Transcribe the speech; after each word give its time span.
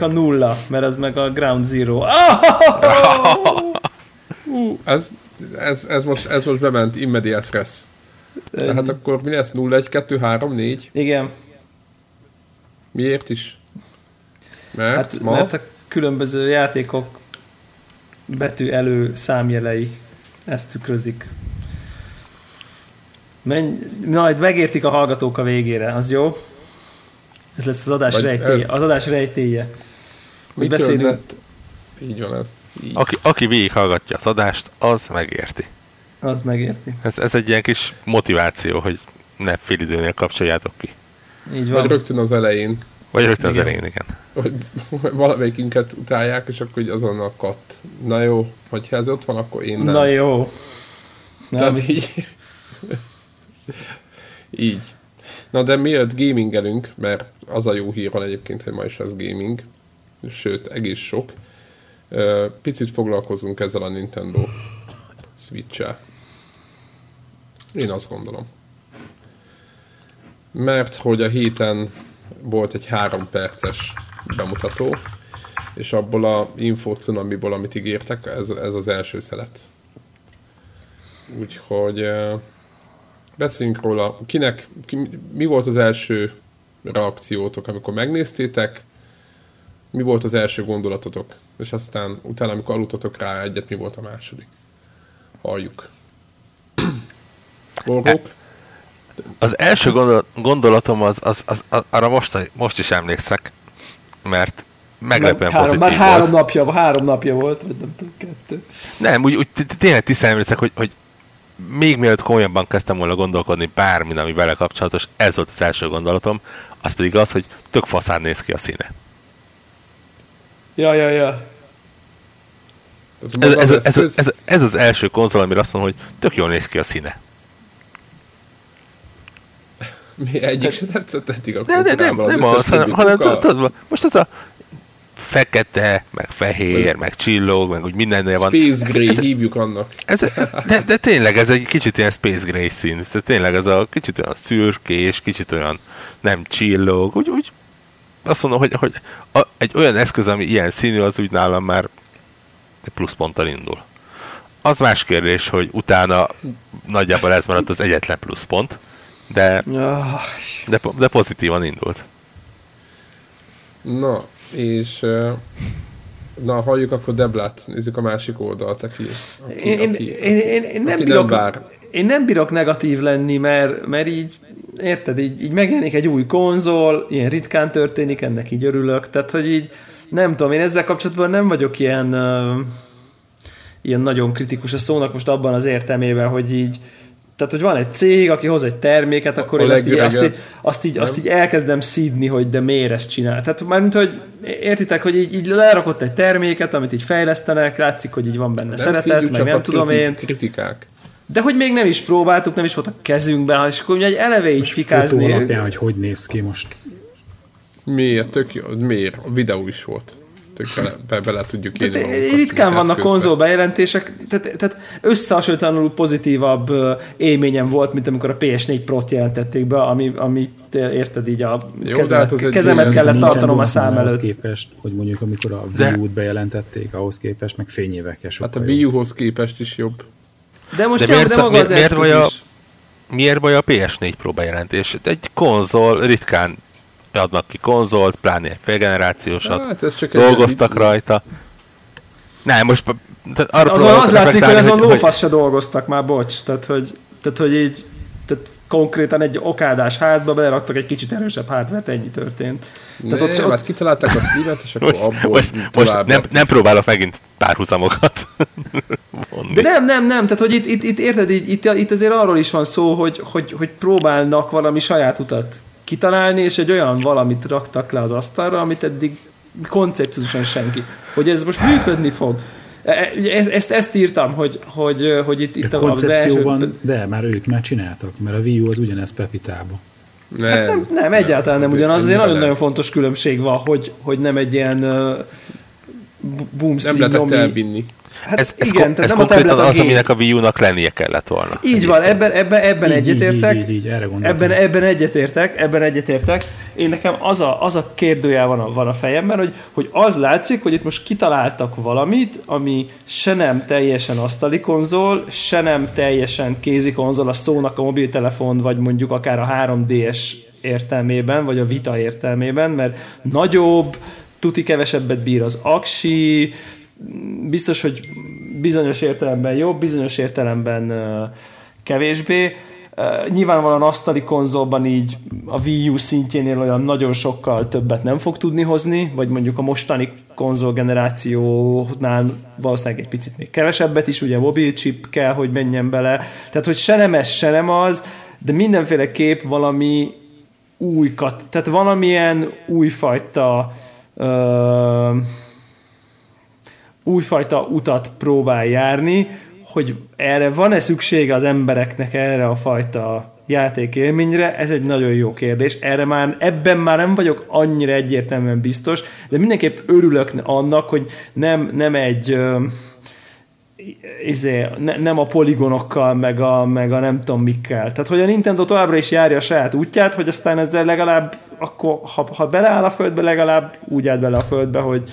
A 0.00 0.06
nulla, 0.06 0.58
mert 0.66 0.84
ez 0.84 0.96
meg 0.96 1.16
a 1.16 1.30
Ground 1.30 1.64
Zero. 1.64 1.96
Uh, 1.96 2.06
ez, 4.84 5.10
ez, 5.58 5.84
ez, 5.84 6.04
most, 6.04 6.26
ez 6.26 6.44
most 6.44 6.60
bement 6.60 6.96
immediate 6.96 7.42
stress. 7.42 7.80
Tehát 8.50 8.88
akkor 8.88 9.22
mi 9.22 9.30
lesz? 9.30 9.50
0, 9.50 9.76
1, 9.76 9.88
2, 9.88 10.18
3, 10.18 10.54
4? 10.54 10.90
Igen. 10.92 11.30
Miért 12.90 13.28
is? 13.28 13.58
Mert, 14.70 14.96
Hát, 14.96 15.20
ma? 15.20 15.30
mert 15.30 15.52
a 15.52 15.60
különböző 15.88 16.48
játékok 16.48 17.18
betű 18.26 18.70
elő 18.70 19.14
számjelei 19.14 19.96
ezt 20.44 20.70
tükrözik. 20.70 21.28
Menj, 23.42 23.78
majd 24.06 24.38
megértik 24.38 24.84
a 24.84 24.90
hallgatók 24.90 25.38
a 25.38 25.42
végére, 25.42 25.92
az 25.94 26.10
jó? 26.10 26.36
Ez 27.56 27.64
lesz 27.64 27.80
az 27.86 27.92
adás 27.92 28.14
Vagy- 28.14 28.22
rejtélye. 28.22 28.66
Az 28.68 28.82
adás 28.82 29.06
rejtélye. 29.06 29.70
Hogy 30.54 30.68
beszélünk, 30.68 31.02
lett? 31.02 31.34
Így 32.00 32.20
van 32.20 32.34
ez. 32.34 32.60
Így. 32.82 32.90
Aki, 32.94 33.16
aki 33.22 33.46
végighallgatja 33.46 34.16
az 34.16 34.26
adást, 34.26 34.70
az 34.78 35.06
megérti. 35.12 35.66
az 36.20 36.42
megérti. 36.42 36.94
Ez, 37.02 37.18
ez 37.18 37.34
egy 37.34 37.48
ilyen 37.48 37.62
kis 37.62 37.92
motiváció, 38.04 38.78
hogy 38.80 38.98
ne 39.36 39.56
fél 39.56 39.80
időnél 39.80 40.12
kapcsoljátok 40.12 40.72
ki. 40.78 40.88
Így 41.54 41.58
Vagy 41.64 41.68
van. 41.70 41.86
rögtön 41.86 42.18
az 42.18 42.32
elején, 42.32 42.78
Vagy 43.10 43.24
rögtön 43.24 43.48
az 43.50 43.54
Igen. 43.54 43.66
elején, 43.66 43.84
igen. 43.84 44.06
hogy 44.32 44.52
valamelyikünket 45.22 45.92
utálják, 45.92 46.48
és 46.48 46.60
akkor 46.60 46.82
így 46.82 46.88
azonnal 46.88 47.32
katt. 47.36 47.76
Na 48.04 48.22
jó, 48.22 48.52
hogyha 48.68 48.96
ez 48.96 49.08
ott 49.08 49.24
van, 49.24 49.36
akkor 49.36 49.62
én 49.64 49.78
nem. 49.78 49.94
Na 49.94 50.04
jó. 50.06 50.52
Na, 51.48 51.58
Tehát 51.58 51.88
így. 51.88 52.26
így. 54.50 54.82
Na 55.52 55.62
de 55.62 55.76
miért 55.76 56.16
gamingelünk, 56.16 56.92
mert 56.94 57.24
az 57.46 57.66
a 57.66 57.74
jó 57.74 57.92
hír 57.92 58.10
van 58.10 58.22
egyébként, 58.22 58.62
hogy 58.62 58.72
ma 58.72 58.84
is 58.84 58.96
lesz 58.96 59.16
gaming, 59.16 59.62
sőt, 60.28 60.66
egész 60.66 60.98
sok. 60.98 61.32
Picit 62.62 62.90
foglalkozunk 62.90 63.60
ezzel 63.60 63.82
a 63.82 63.88
Nintendo 63.88 64.44
Switch-el. 65.34 66.00
Én 67.74 67.90
azt 67.90 68.08
gondolom. 68.08 68.46
Mert 70.50 70.94
hogy 70.94 71.22
a 71.22 71.28
héten 71.28 71.92
volt 72.40 72.74
egy 72.74 72.86
három 72.86 73.28
perces 73.30 73.94
bemutató, 74.36 74.96
és 75.74 75.92
abból 75.92 76.24
a 76.24 76.50
info 76.54 76.94
cunamiból, 76.94 77.52
amit 77.52 77.74
ígértek, 77.74 78.26
ez, 78.26 78.50
ez 78.50 78.74
az 78.74 78.88
első 78.88 79.20
szelet. 79.20 79.60
Úgyhogy 81.38 82.08
beszéljünk 83.34 83.80
róla. 83.82 84.18
Kinek, 84.26 84.68
ki, 84.84 84.96
mi 85.32 85.44
volt 85.44 85.66
az 85.66 85.76
első 85.76 86.32
reakciótok, 86.82 87.68
amikor 87.68 87.94
megnéztétek? 87.94 88.82
Mi 89.90 90.02
volt 90.02 90.24
az 90.24 90.34
első 90.34 90.64
gondolatotok? 90.64 91.34
És 91.58 91.72
aztán 91.72 92.18
utána, 92.22 92.52
amikor 92.52 92.74
aludtatok 92.74 93.18
rá 93.18 93.42
egyet, 93.42 93.68
mi 93.68 93.76
volt 93.76 93.96
a 93.96 94.00
második? 94.00 94.46
Halljuk. 95.42 95.88
Borgók? 97.86 98.30
Az 99.38 99.58
első 99.58 99.90
gondol- 99.90 100.26
gondolatom 100.34 101.02
az, 101.02 101.18
az, 101.22 101.42
az, 101.46 101.64
az 101.68 101.84
arra 101.90 102.08
most, 102.08 102.50
most 102.52 102.78
is 102.78 102.90
emlékszek, 102.90 103.52
mert 104.22 104.64
meglepően 104.98 105.50
három, 105.50 105.66
pozitív 105.66 105.88
már 105.88 106.08
három 106.08 106.30
volt. 106.30 106.42
napja, 106.42 106.72
három 106.72 107.04
napja 107.04 107.34
volt, 107.34 107.62
vagy 107.62 107.76
nem 107.76 107.94
tudom, 107.96 108.12
kettő. 108.16 108.64
Nem, 108.98 109.24
úgy, 109.24 109.34
úgy 109.34 109.48
tényleg 109.78 110.02
tisztán 110.02 110.30
emlékszek, 110.30 110.58
hogy, 110.58 110.72
hogy 110.74 110.90
még 111.68 111.96
mielőtt 111.96 112.22
komolyabban 112.22 112.66
kezdtem 112.66 112.96
volna 112.98 113.14
gondolkodni 113.14 113.70
bármin, 113.74 114.18
ami 114.18 114.32
vele 114.32 114.54
kapcsolatos, 114.54 115.08
ez 115.16 115.36
volt 115.36 115.48
az 115.54 115.62
első 115.62 115.88
gondolatom, 115.88 116.40
az 116.80 116.92
pedig 116.92 117.16
az, 117.16 117.30
hogy 117.30 117.44
tök 117.70 117.84
faszán 117.84 118.20
néz 118.20 118.40
ki 118.40 118.52
a 118.52 118.58
színe. 118.58 118.92
Ja, 120.74 120.92
ja, 120.94 121.08
ja. 121.08 121.46
Ez, 123.40 123.56
ez, 123.56 123.70
az 123.70 123.86
ez, 123.86 123.96
ez, 123.96 124.12
ez, 124.16 124.32
ez 124.44 124.62
az 124.62 124.74
első 124.74 125.06
konzol, 125.06 125.40
amire 125.40 125.60
azt 125.60 125.72
mondom, 125.72 125.92
hogy 125.92 126.14
tök 126.18 126.36
jól 126.36 126.48
néz 126.48 126.66
ki 126.66 126.78
a 126.78 126.84
színe. 126.84 127.20
Mi 130.14 130.42
egyik 130.42 130.72
se 130.72 130.86
tetszett 130.86 131.28
eddig 131.28 131.56
a 131.56 131.62
nem, 131.66 132.16
nem 132.16 132.42
összes 132.42 132.56
az, 132.56 132.68
hanem, 132.68 132.90
hanem 132.90 133.18
tudod, 133.18 133.72
most 133.88 134.04
az 134.04 134.14
a 134.14 134.26
fekete, 135.32 136.04
meg 136.10 136.30
fehér, 136.30 136.96
meg 136.96 137.16
csillog, 137.16 137.70
meg 137.70 137.84
úgy 137.84 137.94
mindennél 137.94 138.38
van. 138.38 138.50
Space 138.50 138.86
Gray, 138.86 139.08
ez, 139.08 139.18
hívjuk 139.18 139.54
annak. 139.54 139.92
ez, 140.06 140.22
ez, 140.22 140.50
de, 140.66 140.82
de, 140.82 140.96
tényleg 140.96 141.38
ez 141.38 141.50
egy 141.50 141.66
kicsit 141.66 141.98
ilyen 141.98 142.10
Space 142.10 142.44
Gray 142.44 142.68
szín. 142.68 142.96
Tehát 142.96 143.24
tényleg 143.24 143.54
ez 143.54 143.66
a 143.66 143.86
kicsit 143.90 144.18
olyan 144.18 144.34
szürkés, 144.36 145.20
kicsit 145.20 145.52
olyan 145.52 145.78
nem 146.20 146.44
csillog. 146.44 147.16
Úgy, 147.16 147.28
úgy 147.28 147.52
azt 148.22 148.42
mondom, 148.42 148.60
hogy, 148.60 148.72
hogy 148.72 148.94
a, 149.32 149.40
egy 149.58 149.70
olyan 149.74 149.96
eszköz, 149.96 150.28
ami 150.28 150.44
ilyen 150.44 150.70
színű, 150.70 151.00
az 151.00 151.18
úgy 151.18 151.30
nálam 151.30 151.64
már 151.64 151.88
pluszponttal 152.94 153.46
indul. 153.46 153.82
Az 154.62 154.78
más 154.78 155.04
kérdés, 155.04 155.48
hogy 155.48 155.68
utána 155.72 156.28
nagyjából 156.86 157.32
ez 157.32 157.46
maradt 157.46 157.68
az 157.68 157.80
egyetlen 157.80 158.18
pluszpont, 158.18 158.78
de, 159.26 159.62
ja. 159.70 160.20
de, 160.66 160.80
de 160.98 161.08
pozitívan 161.08 161.64
indult. 161.64 162.04
Na, 163.82 164.24
és 164.52 165.06
na, 166.44 166.60
halljuk 166.60 166.92
akkor 166.92 167.14
Deblát, 167.14 167.62
nézzük 167.66 167.96
a 167.96 168.00
másik 168.00 168.40
oldalt, 168.40 168.82
aki, 168.82 169.04
aki, 169.48 169.68
Én, 169.68 169.88
aki, 169.88 170.08
én, 170.08 170.36
én, 170.36 170.62
én, 170.62 170.82
nem 170.82 170.94
aki 170.94 171.04
bírok, 171.04 171.30
nem 171.30 171.38
vár. 171.38 171.66
én 171.90 172.06
nem 172.06 172.26
bírok 172.26 172.50
negatív 172.50 173.00
lenni, 173.00 173.36
mert, 173.36 173.86
mert 173.86 174.06
így, 174.06 174.38
érted, 174.76 175.18
így, 175.18 175.42
így 175.42 175.52
megjelenik 175.52 175.94
egy 175.94 176.08
új 176.08 176.26
konzol, 176.26 177.06
ilyen 177.08 177.28
ritkán 177.28 177.72
történik, 177.72 178.20
ennek 178.20 178.50
így 178.50 178.64
örülök, 178.64 179.10
tehát 179.10 179.30
hogy 179.30 179.48
így, 179.48 179.70
nem 180.08 180.36
tudom, 180.36 180.52
én 180.52 180.60
ezzel 180.60 180.84
kapcsolatban 180.84 181.30
nem 181.30 181.48
vagyok 181.48 181.78
ilyen, 181.78 182.14
uh, 182.14 182.66
ilyen 183.82 184.00
nagyon 184.00 184.32
kritikus 184.32 184.72
a 184.72 184.78
szónak 184.78 185.12
most 185.12 185.28
abban 185.28 185.54
az 185.54 185.64
értelmében, 185.64 186.28
hogy 186.28 186.54
így, 186.54 186.80
tehát, 187.36 187.52
hogy 187.52 187.62
van 187.62 187.76
egy 187.76 187.92
cég, 187.92 188.30
aki 188.30 188.46
hoz 188.46 188.62
egy 188.62 188.74
terméket, 188.74 189.38
akkor 189.38 189.60
A 189.60 189.62
én 189.62 189.70
azt 189.70 189.86
így, 189.86 189.98
azt, 189.98 190.22
így, 190.22 190.34
azt, 190.62 190.84
így, 190.84 190.98
azt 190.98 191.18
így 191.18 191.28
elkezdem 191.28 191.80
szídni, 191.80 192.26
hogy 192.26 192.48
de 192.48 192.60
miért 192.60 192.90
ezt 192.90 193.10
csinál. 193.10 193.40
Tehát 193.40 193.64
mármint, 193.66 193.94
hogy 193.94 194.20
értitek, 194.60 195.02
hogy 195.02 195.16
így, 195.16 195.34
így 195.34 195.46
lerakott 195.46 196.02
egy 196.02 196.12
terméket, 196.12 196.74
amit 196.74 196.92
így 196.92 197.02
fejlesztenek, 197.02 197.78
látszik, 197.78 198.12
hogy 198.12 198.26
így 198.26 198.36
van 198.36 198.54
benne 198.54 198.68
Nem 198.68 198.76
szeretet, 198.76 199.02
szívjuk, 199.02 199.30
meg 199.30 199.38
csak 199.40 199.46
nem 199.46 199.56
a 199.56 199.60
tudom 199.60 199.86
kriti- 199.86 200.02
én. 200.02 200.14
Kritikák. 200.14 200.86
De 201.26 201.40
hogy 201.40 201.56
még 201.56 201.72
nem 201.72 201.86
is 201.86 202.00
próbáltuk, 202.00 202.54
nem 202.54 202.64
is 202.64 202.74
volt 202.74 202.86
a 202.86 202.92
kezünkben, 203.02 203.68
és 203.68 203.80
akkor 203.80 203.96
ugye 203.96 204.06
egy 204.06 204.14
eleve 204.14 204.50
így 204.50 204.68
Fotó 204.68 204.72
fikázni. 204.72 205.32
alapján, 205.32 205.62
hogy 205.62 205.76
hogy 205.76 205.94
néz 205.94 206.26
ki 206.26 206.40
most. 206.40 206.76
Miért? 207.84 208.30
Tök 208.30 208.54
jó. 208.54 208.62
Miért? 208.78 209.16
A 209.16 209.32
videó 209.32 209.68
is 209.68 209.84
volt. 209.84 210.16
Tök 210.56 210.66
bele, 210.76 210.92
be, 211.08 211.20
bele 211.20 211.44
tudjuk 211.44 211.76
Tehát 211.76 211.94
magunkat, 211.94 212.34
ritkán 212.34 212.74
vannak 212.74 212.98
konzol 212.98 213.36
bejelentések, 213.36 214.12
tehát, 214.28 214.56
tehát 214.56 214.76
összehasonlítlanul 215.00 215.90
pozitívabb 215.90 216.70
élményem 217.16 217.68
volt, 217.68 217.92
mint 217.92 218.06
amikor 218.06 218.30
a 218.30 218.36
PS4 218.36 218.80
Pro-t 218.84 219.10
jelentették 219.10 219.66
be, 219.66 219.82
ami, 219.82 220.12
amit 220.16 220.74
érted 220.74 221.28
így 221.28 221.42
a 221.42 221.60
Jó, 221.82 221.84
de 221.84 221.92
kezemet, 221.96 222.30
hát 222.30 222.42
az 222.42 222.50
kezemet 222.50 222.90
kellett 222.90 223.18
tartanom 223.20 223.58
a 223.58 223.64
szám 223.64 223.98
előtt. 223.98 224.20
képest, 224.20 224.68
hogy 224.76 224.92
mondjuk 224.92 225.20
amikor 225.20 225.52
a 225.52 225.64
Wii 225.78 225.92
U-t 225.98 226.10
bejelentették, 226.10 226.94
ahhoz 226.94 227.18
képest 227.18 227.56
meg 227.56 227.68
fényévekkel 227.68 228.30
sokkal 228.30 228.50
Hát 228.54 228.62
a. 228.62 228.64
Wii 228.72 228.84
U-hoz 228.84 229.12
képest 229.12 229.60
is 229.60 229.76
jobb. 229.76 230.04
De 230.76 230.86
most 230.86 231.06
De 231.06 231.14
miért 231.14 231.28
de 231.28 231.36
maga 231.36 231.58
az 231.58 231.68
miért- 231.70 231.92
vagy 231.92 232.10
a-. 232.10 232.26
Miért 233.10 233.40
baj 233.40 233.54
a 233.54 233.62
PS4 233.62 234.12
Pro 234.18 234.32
bejelentés? 234.32 234.96
Egy 235.04 235.30
konzol, 235.34 236.00
ritkán 236.06 236.56
adnak 237.16 237.46
ki 237.48 237.58
konzolt, 237.58 238.14
pláne 238.16 238.48
egy 238.50 238.58
félgenerációsat, 238.62 239.64
Hát 239.66 239.82
ez 239.82 239.94
csak 239.94 240.14
egy 240.14 240.20
dolgoztak 240.20 240.74
ilyen- 240.74 240.88
rajta. 240.88 241.22
Nem, 242.42 242.66
most 242.66 242.84
tehát 243.34 243.50
arra 243.54 243.72
próbálok 243.72 244.02
az 244.02 244.10
látszik, 244.10 244.44
hogy 244.44 244.54
azon 244.54 244.78
lófasz 244.78 245.18
se 245.18 245.28
dolgoztak 245.28 245.86
már, 245.86 246.04
bocs. 246.04 246.42
Tehát, 246.42 246.64
hogy, 246.64 246.98
tehát, 247.22 247.38
hogy 247.38 247.54
így 247.54 247.84
tehát 248.26 248.50
konkrétan 248.68 249.22
egy 249.22 249.38
okádás 249.42 249.98
házba 249.98 250.34
beleraktak 250.34 250.76
egy 250.76 250.86
kicsit 250.86 251.12
erősebb 251.12 251.48
hardware 251.48 251.92
ennyi 251.92 252.10
történt. 252.10 252.66
Tehát 253.08 253.18
Nem, 253.20 253.28
ott, 253.28 253.36
hát 253.36 253.46
ott, 253.46 253.62
kitalálták 253.62 254.16
a 254.16 254.20
Steam-et, 254.20 254.60
és 254.64 254.74
akkor 254.74 254.88
Most, 254.88 255.02
abból 255.02 255.30
most, 255.30 255.54
most 255.72 256.06
nem, 256.06 256.22
nem 256.30 256.46
próbálok 256.46 256.84
megint 256.84 257.20
párhuzamokat 257.38 258.26
vonni. 259.30 259.52
de 259.54 259.62
nem, 259.62 259.84
nem, 259.84 260.06
nem, 260.06 260.24
tehát 260.26 260.38
hogy 260.38 260.52
itt, 260.54 260.66
itt, 260.66 260.82
itt 260.82 260.98
érted, 260.98 261.30
itt, 261.30 261.48
itt, 261.48 261.64
itt 261.74 261.90
azért 261.90 262.12
arról 262.12 262.38
is 262.38 262.50
van 262.50 262.64
szó, 262.64 262.94
hogy, 262.94 263.20
hogy, 263.24 263.54
hogy 263.58 263.68
próbálnak 263.78 264.50
valami 264.50 264.78
saját 264.78 265.18
utat 265.18 265.62
kitalálni, 265.92 266.40
és 266.40 266.58
egy 266.58 266.70
olyan 266.70 266.98
valamit 266.98 267.44
raktak 267.44 267.92
le 267.92 268.00
az 268.00 268.10
asztalra, 268.10 268.60
amit 268.60 268.82
eddig 268.82 269.18
koncepciózusan 269.68 270.42
senki. 270.42 270.82
Hogy 271.14 271.28
ez 271.28 271.44
most 271.44 271.60
működni 271.60 272.10
fog. 272.10 272.38
E- 272.82 272.92
e- 272.92 273.36
Ezt, 273.36 273.48
ezt, 273.48 273.70
ezt 273.70 273.94
írtam, 273.94 274.32
hogy, 274.32 274.58
hogy, 274.64 275.22
hogy 275.24 275.40
itt, 275.40 275.56
itt 275.56 275.72
A 275.72 275.90
a, 275.90 275.94
belső... 275.94 276.74
de 276.80 277.06
már 277.06 277.24
ők 277.24 277.46
már 277.46 277.60
csináltak, 277.60 278.10
mert 278.18 278.36
a 278.36 278.40
Wii 278.40 278.60
U 278.60 278.70
az 278.70 278.78
ugyanez 278.78 279.12
Pepitába. 279.12 279.78
Nem, 280.38 280.50
Hát 280.50 280.66
nem, 280.66 280.86
nem, 280.90 281.12
egyáltalán 281.12 281.60
nem 281.60 281.68
azért 281.68 281.84
ugyanaz. 281.84 282.02
Azért 282.02 282.18
nagyon-nagyon 282.18 282.48
nem. 282.48 282.56
fontos 282.56 282.90
különbség 282.90 283.40
van, 283.40 283.56
hogy, 283.56 283.92
hogy 284.00 284.18
nem 284.18 284.36
egy 284.36 284.54
ilyen 284.54 284.84
uh, 284.84 285.24
boom 286.58 286.76
Nem 286.84 286.98
lehetett 286.98 287.30
elvinni. 287.30 287.84
Hát 288.22 288.40
ez, 288.40 288.54
ez, 288.58 288.68
igen, 288.68 288.86
ko- 288.86 288.94
tehát 288.94 288.98
ez 288.98 289.16
nem 289.16 289.18
a 289.18 289.20
konkrétan 289.26 289.48
tablet, 289.48 289.66
a 289.66 289.68
az, 289.68 289.74
gép. 289.74 289.84
aminek 289.84 290.08
a 290.08 290.14
Wii 290.14 290.32
U-nak 290.32 290.58
lennie 290.58 290.90
kellett 290.90 291.28
volna. 291.28 291.60
Így 291.64 291.86
van, 291.86 292.02
ebben, 292.02 292.30
ebben, 292.30 292.60
ebben 292.62 292.90
Így, 292.90 292.96
így, 292.96 293.08
egyetértek. 293.08 293.54
így, 293.56 293.68
így, 293.68 293.74
így, 293.74 293.86
erre 293.86 294.04
gondoltam. 294.04 294.42
Ebben, 294.42 294.50
ebben 294.50 294.82
egyetértek, 294.82 295.60
ebben 295.60 295.82
egyetértek. 295.82 296.44
Én 296.74 296.88
nekem 296.88 297.14
az 297.18 297.40
a, 297.40 297.62
az 297.62 297.76
a 297.76 297.90
kérdőjel 297.94 298.46
van 298.46 298.60
a, 298.60 298.72
van 298.72 298.88
a 298.88 298.92
fejemben, 298.92 299.38
hogy, 299.38 299.54
hogy 299.72 299.88
az 299.92 300.16
látszik, 300.16 300.62
hogy 300.62 300.72
itt 300.72 300.84
most 300.84 301.02
kitaláltak 301.04 301.74
valamit, 301.82 302.40
ami 302.46 302.86
se 303.04 303.34
nem 303.34 303.64
teljesen 303.66 304.18
asztali 304.18 304.60
konzol, 304.60 305.24
se 305.28 305.60
nem 305.60 305.88
teljesen 305.94 306.56
kézi 306.60 306.92
konzol, 306.92 307.28
a 307.28 307.32
szónak 307.32 307.78
a 307.78 307.82
mobiltelefon, 307.82 308.58
vagy 308.58 308.78
mondjuk 308.78 309.10
akár 309.10 309.38
a 309.38 309.48
3DS 309.66 310.32
értelmében, 310.60 311.44
vagy 311.44 311.58
a 311.58 311.66
Vita 311.66 311.98
értelmében, 311.98 312.70
mert 312.70 312.98
nagyobb, 313.22 313.96
tuti 314.38 314.62
kevesebbet 314.62 315.18
bír 315.18 315.42
az 315.42 315.58
aksi, 315.62 316.52
biztos, 317.48 317.80
hogy 317.80 318.00
bizonyos 318.60 319.00
értelemben 319.00 319.54
jobb, 319.54 319.78
bizonyos 319.78 320.18
értelemben 320.18 320.92
kevésbé. 321.82 322.56
Nyilvánvalóan 323.28 323.82
asztali 323.82 324.22
konzolban 324.22 324.86
így 324.86 325.16
a 325.46 325.60
Wii 325.60 325.88
U 325.88 325.96
szintjénél 325.96 326.60
olyan 326.60 326.80
nagyon 326.82 327.12
sokkal 327.12 327.68
többet 327.68 328.02
nem 328.02 328.18
fog 328.18 328.36
tudni 328.36 328.62
hozni, 328.62 329.12
vagy 329.14 329.28
mondjuk 329.28 329.58
a 329.58 329.62
mostani 329.62 330.12
konzol 330.34 330.72
generációnál 330.72 332.32
valószínűleg 332.56 333.00
egy 333.00 333.08
picit 333.08 333.38
még 333.38 333.50
kevesebbet 333.50 334.06
is, 334.06 334.22
ugye 334.22 334.38
mobil 334.38 334.72
chip 334.72 335.08
kell, 335.08 335.32
hogy 335.32 335.52
menjen 335.52 335.90
bele. 335.90 336.16
Tehát, 336.50 336.66
hogy 336.66 336.76
se 336.76 336.96
nem 336.96 337.14
ez, 337.14 337.28
se 337.28 337.50
nem 337.50 337.70
az, 337.70 338.04
de 338.38 338.52
mindenféleképp 338.52 339.40
valami 339.40 340.12
új, 340.78 341.14
kat- 341.14 341.44
tehát 341.50 341.66
valamilyen 341.66 342.50
újfajta 342.66 343.72
ö, 344.14 345.16
újfajta 347.04 347.60
utat 347.60 348.10
próbál 348.18 348.66
járni, 348.66 349.26
hogy 349.64 349.94
erre 350.16 350.50
van-e 350.50 350.80
szüksége 350.80 351.34
az 351.34 351.44
embereknek 351.44 352.14
erre 352.14 352.48
a 352.48 352.54
fajta 352.54 353.32
játékélményre, 353.46 354.56
ez 354.56 354.70
egy 354.70 354.84
nagyon 354.84 355.12
jó 355.12 355.32
kérdés. 355.32 355.74
Erre 355.80 356.04
már, 356.04 356.36
ebben 356.38 356.78
már 356.78 356.98
nem 356.98 357.14
vagyok 357.14 357.44
annyira 357.48 357.92
egyértelműen 357.92 358.60
biztos, 358.60 359.02
de 359.28 359.38
mindenképp 359.38 359.78
örülök 359.86 360.32
annak, 360.42 360.88
hogy 360.88 361.06
nem, 361.32 361.70
nem 361.74 361.94
egy 361.94 362.38
izé, 364.26 364.66
ne, 364.78 364.96
nem 364.96 365.18
a 365.18 365.24
poligonokkal, 365.24 366.14
meg 366.14 366.40
a, 366.40 366.66
meg 366.66 366.92
a 366.92 366.98
nem 366.98 367.24
tudom 367.24 367.42
mikkel. 367.42 367.92
Tehát, 367.92 368.08
hogy 368.08 368.20
a 368.20 368.26
Nintendo 368.26 368.64
továbbra 368.64 368.96
is 368.96 369.10
járja 369.10 369.36
a 369.36 369.40
saját 369.40 369.74
útját, 369.74 370.14
hogy 370.14 370.28
aztán 370.28 370.58
ezzel 370.58 370.84
legalább, 370.84 371.36
akkor, 371.58 372.00
ha, 372.14 372.28
ha 372.36 372.46
beleáll 372.46 372.84
a 372.84 372.90
földbe, 372.90 373.22
legalább 373.22 373.76
úgy 373.84 374.08
állt 374.08 374.20
bele 374.20 374.36
a 374.36 374.40
földbe, 374.40 374.78
hogy, 374.78 375.10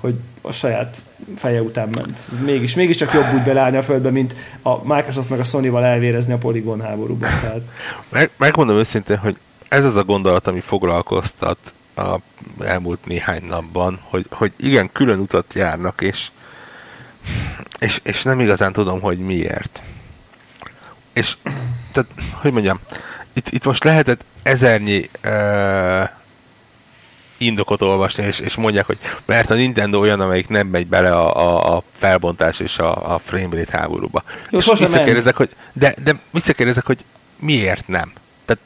hogy 0.00 0.14
a 0.42 0.52
saját 0.52 0.96
feje 1.36 1.62
után 1.62 1.88
ment. 1.92 2.20
Ez 2.30 2.38
mégis, 2.44 2.74
mégiscsak 2.74 3.12
jobb 3.12 3.32
úgy 3.34 3.42
beleállni 3.42 3.76
a 3.76 3.82
földbe, 3.82 4.10
mint 4.10 4.34
a 4.62 4.94
Microsoft 4.94 5.28
meg 5.28 5.40
a 5.40 5.44
Sony-val 5.44 5.84
elvérezni 5.84 6.32
a 6.32 6.38
poligon 6.38 6.80
háborúban. 6.80 7.30
Tehát, 7.40 7.60
Meg, 8.08 8.30
megmondom 8.36 8.76
őszintén, 8.76 9.16
hogy 9.16 9.36
ez 9.68 9.84
az 9.84 9.96
a 9.96 10.04
gondolat, 10.04 10.46
ami 10.46 10.60
foglalkoztat 10.60 11.58
a 11.96 12.18
elmúlt 12.60 13.04
néhány 13.04 13.44
napban, 13.44 14.00
hogy, 14.02 14.26
hogy 14.30 14.52
igen, 14.56 14.92
külön 14.92 15.18
utat 15.18 15.54
járnak, 15.54 16.00
és, 16.00 16.30
és, 17.78 18.00
és 18.02 18.22
nem 18.22 18.40
igazán 18.40 18.72
tudom, 18.72 19.00
hogy 19.00 19.18
miért. 19.18 19.82
És, 21.12 21.36
tehát, 21.92 22.10
hogy 22.32 22.52
mondjam, 22.52 22.78
itt, 23.32 23.48
itt 23.48 23.64
most 23.64 23.84
lehetett 23.84 24.24
ezernyi 24.42 25.10
uh, 25.24 26.08
indokot 27.38 27.82
olvasni, 27.82 28.24
és, 28.24 28.40
és 28.40 28.54
mondják, 28.54 28.86
hogy 28.86 28.98
mert 29.24 29.50
a 29.50 29.54
Nintendo 29.54 29.98
olyan, 30.00 30.20
amelyik 30.20 30.48
nem 30.48 30.66
megy 30.66 30.86
bele 30.86 31.10
a, 31.10 31.36
a, 31.36 31.76
a 31.76 31.82
felbontás 31.92 32.60
és 32.60 32.78
a, 32.78 33.14
a 33.14 33.18
framerate 33.24 33.78
háborúba. 33.78 34.22
Jó, 34.50 34.58
és 34.58 34.70
visszakérdezek, 34.78 35.36
hogy, 35.36 35.48
de, 35.72 35.94
de 36.04 36.18
visszakérdezek, 36.30 36.86
hogy 36.86 36.98
miért 37.40 37.88
nem? 37.88 38.12
Tehát 38.44 38.62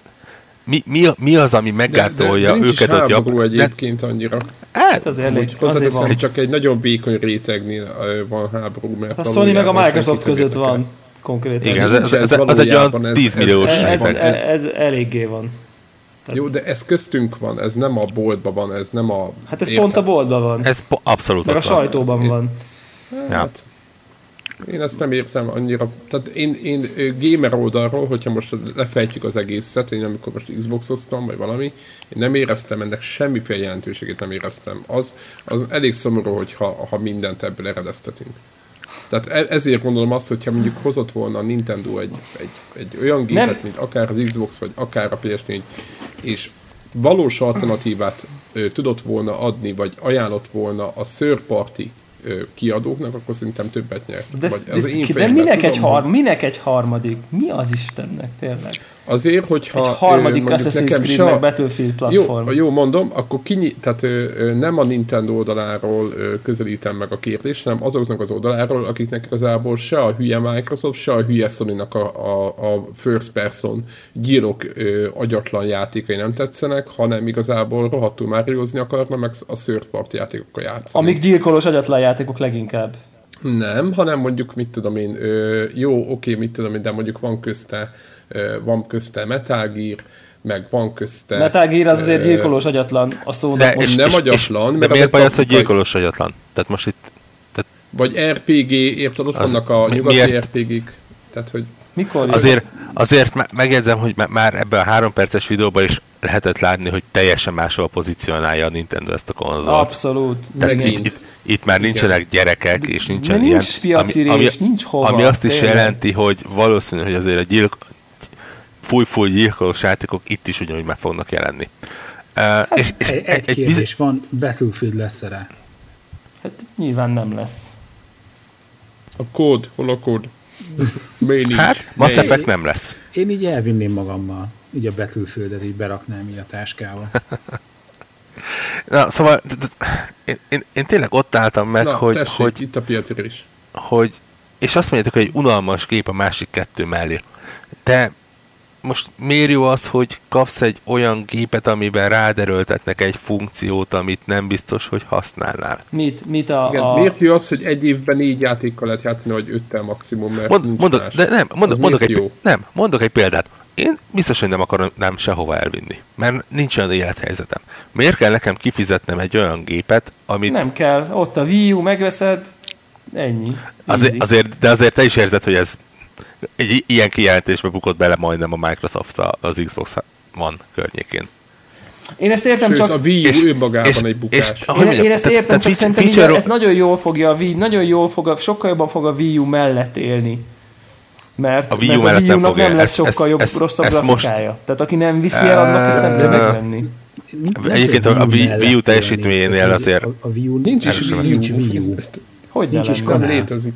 mi, 0.64 0.82
mi, 0.86 1.08
mi 1.18 1.36
az, 1.36 1.54
ami 1.54 1.70
meggátolja 1.70 2.54
nincs 2.54 2.66
is 2.66 2.80
őket 2.80 2.92
ott 2.92 3.10
háború 3.10 3.40
jobb? 3.42 3.50
De, 3.50 3.62
egyébként 3.62 4.02
annyira. 4.02 4.36
hát 4.72 5.06
azért 5.06 5.28
elég, 5.28 5.38
Úgy 5.42 5.46
azért 5.48 5.60
hozzáteszem, 5.60 5.98
van. 5.98 6.06
hogy 6.06 6.16
csak 6.16 6.36
egy 6.36 6.48
nagyon 6.48 6.80
vékony 6.80 7.18
rétegnél 7.20 7.96
van 8.28 8.48
háború, 8.52 8.96
mert 9.00 9.18
A 9.18 9.24
Sony 9.24 9.52
meg 9.52 9.66
a 9.66 9.72
Microsoft 9.72 10.24
között 10.24 10.52
van 10.52 10.86
konkrétan. 11.20 11.72
igen, 11.72 11.84
ez, 11.94 12.02
ez, 12.02 12.12
ez 12.12 12.32
ez, 12.32 12.40
az 12.46 12.58
egy 12.58 12.68
olyan 12.70 12.90
valójában, 12.90 13.06
ez- 13.06 13.12
10 13.14 13.34
milliós 13.34 13.70
ez- 13.70 13.82
ez, 13.82 14.00
ez, 14.02 14.14
ez, 14.14 14.34
ez 14.64 14.64
eléggé 14.64 15.24
van. 15.24 15.50
Tehát, 16.24 16.40
Jó, 16.40 16.48
de 16.48 16.64
ez 16.64 16.84
köztünk 16.84 17.38
van, 17.38 17.60
ez 17.60 17.74
nem 17.74 17.98
a 17.98 18.04
boltban 18.14 18.54
van, 18.54 18.74
ez 18.74 18.90
nem 18.90 19.10
a... 19.10 19.32
hát 19.46 19.60
ez 19.60 19.68
érted? 19.68 19.84
pont 19.84 19.96
a 19.96 20.02
boltban 20.02 20.42
van. 20.42 20.64
Ez 20.64 20.86
po- 20.88 21.00
abszolút 21.02 21.46
meg 21.46 21.56
a 21.56 21.58
van. 21.58 21.68
sajtóban 21.68 22.26
van. 22.26 22.50
Ja. 23.10 23.36
Hát, 23.36 23.64
én 24.70 24.80
ezt 24.80 24.98
nem 24.98 25.12
érzem 25.12 25.48
annyira. 25.48 25.90
Tehát 26.08 26.26
én, 26.26 26.54
én 26.54 26.90
gamer 27.20 27.54
oldalról, 27.54 28.06
hogyha 28.06 28.30
most 28.30 28.56
lefejtjük 28.74 29.24
az 29.24 29.36
egészet, 29.36 29.92
én 29.92 30.04
amikor 30.04 30.32
most 30.32 30.56
Xbox-oztam, 30.58 31.26
vagy 31.26 31.36
valami, 31.36 31.64
én 31.64 32.18
nem 32.18 32.34
éreztem 32.34 32.80
ennek 32.80 33.02
semmiféle 33.02 33.62
jelentőségét, 33.62 34.20
nem 34.20 34.30
éreztem. 34.30 34.84
Az, 34.86 35.14
az 35.44 35.64
elég 35.68 35.94
szomorú, 35.94 36.36
hogyha 36.36 36.86
ha 36.90 36.98
mindent 36.98 37.42
ebből 37.42 37.68
eredeztetünk. 37.68 38.30
Tehát 39.08 39.26
e- 39.26 39.54
ezért 39.54 39.82
gondolom 39.82 40.12
azt, 40.12 40.28
hogyha 40.28 40.50
mondjuk 40.50 40.76
hozott 40.82 41.12
volna 41.12 41.38
a 41.38 41.42
Nintendo 41.42 41.98
egy, 41.98 42.12
egy, 42.38 42.48
egy 42.76 42.98
olyan 43.02 43.26
gépet, 43.26 43.46
Nem. 43.46 43.58
mint 43.62 43.76
akár 43.76 44.10
az 44.10 44.22
Xbox, 44.26 44.58
vagy 44.58 44.70
akár 44.74 45.12
a 45.12 45.18
PS4, 45.18 45.60
és 46.20 46.50
valós 46.94 47.40
alternatívát 47.40 48.26
ö, 48.52 48.68
tudott 48.68 49.00
volna 49.00 49.38
adni, 49.40 49.72
vagy 49.72 49.92
ajánlott 50.00 50.48
volna 50.50 50.92
a 50.94 51.04
ö, 52.24 52.42
kiadóknak, 52.54 53.14
akkor 53.14 53.34
szerintem 53.34 53.70
többet 53.70 54.06
nyert. 54.06 54.38
De, 54.38 54.48
vagy 54.48 54.62
de, 54.64 54.72
de, 54.72 54.80
de 54.80 55.06
fejemben 55.12 55.44
minek, 55.44 55.62
egy 55.62 55.72
tudom, 55.72 55.90
har, 55.90 56.06
minek 56.06 56.42
egy 56.42 56.58
harmadik? 56.58 57.16
Mi 57.28 57.50
az 57.50 57.72
Istennek 57.72 58.30
tényleg? 58.38 58.72
Azért, 59.04 59.46
hogyha... 59.46 59.78
Egy 59.78 59.86
harmadik 59.96 60.50
ö, 60.50 60.54
Assassin's 60.54 60.74
nekem 60.74 61.02
Creed 61.02 61.06
se 61.16 61.22
a- 61.22 61.30
meg 61.30 61.40
Battlefield 61.40 61.92
platform. 61.94 62.46
Jó, 62.46 62.52
jó, 62.52 62.70
mondom, 62.70 63.10
akkor 63.14 63.38
kinyi, 63.42 63.72
tehát 63.80 64.02
ö, 64.02 64.52
nem 64.58 64.78
a 64.78 64.84
Nintendo 64.84 65.32
oldaláról 65.32 66.12
ö, 66.16 66.34
közelítem 66.42 66.96
meg 66.96 67.12
a 67.12 67.18
kérdést, 67.18 67.64
hanem 67.64 67.84
azoknak 67.84 68.20
az 68.20 68.30
oldaláról, 68.30 68.84
akiknek 68.84 69.24
igazából 69.26 69.76
se 69.76 70.00
a 70.00 70.12
hülye 70.12 70.38
Microsoft, 70.38 71.00
se 71.00 71.12
a 71.12 71.22
hülye 71.22 71.48
sony 71.48 71.80
a, 71.80 71.96
a, 71.96 72.46
a 72.46 72.88
first 72.96 73.32
person 73.32 73.84
gyílok 74.12 74.64
ö, 74.74 75.08
agyatlan 75.14 75.64
játékai 75.64 76.16
nem 76.16 76.34
tetszenek, 76.34 76.88
hanem 76.88 77.26
igazából 77.28 77.88
rohadtul 77.88 78.28
Mariozni 78.28 78.78
akarna, 78.78 79.16
meg 79.16 79.30
a 79.46 79.54
third 79.54 79.84
party 79.84 80.14
játékokkal 80.16 80.62
játszani. 80.62 81.04
Amik 81.04 81.18
gyilkolós 81.18 81.66
agyatlan 81.66 82.00
játékok 82.00 82.38
leginkább. 82.38 82.96
Nem, 83.58 83.92
hanem 83.92 84.18
mondjuk, 84.18 84.54
mit 84.54 84.68
tudom 84.68 84.96
én, 84.96 85.16
ö, 85.20 85.64
jó, 85.74 86.10
oké, 86.10 86.34
mit 86.34 86.52
tudom 86.52 86.74
én, 86.74 86.82
de 86.82 86.90
mondjuk 86.90 87.18
van 87.18 87.40
közte, 87.40 87.92
van 88.64 88.86
közte 88.86 89.24
Metal 89.24 89.68
Gear, 89.68 89.96
meg 90.40 90.66
van 90.70 90.94
közte... 90.94 91.38
Metal 91.38 91.66
Gear 91.66 91.86
az 91.86 92.00
azért 92.00 92.22
gyilkolós 92.22 92.64
agyatlan 92.64 93.12
a 93.24 93.32
szónak 93.32 93.58
De, 93.58 93.74
most. 93.74 93.96
nem 93.96 94.08
és, 94.08 94.14
agyatlan, 94.14 94.72
és, 94.72 94.78
de 94.78 94.88
miért 94.88 95.10
baj 95.10 95.24
az, 95.24 95.34
hogy 95.34 95.46
gyilkolós 95.46 95.94
agyatlan? 95.94 96.34
Tehát 96.52 96.70
most 96.70 96.86
itt 96.86 97.10
Vagy 97.90 98.18
RPG, 98.30 98.70
érted, 98.70 99.26
ott 99.26 99.36
Az- 99.36 99.50
vannak 99.52 99.70
a 99.70 99.86
mi- 99.88 99.94
nyugati 99.96 100.14
miért? 100.16 100.34
RPG-k. 100.56 100.92
Tehát, 101.32 101.50
hogy 101.50 101.64
Mikor 101.94 102.20
jön? 102.24 102.30
Azért, 102.32 102.64
azért 102.92 103.34
me- 103.34 103.52
megjegyzem, 103.52 103.98
hogy 103.98 104.14
már 104.28 104.54
ebben 104.54 104.80
a 104.80 104.82
három 104.84 105.12
perces 105.12 105.46
videóban 105.46 105.84
is 105.84 106.00
lehetett 106.20 106.58
látni, 106.58 106.88
hogy 106.90 107.02
teljesen 107.10 107.54
máshol 107.54 107.88
pozícionálja 107.88 108.66
a 108.66 108.68
Nintendo 108.68 109.12
ezt 109.12 109.28
a 109.28 109.32
konzolt. 109.32 109.66
Abszolút. 109.80 110.36
Tehát 110.58 110.74
Igen. 110.74 110.84
megint. 110.84 111.06
itt, 111.06 111.12
itt, 111.12 111.20
itt 111.42 111.64
már 111.64 111.80
nincsenek 111.80 112.26
gyerekek, 112.30 112.84
és 112.84 113.06
nincsen 113.06 113.40
nincs 113.40 113.78
ilyen... 113.82 114.04
piacirés, 114.06 114.58
nincs 114.58 114.82
hova, 114.84 115.06
Ami 115.06 115.22
azt 115.22 115.44
is 115.44 115.52
tényleg. 115.52 115.74
jelenti, 115.74 116.12
hogy 116.12 116.38
valószínű, 116.48 117.02
hogy 117.02 117.14
azért 117.14 117.38
a 117.38 117.42
gyilk, 117.42 117.76
fúj-fúj 118.82 119.30
gyilkolós 119.30 119.82
játékok 119.82 120.22
itt 120.26 120.46
is 120.48 120.60
ugyanúgy 120.60 120.84
meg 120.84 120.98
fognak 120.98 121.32
jelenni. 121.32 121.68
Uh, 122.36 122.78
és, 122.78 122.92
és 122.98 123.08
Egy, 123.08 123.24
egy 123.26 123.54
kérdés 123.54 123.96
van, 123.96 124.26
Battlefield 124.38 124.94
lesz 124.94 125.20
rá? 125.20 125.46
Hát 126.42 126.64
nyilván 126.76 127.10
nem 127.10 127.34
lesz. 127.34 127.72
a 129.16 129.22
kód, 129.32 129.70
hol 129.74 129.90
a 129.90 129.98
kód? 129.98 130.28
Nincs? 131.18 131.54
Hát, 131.54 131.90
Mass? 131.94 132.16
Effect 132.16 132.46
nem 132.46 132.64
lesz. 132.64 132.94
Én 133.12 133.30
így 133.30 133.44
elvinném 133.46 133.92
magammal, 133.92 134.48
így 134.70 134.86
a 134.86 134.92
Battlefieldet 134.92 135.64
így 135.64 135.74
beraknám 135.74 136.28
így 136.28 136.38
a 136.38 136.46
táskába. 136.50 137.10
Na, 138.88 139.10
szóval 139.10 139.42
én, 140.24 140.36
én, 140.48 140.64
én 140.72 140.86
tényleg 140.86 141.12
ott 141.14 141.34
álltam 141.34 141.68
meg, 141.68 141.84
Na, 141.84 141.94
hogy, 141.96 142.14
tessék, 142.14 142.36
hogy, 142.36 142.60
itt 142.60 142.76
a 142.76 142.82
piacirés. 142.82 143.44
hogy, 143.72 144.12
és 144.58 144.76
azt 144.76 144.90
mondjátok, 144.90 145.18
hogy 145.20 145.28
egy 145.28 145.34
unalmas 145.34 145.86
gép 145.86 146.08
a 146.08 146.12
másik 146.12 146.48
kettő 146.50 146.84
mellé. 146.84 147.18
De 147.84 148.12
most 148.82 149.10
miért 149.16 149.50
jó 149.50 149.62
az, 149.62 149.86
hogy 149.86 150.18
kapsz 150.28 150.60
egy 150.60 150.80
olyan 150.84 151.24
gépet, 151.26 151.66
amiben 151.66 152.08
ráderőltetnek 152.08 153.00
egy 153.00 153.16
funkciót, 153.22 153.94
amit 153.94 154.20
nem 154.24 154.48
biztos, 154.48 154.88
hogy 154.88 155.02
használnál? 155.08 155.84
Mit, 155.90 156.26
mit 156.26 156.50
a... 156.50 156.68
Igen, 156.72 156.82
a... 156.82 156.94
miért 156.94 157.20
jó 157.20 157.34
az, 157.34 157.48
hogy 157.48 157.62
egy 157.62 157.84
évben 157.84 158.16
négy 158.16 158.40
játékkal 158.40 158.86
lehet 158.86 159.02
játszani, 159.02 159.32
vagy 159.32 159.50
öttel 159.50 159.82
maximum, 159.82 160.34
mert 160.34 160.48
Mond, 160.48 160.64
nincs 160.64 160.80
mondok, 160.80 161.00
más. 161.00 161.14
de 161.14 161.28
nem, 161.28 161.46
mondok, 161.48 161.70
Az 161.70 161.78
mondok, 161.78 162.02
egy, 162.02 162.10
jó? 162.10 162.30
nem, 162.42 162.64
mondok 162.72 163.02
egy 163.02 163.08
példát. 163.08 163.48
Én 163.74 163.98
biztos, 164.10 164.40
hogy 164.40 164.48
nem 164.48 164.60
akarom 164.60 164.90
nem 164.94 165.16
sehova 165.16 165.56
elvinni, 165.56 165.98
mert 166.14 166.44
nincs 166.48 166.76
olyan 166.76 166.92
élethelyzetem. 166.92 167.62
Miért 167.92 168.16
kell 168.16 168.30
nekem 168.30 168.54
kifizetnem 168.54 169.18
egy 169.18 169.36
olyan 169.36 169.64
gépet, 169.64 170.12
amit 170.26 170.52
Nem 170.52 170.72
kell, 170.72 171.08
ott 171.12 171.36
a 171.36 171.42
Wii 171.42 171.72
U, 171.72 171.80
megveszed, 171.80 172.46
ennyi. 173.14 173.56
Azért, 173.86 174.22
azért, 174.22 174.58
de 174.58 174.70
azért 174.70 174.94
te 174.94 175.04
is 175.04 175.16
érzed, 175.16 175.44
hogy 175.44 175.54
ez 175.54 175.74
egy 176.56 176.84
ilyen 176.86 177.08
kijelentésbe 177.08 177.68
bukott 177.68 177.96
bele 177.96 178.16
majdnem 178.18 178.52
a 178.52 178.68
Microsoft 178.68 179.18
az 179.40 179.62
Xbox 179.64 179.96
One 180.38 180.56
környékén. 180.74 181.22
Én 182.16 182.30
ezt 182.30 182.44
értem, 182.46 182.68
Sőt, 182.68 182.76
csak... 182.78 182.90
a 182.90 182.96
Wii 183.04 183.26
U 183.28 183.46
önmagában 183.48 184.06
egy 184.06 184.16
bukás. 184.16 184.52
ahogy 184.66 184.80
Én, 184.80 184.84
mondjam, 184.86 185.04
én 185.06 185.12
ezt 185.12 185.26
értem, 185.26 185.46
tehát 185.46 185.62
csak 185.62 185.74
szerintem 185.74 186.04
feature- 186.04 186.36
ez 186.36 186.42
nagyon 186.44 186.72
jól 186.72 186.96
fogja 186.96 187.30
a 187.30 187.34
Wii, 187.34 187.52
nagyon 187.54 187.84
jól 187.84 188.08
fog, 188.08 188.28
a, 188.28 188.36
sokkal 188.36 188.70
jobban 188.70 188.88
fog 188.88 189.06
a 189.06 189.10
Wii 189.10 189.38
U 189.38 189.44
mellett 189.44 189.96
élni. 189.96 190.44
Mert 191.34 191.72
A 191.72 191.76
Wii 191.76 191.88
U 191.88 191.90
mert 191.90 192.00
a 192.00 192.04
mellett 192.04 192.20
Wii 192.20 192.28
nem 192.28 192.38
U-nak 192.38 192.50
fogja. 192.50 192.68
nem 192.68 192.76
lesz 192.76 192.94
sokkal 192.94 193.10
ezt- 193.22 193.28
jobb, 193.30 193.40
ezt- 193.40 193.56
rosszabb 193.56 193.84
ezt 193.86 194.02
most- 194.02 194.22
grafikája. 194.24 194.58
Tehát 194.64 194.80
aki 194.80 194.94
nem 194.96 195.20
viszi 195.20 195.46
el, 195.46 195.58
annak 195.58 195.88
ezt 195.90 196.00
nem 196.00 196.16
kell 196.18 196.28
megvenni. 196.28 196.88
Nem 197.42 197.70
Egyébként 197.70 198.06
a 198.06 198.26
Wii- 198.30 198.74
U 198.74 198.80
teljesítményénél 198.80 199.70
azért- 199.70 200.04
A, 200.04 200.28
Wii 200.34 200.48
U 200.48 200.58
Nincs 200.62 200.86
is 200.86 201.00
Wii 201.10 201.20
nincs 201.20 201.50
U. 201.50 201.94
Hogy 202.48 202.68
Nincs 202.68 202.88
is? 202.88 202.96
Nem 203.02 203.06
kanál. 203.06 203.28
létezik. 203.28 203.74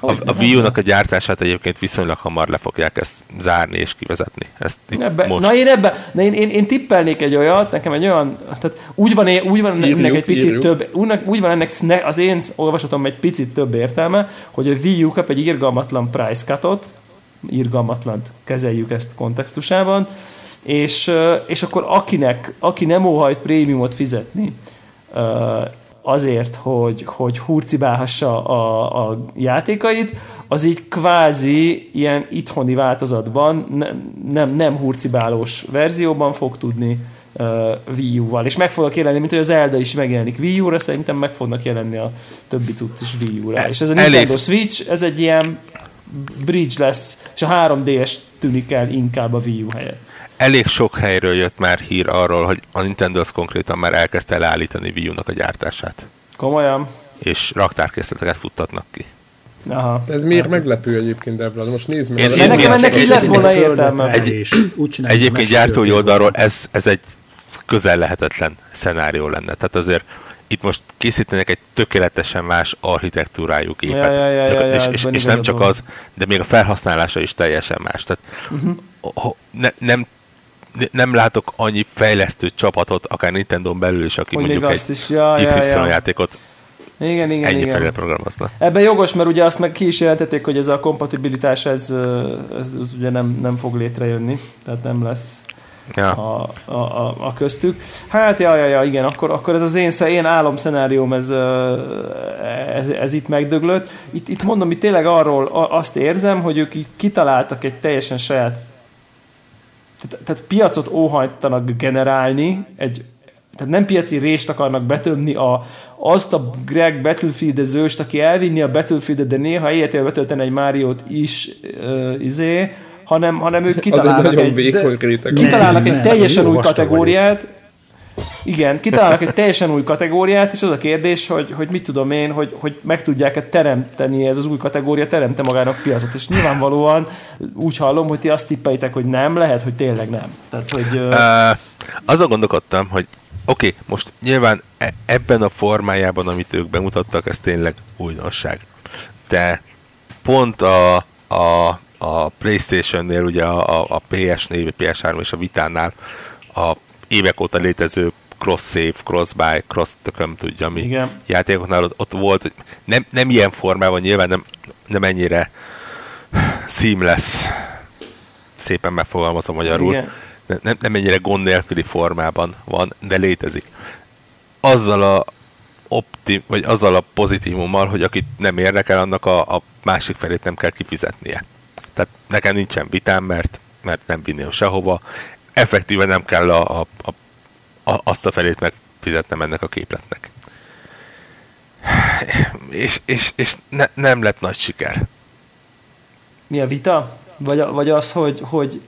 A, 0.00 0.10
a 0.10 0.34
Wii? 0.38 0.54
U-nak 0.54 0.76
a 0.76 0.80
gyártását 0.80 1.40
egyébként 1.40 1.78
viszonylag 1.78 2.18
hamar 2.18 2.48
le 2.48 2.58
fogják 2.58 2.98
ezt 2.98 3.14
zárni 3.38 3.78
és 3.78 3.94
kivezetni. 3.98 4.46
Ezt 4.58 4.78
Ebbe, 4.98 5.26
most. 5.26 5.42
Na 5.42 5.54
én 5.54 5.66
ebbe, 5.66 6.10
na 6.12 6.22
én, 6.22 6.32
én, 6.32 6.50
én 6.50 6.66
tippelnék 6.66 7.22
egy 7.22 7.36
olyat, 7.36 7.70
nekem 7.72 7.92
egy 7.92 8.02
olyan, 8.02 8.38
tehát 8.60 8.90
úgy 8.94 9.14
van, 9.14 9.28
úgy 9.44 9.60
van 9.60 9.76
Írjuk, 9.76 9.98
ennek 9.98 10.14
egy 10.14 10.24
picit 10.24 10.44
írjuk. 10.44 10.62
több, 10.62 10.88
úgy, 11.24 11.40
van 11.40 11.50
ennek 11.50 11.72
az 12.04 12.18
én 12.18 12.42
olvasatom 12.54 13.06
egy 13.06 13.18
picit 13.18 13.54
több 13.54 13.74
értelme, 13.74 14.30
hogy 14.50 14.68
a 14.68 14.74
Wii 14.82 15.04
U 15.04 15.10
kap 15.10 15.30
egy 15.30 15.46
irgalmatlan 15.46 16.10
price 16.10 16.44
cutot, 16.44 16.86
irgalmatlant 17.48 18.30
kezeljük 18.44 18.90
ezt 18.90 19.14
kontextusában, 19.14 20.06
és, 20.62 21.12
és 21.46 21.62
akkor 21.62 21.84
akinek, 21.88 22.52
aki 22.58 22.84
nem 22.84 23.04
óhajt 23.04 23.38
prémiumot 23.38 23.94
fizetni, 23.94 24.52
azért, 26.08 26.56
hogy, 26.56 27.02
hogy 27.06 27.38
hurcibálhassa 27.38 28.44
a, 28.44 29.08
a 29.08 29.18
játékait, 29.36 30.14
az 30.48 30.64
így 30.64 30.88
kvázi 30.88 31.90
ilyen 31.94 32.26
itthoni 32.30 32.74
változatban, 32.74 33.66
ne, 33.74 33.86
nem, 34.32 34.54
nem 34.54 34.76
hurcibálós 34.76 35.64
verzióban 35.72 36.32
fog 36.32 36.56
tudni 36.58 36.98
uh, 37.32 37.46
Wii 37.96 38.18
U-val. 38.18 38.44
És 38.46 38.56
meg 38.56 38.70
fognak 38.70 38.96
jelenni, 38.96 39.18
mint 39.18 39.30
hogy 39.30 39.38
az 39.38 39.46
Zelda 39.46 39.76
is 39.76 39.94
megjelenik 39.94 40.38
Wii 40.38 40.60
U-ra, 40.60 40.78
szerintem 40.78 41.16
meg 41.16 41.30
fognak 41.30 41.64
jelenni 41.64 41.96
a 41.96 42.12
többi 42.48 42.72
cucc 42.72 43.00
is 43.00 43.16
Wii 43.22 43.40
U-ra. 43.44 43.56
E- 43.56 43.68
És 43.68 43.80
ez 43.80 43.90
a 43.90 43.92
elég- 43.92 44.10
Nintendo 44.10 44.36
Switch, 44.36 44.90
ez 44.90 45.02
egy 45.02 45.20
ilyen 45.20 45.58
bridge 46.44 46.84
lesz, 46.84 47.22
és 47.34 47.42
a 47.42 47.48
3DS 47.48 48.12
tűnik 48.38 48.72
el 48.72 48.90
inkább 48.90 49.32
a 49.34 49.40
Wii 49.44 49.62
U 49.62 49.68
helyett. 49.76 50.14
Elég 50.36 50.66
sok 50.66 50.98
helyről 50.98 51.34
jött 51.34 51.58
már 51.58 51.78
hír 51.78 52.08
arról, 52.08 52.44
hogy 52.44 52.60
a 52.72 52.82
Nintendo 52.82 53.20
az 53.20 53.30
konkrétan 53.30 53.78
már 53.78 53.94
elkezdte 53.94 54.38
leállítani 54.38 54.92
Wii 54.96 55.08
U-nak 55.08 55.28
a 55.28 55.32
gyártását. 55.32 56.06
Komolyan? 56.36 56.88
És 57.18 57.52
raktárkészleteket 57.54 58.36
futtatnak 58.36 58.84
ki. 58.92 59.04
Aha. 59.68 60.04
Ez 60.08 60.24
miért 60.24 60.48
meglepő 60.48 60.98
egyébként, 60.98 61.36
Devlad? 61.36 61.70
Most 61.70 61.88
nézd 61.88 62.10
meg. 62.10 62.18
Én- 62.18 62.30
én- 62.30 62.48
nekem 62.48 62.72
ennek 62.72 62.98
így 62.98 63.08
lett 63.08 63.24
volna 63.24 63.52
értelme. 63.52 64.08
Egy- 64.10 64.48
Egyébként 65.02 65.48
gyártói 65.48 65.92
oldalról 65.92 66.30
ez, 66.32 66.64
ez 66.70 66.86
egy 66.86 67.00
közel 67.66 67.96
lehetetlen 67.96 68.56
szenárió 68.72 69.28
lenne. 69.28 69.54
Tehát 69.54 69.74
azért 69.74 70.04
itt 70.46 70.62
most 70.62 70.80
készítenek 70.98 71.50
egy 71.50 71.58
tökéletesen 71.74 72.44
más 72.44 72.76
architektúrájú 72.80 73.74
gépet. 73.78 74.02
Ja, 74.04 74.10
ja, 74.12 74.30
ja, 74.30 74.46
ja, 74.46 74.66
ja, 74.66 74.74
és, 74.74 74.84
és, 74.90 75.06
és 75.10 75.24
nem 75.24 75.42
csak 75.42 75.60
az, 75.60 75.82
de 76.14 76.26
még 76.26 76.40
a 76.40 76.44
felhasználása 76.44 77.20
is 77.20 77.34
teljesen 77.34 77.78
más. 77.82 78.04
Tehát 78.04 78.22
uh-huh. 78.50 79.34
ne, 79.50 79.68
nem, 79.78 79.98
ne- 79.98 80.06
nem 80.90 81.14
látok 81.14 81.52
annyi 81.56 81.86
fejlesztő 81.92 82.50
csapatot, 82.54 83.06
akár 83.06 83.32
Nintendo-n 83.32 83.78
belül 83.78 84.04
is, 84.04 84.18
aki 84.18 84.34
Hogy 84.34 84.44
mondjuk 84.44 84.70
azt 84.70 84.90
egy 84.90 84.96
is, 84.96 85.08
ja, 85.08 85.38
ja, 85.40 85.64
ja. 85.64 85.86
játékot 85.86 86.38
Igen, 87.00 87.30
igen, 87.30 87.48
ennyi 87.48 87.60
igen. 87.60 87.72
felére 87.72 87.90
programozna. 87.90 88.50
Ebben 88.58 88.82
jogos, 88.82 89.14
mert 89.14 89.28
ugye 89.28 89.44
azt 89.44 89.58
meg 89.58 89.72
ki 89.72 89.86
is 89.86 90.00
jelentették, 90.00 90.44
hogy 90.44 90.56
ez 90.56 90.68
a 90.68 90.80
kompatibilitás, 90.80 91.66
ez, 91.66 91.94
ez, 92.58 92.74
ez 92.80 92.92
ugye 92.96 93.10
nem, 93.10 93.38
nem 93.42 93.56
fog 93.56 93.76
létrejönni, 93.76 94.40
tehát 94.64 94.82
nem 94.82 95.02
lesz 95.02 95.40
Ja. 95.94 96.10
a, 96.10 96.50
a, 96.64 96.74
a, 96.74 97.14
a 97.18 97.32
köztük. 97.32 97.80
Hát, 98.08 98.40
ja, 98.40 98.56
ja, 98.56 98.64
ja, 98.64 98.82
igen, 98.82 99.04
akkor, 99.04 99.30
akkor 99.30 99.54
ez 99.54 99.62
az 99.62 99.74
én, 99.74 99.90
én 100.08 100.24
álomszenárióm, 100.24 101.12
ez, 101.12 101.30
ö, 101.30 101.74
ez, 102.74 102.88
ez 102.88 103.12
itt 103.12 103.28
megdöglött. 103.28 103.88
Itt, 104.10 104.28
itt 104.28 104.42
mondom, 104.42 104.70
itt 104.70 104.80
tényleg 104.80 105.06
arról 105.06 105.46
azt 105.70 105.96
érzem, 105.96 106.42
hogy 106.42 106.58
ők 106.58 106.74
így 106.74 106.86
kitaláltak 106.96 107.64
egy 107.64 107.74
teljesen 107.74 108.18
saját 108.18 108.58
tehát, 110.00 110.24
tehát 110.24 110.42
piacot 110.42 110.88
óhajtanak 110.88 111.70
generálni, 111.70 112.66
egy, 112.76 113.04
tehát 113.56 113.72
nem 113.72 113.86
piaci 113.86 114.18
rést 114.18 114.48
akarnak 114.48 114.82
betömni 114.82 115.34
a, 115.34 115.66
azt 115.96 116.32
a 116.32 116.50
Greg 116.66 117.00
Battlefield-ezőst, 117.00 118.00
aki 118.00 118.20
elvinni 118.20 118.62
a 118.62 118.70
Battlefield-et, 118.70 119.26
de 119.26 119.36
néha 119.36 119.72
életével 119.72 120.04
betölteni 120.04 120.42
egy 120.42 120.50
Máriót 120.50 121.04
is 121.08 121.48
uh, 121.84 122.14
izé, 122.18 122.72
hanem, 123.04 123.38
hanem 123.38 123.64
ők 123.64 123.76
egy 123.76 123.82
kitalálnak 123.82 124.36
egy. 124.36 124.72
Nem, 125.22 125.34
kitalálnak 125.34 125.88
egy 125.88 126.02
teljesen 126.02 126.46
új 126.46 126.56
kategóriát, 126.56 127.46
igen, 128.46 128.80
kitalálnak 128.80 129.22
egy 129.22 129.34
teljesen 129.34 129.70
új 129.70 129.82
kategóriát, 129.82 130.52
és 130.52 130.62
az 130.62 130.70
a 130.70 130.78
kérdés, 130.78 131.26
hogy, 131.26 131.52
hogy 131.56 131.68
mit 131.68 131.82
tudom 131.82 132.10
én, 132.10 132.32
hogy, 132.32 132.56
hogy 132.58 132.78
meg 132.82 133.02
tudják-e 133.02 133.42
teremteni 133.42 134.26
ez 134.26 134.36
az 134.36 134.46
új 134.46 134.56
kategória, 134.56 135.06
teremte 135.06 135.42
magának 135.42 135.82
piacot. 135.82 136.14
És 136.14 136.28
nyilvánvalóan 136.28 137.06
úgy 137.54 137.76
hallom, 137.76 138.08
hogy 138.08 138.18
ti 138.18 138.28
azt 138.28 138.46
tippelitek, 138.46 138.92
hogy 138.92 139.04
nem, 139.04 139.36
lehet, 139.36 139.62
hogy 139.62 139.74
tényleg 139.74 140.10
nem. 140.10 140.34
Tehát, 140.50 140.70
hogy... 140.70 140.96
Uh, 140.96 141.58
azon 142.04 142.28
gondolkodtam, 142.28 142.88
hogy 142.88 143.06
oké, 143.44 143.66
okay, 143.66 143.78
most 143.86 144.12
nyilván 144.22 144.62
e- 144.78 144.94
ebben 145.06 145.42
a 145.42 145.48
formájában, 145.48 146.28
amit 146.28 146.54
ők 146.54 146.68
bemutattak, 146.68 147.28
ez 147.28 147.38
tényleg 147.38 147.74
újdonság. 147.96 148.60
De 149.28 149.62
pont 150.22 150.62
a, 150.62 150.96
a, 151.28 151.80
a 151.98 152.28
Playstation-nél, 152.38 153.24
ugye 153.24 153.44
a, 153.44 153.82
a 153.96 154.00
PS4, 154.10 154.72
PS3 154.78 155.20
és 155.20 155.32
a 155.32 155.36
Vitánál 155.36 155.92
a 156.54 156.72
évek 157.08 157.40
óta 157.40 157.58
létező 157.58 158.12
cross-save, 158.38 158.92
cross-buy, 159.04 159.64
cross 159.68 159.90
tököm 160.02 160.36
tudja 160.36 160.68
mi 160.68 160.80
Igen. 160.80 161.20
játékoknál 161.26 161.84
ott, 161.84 161.94
ott 161.96 162.12
volt, 162.12 162.42
hogy 162.42 162.52
nem, 162.84 163.06
nem 163.10 163.30
ilyen 163.30 163.50
formában, 163.50 164.00
nyilván 164.00 164.28
nem, 164.28 164.44
nem 164.86 165.04
ennyire 165.04 165.50
seamless, 166.68 167.44
szépen 168.56 168.92
megfogalmazom 168.92 169.56
magyarul, 169.56 169.92
Igen. 169.92 170.12
ne- 170.46 170.58
nem, 170.62 170.76
nem 170.80 170.94
ennyire 170.94 171.16
gond 171.16 171.44
nélküli 171.44 171.82
formában 171.82 172.54
van, 172.64 172.94
de 173.00 173.16
létezik. 173.16 173.64
Azzal 174.60 175.02
a 175.02 175.24
optim, 175.88 176.42
vagy 176.46 176.64
azzal 176.64 176.94
a 176.94 177.04
pozitívummal, 177.14 177.86
hogy 177.86 178.02
akit 178.02 178.24
nem 178.38 178.58
érdekel, 178.58 178.98
annak 178.98 179.26
a, 179.26 179.54
a 179.54 179.62
másik 179.82 180.16
felét 180.16 180.44
nem 180.44 180.54
kell 180.54 180.70
kifizetnie. 180.70 181.44
Tehát 181.94 182.10
nekem 182.28 182.54
nincsen 182.54 182.86
vitám, 182.90 183.24
mert, 183.24 183.60
mert 183.82 184.00
nem 184.06 184.22
vinném 184.22 184.50
sehova. 184.50 185.00
Effektíve 185.52 186.04
nem 186.04 186.24
kell 186.24 186.50
a, 186.50 186.80
a, 186.80 186.86
a, 187.02 187.10
azt 188.04 188.26
a 188.26 188.32
felét 188.32 188.60
megfizetnem 188.60 189.42
ennek 189.42 189.62
a 189.62 189.68
képletnek. 189.68 190.30
És, 192.70 193.00
és, 193.04 193.32
és 193.34 193.54
ne, 193.68 193.86
nem 193.94 194.22
lett 194.22 194.40
nagy 194.40 194.56
siker. 194.56 195.06
Mi 196.46 196.60
a 196.60 196.66
vita? 196.66 197.18
Vagy, 197.36 197.58
vagy 197.58 197.90
az, 197.90 198.12
hogy, 198.12 198.40
hogy 198.42 198.80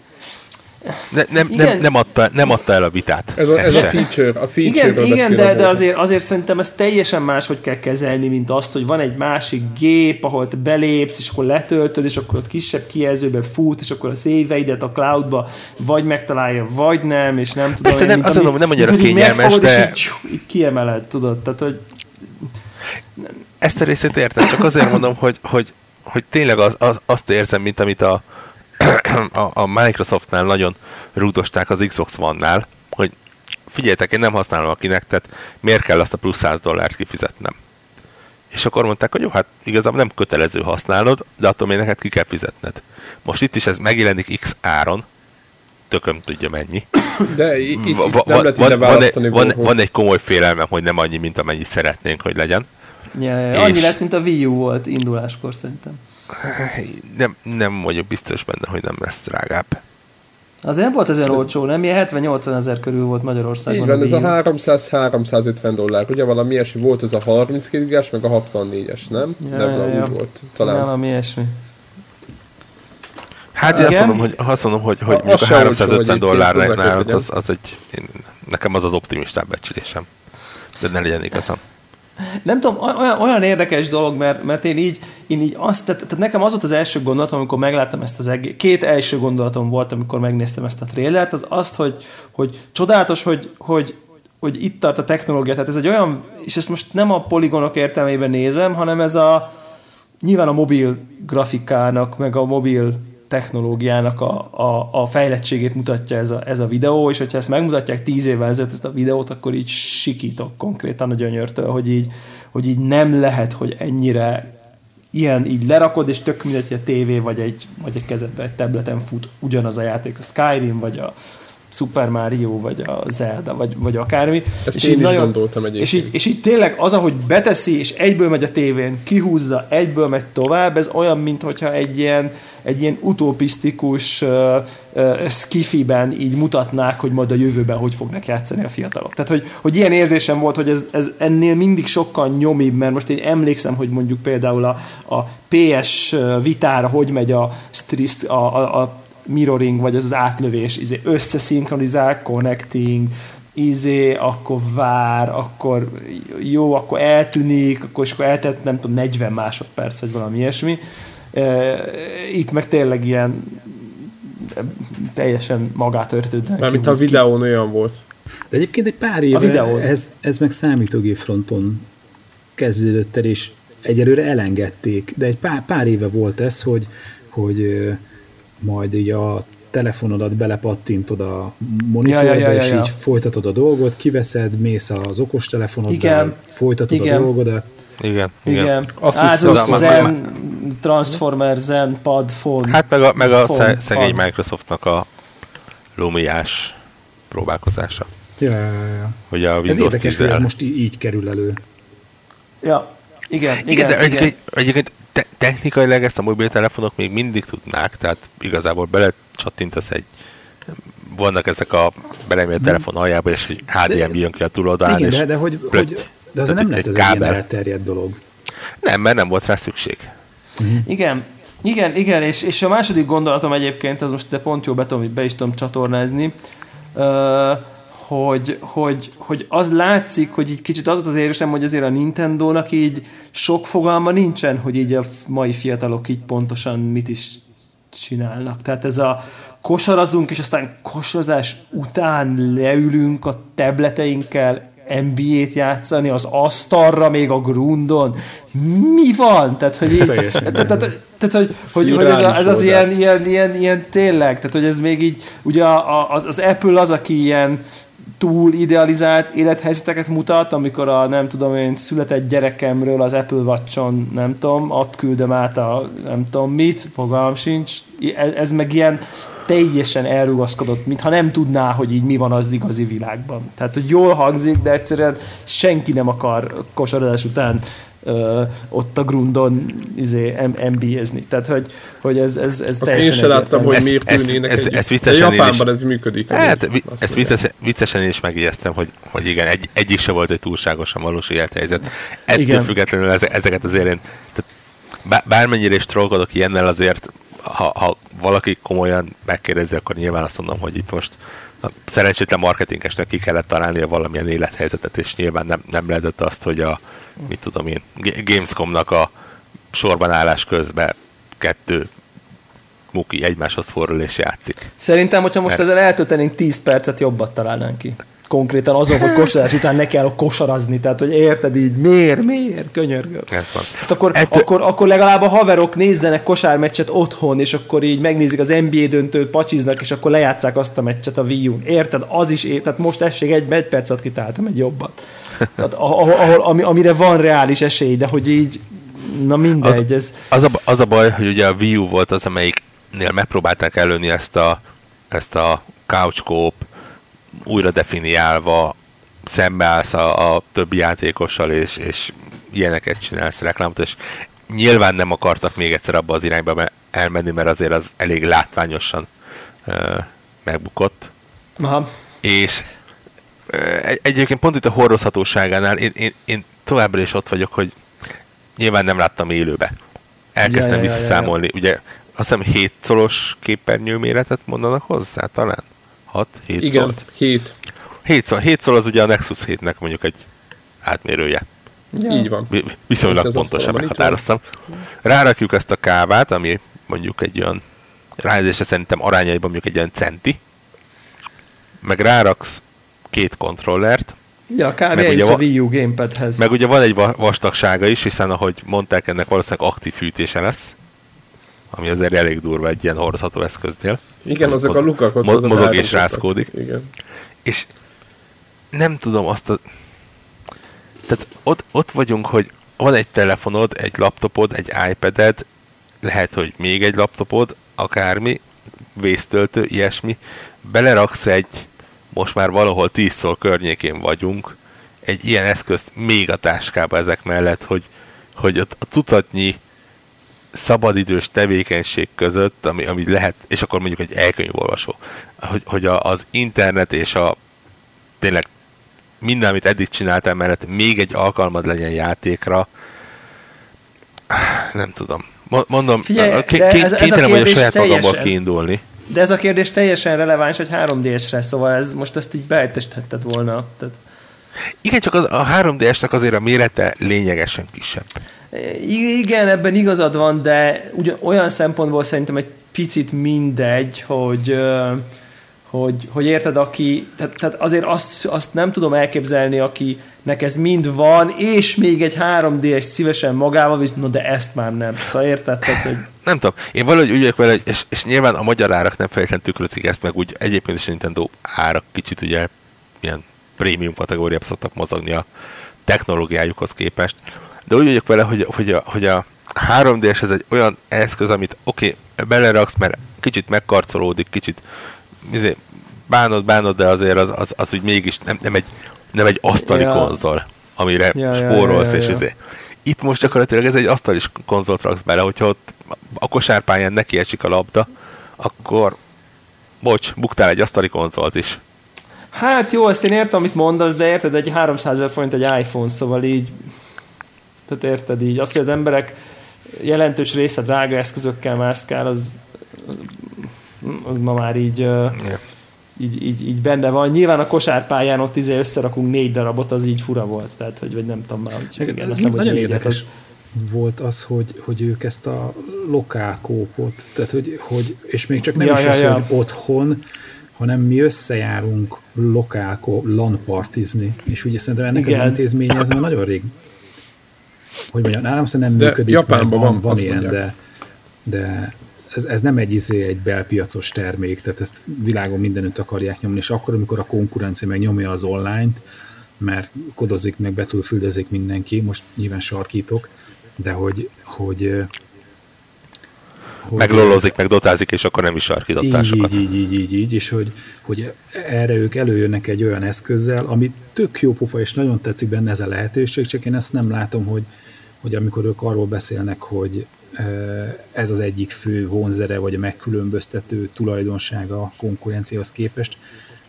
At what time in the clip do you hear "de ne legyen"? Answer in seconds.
80.80-81.24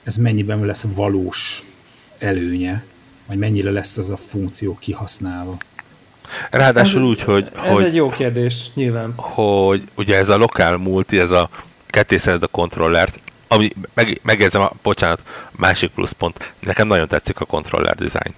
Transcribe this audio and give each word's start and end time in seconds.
ez 0.03 0.15
mennyiben 0.15 0.65
lesz 0.65 0.85
valós 0.95 1.63
előnye, 2.17 2.83
vagy 3.27 3.37
mennyire 3.37 3.71
lesz 3.71 3.97
ez 3.97 4.09
a 4.09 4.17
funkció 4.17 4.77
kihasználva. 4.79 5.57
Ráadásul 6.51 7.01
ez, 7.01 7.07
úgy, 7.07 7.21
hogy... 7.21 7.51
Ez 7.63 7.71
hogy, 7.71 7.83
egy 7.83 7.95
jó 7.95 8.09
kérdés, 8.09 8.69
nyilván. 8.73 9.13
Hogy 9.15 9.83
ugye 9.95 10.17
ez 10.17 10.29
a 10.29 10.37
lokál 10.37 10.77
multi, 10.77 11.19
ez 11.19 11.31
a 11.31 11.49
kettészed 11.87 12.43
a 12.43 12.47
kontrollert, 12.47 13.19
ami, 13.47 13.69
meg, 13.93 14.19
megjegyzem, 14.23 14.61
a, 14.61 14.71
bocsánat, 14.81 15.21
másik 15.51 15.89
pluszpont, 15.89 16.53
nekem 16.59 16.87
nagyon 16.87 17.07
tetszik 17.07 17.39
a 17.39 17.45
kontroller 17.45 17.95
design. 17.95 18.33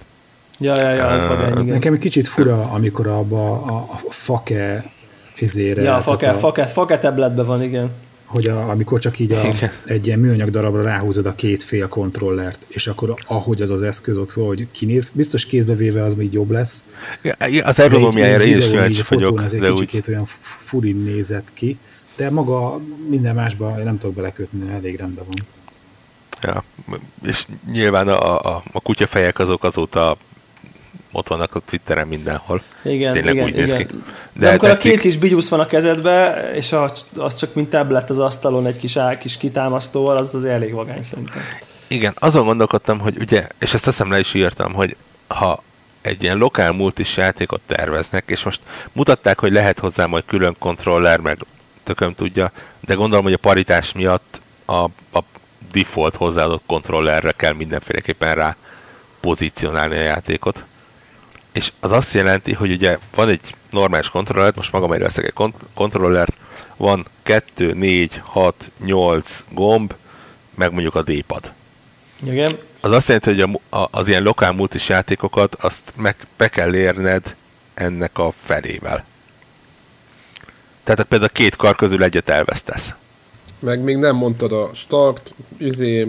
Ja, 0.58 0.80
ja, 0.80 0.90
ja, 0.90 1.06
az 1.06 1.22
uh, 1.22 1.48
igen. 1.48 1.64
Nekem 1.64 1.92
egy 1.92 1.98
kicsit 1.98 2.28
fura, 2.28 2.70
amikor 2.72 3.06
abba 3.06 3.52
a, 3.52 3.86
a 3.90 4.10
fake 4.10 4.92
izére... 5.38 5.82
Ja, 5.82 5.96
a 5.96 6.00
fake, 6.00 6.30
a... 6.30 6.34
fake, 6.34 6.66
fake 6.66 6.98
tabletben 6.98 7.46
van, 7.46 7.62
igen. 7.62 7.90
Hogy 8.24 8.46
a, 8.46 8.68
amikor 8.68 8.98
csak 8.98 9.18
így 9.18 9.32
a, 9.32 9.40
egy 9.84 10.06
ilyen 10.06 10.18
műanyag 10.18 10.50
darabra 10.50 10.82
ráhúzod 10.82 11.26
a 11.26 11.34
két 11.34 11.62
fél 11.62 11.88
kontrollert, 11.88 12.64
és 12.68 12.86
akkor 12.86 13.14
ahogy 13.26 13.62
az 13.62 13.70
az 13.70 13.82
eszköz 13.82 14.16
ott 14.16 14.32
hogy 14.32 14.66
kinéz, 14.70 15.10
biztos 15.12 15.46
kézbe 15.46 15.74
véve 15.74 16.04
az 16.04 16.14
még 16.14 16.32
jobb 16.32 16.50
lesz. 16.50 16.84
Ja, 17.22 17.64
az 17.64 17.78
ergonomiájára 17.78 18.44
én 18.44 18.56
is 18.56 18.68
kíváncsi 18.68 19.02
vagyok. 19.08 19.42
Ez 19.42 19.52
egy 19.52 19.60
kicsikét 19.60 20.08
úgy... 20.08 20.14
olyan 20.14 20.26
furin 20.40 20.96
nézett 20.96 21.48
ki, 21.54 21.78
de 22.16 22.30
maga 22.30 22.80
minden 23.08 23.34
másban 23.34 23.82
nem 23.82 23.98
tudok 23.98 24.14
belekötni, 24.14 24.72
elég 24.72 24.96
rendben 24.96 25.24
van. 25.26 25.46
Ja, 26.42 26.64
és 27.26 27.46
nyilván 27.72 28.08
a, 28.08 28.38
a, 28.38 28.62
a 28.72 28.80
kutyafejek 28.80 29.38
azok 29.38 29.64
azóta 29.64 30.16
ott 31.12 31.28
vannak 31.28 31.54
a 31.54 31.58
Twitteren 31.58 32.06
mindenhol. 32.06 32.62
Igen, 32.82 33.12
Tényleg 33.12 33.34
igen, 33.34 33.44
úgy 33.44 33.52
igen. 33.52 33.64
Néz 33.64 33.76
ki. 33.76 33.84
De, 33.84 33.92
De 34.32 34.48
amikor 34.48 34.68
tetszik... 34.68 34.90
a 34.90 34.92
két 34.92 35.00
kis 35.00 35.16
bigyusz 35.16 35.48
van 35.48 35.60
a 35.60 35.66
kezedbe, 35.66 36.50
és 36.54 36.72
a, 36.72 36.92
az 37.16 37.34
csak 37.34 37.54
mint 37.54 37.70
tablet 37.70 38.10
az 38.10 38.18
asztalon 38.18 38.66
egy 38.66 38.76
kis, 38.76 38.98
kis 39.18 39.36
kitámasztóval, 39.36 40.16
az 40.16 40.34
az 40.34 40.44
elég 40.44 40.72
vagány 40.72 41.02
szerintem. 41.02 41.42
Igen, 41.88 42.14
azon 42.18 42.44
gondolkodtam, 42.44 42.98
hogy 42.98 43.16
ugye, 43.20 43.46
és 43.58 43.74
ezt 43.74 43.84
teszem 43.84 44.10
le 44.10 44.18
is 44.18 44.34
írtam, 44.34 44.72
hogy 44.72 44.96
ha 45.26 45.62
egy 46.00 46.22
ilyen 46.22 46.36
lokál 46.36 46.72
multis 46.72 47.16
játékot 47.16 47.60
terveznek, 47.66 48.24
és 48.26 48.42
most 48.42 48.60
mutatták, 48.92 49.38
hogy 49.38 49.52
lehet 49.52 49.78
hozzá 49.78 50.06
majd 50.06 50.24
külön 50.26 50.56
kontroller, 50.58 51.20
meg 51.20 51.38
tököm 51.84 52.14
tudja, 52.14 52.52
de 52.80 52.94
gondolom, 52.94 53.24
hogy 53.24 53.32
a 53.32 53.38
paritás 53.38 53.92
miatt 53.92 54.40
a, 54.64 54.82
a 55.12 55.22
default 55.72 56.16
hozzáadott 56.16 56.62
kontrollerre 56.66 57.32
kell 57.32 57.52
mindenféleképpen 57.52 58.34
rá 58.34 58.56
pozícionálni 59.20 59.96
a 59.96 60.00
játékot. 60.00 60.64
És 61.52 61.72
az 61.80 61.92
azt 61.92 62.12
jelenti, 62.14 62.52
hogy 62.52 62.70
ugye 62.72 62.98
van 63.14 63.28
egy 63.28 63.54
normális 63.70 64.08
kontroller, 64.08 64.52
most 64.56 64.72
magam 64.72 64.90
veszek 64.90 65.24
egy 65.24 65.32
kont- 65.32 65.64
kontrollert, 65.74 66.36
van 66.76 67.06
2, 67.22 67.72
4, 67.72 68.20
6, 68.24 68.70
8 68.84 69.44
gomb, 69.48 69.94
meg 70.54 70.72
mondjuk 70.72 70.94
a 70.94 71.02
D-pad. 71.02 71.52
Igen. 72.24 72.58
Az 72.80 72.92
azt 72.92 73.06
jelenti, 73.06 73.30
hogy 73.30 73.40
a, 73.70 73.76
a, 73.78 73.88
az 73.90 74.08
ilyen 74.08 74.22
lokál 74.22 74.52
multis 74.52 74.88
játékokat 74.88 75.54
azt 75.54 75.82
meg 75.96 76.16
be 76.36 76.48
kell 76.48 76.74
érned 76.74 77.36
ennek 77.74 78.18
a 78.18 78.32
felével. 78.44 79.04
Tehát 80.84 81.02
például 81.02 81.30
a 81.30 81.32
két 81.32 81.56
kar 81.56 81.76
közül 81.76 82.02
egyet 82.02 82.28
elvesztesz. 82.28 82.92
Meg 83.58 83.80
még 83.80 83.96
nem 83.96 84.16
mondtad 84.16 84.52
a 84.52 84.70
start, 84.74 85.34
izé, 85.56 86.08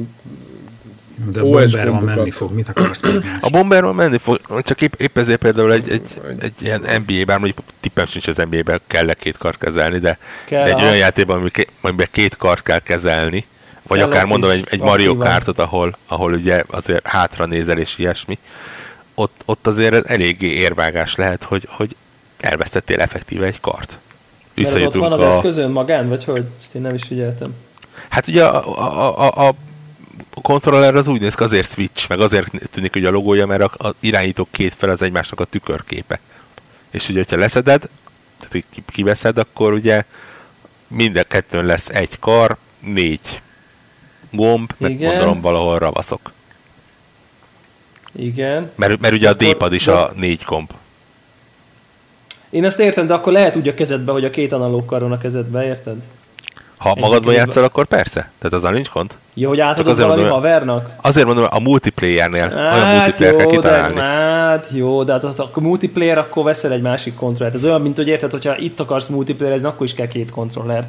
De 1.15 1.39
a 1.39 1.43
bomberban 1.43 2.03
menni 2.03 2.31
fog, 2.31 2.51
mit 2.51 2.69
akarsz 2.69 3.01
még 3.01 3.23
A 3.41 3.49
bomberban 3.49 3.95
menni 3.95 4.17
fog, 4.17 4.39
csak 4.63 4.81
épp, 4.81 4.93
épp 4.97 5.17
ezért 5.17 5.39
például 5.39 5.73
egy, 5.73 5.91
egy, 5.91 6.21
egy 6.39 6.53
ilyen 6.61 6.81
NBA, 6.81 7.25
bár 7.25 7.39
mondjuk 7.39 7.57
tippem 7.79 8.05
sincs 8.05 8.27
az 8.27 8.37
NBA-ben 8.49 8.81
kell 8.87 9.09
-e 9.09 9.13
két 9.13 9.37
kart 9.37 9.57
kezelni, 9.57 9.99
de, 9.99 10.17
kell, 10.45 10.65
de 10.65 10.75
egy 10.75 10.81
olyan 10.81 10.97
játékban, 10.97 11.51
amiben 11.81 12.07
két 12.11 12.37
kart 12.37 12.63
kell 12.63 12.79
kezelni, 12.79 13.45
vagy 13.87 13.99
kell 13.99 14.07
akár 14.07 14.25
mondom 14.25 14.49
egy, 14.49 14.67
egy 14.69 14.79
Mario 14.79 15.17
Kartot, 15.17 15.59
ahol, 15.59 15.95
ahol 16.07 16.33
ugye 16.33 16.63
azért 16.67 17.07
hátra 17.07 17.45
nézel 17.45 17.77
és 17.77 17.97
ilyesmi, 17.97 18.37
ott, 19.15 19.41
ott 19.45 19.67
azért 19.67 20.09
eléggé 20.09 20.47
érvágás 20.47 21.15
lehet, 21.15 21.43
hogy, 21.43 21.67
hogy 21.71 21.95
elvesztettél 22.39 22.99
effektíve 22.99 23.45
egy 23.45 23.59
kart. 23.59 23.97
Mert 24.55 24.73
az 24.73 24.81
ott 24.81 24.93
van 24.93 25.11
az 25.11 25.21
a... 25.21 25.27
eszközön 25.27 25.71
magán, 25.71 26.09
vagy 26.09 26.23
hogy? 26.23 26.45
Ezt 26.61 26.75
én 26.75 26.81
nem 26.81 26.93
is 26.93 27.03
figyeltem. 27.03 27.53
Hát 28.09 28.27
ugye 28.27 28.43
a, 28.43 28.77
a, 28.77 29.19
a, 29.19 29.47
a 29.47 29.53
kontroller 30.41 30.95
az 30.95 31.07
úgy 31.07 31.21
néz 31.21 31.35
ki, 31.35 31.43
azért 31.43 31.71
switch, 31.71 32.09
meg 32.09 32.19
azért 32.19 32.69
tűnik, 32.71 32.93
hogy 32.93 33.05
a 33.05 33.11
logója, 33.11 33.45
mert 33.45 33.61
a, 33.61 33.87
a 33.87 33.93
irányítók 33.99 34.47
két 34.51 34.73
fel 34.73 34.89
az 34.89 35.01
egymásnak 35.01 35.39
a 35.39 35.45
tükörképe. 35.45 36.19
És 36.91 37.09
ugye, 37.09 37.17
hogyha 37.17 37.37
leszeded, 37.37 37.89
tehát 38.39 38.65
kiveszed, 38.85 39.37
akkor 39.37 39.73
ugye 39.73 40.03
minden 40.87 41.25
kettőn 41.27 41.65
lesz 41.65 41.89
egy 41.89 42.19
kar, 42.19 42.57
négy 42.79 43.41
gomb, 44.31 44.73
meg 44.77 44.99
gondolom 44.99 45.41
valahol 45.41 45.79
ravaszok. 45.79 46.31
Igen. 48.15 48.71
Mert, 48.75 48.99
mert 48.99 49.13
ugye 49.13 49.29
a 49.29 49.33
D-pad 49.33 49.73
is 49.73 49.87
a 49.87 50.11
négy 50.15 50.43
gomb. 50.45 50.69
Én 52.49 52.65
ezt 52.65 52.79
értem, 52.79 53.07
de 53.07 53.13
akkor 53.13 53.33
lehet 53.33 53.55
úgy 53.55 53.67
a 53.67 53.73
kezedbe, 53.73 54.11
hogy 54.11 54.25
a 54.25 54.29
két 54.29 54.51
analóg 54.51 54.85
karon 54.85 55.11
a 55.11 55.17
kezedbe, 55.17 55.65
érted? 55.65 56.03
Ha 56.83 56.95
magadban 56.99 57.33
játszol, 57.33 57.63
akkor 57.63 57.85
persze. 57.85 58.31
Tehát 58.39 58.53
az 58.53 58.63
a 58.63 58.69
nincs 58.69 58.89
gond. 58.89 59.11
Jó, 59.33 59.49
hogy 59.49 59.59
átadod 59.59 59.95
valami 59.95 60.13
mondom, 60.13 60.33
havernak? 60.33 60.89
Azért 61.01 61.25
mondom, 61.25 61.45
a 61.49 61.59
multiplayernél 61.59 62.49
hát 62.49 62.73
olyan 62.73 62.95
multiplayer 62.95 63.33
jó, 63.33 63.39
kell 63.39 63.47
kitalálni. 63.47 63.93
De, 63.93 64.01
hát 64.01 64.69
jó, 64.71 65.03
de 65.03 65.11
hát 65.11 65.23
az, 65.23 65.39
akkor 65.39 65.63
multiplayer, 65.63 66.17
akkor 66.17 66.43
veszel 66.43 66.71
egy 66.71 66.81
másik 66.81 67.15
kontrollert. 67.15 67.55
Ez 67.55 67.65
olyan, 67.65 67.81
mint 67.81 67.97
hogy 67.97 68.07
érted, 68.07 68.31
hogyha 68.31 68.57
itt 68.57 68.79
akarsz 68.79 69.07
multiplayerezni, 69.07 69.67
akkor 69.67 69.85
is 69.85 69.93
kell 69.93 70.07
két 70.07 70.31
kontroller. 70.31 70.87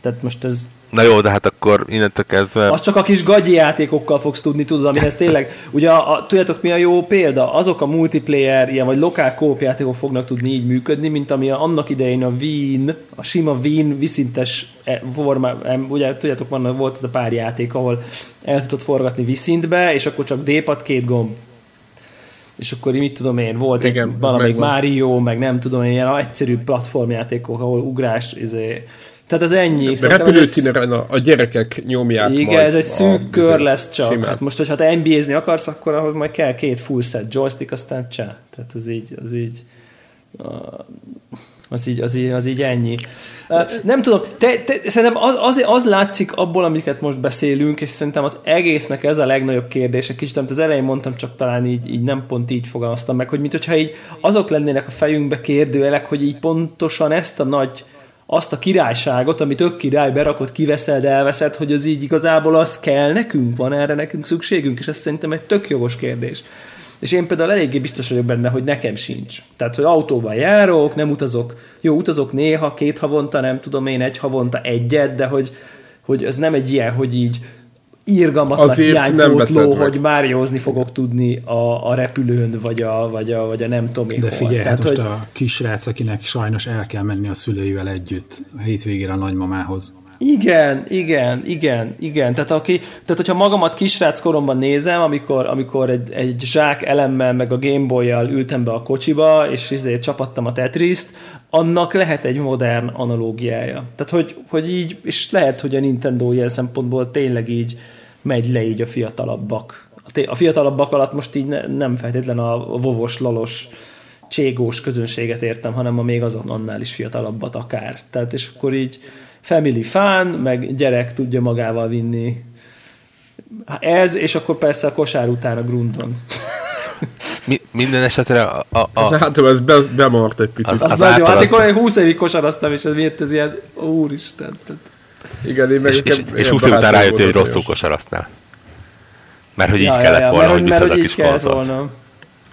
Tehát 0.00 0.22
most 0.22 0.44
ez 0.44 0.68
Na 0.92 1.02
jó, 1.02 1.20
de 1.20 1.30
hát 1.30 1.46
akkor 1.46 1.84
innentől 1.88 2.24
kezdve... 2.24 2.70
Az 2.70 2.80
csak 2.80 2.96
a 2.96 3.02
kis 3.02 3.24
gagyi 3.24 3.52
játékokkal 3.52 4.18
fogsz 4.18 4.40
tudni, 4.40 4.64
tudod, 4.64 4.86
amihez 4.86 5.16
tényleg... 5.16 5.50
Ugye, 5.70 5.90
a, 5.90 6.12
a, 6.12 6.26
tudjátok 6.26 6.62
mi 6.62 6.70
a 6.70 6.76
jó 6.76 7.06
példa? 7.06 7.52
Azok 7.52 7.80
a 7.80 7.86
multiplayer, 7.86 8.68
ilyen 8.68 8.86
vagy 8.86 8.98
lokál 8.98 9.34
kóp 9.34 9.60
játékok 9.60 9.94
fognak 9.94 10.24
tudni 10.24 10.50
így 10.50 10.66
működni, 10.66 11.08
mint 11.08 11.30
ami 11.30 11.50
a, 11.50 11.62
annak 11.62 11.90
idején 11.90 12.22
a 12.24 12.32
Wien, 12.40 12.96
a 13.14 13.22
sima 13.22 13.52
Wien 13.52 13.98
viszintes 13.98 14.72
e, 14.84 15.02
forma, 15.14 15.52
ugye 15.88 16.16
tudjátok, 16.16 16.48
van, 16.48 16.76
volt 16.76 16.96
ez 16.96 17.04
a 17.04 17.08
pár 17.08 17.32
játék, 17.32 17.74
ahol 17.74 18.02
el 18.44 18.60
tudod 18.66 18.80
forgatni 18.80 19.24
viszintbe, 19.24 19.94
és 19.94 20.06
akkor 20.06 20.24
csak 20.24 20.42
D-pad, 20.42 20.82
két 20.82 21.04
gomb 21.04 21.36
és 22.58 22.72
akkor 22.72 22.92
mit 22.92 23.14
tudom 23.14 23.38
én, 23.38 23.58
volt 23.58 23.84
Igen, 23.84 24.08
egy 24.08 24.18
valamelyik 24.20 24.56
Mario, 24.56 25.18
meg 25.18 25.38
nem 25.38 25.60
tudom 25.60 25.82
én, 25.82 25.90
ilyen 25.90 26.16
egyszerű 26.16 26.58
platformjátékok, 26.58 27.60
ahol 27.60 27.80
ugrás, 27.80 28.32
izé, 28.32 28.84
tehát 29.32 29.46
az 29.46 29.52
ennyi. 29.52 29.96
Repülőtíneren 30.00 30.92
a, 30.92 31.04
a 31.08 31.18
gyerekek 31.18 31.82
nyomják 31.86 32.30
Igen, 32.30 32.64
ez 32.64 32.74
egy 32.74 32.84
szűk 32.84 33.30
kör 33.30 33.58
lesz 33.58 33.90
csak. 33.90 34.24
Hát 34.24 34.40
most, 34.40 34.56
hogyha 34.56 34.74
te 34.74 34.94
NBA-zni 34.94 35.32
akarsz, 35.32 35.66
akkor 35.66 35.94
ahhoz 35.94 36.14
majd 36.14 36.30
kell 36.30 36.54
két 36.54 36.80
full 36.80 37.00
set 37.00 37.34
joystick, 37.34 37.72
aztán 37.72 38.08
csá. 38.08 38.36
Tehát 38.56 38.70
az 38.74 38.88
így, 38.88 39.14
az 39.24 39.34
így, 39.34 39.62
az 41.68 41.86
így, 41.86 42.00
az 42.00 42.14
így, 42.14 42.30
az 42.30 42.46
így 42.46 42.62
ennyi. 42.62 42.96
Nem 43.82 44.02
tudom, 44.02 44.20
te, 44.38 44.58
te, 44.64 44.80
szerintem 44.84 45.22
az, 45.22 45.34
az, 45.40 45.64
az 45.66 45.84
látszik 45.84 46.32
abból, 46.32 46.64
amiket 46.64 47.00
most 47.00 47.20
beszélünk, 47.20 47.80
és 47.80 47.88
szerintem 47.88 48.24
az 48.24 48.38
egésznek 48.42 49.04
ez 49.04 49.18
a 49.18 49.26
legnagyobb 49.26 49.68
kérdés. 49.68 50.08
Egy 50.08 50.16
kicsit, 50.16 50.36
amit 50.36 50.50
az 50.50 50.58
elején 50.58 50.82
mondtam, 50.82 51.16
csak 51.16 51.36
talán 51.36 51.66
így, 51.66 51.90
így 51.90 52.02
nem 52.02 52.24
pont 52.28 52.50
így 52.50 52.66
fogalmaztam 52.66 53.16
meg, 53.16 53.28
hogy 53.28 53.40
mint 53.40 53.52
hogyha 53.52 53.76
így 53.76 53.94
azok 54.20 54.50
lennének 54.50 54.86
a 54.86 54.90
fejünkbe 54.90 55.40
kérdőjelek, 55.40 56.06
hogy 56.06 56.22
így 56.22 56.36
pontosan 56.36 57.12
ezt 57.12 57.40
a 57.40 57.44
nagy 57.44 57.84
azt 58.34 58.52
a 58.52 58.58
királyságot, 58.58 59.40
amit 59.40 59.56
tök 59.56 59.76
király 59.76 60.10
berakott, 60.10 60.52
kiveszed, 60.52 61.04
elveszed, 61.04 61.54
hogy 61.54 61.72
az 61.72 61.84
így 61.84 62.02
igazából 62.02 62.54
az 62.54 62.80
kell 62.80 63.12
nekünk, 63.12 63.56
van 63.56 63.72
erre 63.72 63.94
nekünk 63.94 64.26
szükségünk, 64.26 64.78
és 64.78 64.88
ez 64.88 64.96
szerintem 64.96 65.32
egy 65.32 65.40
tök 65.40 65.68
jogos 65.68 65.96
kérdés. 65.96 66.42
És 66.98 67.12
én 67.12 67.26
például 67.26 67.50
eléggé 67.50 67.78
biztos 67.78 68.08
vagyok 68.08 68.24
benne, 68.24 68.48
hogy 68.48 68.64
nekem 68.64 68.94
sincs. 68.94 69.38
Tehát, 69.56 69.74
hogy 69.74 69.84
autóval 69.84 70.34
járok, 70.34 70.94
nem 70.94 71.10
utazok, 71.10 71.56
jó, 71.80 71.96
utazok 71.96 72.32
néha, 72.32 72.74
két 72.74 72.98
havonta, 72.98 73.40
nem 73.40 73.60
tudom 73.60 73.86
én, 73.86 74.00
egy 74.00 74.18
havonta 74.18 74.60
egyet, 74.60 75.14
de 75.14 75.26
hogy, 75.26 75.52
hogy 76.00 76.24
ez 76.24 76.36
nem 76.36 76.54
egy 76.54 76.72
ilyen, 76.72 76.92
hogy 76.92 77.14
így 77.14 77.38
írgalmatlan 78.04 78.70
hiánypótló, 78.74 79.74
hogy 79.74 80.00
Máriózni 80.00 80.58
fogok 80.58 80.92
tudni 80.92 81.42
a, 81.44 81.88
a 81.88 81.94
repülőn, 81.94 82.58
vagy 82.62 82.82
a, 82.82 83.08
vagy 83.10 83.32
a, 83.32 83.46
vagy 83.46 83.62
a 83.62 83.68
nem 83.68 83.92
tudom 83.92 84.10
én 84.10 84.20
De 84.20 84.30
figyelj, 84.30 84.54
hol. 84.54 84.64
Tehát, 84.64 84.82
most 84.82 84.96
hogy... 84.96 85.06
a 85.06 85.26
kisrác, 85.32 85.86
akinek 85.86 86.24
sajnos 86.24 86.66
el 86.66 86.86
kell 86.86 87.02
menni 87.02 87.28
a 87.28 87.34
szüleivel 87.34 87.88
együtt 87.88 88.42
a 88.56 88.60
hétvégére 88.60 89.12
a 89.12 89.16
nagymamához. 89.16 90.00
Igen, 90.24 90.82
igen, 90.88 91.42
igen, 91.44 91.94
igen. 91.98 92.34
Tehát, 92.34 92.50
aki, 92.50 92.78
tehát 92.78 93.16
hogyha 93.16 93.34
magamat 93.34 93.74
kisrác 93.74 94.20
koromban 94.20 94.58
nézem, 94.58 95.00
amikor, 95.00 95.46
amikor 95.46 95.90
egy, 95.90 96.12
egy 96.12 96.40
zsák 96.40 96.82
elemmel 96.82 97.32
meg 97.32 97.52
a 97.52 97.58
Gameboy-jal 97.58 98.28
ültem 98.28 98.64
be 98.64 98.72
a 98.72 98.82
kocsiba, 98.82 99.50
és 99.50 99.70
izé 99.70 99.98
csapattam 99.98 100.46
a 100.46 100.52
Tetriszt, 100.52 101.16
annak 101.54 101.92
lehet 101.92 102.24
egy 102.24 102.36
modern 102.36 102.86
analógiája. 102.86 103.84
Tehát, 103.96 104.10
hogy, 104.10 104.36
hogy 104.48 104.70
így, 104.70 104.98
és 105.02 105.30
lehet, 105.30 105.60
hogy 105.60 105.74
a 105.74 105.80
Nintendo 105.80 106.32
ilyen 106.32 106.48
szempontból 106.48 107.10
tényleg 107.10 107.48
így 107.48 107.78
megy 108.22 108.48
le 108.48 108.62
így 108.64 108.80
a 108.80 108.86
fiatalabbak. 108.86 109.88
A 110.26 110.34
fiatalabbak 110.34 110.92
alatt 110.92 111.12
most 111.12 111.34
így 111.34 111.46
ne, 111.46 111.66
nem 111.66 111.96
feltétlen 111.96 112.38
a 112.38 112.66
vovos, 112.66 113.18
lalos, 113.18 113.68
cségós 114.28 114.80
közönséget 114.80 115.42
értem, 115.42 115.72
hanem 115.72 115.98
a 115.98 116.02
még 116.02 116.22
azon 116.22 116.48
annál 116.48 116.80
is 116.80 116.94
fiatalabbat 116.94 117.54
akár. 117.54 118.00
Tehát 118.10 118.32
és 118.32 118.50
akkor 118.56 118.74
így 118.74 119.00
family 119.40 119.82
fun, 119.82 120.26
meg 120.26 120.74
gyerek 120.74 121.12
tudja 121.12 121.40
magával 121.40 121.88
vinni 121.88 122.44
ez, 123.80 124.14
és 124.14 124.34
akkor 124.34 124.58
persze 124.58 124.86
a 124.86 124.92
kosár 124.92 125.28
után 125.28 125.58
a 125.58 125.62
grundon. 125.62 126.16
Mi, 127.46 127.60
minden 127.70 128.02
esetre 128.02 128.42
a... 128.42 128.66
a, 128.70 128.88
a 128.92 129.18
hát 129.18 129.38
ez 129.38 129.60
be, 129.60 129.74
bemart 129.96 130.40
egy 130.40 130.48
picit. 130.48 130.72
Az, 130.72 130.82
az, 130.82 130.90
az 130.90 130.98
nagyon, 130.98 131.26
hát 131.26 131.42
akkor 131.42 131.72
20 131.72 131.96
évig 131.96 132.16
kosaraztam, 132.16 132.72
és 132.72 132.84
ez 132.84 132.94
miért 132.94 133.20
ez 133.20 133.32
ilyen, 133.32 133.58
úristen. 133.74 134.58
Tehát. 134.66 134.82
Igen, 135.44 135.72
én 135.72 135.80
meg 135.80 135.92
és, 135.92 136.00
és, 136.04 136.22
és 136.34 136.48
20 136.48 136.64
év 136.64 136.72
után 136.72 136.92
rájöttél, 136.92 137.24
hogy 137.24 137.34
rosszul 137.34 137.62
kosaraztál. 137.62 138.28
Mert 139.54 139.70
hogy 139.70 139.82
ja, 139.82 139.94
így 139.94 140.00
kellett 140.00 140.20
ja, 140.20 140.30
volna, 140.30 140.52
mert, 140.52 140.52
hogy 140.52 140.62
visszad 140.62 140.90
a 140.90 140.94
kis 140.94 141.14
konzolt. 141.14 141.90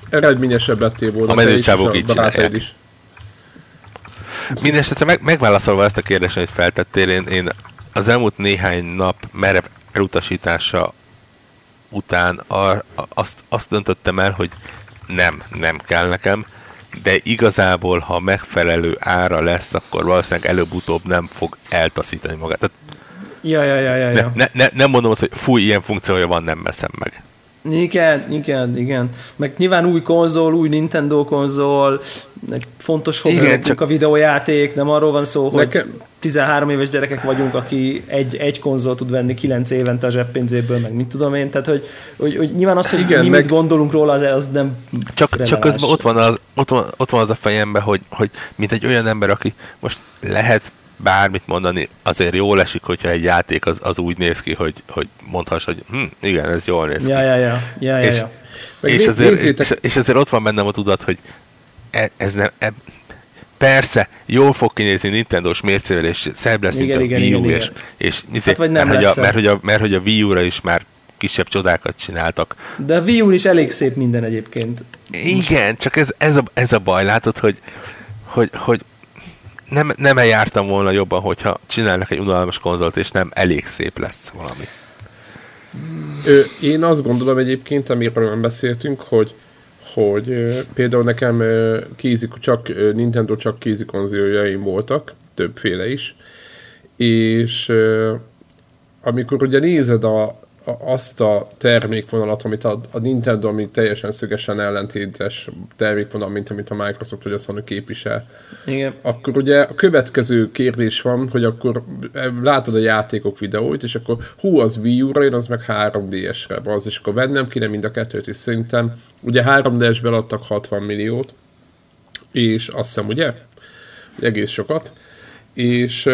Eredményesebb 0.10 0.82
lettél 0.82 1.12
volna. 1.12 1.32
A 1.32 1.36
menőcsávok 1.36 1.98
így 1.98 2.06
csinálják. 2.06 2.54
Is. 2.54 2.74
Mindenesetre 4.62 5.06
meg, 5.06 5.22
megválaszolva 5.22 5.84
ezt 5.84 5.98
a 5.98 6.02
kérdést, 6.02 6.38
amit 6.38 6.50
feltettél, 6.50 7.10
én, 7.10 7.24
én 7.24 7.50
az 7.94 8.08
elmúlt 8.08 8.38
néhány 8.38 8.86
nap 8.86 9.16
merev 9.32 9.64
elutasítása 9.92 10.94
után 11.90 12.38
a, 12.38 12.84
azt, 13.14 13.44
azt 13.50 13.70
döntöttem 13.70 14.20
el, 14.20 14.32
hogy 14.32 14.50
nem, 15.08 15.44
nem 15.54 15.78
kell 15.78 16.08
nekem, 16.08 16.46
de 17.04 17.16
igazából, 17.24 18.00
ha 18.00 18.20
megfelelő 18.20 18.98
ára 19.00 19.42
lesz, 19.42 19.74
akkor 19.74 20.06
valószínűleg 20.06 20.50
előbb-utóbb 20.50 21.02
nem 21.06 21.26
fog 21.26 21.58
eltaszítani 21.70 22.36
magát. 22.36 22.60
Tehát 22.60 22.76
ja, 23.42 23.64
ja, 23.64 23.76
ja, 23.76 23.96
ja, 23.96 24.10
ja. 24.10 24.32
Ne, 24.36 24.46
ne, 24.52 24.68
nem 24.74 24.90
mondom 24.90 25.12
azt, 25.12 25.20
hogy 25.20 25.32
fúj, 25.34 25.62
ilyen 25.62 25.82
funkciója 25.82 26.28
van, 26.28 26.44
nem 26.44 26.64
veszem 26.64 26.92
meg. 27.00 27.24
Igen, 27.62 28.32
igen, 28.32 28.78
igen. 28.78 29.10
Meg 29.36 29.54
nyilván 29.58 29.86
új 29.86 30.02
konzol, 30.02 30.54
új 30.54 30.70
Nintendo 30.70 31.24
konzol, 31.24 32.02
fontos 32.78 33.22
hogy 33.22 33.62
csak 33.62 33.82
a 33.82 33.86
videójáték, 33.86 34.76
nem 34.76 34.90
arról 34.90 35.12
van 35.12 35.26
szó, 35.26 35.50
hogy 35.50 35.64
Nekem... 35.66 36.02
13 36.20 36.70
éves 36.70 36.90
gyerekek 36.90 37.24
vagyunk, 37.24 37.54
aki 37.54 38.04
egy, 38.06 38.36
egy 38.36 38.60
konzol 38.60 38.96
tud 38.96 39.10
venni 39.10 39.34
9 39.34 39.72
évente 39.72 40.08
a 40.08 40.10
zseppénzéből, 40.10 40.80
meg 40.80 40.94
mit 40.94 41.08
tudom 41.08 41.36
én, 41.36 41.50
tehát 41.50 41.68
hogy, 41.68 41.88
hogy, 42.18 42.38
hogy 42.38 42.56
nyilván 42.56 42.78
az, 42.78 42.90
hogy 42.90 43.00
Igen, 43.00 43.24
mi 43.24 43.30
meg... 43.30 43.42
mit 43.42 43.50
gondolunk 43.50 43.92
róla, 43.92 44.14
az, 44.14 44.22
az 44.22 44.48
nem 44.48 44.78
Csak, 45.14 45.44
csak 45.44 45.60
közben 45.60 45.90
ott 45.90 46.02
van, 46.02 46.18
az, 46.18 46.40
ott, 46.56 46.70
van, 46.70 46.86
ott 46.98 47.10
van 47.10 47.22
az 47.22 47.30
a 47.30 47.36
fejemben, 47.36 47.82
hogy, 47.82 48.02
hogy 48.10 48.30
mint 48.56 48.72
egy 48.72 48.86
olyan 48.86 49.08
ember, 49.08 49.30
aki 49.30 49.54
most 49.80 50.00
lehet 50.20 50.72
bármit 51.04 51.42
mondani, 51.46 51.88
azért 52.04 52.36
jól 52.36 52.62
esik, 52.62 52.84
hogyha 52.84 53.10
egy 53.10 53.24
játék 53.24 53.66
az, 53.66 53.78
az 53.82 53.98
úgy 53.98 54.18
néz 54.18 54.42
ki, 54.42 54.54
hogy, 54.54 54.74
hogy 54.88 55.08
mondhass, 55.24 55.66
hogy 55.66 55.84
hm, 55.90 56.04
igen, 56.22 56.50
ez 56.50 56.66
jól 56.66 56.88
néz 56.88 57.06
ki. 57.06 57.10
Ja, 57.10 57.22
ja, 57.22 57.36
ja. 57.36 57.62
ja, 57.80 57.98
ja, 57.98 58.08
és, 58.08 58.16
ja. 58.16 58.30
és, 58.82 59.08
azért, 59.08 59.60
és, 59.60 59.74
és 59.82 59.96
azért 59.96 60.18
ott 60.18 60.30
van 60.30 60.44
bennem 60.44 60.68
a 60.68 60.72
tudat, 60.72 61.04
hogy 61.04 61.18
e, 61.92 62.10
ez 62.18 62.34
nem, 62.34 62.50
e, 62.58 62.72
persze, 63.58 64.10
jól 64.26 64.54
fog 64.54 64.74
kinézni 64.74 65.10
Nintendo-s 65.10 65.62
mércével, 65.62 66.06
és 66.06 66.30
szebb 66.36 66.64
lesz, 66.64 66.76
Igen, 66.76 66.88
mint 66.88 67.00
a 67.00 67.04
igen, 67.04 67.22
Wii 67.22 67.34
U, 67.34 67.44
igen, 67.44 67.56
és, 67.56 67.64
igen. 67.64 67.76
és 67.98 68.24
izé, 68.34 68.50
Hát 68.50 68.58
vagy 68.58 68.72
nem 68.72 68.88
mert, 68.88 69.04
hogy 69.04 69.18
a, 69.18 69.22
mert, 69.22 69.34
hogy 69.34 69.46
a, 69.46 69.60
mert 69.62 69.80
hogy 69.80 69.94
a 69.94 70.00
Wii 70.00 70.24
U-ra 70.24 70.42
is 70.42 70.62
már 70.62 70.86
kisebb 71.18 71.48
csodákat 71.48 71.96
csináltak. 71.98 72.56
De 72.78 72.98
a 72.98 73.02
Wii 73.02 73.22
U-n 73.22 73.34
is 73.34 73.46
elég 73.46 73.72
szép 73.72 73.96
minden 73.96 74.24
egyébként. 74.24 74.84
Igen, 75.12 75.78
csak 75.78 75.96
ez, 75.96 76.08
ez, 76.18 76.38
a, 76.38 76.44
ez 76.54 76.74
a 76.74 76.80
baj, 76.80 77.04
látod, 77.04 77.38
hogy, 77.38 77.58
hogy, 78.24 78.50
hogy 78.54 78.82
nem, 79.70 79.92
nem 79.98 80.18
eljártam 80.18 80.68
volna 80.68 80.92
jobban, 80.92 81.22
hogyha 81.22 81.60
csinálnak 81.68 82.12
egy 82.12 82.20
unalmas 82.20 82.60
konzolt, 82.60 82.98
és 82.98 83.12
nem 83.12 83.30
elég 83.34 83.66
szép 83.66 83.98
lesz 83.98 84.30
valami. 84.30 84.64
Ö, 86.26 86.40
én 86.62 86.84
azt 86.84 87.04
gondolom 87.04 87.38
egyébként, 87.38 87.90
amiről 87.90 88.30
nem 88.30 88.42
beszéltünk, 88.42 89.02
hogy 89.02 89.34
hogy 89.94 90.26
például 90.74 91.04
nekem 91.04 91.40
ö, 91.40 91.80
kézi, 91.96 92.28
csak 92.40 92.68
Nintendo 92.94 93.36
csak 93.36 93.60
kézi 93.60 93.86
konzoljaim 93.86 94.62
voltak, 94.62 95.14
többféle 95.34 95.92
is, 95.92 96.16
és 96.96 97.72
amikor 99.02 99.44
ugye 99.44 99.60
nézed 99.60 100.04
a, 100.04 100.40
azt 100.80 101.22
a 101.22 101.50
termékvonalat, 101.58 102.44
amit 102.44 102.64
a, 102.64 102.82
a 102.92 103.00
Nintendo, 103.00 103.48
ami 103.48 103.70
teljesen 103.70 104.12
szögesen 104.12 104.60
ellentétes 104.60 105.50
termékvonal, 105.76 106.30
mint 106.30 106.50
amit 106.50 106.70
a 106.70 106.76
Microsoft 106.76 107.24
vagy 107.24 107.34
a 107.34 107.38
Sony 107.38 107.64
képvisel, 107.64 108.28
Igen. 108.66 108.94
akkor 109.02 109.38
ugye 109.38 109.62
a 109.62 109.76
következő 109.76 110.52
kérdés 110.52 111.02
van, 111.02 111.30
hogy 111.30 111.44
akkor 111.44 111.84
eh, 112.14 112.26
látod 112.42 112.76
a 112.76 112.80
játékok 112.80 113.40
videóit, 113.40 113.84
és 113.84 113.96
akkor 113.96 114.18
hú, 114.40 114.60
az 114.60 114.78
Wii 114.78 115.02
U-ra 115.02 115.24
jön, 115.24 115.34
az 115.34 115.48
meg 115.48 115.64
3DS-re, 115.68 116.74
az, 116.74 116.86
és 116.86 116.98
akkor 116.98 117.14
vennem 117.14 117.48
kéne 117.48 117.68
mind 117.68 117.84
a 117.84 117.92
kettőt, 117.92 118.28
és 118.28 118.36
szerintem 118.36 118.94
ugye 119.20 119.44
3DS-ben 119.46 120.14
adtak 120.14 120.44
60 120.44 120.82
milliót, 120.82 121.34
és 122.32 122.68
azt 122.68 122.88
hiszem, 122.88 123.08
ugye? 123.08 123.34
Egész 124.22 124.50
sokat. 124.50 124.92
És, 125.54 126.10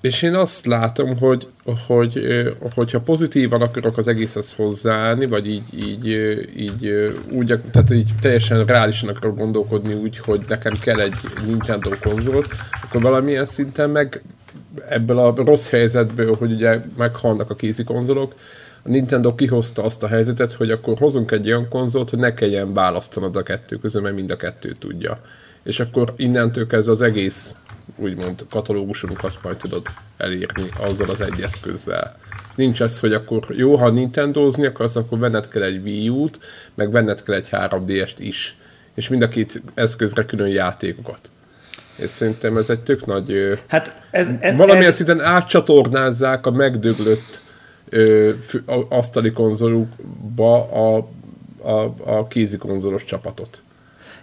és 0.00 0.22
én 0.22 0.34
azt 0.34 0.66
látom, 0.66 1.18
hogy, 1.18 1.48
hogy 1.86 2.18
eh, 2.18 2.46
hogyha 2.74 3.00
pozitívan 3.00 3.62
akarok 3.62 3.98
az 3.98 4.08
egészhez 4.08 4.52
hozzáállni, 4.52 5.26
vagy 5.26 5.48
így, 5.48 5.88
így, 5.88 6.08
eh, 6.08 6.38
így 6.56 6.86
eh, 6.86 7.12
úgy, 7.30 7.60
tehát 7.70 7.90
így 7.90 8.10
teljesen 8.20 8.64
reálisan 8.64 9.08
akarok 9.08 9.36
gondolkodni 9.36 9.94
úgy, 9.94 10.18
hogy 10.18 10.44
nekem 10.48 10.72
kell 10.80 11.00
egy 11.00 11.14
Nintendo 11.46 11.90
konzol, 12.02 12.44
akkor 12.82 13.02
valamilyen 13.02 13.44
szinten 13.44 13.90
meg 13.90 14.22
ebből 14.88 15.18
a 15.18 15.34
rossz 15.36 15.70
helyzetből, 15.70 16.36
hogy 16.36 16.52
ugye 16.52 16.80
meghalnak 16.96 17.50
a 17.50 17.54
kézi 17.54 17.84
konzolok, 17.84 18.34
a 18.82 18.88
Nintendo 18.88 19.34
kihozta 19.34 19.82
azt 19.82 20.02
a 20.02 20.06
helyzetet, 20.06 20.52
hogy 20.52 20.70
akkor 20.70 20.98
hozunk 20.98 21.30
egy 21.30 21.46
olyan 21.46 21.68
konzolt, 21.68 22.10
hogy 22.10 22.18
ne 22.18 22.34
kelljen 22.34 22.74
választanod 22.74 23.36
a 23.36 23.42
kettő 23.42 23.76
közül, 23.76 24.02
mert 24.02 24.14
mind 24.14 24.30
a 24.30 24.36
kettő 24.36 24.74
tudja. 24.78 25.20
És 25.62 25.80
akkor 25.80 26.12
innentől 26.16 26.66
kezdve 26.66 26.92
az 26.92 27.02
egész 27.02 27.54
úgymond 27.96 28.46
katalógusunkat 28.50 29.38
majd 29.42 29.56
tudod 29.56 29.86
elérni 30.16 30.68
azzal 30.78 31.10
az 31.10 31.20
egy 31.20 31.40
eszközzel. 31.40 32.16
Nincs 32.54 32.82
ez, 32.82 33.00
hogy 33.00 33.12
akkor 33.12 33.44
jó, 33.48 33.76
ha 33.76 33.90
Nintendozni 33.90 34.66
akarsz, 34.66 34.96
akkor 34.96 35.18
venned 35.18 35.48
kell 35.48 35.62
egy 35.62 35.82
Wii 35.82 36.08
U-t, 36.08 36.38
meg 36.74 36.90
venned 36.90 37.22
kell 37.22 37.34
egy 37.34 37.48
3DS-t 37.50 38.14
is. 38.18 38.56
És 38.94 39.08
mind 39.08 39.22
a 39.22 39.28
két 39.28 39.62
eszközre 39.74 40.24
külön 40.24 40.48
játékokat. 40.48 41.30
És 41.96 42.08
szerintem 42.08 42.56
ez 42.56 42.70
egy 42.70 42.80
tök 42.80 43.06
nagy... 43.06 43.58
Hát 43.66 44.02
ez, 44.10 44.28
ez, 44.40 44.56
Valamilyen 44.56 44.90
ez, 44.90 44.94
szinten 44.94 45.20
átcsatornázzák 45.20 46.46
a 46.46 46.50
megdöglött 46.50 47.40
ö, 47.88 48.30
fü- 48.46 48.68
a- 48.68 48.86
asztali 48.88 49.32
konzolukba 49.32 50.70
a, 50.70 51.08
a, 51.62 51.94
a 52.04 52.26
kézi 52.26 52.56
konzolos 52.56 53.04
csapatot. 53.04 53.62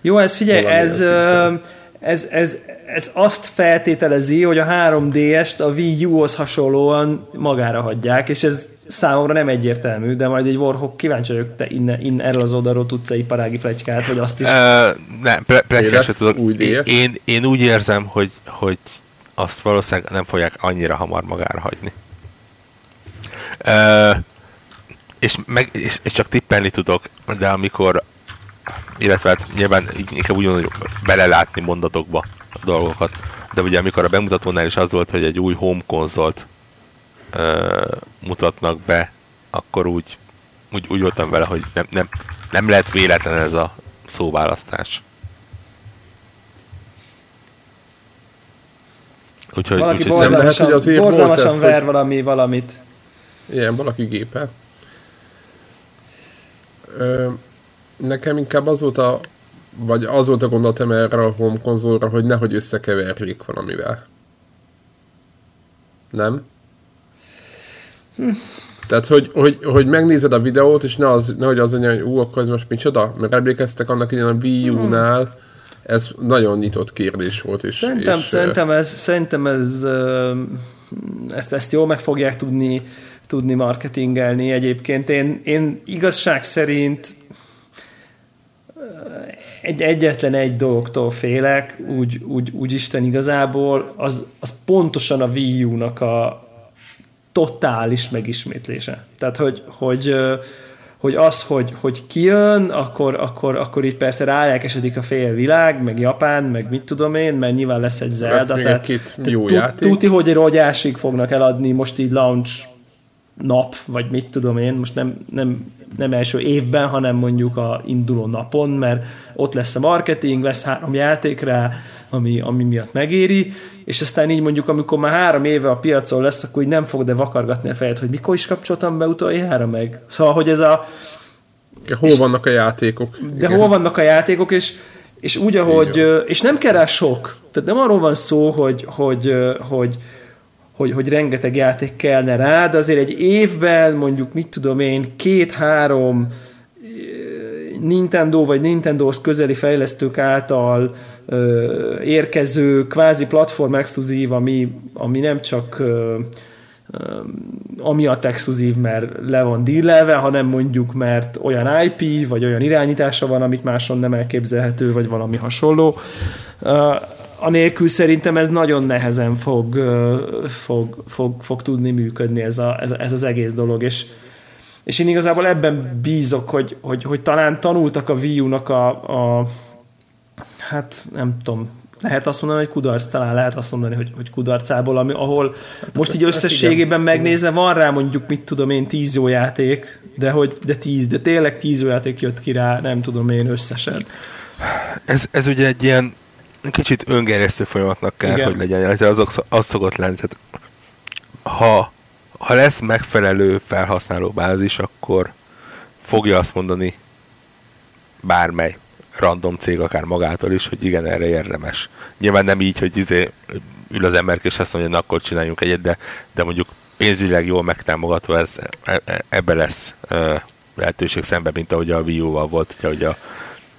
Jó, 0.01 0.17
ez 0.17 0.35
figyelj, 0.35 0.61
Valamilyen 0.61 0.85
ez, 0.85 0.95
szinten. 0.95 1.61
Ez, 2.03 2.27
ez, 2.31 2.57
ez 2.85 3.11
azt 3.13 3.45
feltételezi, 3.45 4.43
hogy 4.43 4.57
a 4.57 4.65
3DS-t 4.65 5.59
a 5.59 5.65
Wii 5.65 6.05
U-hoz 6.05 6.35
hasonlóan 6.35 7.27
magára 7.33 7.81
hagyják, 7.81 8.29
és 8.29 8.43
ez 8.43 8.69
számomra 8.87 9.33
nem 9.33 9.49
egyértelmű, 9.49 10.15
de 10.15 10.27
majd 10.27 10.47
egy 10.47 10.55
Warhawk 10.55 10.97
kíváncsi 10.97 11.31
vagyok, 11.31 11.55
te 11.55 11.65
innen, 11.69 12.01
innen 12.01 12.25
erről 12.25 12.41
az 12.41 12.53
oldalról 12.53 12.85
tudsz 12.85 13.09
egy 13.09 13.19
iparági 13.19 13.57
plegykát, 13.57 14.05
hogy 14.05 14.17
azt 14.17 14.39
is... 14.39 14.47
Uh, 14.47 14.53
nem, 15.21 15.43
pre- 15.45 15.61
plegykát 15.67 15.93
lesz 15.93 16.05
se 16.05 16.13
tudok. 16.13 16.37
új 16.37 16.53
Én, 16.53 16.81
én, 16.85 17.15
én 17.25 17.45
úgy 17.45 17.61
érzem, 17.61 18.05
hogy, 18.05 18.31
hogy 18.45 18.77
azt 19.33 19.59
valószínűleg 19.59 20.11
nem 20.11 20.23
fogják 20.23 20.53
annyira 20.57 20.95
hamar 20.95 21.23
magára 21.23 21.59
hagyni. 21.59 21.91
Uh, 23.65 24.23
és, 25.19 25.35
meg, 25.45 25.69
és, 25.71 25.99
és 26.03 26.11
csak 26.11 26.29
tippelni 26.29 26.69
tudok, 26.69 27.03
de 27.37 27.47
amikor 27.47 28.03
illetve 29.03 29.29
hát 29.29 29.53
nyilván 29.55 29.89
inkább 30.11 30.37
úgy 30.37 30.45
mondom, 30.45 30.63
hogy 30.63 30.71
belelátni 31.05 31.61
mondatokba 31.61 32.25
a 32.53 32.59
dolgokat. 32.63 33.11
De 33.53 33.61
ugye 33.61 33.79
amikor 33.79 34.03
a 34.03 34.07
bemutatónál 34.07 34.65
is 34.65 34.75
az 34.75 34.91
volt, 34.91 35.09
hogy 35.09 35.23
egy 35.23 35.39
új 35.39 35.53
home 35.53 35.81
konzolt 35.85 36.45
ö, 37.31 37.85
mutatnak 38.19 38.79
be, 38.79 39.11
akkor 39.49 39.87
úgy, 39.87 40.17
úgy, 40.71 40.85
úgy 40.89 41.01
voltam 41.01 41.29
vele, 41.29 41.45
hogy 41.45 41.63
nem, 41.73 41.87
nem, 41.89 42.09
nem 42.51 42.69
lehet 42.69 42.91
véletlen 42.91 43.37
ez 43.39 43.53
a 43.53 43.75
szóválasztás. 44.05 45.01
Úgyhogy, 49.55 49.79
Valaki 49.79 50.03
úgyhogy 50.03 50.19
nem 50.19 50.31
lehet, 50.31 50.31
borzalmasan, 50.31 50.65
hogy 50.65 50.75
azért 50.75 50.97
volt 50.97 51.09
borzalmasan 51.09 51.51
ez, 51.53 51.59
ver 51.59 51.73
hogy- 51.73 51.85
valami, 51.85 52.21
valamit. 52.21 52.71
Ilyen, 53.45 53.75
valaki 53.75 54.03
gépe. 54.05 54.47
Ö, 56.97 57.29
nekem 57.97 58.37
inkább 58.37 58.67
az 58.67 58.81
volt 58.81 58.97
a 58.97 59.19
vagy 59.75 60.03
az 60.03 60.27
volt 60.27 60.43
a 60.43 60.47
gondolatom 60.47 60.91
erre 60.91 61.25
a 61.25 61.31
home 61.31 61.57
konzolra, 61.61 62.07
hogy 62.07 62.25
nehogy 62.25 62.53
összekeverjék 62.53 63.45
valamivel. 63.45 64.05
Nem? 66.09 66.41
Tehát, 68.87 69.07
hogy, 69.07 69.29
hogy, 69.33 69.59
hogy 69.63 69.87
megnézed 69.87 70.33
a 70.33 70.39
videót, 70.39 70.83
és 70.83 70.95
ne 70.95 71.11
az, 71.11 71.33
nehogy 71.37 71.59
az 71.59 71.73
legyen, 71.73 71.93
hogy 71.93 72.01
ú, 72.01 72.17
akkor 72.17 72.41
ez 72.41 72.47
most 72.47 72.69
micsoda? 72.69 73.13
Mert 73.17 73.33
emlékeztek 73.33 73.89
annak 73.89 74.11
idején 74.11 74.29
a 74.29 74.37
Wii 74.41 74.69
U-nál, 74.69 75.39
ez 75.83 76.09
nagyon 76.21 76.57
nyitott 76.57 76.93
kérdés 76.93 77.41
volt. 77.41 77.63
És, 77.63 77.75
Szerintem, 77.75 78.19
és, 78.19 78.25
szerintem 78.25 78.69
ez, 78.69 78.87
szerintem 78.87 79.47
ez 79.47 79.85
ezt, 81.35 81.53
ezt 81.53 81.71
jól 81.71 81.87
meg 81.87 81.99
fogják 81.99 82.35
tudni, 82.35 82.81
tudni 83.27 83.53
marketingelni. 83.53 84.51
Egyébként 84.51 85.09
én, 85.09 85.41
én 85.43 85.81
igazság 85.85 86.43
szerint 86.43 87.15
egy, 89.61 89.81
egyetlen 89.81 90.33
egy 90.33 90.55
dologtól 90.55 91.09
félek, 91.09 91.81
úgy, 91.87 92.21
úgy, 92.27 92.51
úgy 92.51 92.73
Isten 92.73 93.03
igazából, 93.03 93.93
az, 93.95 94.27
az 94.39 94.53
pontosan 94.65 95.21
a 95.21 95.27
Wii 95.27 95.63
U-nak 95.63 96.01
a 96.01 96.47
totális 97.31 98.09
megismétlése. 98.09 99.05
Tehát, 99.17 99.37
hogy, 99.37 99.63
hogy, 99.65 100.15
hogy 100.97 101.15
az, 101.15 101.43
hogy, 101.43 101.73
hogy 101.79 102.07
kijön, 102.07 102.69
akkor, 102.69 103.15
akkor, 103.15 103.55
akkor 103.55 103.83
így 103.83 103.95
persze 103.97 104.23
rájelkesedik 104.23 104.97
a 104.97 105.01
fél 105.01 105.33
világ, 105.33 105.83
meg 105.83 105.99
Japán, 105.99 106.43
meg 106.43 106.69
mit 106.69 106.81
tudom 106.81 107.15
én, 107.15 107.33
mert 107.33 107.55
nyilván 107.55 107.79
lesz 107.79 108.01
egy 108.01 108.11
Zelda. 108.11 108.55
még 108.55 108.63
tehát, 108.63 108.85
tehát 108.85 109.31
jó 109.31 109.49
játék. 109.49 109.89
Tuti, 109.89 110.07
hogy 110.07 110.27
egy 110.27 110.33
rogyásig 110.33 110.97
fognak 110.97 111.31
eladni 111.31 111.71
most 111.71 111.99
így 111.99 112.11
launch 112.11 112.65
nap, 113.41 113.75
vagy 113.85 114.11
mit 114.11 114.27
tudom 114.29 114.57
én, 114.57 114.73
most 114.73 114.95
nem, 114.95 115.17
nem, 115.31 115.71
nem 115.97 116.13
első 116.13 116.39
évben, 116.39 116.87
hanem 116.87 117.15
mondjuk 117.15 117.57
a 117.57 117.81
induló 117.85 118.27
napon, 118.27 118.69
mert 118.69 119.05
ott 119.35 119.53
lesz 119.53 119.75
a 119.75 119.79
marketing, 119.79 120.43
lesz 120.43 120.63
három 120.63 120.93
játék 120.93 121.41
rá, 121.41 121.71
ami, 122.09 122.41
ami 122.41 122.63
miatt 122.63 122.93
megéri, 122.93 123.51
és 123.85 124.01
aztán 124.01 124.29
így 124.29 124.41
mondjuk, 124.41 124.67
amikor 124.67 124.97
már 124.97 125.11
három 125.11 125.43
éve 125.43 125.69
a 125.69 125.75
piacon 125.75 126.21
lesz, 126.21 126.43
akkor 126.43 126.63
így 126.63 126.69
nem 126.69 126.85
fog 126.85 127.03
de 127.03 127.13
vakargatni 127.13 127.69
a 127.69 127.73
fejed, 127.73 127.99
hogy 127.99 128.09
mikor 128.09 128.35
is 128.35 128.45
kapcsoltam 128.45 128.97
be 128.97 129.07
utoljára 129.07 129.67
meg. 129.67 129.99
Szóval, 130.07 130.33
hogy 130.33 130.49
ez 130.49 130.59
a, 130.59 130.87
Hol 131.99 132.15
vannak 132.17 132.45
a 132.45 132.49
játékok? 132.49 133.17
de 133.37 133.47
hol 133.47 133.67
vannak 133.67 133.97
a 133.97 134.01
játékok, 134.01 134.51
és, 134.51 134.73
és 135.19 135.35
úgy, 135.35 135.57
ahogy, 135.57 136.05
és 136.25 136.41
nem 136.41 136.57
kell 136.57 136.71
rá 136.71 136.85
sok. 136.85 137.35
Tehát 137.51 137.69
nem 137.69 137.77
arról 137.77 137.99
van 137.99 138.13
szó, 138.13 138.51
hogy, 138.51 138.85
hogy, 138.87 139.27
ö, 139.27 139.55
hogy, 139.59 139.97
hogy, 140.75 140.91
hogy 140.91 141.09
rengeteg 141.09 141.55
játék 141.55 141.95
kellene 141.95 142.35
rá, 142.35 142.67
de 142.67 142.77
azért 142.77 142.99
egy 142.99 143.19
évben 143.21 143.95
mondjuk, 143.95 144.33
mit 144.33 144.47
tudom 144.47 144.79
én, 144.79 145.13
két-három 145.15 146.27
Nintendo 147.81 148.45
vagy 148.45 148.61
Nintendohoz 148.61 149.21
közeli 149.21 149.53
fejlesztők 149.53 150.17
által 150.17 150.95
ö, 151.25 151.99
érkező 152.01 152.83
kvázi 152.83 153.25
platform 153.25 153.75
exkluzív, 153.75 154.31
ami, 154.31 154.71
ami 154.93 155.19
nem 155.19 155.41
csak 155.41 155.79
ö, 155.79 156.17
ö, 156.91 157.19
amiatt 157.79 158.25
exkluzív, 158.25 158.75
mert 158.75 159.11
le 159.27 159.43
van 159.43 159.63
dílelve, 159.63 160.15
hanem 160.15 160.45
mondjuk, 160.45 160.93
mert 160.93 161.39
olyan 161.41 161.83
IP, 161.83 162.27
vagy 162.27 162.45
olyan 162.45 162.61
irányítása 162.61 163.27
van, 163.27 163.41
amit 163.41 163.63
máson 163.63 163.97
nem 163.97 164.13
elképzelhető, 164.13 164.93
vagy 164.93 165.07
valami 165.07 165.37
hasonló. 165.37 165.97
Ö, 166.61 166.91
anélkül 167.43 167.87
szerintem 167.87 168.37
ez 168.37 168.49
nagyon 168.49 168.83
nehezen 168.83 169.35
fog, 169.35 169.75
fog, 170.47 171.03
fog, 171.07 171.43
fog 171.43 171.61
tudni 171.61 171.91
működni 171.91 172.41
ez, 172.41 172.57
a, 172.57 172.81
ez, 172.81 172.91
ez 172.91 173.11
az 173.11 173.23
egész 173.23 173.53
dolog, 173.53 173.83
és, 173.83 174.05
és 174.83 174.99
én 174.99 175.07
igazából 175.07 175.47
ebben 175.47 175.99
bízok, 176.01 176.49
hogy, 176.49 176.75
hogy, 176.81 177.03
hogy 177.03 177.21
talán 177.21 177.59
tanultak 177.59 178.09
a 178.09 178.13
Wii 178.13 178.39
U-nak 178.39 178.69
a, 178.69 178.87
a 179.39 179.47
hát 180.57 181.05
nem 181.13 181.37
tudom, 181.43 181.69
lehet 182.01 182.27
azt 182.27 182.41
mondani, 182.41 182.63
hogy 182.63 182.73
kudarc, 182.73 183.07
talán 183.07 183.33
lehet 183.33 183.55
azt 183.55 183.71
mondani, 183.71 183.95
hogy, 183.95 184.11
hogy 184.15 184.29
kudarcából, 184.29 184.97
ami, 184.97 185.11
ahol 185.11 185.55
hát 185.81 185.95
most 185.95 186.13
így 186.13 186.23
összességében 186.23 187.01
igen. 187.01 187.15
megnézve 187.15 187.49
van 187.49 187.73
rá 187.73 187.89
mondjuk, 187.89 188.27
mit 188.27 188.41
tudom 188.41 188.69
én, 188.69 188.87
tíz 188.87 189.15
jó 189.15 189.27
játék, 189.27 190.01
de 190.17 190.31
hogy 190.31 190.57
de 190.65 190.75
tíz, 190.75 191.07
de 191.07 191.19
tényleg 191.19 191.57
tíz 191.57 191.81
jó 191.81 191.87
játék 191.87 192.21
jött 192.21 192.39
ki 192.39 192.51
rá, 192.51 192.79
nem 192.79 193.01
tudom 193.01 193.29
én 193.29 193.49
összesen. 193.49 194.05
Ez, 195.05 195.25
ez 195.31 195.47
ugye 195.47 195.67
egy 195.67 195.83
ilyen 195.83 196.13
kicsit 196.71 197.09
öngerjesztő 197.09 197.63
folyamatnak 197.63 198.17
kell, 198.17 198.33
Igen. 198.33 198.45
hogy 198.45 198.57
legyen, 198.57 198.81
illetve 198.81 199.07
azok, 199.07 199.31
az 199.49 199.65
szokott 199.65 199.95
lenni. 199.95 200.15
Tehát, 200.15 200.37
ha, 201.43 201.91
ha 202.39 202.53
lesz 202.53 202.79
megfelelő 202.79 203.61
felhasználó 203.67 204.29
bázis, 204.29 204.79
akkor 204.79 205.33
fogja 206.05 206.37
azt 206.37 206.53
mondani 206.53 206.93
bármely 208.19 208.77
random 209.17 209.55
cég, 209.55 209.79
akár 209.79 210.03
magától 210.03 210.51
is, 210.51 210.67
hogy 210.67 210.85
igen, 210.85 211.05
erre 211.05 211.27
érdemes. 211.27 211.89
Nyilván 212.17 212.45
nem 212.45 212.61
így, 212.61 212.79
hogy 212.79 212.97
izé 212.97 213.31
ül 213.89 214.05
az 214.05 214.13
ember 214.13 214.39
és 214.41 214.59
azt 214.59 214.73
mondja, 214.73 214.91
hogy 214.91 214.99
akkor 214.99 215.21
csináljunk 215.21 215.61
egyet, 215.61 215.81
de, 215.81 215.97
de 216.31 216.43
mondjuk 216.43 216.67
pénzügyileg 216.97 217.45
jól 217.45 217.63
megtámogatva 217.63 218.39
ez, 218.39 218.55
e, 218.83 219.01
e, 219.05 219.21
ebbe 219.29 219.53
lesz 219.53 219.93
e, 220.09 220.45
lehetőség 220.75 221.23
szemben, 221.23 221.53
mint 221.55 221.71
ahogy 221.71 221.91
a 221.91 222.01
Wii 222.01 222.19
U-val 222.19 222.47
volt, 222.47 222.75
ugye, 222.79 222.87
hogy 222.87 223.03
a 223.03 223.17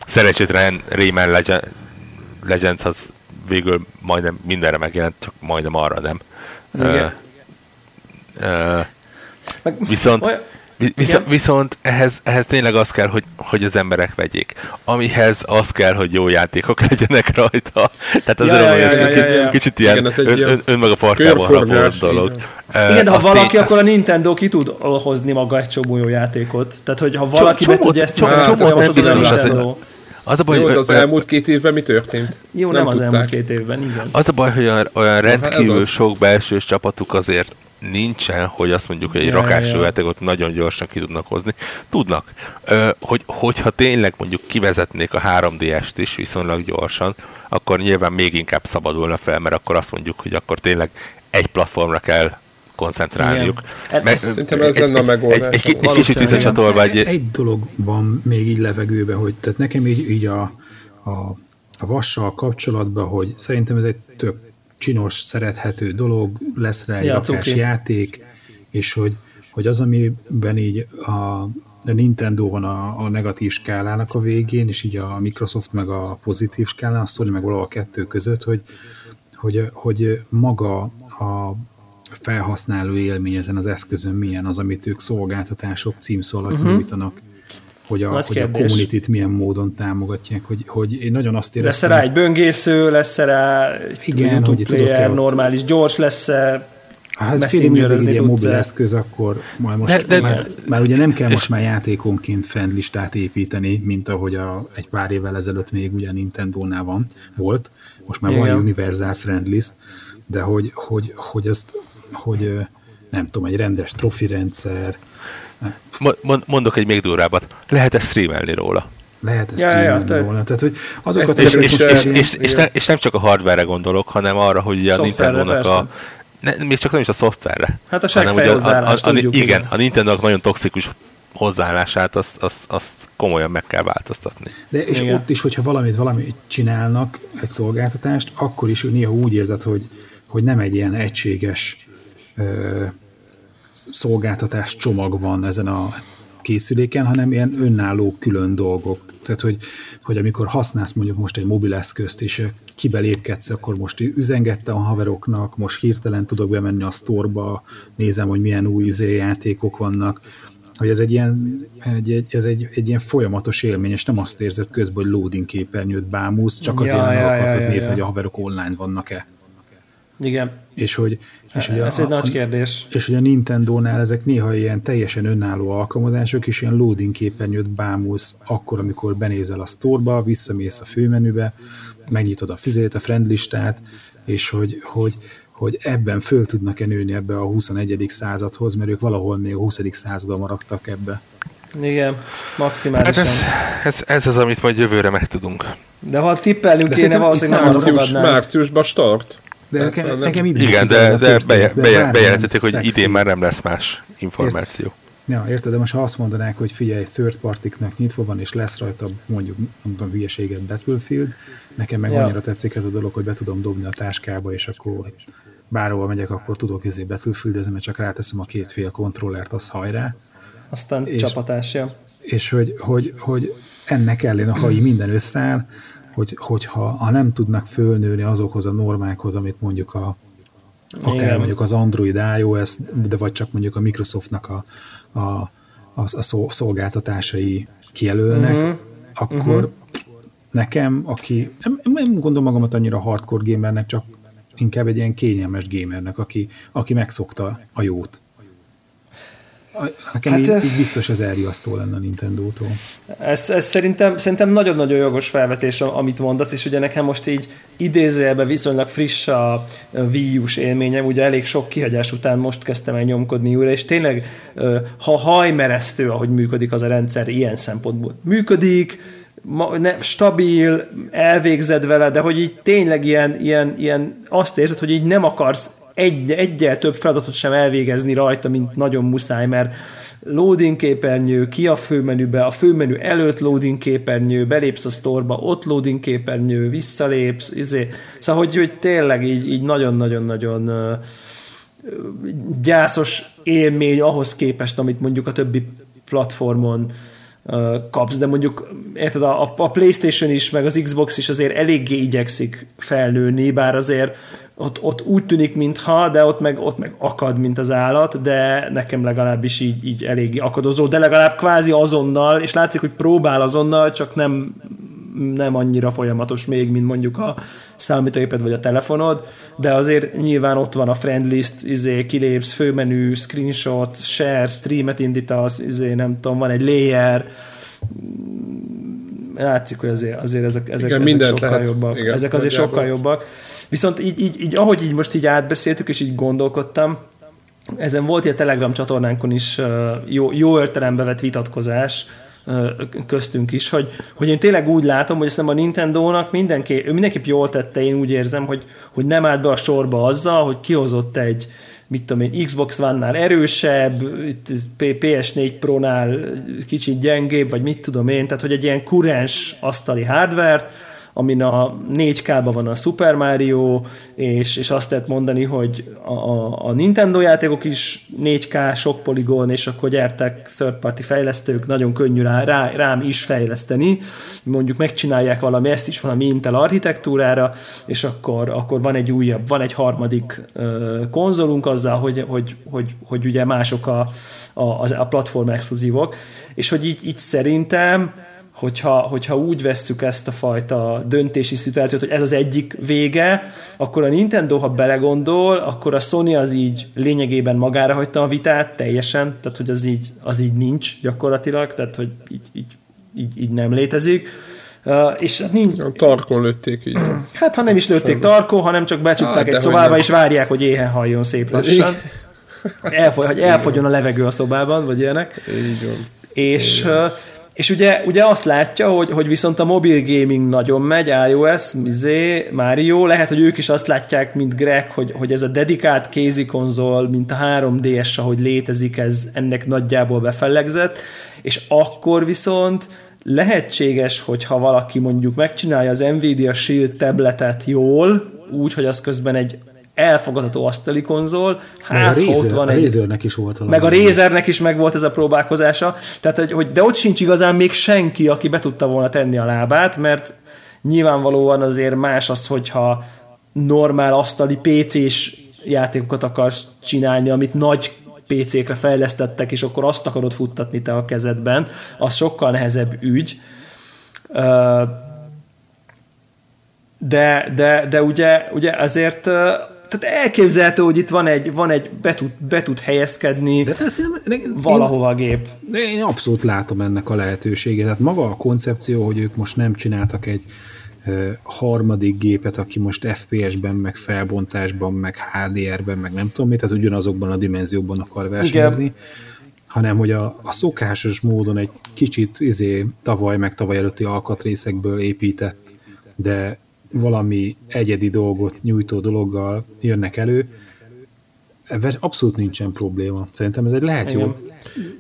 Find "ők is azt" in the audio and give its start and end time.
423.41-423.87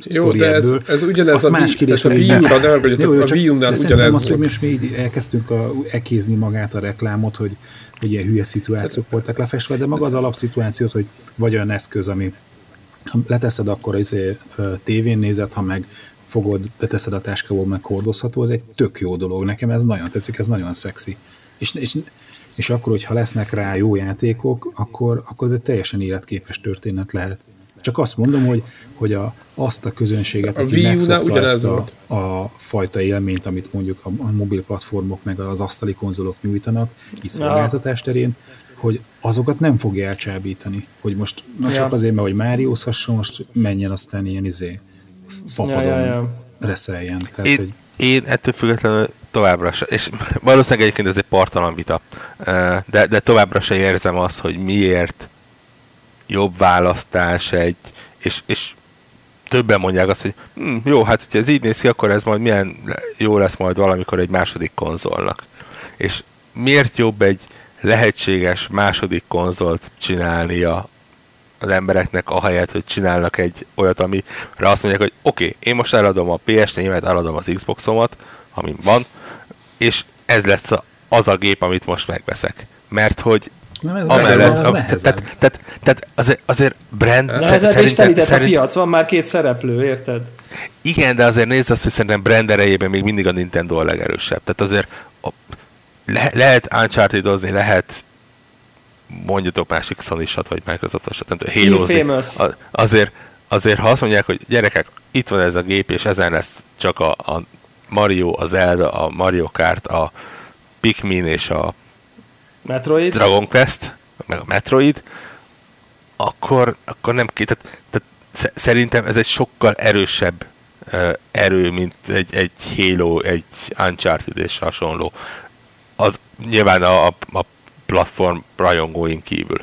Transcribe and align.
jó, 0.04 0.32
de 0.32 0.54
ez, 0.54 0.74
ez 0.86 1.02
ugyanez 1.02 1.34
Azt 1.34 1.44
a, 1.44 1.50
más 1.50 1.74
kérdés, 1.74 2.04
a 2.04 2.08
Wii 2.08 2.30
U-ra, 2.30 2.58
ne 2.58 2.72
a 2.72 3.24
Wii 3.30 3.48
U-nál 3.48 3.72
ugyanez 3.72 4.14
az, 4.14 4.28
hogy 4.28 4.38
most 4.38 4.60
mi 4.60 4.68
így 4.68 4.92
elkezdtünk 4.96 5.50
a, 5.50 5.72
ekézni 5.90 6.34
magát 6.34 6.74
a 6.74 6.78
reklámot, 6.78 7.36
hogy, 7.36 7.56
hogy 8.00 8.12
ilyen 8.12 8.24
hülye 8.24 8.44
szituációk 8.44 9.10
voltak 9.10 9.38
lefestve, 9.38 9.76
de 9.76 9.86
maga 9.86 10.06
az 10.06 10.14
alapszituációt, 10.14 10.92
hogy 10.92 11.06
vagy 11.34 11.54
olyan 11.54 11.70
eszköz, 11.70 12.08
ami 12.08 12.34
ha 13.04 13.18
leteszed, 13.26 13.68
akkor 13.68 13.98
izé, 13.98 14.36
tévén 14.84 15.18
nézed, 15.18 15.52
ha 15.52 15.62
meg 15.62 15.86
fogod, 16.26 16.60
beteszed 16.78 17.12
a 17.12 17.20
táskából, 17.20 17.66
meg 17.66 17.84
hordozható, 17.84 18.42
ez 18.42 18.50
egy 18.50 18.62
tök 18.74 19.00
jó 19.00 19.16
dolog. 19.16 19.44
Nekem 19.44 19.70
ez 19.70 19.84
nagyon 19.84 20.10
tetszik, 20.10 20.38
ez 20.38 20.46
nagyon 20.46 20.74
szexi. 20.74 21.16
És, 21.58 21.74
és, 21.74 21.96
és 22.54 22.70
akkor, 22.70 22.92
hogyha 22.92 23.14
lesznek 23.14 23.50
rá 23.50 23.74
jó 23.74 23.96
játékok, 23.96 24.72
akkor, 24.74 25.22
akkor 25.26 25.48
ez 25.48 25.54
egy 25.54 25.62
teljesen 25.62 26.00
életképes 26.00 26.60
történet 26.60 27.12
lehet. 27.12 27.40
Csak 27.80 27.98
azt 27.98 28.16
mondom, 28.16 28.46
hogy, 28.46 28.62
hogy 28.94 29.12
a, 29.12 29.34
azt 29.54 29.84
a 29.84 29.92
közönséget, 29.92 30.58
A 30.58 30.62
aki 30.62 30.82
megszokta 30.82 31.42
ezt 31.42 31.64
a, 31.64 31.84
a 32.14 32.52
fajta 32.56 33.00
élményt, 33.00 33.46
amit 33.46 33.72
mondjuk 33.72 33.98
a, 34.02 34.08
a 34.18 34.30
mobil 34.30 34.62
platformok 34.62 35.22
meg 35.22 35.40
az 35.40 35.60
asztali 35.60 35.94
konzolok 35.94 36.36
nyújtanak, 36.40 36.90
így 37.22 37.30
szolgáltatás 37.30 38.02
terén, 38.02 38.36
hogy 38.74 39.00
azokat 39.20 39.60
nem 39.60 39.78
fogja 39.78 40.08
elcsábítani. 40.08 40.86
Hogy 41.00 41.16
most 41.16 41.44
na 41.60 41.66
csak 41.72 41.76
Ja. 41.76 41.94
azért, 41.94 42.14
mert 42.14 42.26
hogy 42.26 42.36
Mário 42.36 42.72
hasson, 42.84 43.16
most 43.16 43.46
menjen 43.52 43.90
aztán 43.90 44.26
ilyen 44.26 44.44
izé 44.44 44.80
fapadon 45.46 45.82
Ja, 45.82 45.98
ja, 45.98 46.04
ja. 46.04 46.44
reszeljen. 46.58 47.28
Tehát, 47.34 47.56
hogy 47.56 47.72
Én, 47.96 48.22
ettől 48.26 48.52
függetlenül 48.52 49.08
továbbra 49.30 49.72
se, 49.72 49.86
és 49.88 50.10
valószínűleg 50.40 50.82
egyébként 50.82 51.08
ez 51.08 51.16
egy 51.16 51.28
partalan 51.28 51.74
vita, 51.74 52.00
de, 52.86 53.06
de 53.06 53.20
továbbra 53.20 53.60
se 53.60 53.74
érzem 53.74 54.16
azt, 54.16 54.38
hogy 54.38 54.56
miért 54.56 55.28
jobb 56.26 56.58
választás 56.58 57.52
egy, 57.52 57.76
és, 58.18 58.42
és 58.46 58.70
többen 59.48 59.80
mondják 59.80 60.08
azt, 60.08 60.22
hogy 60.22 60.34
hm, 60.54 60.76
jó, 60.84 61.04
hát 61.04 61.20
hogyha 61.20 61.38
ez 61.38 61.48
így 61.48 61.62
néz 61.62 61.80
ki, 61.80 61.88
akkor 61.88 62.10
ez 62.10 62.24
majd 62.24 62.40
milyen 62.40 62.76
jó 63.16 63.38
lesz 63.38 63.56
majd 63.56 63.76
valamikor 63.76 64.18
egy 64.18 64.28
második 64.28 64.70
konzolnak. 64.74 65.42
És 65.96 66.22
miért 66.52 66.96
jobb 66.96 67.22
egy 67.22 67.40
lehetséges 67.80 68.68
második 68.70 69.24
konzolt 69.28 69.90
csinálnia 69.98 70.88
az 71.64 71.70
embereknek, 71.70 72.30
ahelyett, 72.30 72.70
hogy 72.70 72.84
csinálnak 72.84 73.38
egy 73.38 73.66
olyat, 73.74 74.00
amire 74.00 74.24
azt 74.58 74.82
mondják, 74.82 75.02
hogy 75.02 75.12
oké, 75.22 75.44
okay, 75.44 75.56
én 75.58 75.74
most 75.74 75.94
eladom 75.94 76.30
a 76.30 76.38
PS4-et, 76.46 77.04
eladom 77.04 77.36
az 77.36 77.50
Xboxomat, 77.54 78.16
ami 78.54 78.74
van, 78.82 79.04
és 79.78 80.04
ez 80.26 80.44
lesz 80.44 80.70
a, 80.70 80.84
az 81.08 81.28
a 81.28 81.36
gép, 81.36 81.62
amit 81.62 81.86
most 81.86 82.08
megveszek. 82.08 82.66
Mert 82.88 83.20
hogy 83.20 83.50
nem, 83.80 83.96
ez 83.96 84.08
amellett, 84.08 84.64
a, 84.64 84.70
nehezebb. 84.70 85.02
tehát, 85.02 85.36
tehát, 85.38 85.58
tehát 85.82 86.06
azért, 86.14 86.40
azért 86.46 86.74
brand, 86.88 87.30
sze- 87.30 87.38
Nehezebb 87.38 87.84
és 87.84 87.94
telített 87.94 88.24
a 88.24 88.26
szerint- 88.26 88.50
piac, 88.50 88.74
van 88.74 88.88
már 88.88 89.04
két 89.04 89.24
szereplő, 89.24 89.84
érted? 89.84 90.20
igen, 90.82 91.16
de 91.16 91.24
azért 91.24 91.48
nézd 91.48 91.70
azt, 91.70 91.82
hogy 91.82 91.92
szerintem 91.92 92.22
brand 92.22 92.50
erejében 92.50 92.90
még 92.90 93.02
mindig 93.02 93.26
a 93.26 93.32
Nintendo 93.32 93.76
a 93.76 93.84
legerősebb. 93.84 94.40
Tehát 94.44 94.60
azért 94.60 94.88
a, 95.22 95.28
le, 96.06 96.30
lehet 96.34 96.74
uncharted 96.74 97.52
lehet 97.52 98.04
mondjatok 99.06 99.68
másik 99.68 100.00
sony 100.00 100.26
vagy 100.48 100.62
Microsoft-osat, 100.66 101.28
nem 101.28 101.38
tudom, 101.38 101.54
halo 101.86 102.10
azért, 102.70 103.12
azért, 103.48 103.78
ha 103.78 103.88
azt 103.88 104.00
mondják, 104.00 104.26
hogy 104.26 104.40
gyerekek, 104.48 104.86
itt 105.10 105.28
van 105.28 105.40
ez 105.40 105.54
a 105.54 105.62
gép, 105.62 105.90
és 105.90 106.04
ezen 106.04 106.32
lesz 106.32 106.62
csak 106.78 107.00
a, 107.00 107.10
a 107.10 107.42
Mario, 107.88 108.34
az 108.36 108.48
Zelda, 108.48 108.90
a 108.90 109.08
Mario 109.08 109.50
Kart, 109.52 109.86
a 109.86 110.12
Pikmin 110.80 111.26
és 111.26 111.50
a 111.50 111.74
Metroid? 112.62 113.12
Dragon 113.12 113.48
Quest, 113.48 113.94
meg 114.26 114.38
a 114.38 114.44
Metroid, 114.46 115.02
akkor, 116.16 116.76
akkor 116.84 117.14
nem 117.14 117.28
két. 117.32 117.46
Tehát, 117.46 117.78
tehát 117.90 118.08
sze- 118.32 118.52
szerintem 118.54 119.06
ez 119.06 119.16
egy 119.16 119.26
sokkal 119.26 119.74
erősebb 119.74 120.46
uh, 120.92 121.12
erő, 121.30 121.70
mint 121.70 121.94
egy, 122.08 122.34
egy 122.34 122.50
Halo, 122.76 123.20
egy 123.20 123.44
Uncharted 123.78 124.38
és 124.38 124.58
hasonló. 124.58 125.12
Az 125.96 126.18
nyilván 126.48 126.82
a, 126.82 127.06
a, 127.06 127.14
a 127.32 127.44
platform 127.86 128.38
rajongóin 128.56 129.22
kívül. 129.22 129.60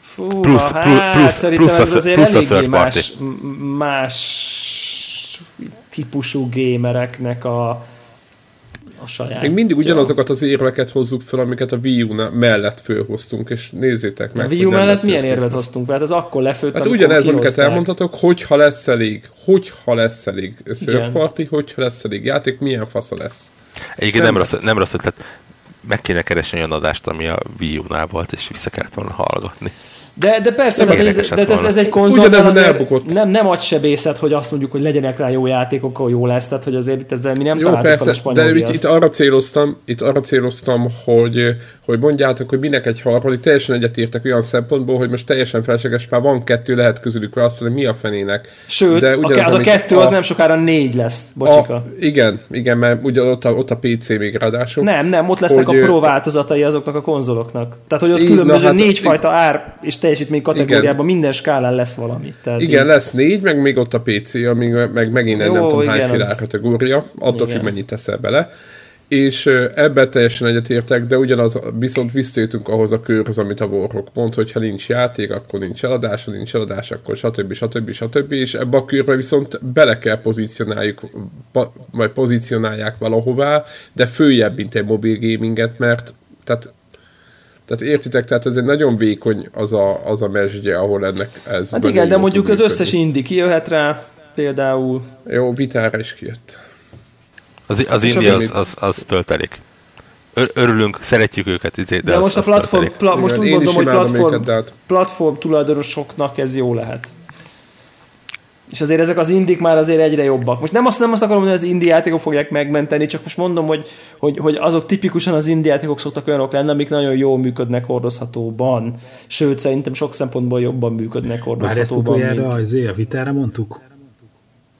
Fú, 0.00 0.26
Plusz- 0.40 0.70
hát, 0.70 0.82
plu- 0.84 1.10
plusz- 1.12 1.36
szerintem 1.38 1.66
plusz 1.66 1.78
a 1.78 1.82
ez 1.82 1.88
third- 1.88 1.96
azért 1.98 2.16
plusz 2.16 2.34
a 2.34 2.36
eléggé 2.36 2.54
third 2.54 2.70
party. 2.70 2.94
más, 2.94 3.12
más 3.76 5.42
típusú 5.90 6.48
gamereknek 6.54 7.44
a, 7.44 7.68
a 9.02 9.06
saját. 9.06 9.42
Még 9.42 9.50
mindig 9.52 9.76
ugyanazokat 9.76 10.30
az 10.30 10.42
érveket 10.42 10.90
hozzuk 10.90 11.22
fel, 11.22 11.38
amiket 11.38 11.72
a 11.72 11.76
Wii 11.76 12.02
U 12.02 12.14
mellett 12.32 12.80
fölhoztunk, 12.80 13.50
és 13.50 13.70
nézzétek 13.70 14.32
meg. 14.34 14.46
A 14.46 14.48
Wii 14.48 14.64
U 14.64 14.70
mellett 14.70 14.86
lett 14.94 15.02
milyen 15.02 15.24
érvet 15.24 15.52
hoztunk? 15.52 15.90
Hát 15.90 16.00
az 16.00 16.10
akkor 16.10 16.42
lefőtt, 16.42 16.74
Hát 16.74 16.86
ugyanez, 16.86 17.26
amiket 17.26 17.58
elmondhatok, 17.58 18.14
hogyha 18.14 18.56
lesz 18.56 18.88
elég, 18.88 19.28
hogyha 19.44 19.94
lesz 19.94 20.26
elég 20.26 20.54
third 20.64 21.10
party, 21.10 21.42
hogyha 21.50 21.82
lesz 21.82 22.04
elég 22.04 22.24
játék, 22.24 22.58
milyen 22.58 22.86
fasza 22.86 23.16
lesz. 23.16 23.52
Egyébként 23.96 24.24
Nem 24.24 24.32
nem 24.34 24.42
rossz, 24.42 24.52
nem 24.62 24.78
rossz 24.78 24.92
ötlet. 24.92 25.14
Meg 25.88 26.00
kéne 26.00 26.22
keresni 26.22 26.58
olyan 26.58 26.72
adást, 26.72 27.06
ami 27.06 27.26
a 27.26 27.42
Wii 27.58 27.78
U-nál 27.78 28.06
volt, 28.06 28.32
és 28.32 28.48
vissza 28.48 28.70
kellett 28.70 28.94
volna 28.94 29.12
hallgatni. 29.12 29.72
De, 30.14 30.40
de 30.42 30.52
persze, 30.52 30.84
Nem 30.84 30.96
de, 30.96 31.06
ez, 31.06 31.28
de 31.28 31.46
ez, 31.48 31.60
ez 31.60 31.76
egy 31.76 31.88
konzol, 31.88 32.26
Ugyanezen 32.26 32.64
elbukott. 32.64 33.12
nem, 33.12 33.28
nem 33.28 33.48
agysebészet, 33.48 34.16
hogy 34.18 34.32
azt 34.32 34.50
mondjuk, 34.50 34.72
hogy 34.72 34.80
legyenek 34.80 35.18
rá 35.18 35.28
jó 35.30 35.46
játékok, 35.46 35.90
akkor 35.98 36.10
jó 36.10 36.26
lesz, 36.26 36.48
tehát 36.48 36.64
hogy 36.64 36.74
azért 36.74 37.00
itt 37.00 37.12
ezzel 37.12 37.32
mi 37.36 37.42
nem 37.42 37.58
Jó, 37.58 37.66
fel 37.66 37.74
a 37.76 37.80
persze, 37.80 38.12
spanyol 38.12 38.44
de 38.44 38.58
itt, 38.58 38.68
itt, 38.68 38.84
arra 38.84 39.08
céloztam, 39.08 39.76
itt 39.84 40.00
arra 40.00 40.20
céloztam, 40.20 40.86
hogy, 41.04 41.56
hogy 41.84 41.98
mondjátok, 41.98 42.48
hogy 42.48 42.58
minek 42.58 42.86
egy 42.86 43.00
harmadik, 43.00 43.40
teljesen 43.40 43.74
egyetértek 43.74 44.24
olyan 44.24 44.42
szempontból, 44.42 44.96
hogy 44.96 45.10
most 45.10 45.26
teljesen 45.26 45.62
felesleges, 45.62 46.08
már 46.08 46.20
van 46.20 46.44
kettő, 46.44 46.74
lehet 46.74 47.00
közülük 47.00 47.34
választani, 47.34 47.70
hogy 47.70 47.80
mi 47.80 47.86
a 47.86 47.94
fenének. 48.00 48.48
Sőt, 48.66 49.00
De 49.00 49.12
a, 49.12 49.16
ugyanaz, 49.16 49.46
az 49.46 49.58
a 49.58 49.60
kettő 49.60 49.96
az 49.96 50.08
nem 50.10 50.22
sokára 50.22 50.54
négy 50.54 50.94
lesz, 50.94 51.30
bocsika. 51.34 51.74
A, 51.74 51.84
igen, 52.00 52.40
igen, 52.50 52.78
mert 52.78 53.04
ugye 53.04 53.22
ott 53.22 53.44
a, 53.44 53.50
ott 53.52 53.70
a 53.70 53.76
PC 53.76 54.08
még 54.08 54.34
ráadásul. 54.36 54.84
Nem, 54.84 55.06
nem, 55.06 55.28
ott 55.28 55.40
lesznek 55.40 55.66
hogy, 55.66 55.78
a 55.78 55.84
pro 55.84 56.00
változatai 56.00 56.62
azoknak 56.62 56.94
a 56.94 57.00
konzoloknak. 57.00 57.76
Tehát, 57.88 58.04
hogy 58.04 58.12
ott 58.12 58.20
Így, 58.20 58.26
különböző 58.26 58.60
na 58.62 58.66
hát, 58.66 58.74
négy 58.76 58.88
így- 58.88 58.98
fajta 58.98 59.28
ár 59.28 59.74
és 59.82 59.96
teljesítmény 60.02 60.42
kategóriában 60.42 61.04
minden 61.04 61.32
skálán 61.32 61.74
lesz 61.74 61.94
valami. 61.94 62.34
Tehát 62.42 62.60
Igen, 62.60 62.80
így- 62.80 62.86
lesz 62.86 63.10
négy, 63.12 63.40
meg 63.40 63.60
még 63.60 63.76
ott 63.76 63.94
a 63.94 64.00
PC, 64.00 64.34
ami 64.34 64.66
meg 64.68 65.10
megint 65.10 65.40
egy 65.40 65.50
nem 65.50 65.68
tudom 65.68 65.86
hány 65.86 65.96
igen, 65.96 66.10
féle 66.10 66.24
az- 66.26 66.38
kategória, 66.38 67.04
attól 67.18 67.46
Igen. 67.46 67.58
függ 67.58 67.64
mennyit 67.64 67.86
teszel 67.86 68.16
bele. 68.16 68.50
És 69.08 69.46
ebben 69.74 70.10
teljesen 70.10 70.46
egyetértek, 70.48 71.06
de 71.06 71.18
ugyanaz, 71.18 71.60
viszont 71.78 72.12
visszajöttünk 72.12 72.68
ahhoz 72.68 72.92
a 72.92 73.00
körhöz, 73.00 73.38
amit 73.38 73.60
a 73.60 73.64
Warhawk 73.64 74.08
mond, 74.14 74.34
hogy 74.34 74.52
ha 74.52 74.58
nincs 74.60 74.88
játék, 74.88 75.30
akkor 75.30 75.60
nincs 75.60 75.84
eladás, 75.84 76.24
ha 76.24 76.30
nincs 76.30 76.54
eladás, 76.54 76.90
akkor 76.90 77.16
stb. 77.16 77.52
stb. 77.52 77.90
stb. 77.92 78.32
És 78.32 78.54
ebbe 78.54 78.76
a 78.76 78.84
körbe 78.84 79.16
viszont 79.16 79.64
bele 79.72 79.98
kell 79.98 80.20
pozícionáljuk, 80.20 81.00
vagy 81.92 82.10
pozícionálják 82.10 82.98
valahová, 82.98 83.64
de 83.92 84.06
följebb, 84.06 84.56
mint 84.56 84.74
egy 84.74 84.84
mobil 84.84 85.18
gaminget, 85.18 85.78
mert 85.78 86.14
tehát 86.44 86.72
tehát 87.76 87.94
értitek, 87.94 88.24
tehát 88.24 88.46
ez 88.46 88.56
egy 88.56 88.64
nagyon 88.64 88.96
vékony 88.96 89.48
az 89.52 89.72
a, 89.72 90.06
az 90.06 90.22
a 90.22 90.28
mesdje, 90.28 90.78
ahol 90.78 91.06
ennek 91.06 91.28
ez 91.50 91.70
Hát 91.70 91.84
igen, 91.84 92.08
de 92.08 92.16
mondjuk 92.16 92.48
az 92.48 92.60
összes 92.60 92.78
működni. 92.90 93.06
indi 93.06 93.22
kijöhet 93.22 93.68
rá, 93.68 94.04
például. 94.34 95.02
Jó, 95.26 95.52
vitára 95.52 95.98
is 95.98 96.14
kijött. 96.14 96.58
Az, 97.66 97.86
az 97.90 98.02
indie 98.02 98.18
az, 98.18 98.26
az, 98.26 98.34
amit- 98.34 98.50
az, 98.50 98.74
az 98.78 99.04
töltelék. 99.08 99.60
Ör, 100.34 100.50
örülünk, 100.54 100.98
szeretjük 101.02 101.46
őket, 101.46 101.76
izé, 101.76 101.96
de, 101.96 102.02
De, 102.10 102.14
az, 102.16 102.22
most 102.22 102.36
a 102.36 102.40
az 102.40 102.46
platform, 102.46 102.86
pla, 102.98 103.16
most 103.16 103.34
Igen, 103.36 103.46
úgy 103.46 103.52
mondom, 103.52 103.74
hogy 103.74 103.84
platform, 103.84 104.32
őket, 104.32 104.44
de 104.46 104.52
hát- 104.52 104.72
platform 104.86 105.34
tulajdonosoknak 105.34 106.38
ez 106.38 106.56
jó 106.56 106.74
lehet. 106.74 107.08
És 108.72 108.80
azért 108.80 109.00
ezek 109.00 109.18
az 109.18 109.28
indik 109.28 109.60
már 109.60 109.76
azért 109.76 110.00
egyre 110.00 110.22
jobbak. 110.22 110.60
Most 110.60 110.72
nem 110.72 110.86
azt, 110.86 110.98
nem 110.98 111.12
azt 111.12 111.22
akarom, 111.22 111.42
hogy 111.42 111.52
az 111.52 111.62
indi 111.62 111.86
játékok 111.86 112.20
fogják 112.20 112.50
megmenteni, 112.50 113.06
csak 113.06 113.22
most 113.22 113.36
mondom, 113.36 113.66
hogy, 113.66 113.88
hogy, 114.18 114.38
hogy 114.38 114.56
azok 114.60 114.86
tipikusan 114.86 115.34
az 115.34 115.46
indi 115.46 115.68
játékok 115.68 116.00
szoktak 116.00 116.26
olyanok 116.26 116.52
lenni, 116.52 116.70
amik 116.70 116.88
nagyon 116.88 117.16
jól 117.16 117.38
működnek 117.38 117.84
hordozhatóban. 117.84 118.94
Sőt, 119.26 119.58
szerintem 119.58 119.94
sok 119.94 120.14
szempontból 120.14 120.60
jobban 120.60 120.92
működnek 120.92 121.28
Már 121.28 121.38
ezt 121.38 121.46
hordozhatóban, 121.46 122.14
utoljára 122.14 122.40
mint, 122.40 122.54
azért 122.54 122.90
a 122.90 122.92
vitára 122.92 123.32
mondtuk? 123.32 123.80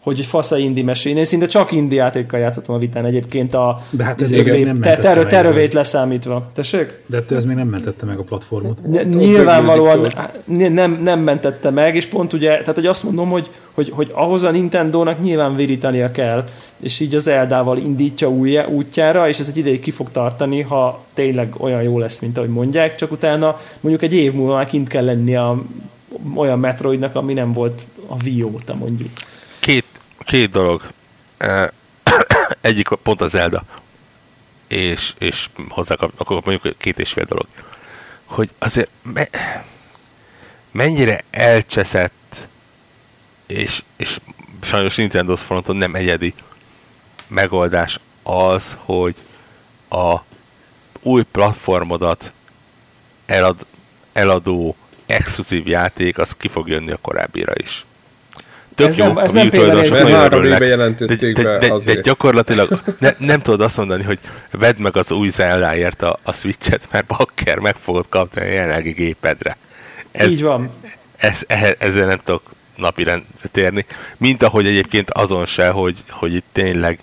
Hogy 0.03 0.19
egy 0.19 0.27
fasz 0.27 0.51
a 0.51 0.57
indi 0.57 0.83
mesén. 0.83 1.17
Én 1.17 1.25
szinte 1.25 1.47
csak 1.47 1.73
indi 1.73 1.95
játékkal 1.95 2.41
játszottam 2.41 2.75
a 2.75 2.79
vitán 2.79 3.05
egyébként 3.05 3.55
a 3.55 3.83
De 3.91 4.05
hát 4.05 4.21
ez 4.21 4.31
izé, 4.31 4.43
még 4.43 4.65
nem 4.65 4.81
te, 4.81 4.89
mentette 4.89 5.09
terő, 5.09 5.21
meg. 5.21 5.31
terövét 5.31 5.73
leszámítva. 5.75 6.51
Tessék? 6.53 7.03
De 7.07 7.17
ettől 7.17 7.39
ez 7.39 7.45
még 7.45 7.57
nem 7.57 7.67
mentette 7.67 8.07
meg 8.07 8.19
a 8.19 8.23
platformot. 8.23 8.79
Ne, 8.87 9.03
nyilvánvalóan 9.03 10.13
nem, 10.45 11.01
nem 11.03 11.21
mentette 11.21 11.71
meg, 11.71 11.95
és 11.95 12.07
pont 12.07 12.33
ugye, 12.33 12.51
tehát 12.51 12.75
hogy 12.75 12.87
azt 12.87 13.03
mondom, 13.03 13.29
hogy, 13.29 13.51
hogy, 13.73 13.91
hogy 13.95 14.11
ahhoz 14.15 14.43
a 14.43 14.51
Nintendo-nak 14.51 15.23
nyilván 15.23 15.57
virítania 15.57 16.11
kell, 16.11 16.45
és 16.81 17.01
így 17.01 17.15
az 17.15 17.29
Eldával 17.29 17.79
indítja 17.79 18.31
új, 18.31 18.59
útjára, 18.59 19.29
és 19.29 19.39
ez 19.39 19.49
egy 19.49 19.57
ideig 19.59 19.81
ki 19.81 19.91
fog 19.91 20.11
tartani, 20.13 20.61
ha 20.61 21.05
tényleg 21.15 21.55
olyan 21.59 21.83
jó 21.83 21.99
lesz, 21.99 22.19
mint 22.19 22.37
ahogy 22.39 22.51
mondják, 22.51 22.95
csak 22.95 23.13
utána 23.13 23.61
mondjuk 23.81 24.03
egy 24.05 24.15
év 24.15 24.33
múlva 24.33 24.55
már 24.55 24.67
kint 24.67 24.89
kell 24.89 25.05
lenni 25.05 25.37
a, 25.37 25.63
olyan 26.35 26.59
Metroidnak, 26.59 27.15
ami 27.15 27.33
nem 27.33 27.53
volt 27.53 27.83
a 28.07 28.15
Wii 28.25 28.43
óta 28.43 28.75
mondjuk. 28.75 29.09
Két, 30.33 30.51
dolog. 30.51 30.83
Egyik 32.61 32.89
pont 32.89 33.21
az 33.21 33.31
Zelda. 33.31 33.65
És, 34.69 35.15
és 35.19 35.49
hozzá 35.69 35.95
kap, 35.95 36.13
akkor 36.17 36.43
mondjuk 36.45 36.79
két 36.79 36.99
és 36.99 37.13
fél 37.13 37.25
dolog. 37.25 37.47
Hogy 38.25 38.51
azért 38.59 38.89
me, 39.03 39.29
mennyire 40.71 41.21
elcseszett 41.31 42.49
és, 43.47 43.83
és 43.97 44.19
sajnos 44.63 44.97
Nintendo 44.97 45.37
fronton 45.37 45.77
nem 45.77 45.95
egyedi 45.95 46.35
megoldás 47.27 48.01
az, 48.23 48.77
hogy 48.79 49.15
a 49.89 50.17
új 51.03 51.23
platformodat 51.23 52.33
elad, 53.27 53.67
eladó 54.13 54.77
exkluzív 55.07 55.67
játék, 55.67 56.19
az 56.19 56.35
ki 56.37 56.49
fog 56.49 56.69
jönni 56.69 56.91
a 56.91 56.97
korábbira 56.97 57.53
is. 57.57 57.85
Tök 58.75 58.87
Ez 58.87 58.97
jó, 58.97 59.07
nem- 59.07 59.19
ez 59.19 59.31
a 59.31 59.35
nem 59.35 59.43
Wii 59.43 59.51
tulajdonosok 59.51 60.03
nagyon 60.03 60.33
örülnek, 60.33 60.59
de, 60.95 61.17
de, 61.33 61.59
de, 61.59 61.73
de 61.85 61.95
gyakorlatilag 62.01 62.81
ne, 62.99 63.11
nem 63.19 63.41
tudod 63.41 63.61
azt 63.61 63.77
mondani, 63.77 64.03
hogy 64.03 64.19
vedd 64.51 64.79
meg 64.79 64.97
az 64.97 65.11
új 65.11 65.29
Zeldáért 65.29 66.03
a, 66.03 66.19
a 66.23 66.33
Switch-et, 66.33 66.89
mert 66.91 67.07
bakker 67.07 67.59
meg 67.59 67.77
fogod 67.77 68.07
kapni 68.09 68.41
a 68.41 68.45
jelenlegi 68.45 68.91
gépedre. 68.91 69.57
Ez, 70.13 70.31
Így 70.31 70.43
van. 70.43 70.71
ez, 71.17 71.41
e, 71.47 71.77
ezzel 71.79 72.07
nem 72.07 72.21
tudok 72.25 72.43
napirendre 72.77 73.27
térni. 73.53 73.87
Mint 74.17 74.43
ahogy 74.43 74.67
egyébként 74.67 75.11
azon 75.11 75.47
se, 75.47 75.69
hogy, 75.69 75.97
hogy 76.11 76.35
itt 76.35 76.47
tényleg, 76.53 76.99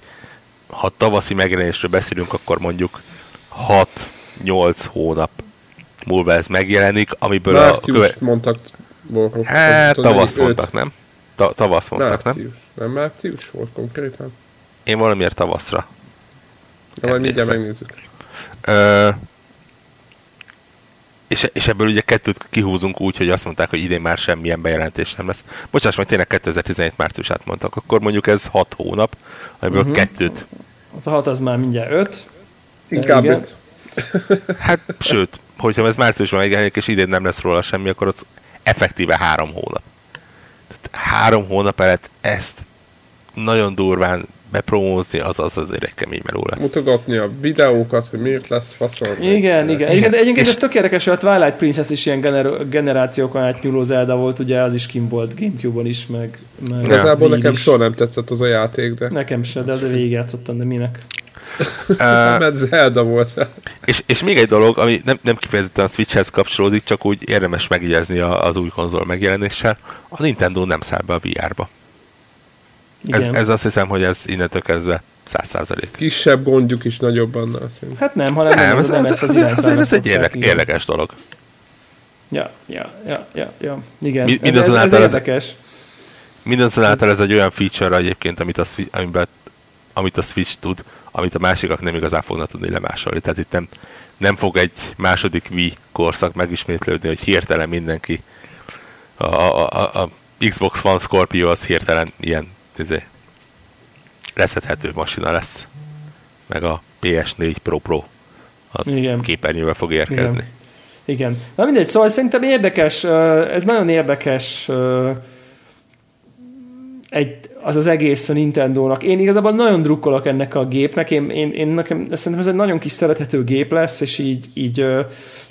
ha 0.67 0.91
tavaszi 0.97 1.33
megjelenésről 1.33 1.91
beszélünk, 1.91 2.33
akkor 2.33 2.59
mondjuk 2.59 3.01
6-8 4.43 4.75
hónap 4.87 5.29
múlva 6.05 6.33
ez 6.33 6.47
megjelenik, 6.47 7.09
amiből 7.19 7.53
Március 7.53 7.97
a... 7.97 8.01
Köve... 8.01 8.15
mondtak. 8.19 8.57
Voltak, 9.01 9.45
hát, 9.45 9.95
tavasz 9.95 10.37
mondtak, 10.37 10.71
nem? 10.71 10.91
Ta- 11.39 11.55
tavasz 11.55 11.89
mondtak, 11.89 12.23
március. 12.23 12.53
nem? 12.73 12.85
Nem 12.85 12.91
március 12.91 13.51
volt 13.51 13.69
konkrétan? 13.73 14.33
Én 14.83 14.97
valamiért 14.97 15.35
tavaszra. 15.35 15.87
Na, 16.93 17.09
majd 17.09 17.21
mindjárt 17.21 17.49
megnézzük. 17.49 17.93
Ö, 18.61 19.09
és, 21.27 21.49
és 21.53 21.67
ebből 21.67 21.87
ugye 21.87 22.01
kettőt 22.01 22.45
kihúzunk 22.49 23.01
úgy, 23.01 23.17
hogy 23.17 23.29
azt 23.29 23.45
mondták, 23.45 23.69
hogy 23.69 23.79
idén 23.79 24.01
már 24.01 24.17
semmilyen 24.17 24.61
bejelentés 24.61 25.15
nem 25.15 25.27
lesz. 25.27 25.43
Bocsáss 25.71 25.95
meg, 25.95 26.05
tényleg 26.05 26.27
2017 26.27 26.93
márciusát 26.95 27.45
mondtak. 27.45 27.75
Akkor 27.75 27.99
mondjuk 27.99 28.27
ez 28.27 28.45
6 28.45 28.73
hónap, 28.75 29.15
amiből 29.59 29.81
uh-huh. 29.81 29.95
kettőt. 29.95 30.45
Az 30.97 31.07
a 31.07 31.09
6 31.09 31.27
az 31.27 31.39
már 31.39 31.57
mindjárt 31.57 31.91
5. 31.91 32.27
Inkább 32.87 33.25
5. 33.25 33.55
hát, 34.59 34.79
sőt, 34.99 35.39
hogyha 35.57 35.87
ez 35.87 35.95
márciusban 35.95 36.39
megjelenik, 36.39 36.75
és 36.75 36.87
idén 36.87 37.09
nem 37.09 37.23
lesz 37.23 37.41
róla 37.41 37.61
semmi, 37.61 37.89
akkor 37.89 38.07
az 38.07 38.25
effektíve 38.63 39.17
három 39.17 39.53
hónap. 39.53 39.81
Három 40.91 41.47
hónap 41.47 41.81
előtt 41.81 42.09
ezt 42.21 42.57
nagyon 43.33 43.75
durván 43.75 44.25
bepromózni, 44.51 45.19
az 45.19 45.39
az 45.39 45.57
azért 45.57 45.83
egy 45.83 45.93
kemény 45.93 46.21
meló 46.25 46.45
lesz. 46.49 46.59
Mutogatni 46.59 47.17
a 47.17 47.29
videókat, 47.41 48.07
hogy 48.07 48.19
miért 48.19 48.47
lesz 48.47 48.73
faszol. 48.73 49.07
Igen, 49.19 49.69
igen. 49.69 49.91
igen. 49.91 50.13
Egyébként 50.13 50.47
ez 50.47 50.57
tök 50.57 50.73
érdekes, 50.73 51.05
hogy 51.05 51.13
a 51.13 51.17
Twilight 51.17 51.57
Princess 51.57 51.89
is 51.89 52.05
ilyen 52.05 52.21
gener- 52.21 52.69
generációkon 52.69 53.41
átnyúló 53.41 53.83
Zelda 53.83 54.15
volt, 54.15 54.39
ugye 54.39 54.61
az 54.61 54.73
is 54.73 54.85
kim 54.85 55.07
volt 55.07 55.39
Gamecube-on 55.39 55.85
is, 55.85 56.07
meg... 56.07 56.39
meg 56.69 56.83
Igazából 56.83 57.29
nekem 57.29 57.53
soha 57.53 57.77
nem 57.77 57.93
tetszett 57.93 58.29
az 58.29 58.41
a 58.41 58.47
játék, 58.47 58.93
de... 58.93 59.09
Nekem 59.09 59.43
se, 59.43 59.63
de 59.63 59.71
azért 59.71 59.93
végigjátszottam, 59.93 60.57
de 60.57 60.65
minek? 60.65 61.05
Mert 62.39 62.57
Zelda 62.57 63.03
volt. 63.03 63.47
és, 63.85 64.03
és 64.05 64.23
még 64.23 64.37
egy 64.37 64.47
dolog, 64.47 64.77
ami 64.77 65.01
nem, 65.05 65.19
nem 65.21 65.35
kifejezetten 65.35 65.85
a 65.85 65.87
Switchhez 65.87 66.29
kapcsolódik, 66.29 66.83
csak 66.83 67.05
úgy 67.05 67.29
érdemes 67.29 67.67
megjegyezni 67.67 68.19
az 68.19 68.55
új 68.55 68.69
konzol 68.69 69.05
megjelenéssel, 69.05 69.77
a 70.09 70.21
Nintendo 70.21 70.65
nem 70.65 70.81
száll 70.81 71.01
be 71.05 71.13
a 71.13 71.19
VR-ba. 71.21 71.69
Ez, 73.07 73.27
ez 73.31 73.49
azt 73.49 73.63
hiszem, 73.63 73.87
hogy 73.87 74.03
ez 74.03 74.23
innentől 74.25 74.61
kezdve 74.61 75.03
száz 75.23 75.47
százalék. 75.47 75.89
Kisebb 75.95 76.43
gondjuk 76.43 76.83
is 76.83 76.97
nagyobb 76.97 77.35
annál 77.35 77.69
szint. 77.79 77.97
Hát 77.97 78.15
nem, 78.15 78.33
hanem 78.33 78.55
nem, 78.55 78.67
nem, 78.67 78.77
ez, 78.77 78.87
nem 78.87 79.05
ez, 79.05 79.11
ezt 79.11 79.23
az 79.23 79.35
irányt 79.35 79.57
Azért 79.57 79.79
ez 79.79 79.93
egy 79.93 80.05
érdek, 80.05 80.35
érdekes 80.35 80.85
dolog. 80.85 81.13
Ja, 82.29 82.51
ja, 82.67 82.91
ja, 83.07 83.27
ja, 83.33 83.51
ja. 83.61 83.83
igen. 84.01 84.25
Mi, 84.25 84.39
ez, 84.41 84.55
ez, 84.55 84.73
ez, 84.73 84.91
érdekes. 84.93 85.55
Mindazonáltal 86.43 87.09
ez 87.09 87.19
egy 87.19 87.33
olyan 87.33 87.51
feature 87.51 87.95
egyébként, 87.95 88.39
amit 88.39 88.57
a, 88.57 88.65
amiben, 88.91 89.27
amit 89.93 90.17
a 90.17 90.21
Switch 90.21 90.55
tud, 90.59 90.83
amit 91.11 91.35
a 91.35 91.39
másikak 91.39 91.81
nem 91.81 91.95
igazán 91.95 92.21
fognak 92.21 92.49
tudni 92.49 92.69
lemásolni. 92.69 93.19
Tehát 93.19 93.37
itt 93.37 93.51
nem, 93.51 93.67
nem 94.17 94.35
fog 94.35 94.57
egy 94.57 94.71
második 94.97 95.47
Wii 95.51 95.73
korszak 95.91 96.33
megismétlődni, 96.33 97.07
hogy 97.07 97.19
hirtelen 97.19 97.69
mindenki 97.69 98.21
a, 99.15 99.25
a, 99.25 99.69
a, 99.69 100.01
a 100.01 100.09
Xbox 100.49 100.83
One 100.83 100.99
Scorpio 100.99 101.49
az 101.49 101.65
hirtelen 101.65 102.13
ilyen 102.19 102.51
izé, 102.77 103.03
leszedhető 104.33 104.91
masina 104.93 105.31
lesz. 105.31 105.65
Meg 106.45 106.63
a 106.63 106.81
PS4 107.01 107.55
Pro 107.63 107.77
Pro 107.77 108.03
az 108.71 108.87
Igen. 108.87 109.21
képernyővel 109.21 109.73
fog 109.73 109.93
érkezni. 109.93 110.37
Igen. 110.37 110.57
Igen. 111.05 111.37
Na 111.55 111.65
mindegy, 111.65 111.89
szóval 111.89 112.09
szerintem 112.09 112.43
érdekes, 112.43 113.03
ez 113.53 113.63
nagyon 113.63 113.89
érdekes 113.89 114.69
egy, 117.09 117.37
az 117.61 117.75
az 117.75 117.87
egész 117.87 118.29
a 118.29 118.33
Nintendo-nak. 118.33 119.03
Én 119.03 119.19
igazából 119.19 119.51
nagyon 119.51 119.81
drukkolok 119.81 120.25
ennek 120.25 120.55
a 120.55 120.65
gépnek, 120.65 121.11
én, 121.11 121.29
én, 121.29 121.51
én 121.51 121.67
nekem 121.67 122.07
szerintem 122.11 122.41
ez 122.41 122.47
egy 122.47 122.55
nagyon 122.59 122.79
kis 122.79 122.91
szerethető 122.91 123.43
gép 123.43 123.71
lesz, 123.71 124.01
és 124.01 124.17
így, 124.17 124.45
így 124.53 124.85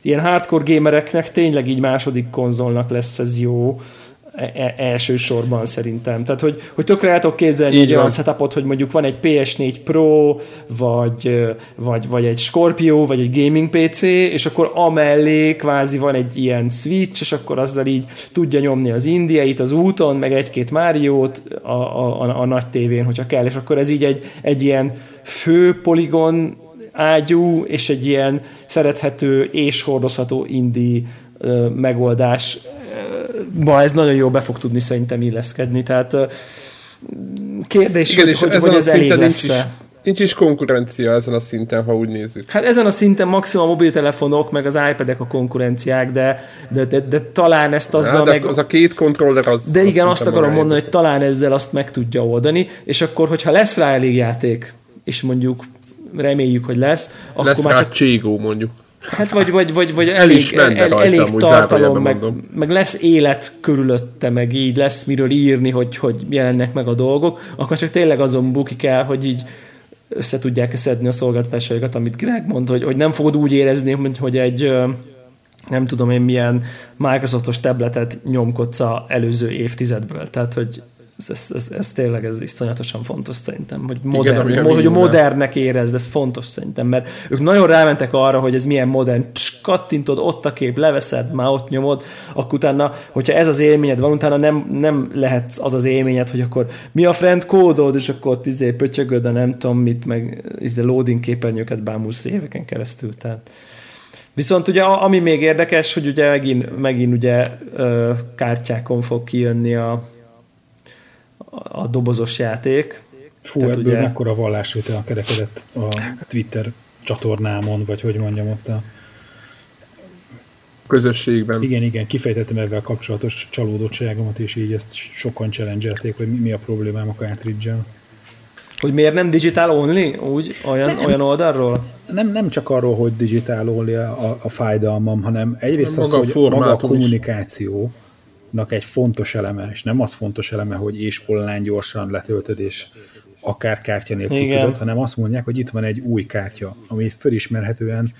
ilyen 0.02 0.20
hardcore 0.20 0.74
gamereknek 0.74 1.32
tényleg 1.32 1.68
így 1.68 1.80
második 1.80 2.30
konzolnak 2.30 2.90
lesz 2.90 3.18
ez 3.18 3.40
jó. 3.40 3.80
E, 4.38 4.52
e, 4.54 4.74
elsősorban 4.76 5.66
szerintem. 5.66 6.24
Tehát, 6.24 6.40
hogy, 6.40 6.62
hogy 6.74 6.84
tökre 6.84 7.10
el 7.10 7.18
tudok 7.18 7.36
képzelni 7.36 7.74
Így 7.74 7.82
egy 7.82 7.94
olyan 7.94 8.10
setupot, 8.10 8.52
hogy 8.52 8.64
mondjuk 8.64 8.92
van 8.92 9.04
egy 9.04 9.18
PS4 9.22 9.74
Pro, 9.84 10.36
vagy, 10.66 11.46
vagy, 11.76 12.08
vagy 12.08 12.24
egy 12.24 12.38
Scorpio, 12.38 13.06
vagy 13.06 13.20
egy 13.20 13.44
gaming 13.44 13.68
PC, 13.68 14.02
és 14.02 14.46
akkor 14.46 14.70
amellé 14.74 15.56
kvázi 15.56 15.98
van 15.98 16.14
egy 16.14 16.36
ilyen 16.36 16.68
Switch, 16.68 17.20
és 17.20 17.32
akkor 17.32 17.58
azzal 17.58 17.86
így 17.86 18.04
tudja 18.32 18.60
nyomni 18.60 18.90
az 18.90 19.04
indiait 19.04 19.60
az 19.60 19.72
úton, 19.72 20.16
meg 20.16 20.32
egy-két 20.32 20.70
Máriót 20.70 21.42
a, 21.62 21.70
a, 21.70 22.22
a, 22.22 22.40
a 22.40 22.44
nagy 22.44 22.66
tévén, 22.66 23.04
hogyha 23.04 23.26
kell, 23.26 23.44
és 23.44 23.54
akkor 23.54 23.78
ez 23.78 23.90
így 23.90 24.04
egy, 24.04 24.24
egy 24.42 24.62
ilyen 24.62 24.92
fő 25.22 25.80
poligon 25.82 26.56
ágyú, 26.92 27.64
és 27.64 27.88
egy 27.88 28.06
ilyen 28.06 28.40
szerethető 28.66 29.42
és 29.52 29.82
hordozható 29.82 30.46
indie 30.48 31.00
megoldás 31.74 32.58
ba 33.64 33.82
ez 33.82 33.92
nagyon 33.92 34.14
jó 34.14 34.30
be 34.30 34.40
fog 34.40 34.58
tudni 34.58 34.80
szerintem 34.80 35.22
illeszkedni, 35.22 35.82
tehát 35.82 36.16
kérdés, 37.66 38.12
Igen, 38.12 38.26
hogy, 38.26 38.38
hogy, 38.38 38.62
hogy 38.62 38.74
ez 38.74 38.88
elég 38.88 39.10
lesz 39.10 39.50
nincs 40.08 40.20
is, 40.20 40.34
konkurencia 40.34 41.12
ezen 41.12 41.34
a 41.34 41.40
szinten, 41.40 41.84
ha 41.84 41.96
úgy 41.96 42.08
nézzük. 42.08 42.50
Hát 42.50 42.64
ezen 42.64 42.86
a 42.86 42.90
szinten 42.90 43.28
maximum 43.28 43.66
a 43.66 43.68
mobiltelefonok, 43.68 44.50
meg 44.50 44.66
az 44.66 44.78
iPad-ek 44.90 45.20
a 45.20 45.26
konkurenciák, 45.26 46.10
de, 46.10 46.44
de, 46.68 46.84
de, 46.84 47.00
de 47.00 47.20
talán 47.20 47.72
ezt 47.72 47.94
azzal 47.94 48.26
ja, 48.26 48.32
meg... 48.32 48.46
Az 48.46 48.58
a 48.58 48.66
két 48.66 48.94
kontroller 48.94 49.48
az... 49.48 49.70
De 49.70 49.82
igen, 49.82 50.06
azt 50.06 50.26
akarom 50.26 50.52
mondani, 50.52 50.80
hogy 50.80 50.90
talán 50.90 51.22
ezzel 51.22 51.52
azt 51.52 51.72
meg 51.72 51.90
tudja 51.90 52.26
oldani, 52.26 52.68
és 52.84 53.02
akkor, 53.02 53.28
hogyha 53.28 53.50
lesz 53.50 53.76
rá 53.76 53.92
elég 53.92 54.14
játék, 54.14 54.74
és 55.04 55.22
mondjuk 55.22 55.64
reméljük, 56.16 56.64
hogy 56.64 56.76
lesz, 56.76 57.14
akkor 57.32 57.44
lesz 57.44 57.62
már 57.62 57.78
csak... 57.78 57.90
Cségó, 57.90 58.38
mondjuk. 58.38 58.70
Hát 59.00 59.30
vagy, 59.30 59.50
vagy, 59.50 59.72
vagy, 59.72 59.94
vagy 59.94 60.08
elég, 60.08 60.52
el, 60.54 60.76
el, 60.76 61.02
elég 61.02 61.30
tartalom, 61.36 62.02
meg, 62.02 62.16
meg, 62.54 62.70
lesz 62.70 63.02
élet 63.02 63.52
körülötte, 63.60 64.30
meg 64.30 64.54
így 64.54 64.76
lesz 64.76 65.04
miről 65.04 65.30
írni, 65.30 65.70
hogy, 65.70 65.96
hogy 65.96 66.26
jelennek 66.28 66.72
meg 66.72 66.88
a 66.88 66.94
dolgok, 66.94 67.40
akkor 67.56 67.78
csak 67.78 67.90
tényleg 67.90 68.20
azon 68.20 68.52
bukik 68.52 68.84
el, 68.84 69.04
hogy 69.04 69.24
így 69.24 69.42
össze 70.08 70.38
tudják 70.38 70.76
szedni 70.76 71.08
a 71.08 71.12
szolgáltatásaikat, 71.12 71.94
amit 71.94 72.16
Greg 72.16 72.46
mond, 72.46 72.68
hogy, 72.68 72.84
hogy 72.84 72.96
nem 72.96 73.12
fogod 73.12 73.36
úgy 73.36 73.52
érezni, 73.52 73.92
hogy, 73.92 74.18
hogy 74.18 74.36
egy 74.36 74.72
nem 75.68 75.86
tudom 75.86 76.10
én 76.10 76.20
milyen 76.20 76.62
Microsoftos 76.96 77.60
tabletet 77.60 78.18
nyomkodsz 78.24 78.80
a 78.80 79.04
előző 79.08 79.50
évtizedből. 79.50 80.30
Tehát, 80.30 80.54
hogy 80.54 80.82
ez, 81.18 81.30
ez, 81.30 81.50
ez, 81.54 81.70
ez 81.78 81.92
tényleg 81.92 82.24
ez 82.24 82.40
iszonyatosan 82.40 83.02
fontos 83.02 83.36
szerintem, 83.36 83.84
hogy, 83.86 83.98
modern, 84.02 84.48
Igen, 84.48 84.64
hogy 84.64 84.86
a 84.86 84.90
modernnek 84.90 85.56
érezd, 85.56 85.94
ez 85.94 86.06
fontos 86.06 86.44
szerintem, 86.44 86.86
mert 86.86 87.08
ők 87.30 87.40
nagyon 87.40 87.66
rámentek 87.66 88.12
arra, 88.12 88.40
hogy 88.40 88.54
ez 88.54 88.64
milyen 88.64 88.88
modern, 88.88 89.32
Pss, 89.32 89.60
kattintod, 89.60 90.18
ott 90.18 90.44
a 90.44 90.52
kép, 90.52 90.76
leveszed, 90.76 91.32
már 91.32 91.48
ott 91.48 91.68
nyomod, 91.68 92.02
akkor 92.32 92.54
utána, 92.54 92.92
hogyha 93.10 93.32
ez 93.32 93.48
az 93.48 93.58
élményed 93.58 94.00
van, 94.00 94.12
utána 94.12 94.36
nem, 94.36 94.66
nem 94.72 95.10
lehet 95.14 95.58
az 95.62 95.74
az 95.74 95.84
élményed, 95.84 96.28
hogy 96.28 96.40
akkor 96.40 96.66
mi 96.92 97.04
a 97.04 97.12
friend 97.12 97.46
kódod, 97.46 97.94
és 97.94 98.08
akkor 98.08 98.32
ott 98.32 98.46
izé 98.46 98.72
pötyögöd, 98.72 99.24
a 99.24 99.30
nem 99.30 99.58
tudom 99.58 99.78
mit, 99.78 100.04
meg 100.04 100.44
izé 100.58 100.82
loading 100.82 101.20
képernyőket 101.20 101.82
bámulsz 101.82 102.24
éveken 102.24 102.64
keresztül, 102.64 103.14
tehát. 103.14 103.50
Viszont 104.34 104.68
ugye 104.68 104.82
ami 104.82 105.18
még 105.18 105.42
érdekes, 105.42 105.94
hogy 105.94 106.06
ugye 106.06 106.28
megint, 106.28 106.80
megint 106.80 107.14
ugye 107.14 107.44
kártyákon 108.34 109.00
fog 109.00 109.24
kijönni 109.24 109.74
a, 109.74 110.02
a 111.62 111.86
dobozos 111.86 112.38
játék. 112.38 113.02
Fú, 113.42 113.58
Tehát 113.60 113.76
ebből 113.76 113.92
ugye... 113.92 114.00
mekkora 114.00 114.34
vallásvétel 114.34 115.02
kerekedett 115.06 115.64
a 115.74 115.88
Twitter 116.28 116.72
csatornámon, 117.04 117.84
vagy 117.84 118.00
hogy 118.00 118.16
mondjam 118.16 118.48
ott 118.48 118.68
a 118.68 118.82
közösségben. 120.86 121.62
Igen, 121.62 121.82
igen, 121.82 122.06
kifejtettem 122.06 122.58
ezzel 122.58 122.80
kapcsolatos 122.80 123.48
csalódottságomat, 123.50 124.38
és 124.38 124.56
így 124.56 124.72
ezt 124.72 124.92
sokan 124.94 125.50
challenge 125.50 125.92
hogy 126.16 126.40
mi, 126.40 126.52
a 126.52 126.58
problémám 126.58 127.08
a 127.08 127.14
cartridge 127.14 127.76
Hogy 128.78 128.94
miért 128.94 129.14
nem 129.14 129.30
digital 129.30 129.70
only? 129.70 130.16
Úgy, 130.16 130.56
olyan, 130.64 130.94
nem, 130.94 131.04
olyan 131.04 131.20
oldalról? 131.20 131.84
Nem, 132.12 132.32
nem 132.32 132.48
csak 132.48 132.70
arról, 132.70 132.96
hogy 132.96 133.16
digital 133.16 133.68
only 133.68 133.96
a, 133.96 134.38
a 134.42 134.48
fájdalmam, 134.48 135.22
hanem 135.22 135.56
egyrészt 135.60 135.98
az, 135.98 136.12
hogy 136.12 136.32
maga 136.34 136.70
a 136.70 136.76
kommunikáció, 136.76 137.84
is 137.84 138.07
egy 138.68 138.84
fontos 138.84 139.34
eleme, 139.34 139.68
és 139.72 139.82
nem 139.82 140.00
az 140.00 140.12
fontos 140.12 140.52
eleme, 140.52 140.76
hogy 140.76 141.02
és 141.02 141.22
online 141.26 141.60
gyorsan 141.60 142.10
letöltöd, 142.10 142.60
és 142.60 142.86
akár 143.40 143.80
kártya 143.80 144.14
nélkül 144.14 144.36
Igen. 144.36 144.60
tudod, 144.60 144.76
hanem 144.76 144.98
azt 144.98 145.16
mondják, 145.16 145.44
hogy 145.44 145.58
itt 145.58 145.70
van 145.70 145.84
egy 145.84 145.98
új 145.98 146.26
kártya, 146.26 146.76
ami 146.88 147.08
fölismerhetően 147.18 148.12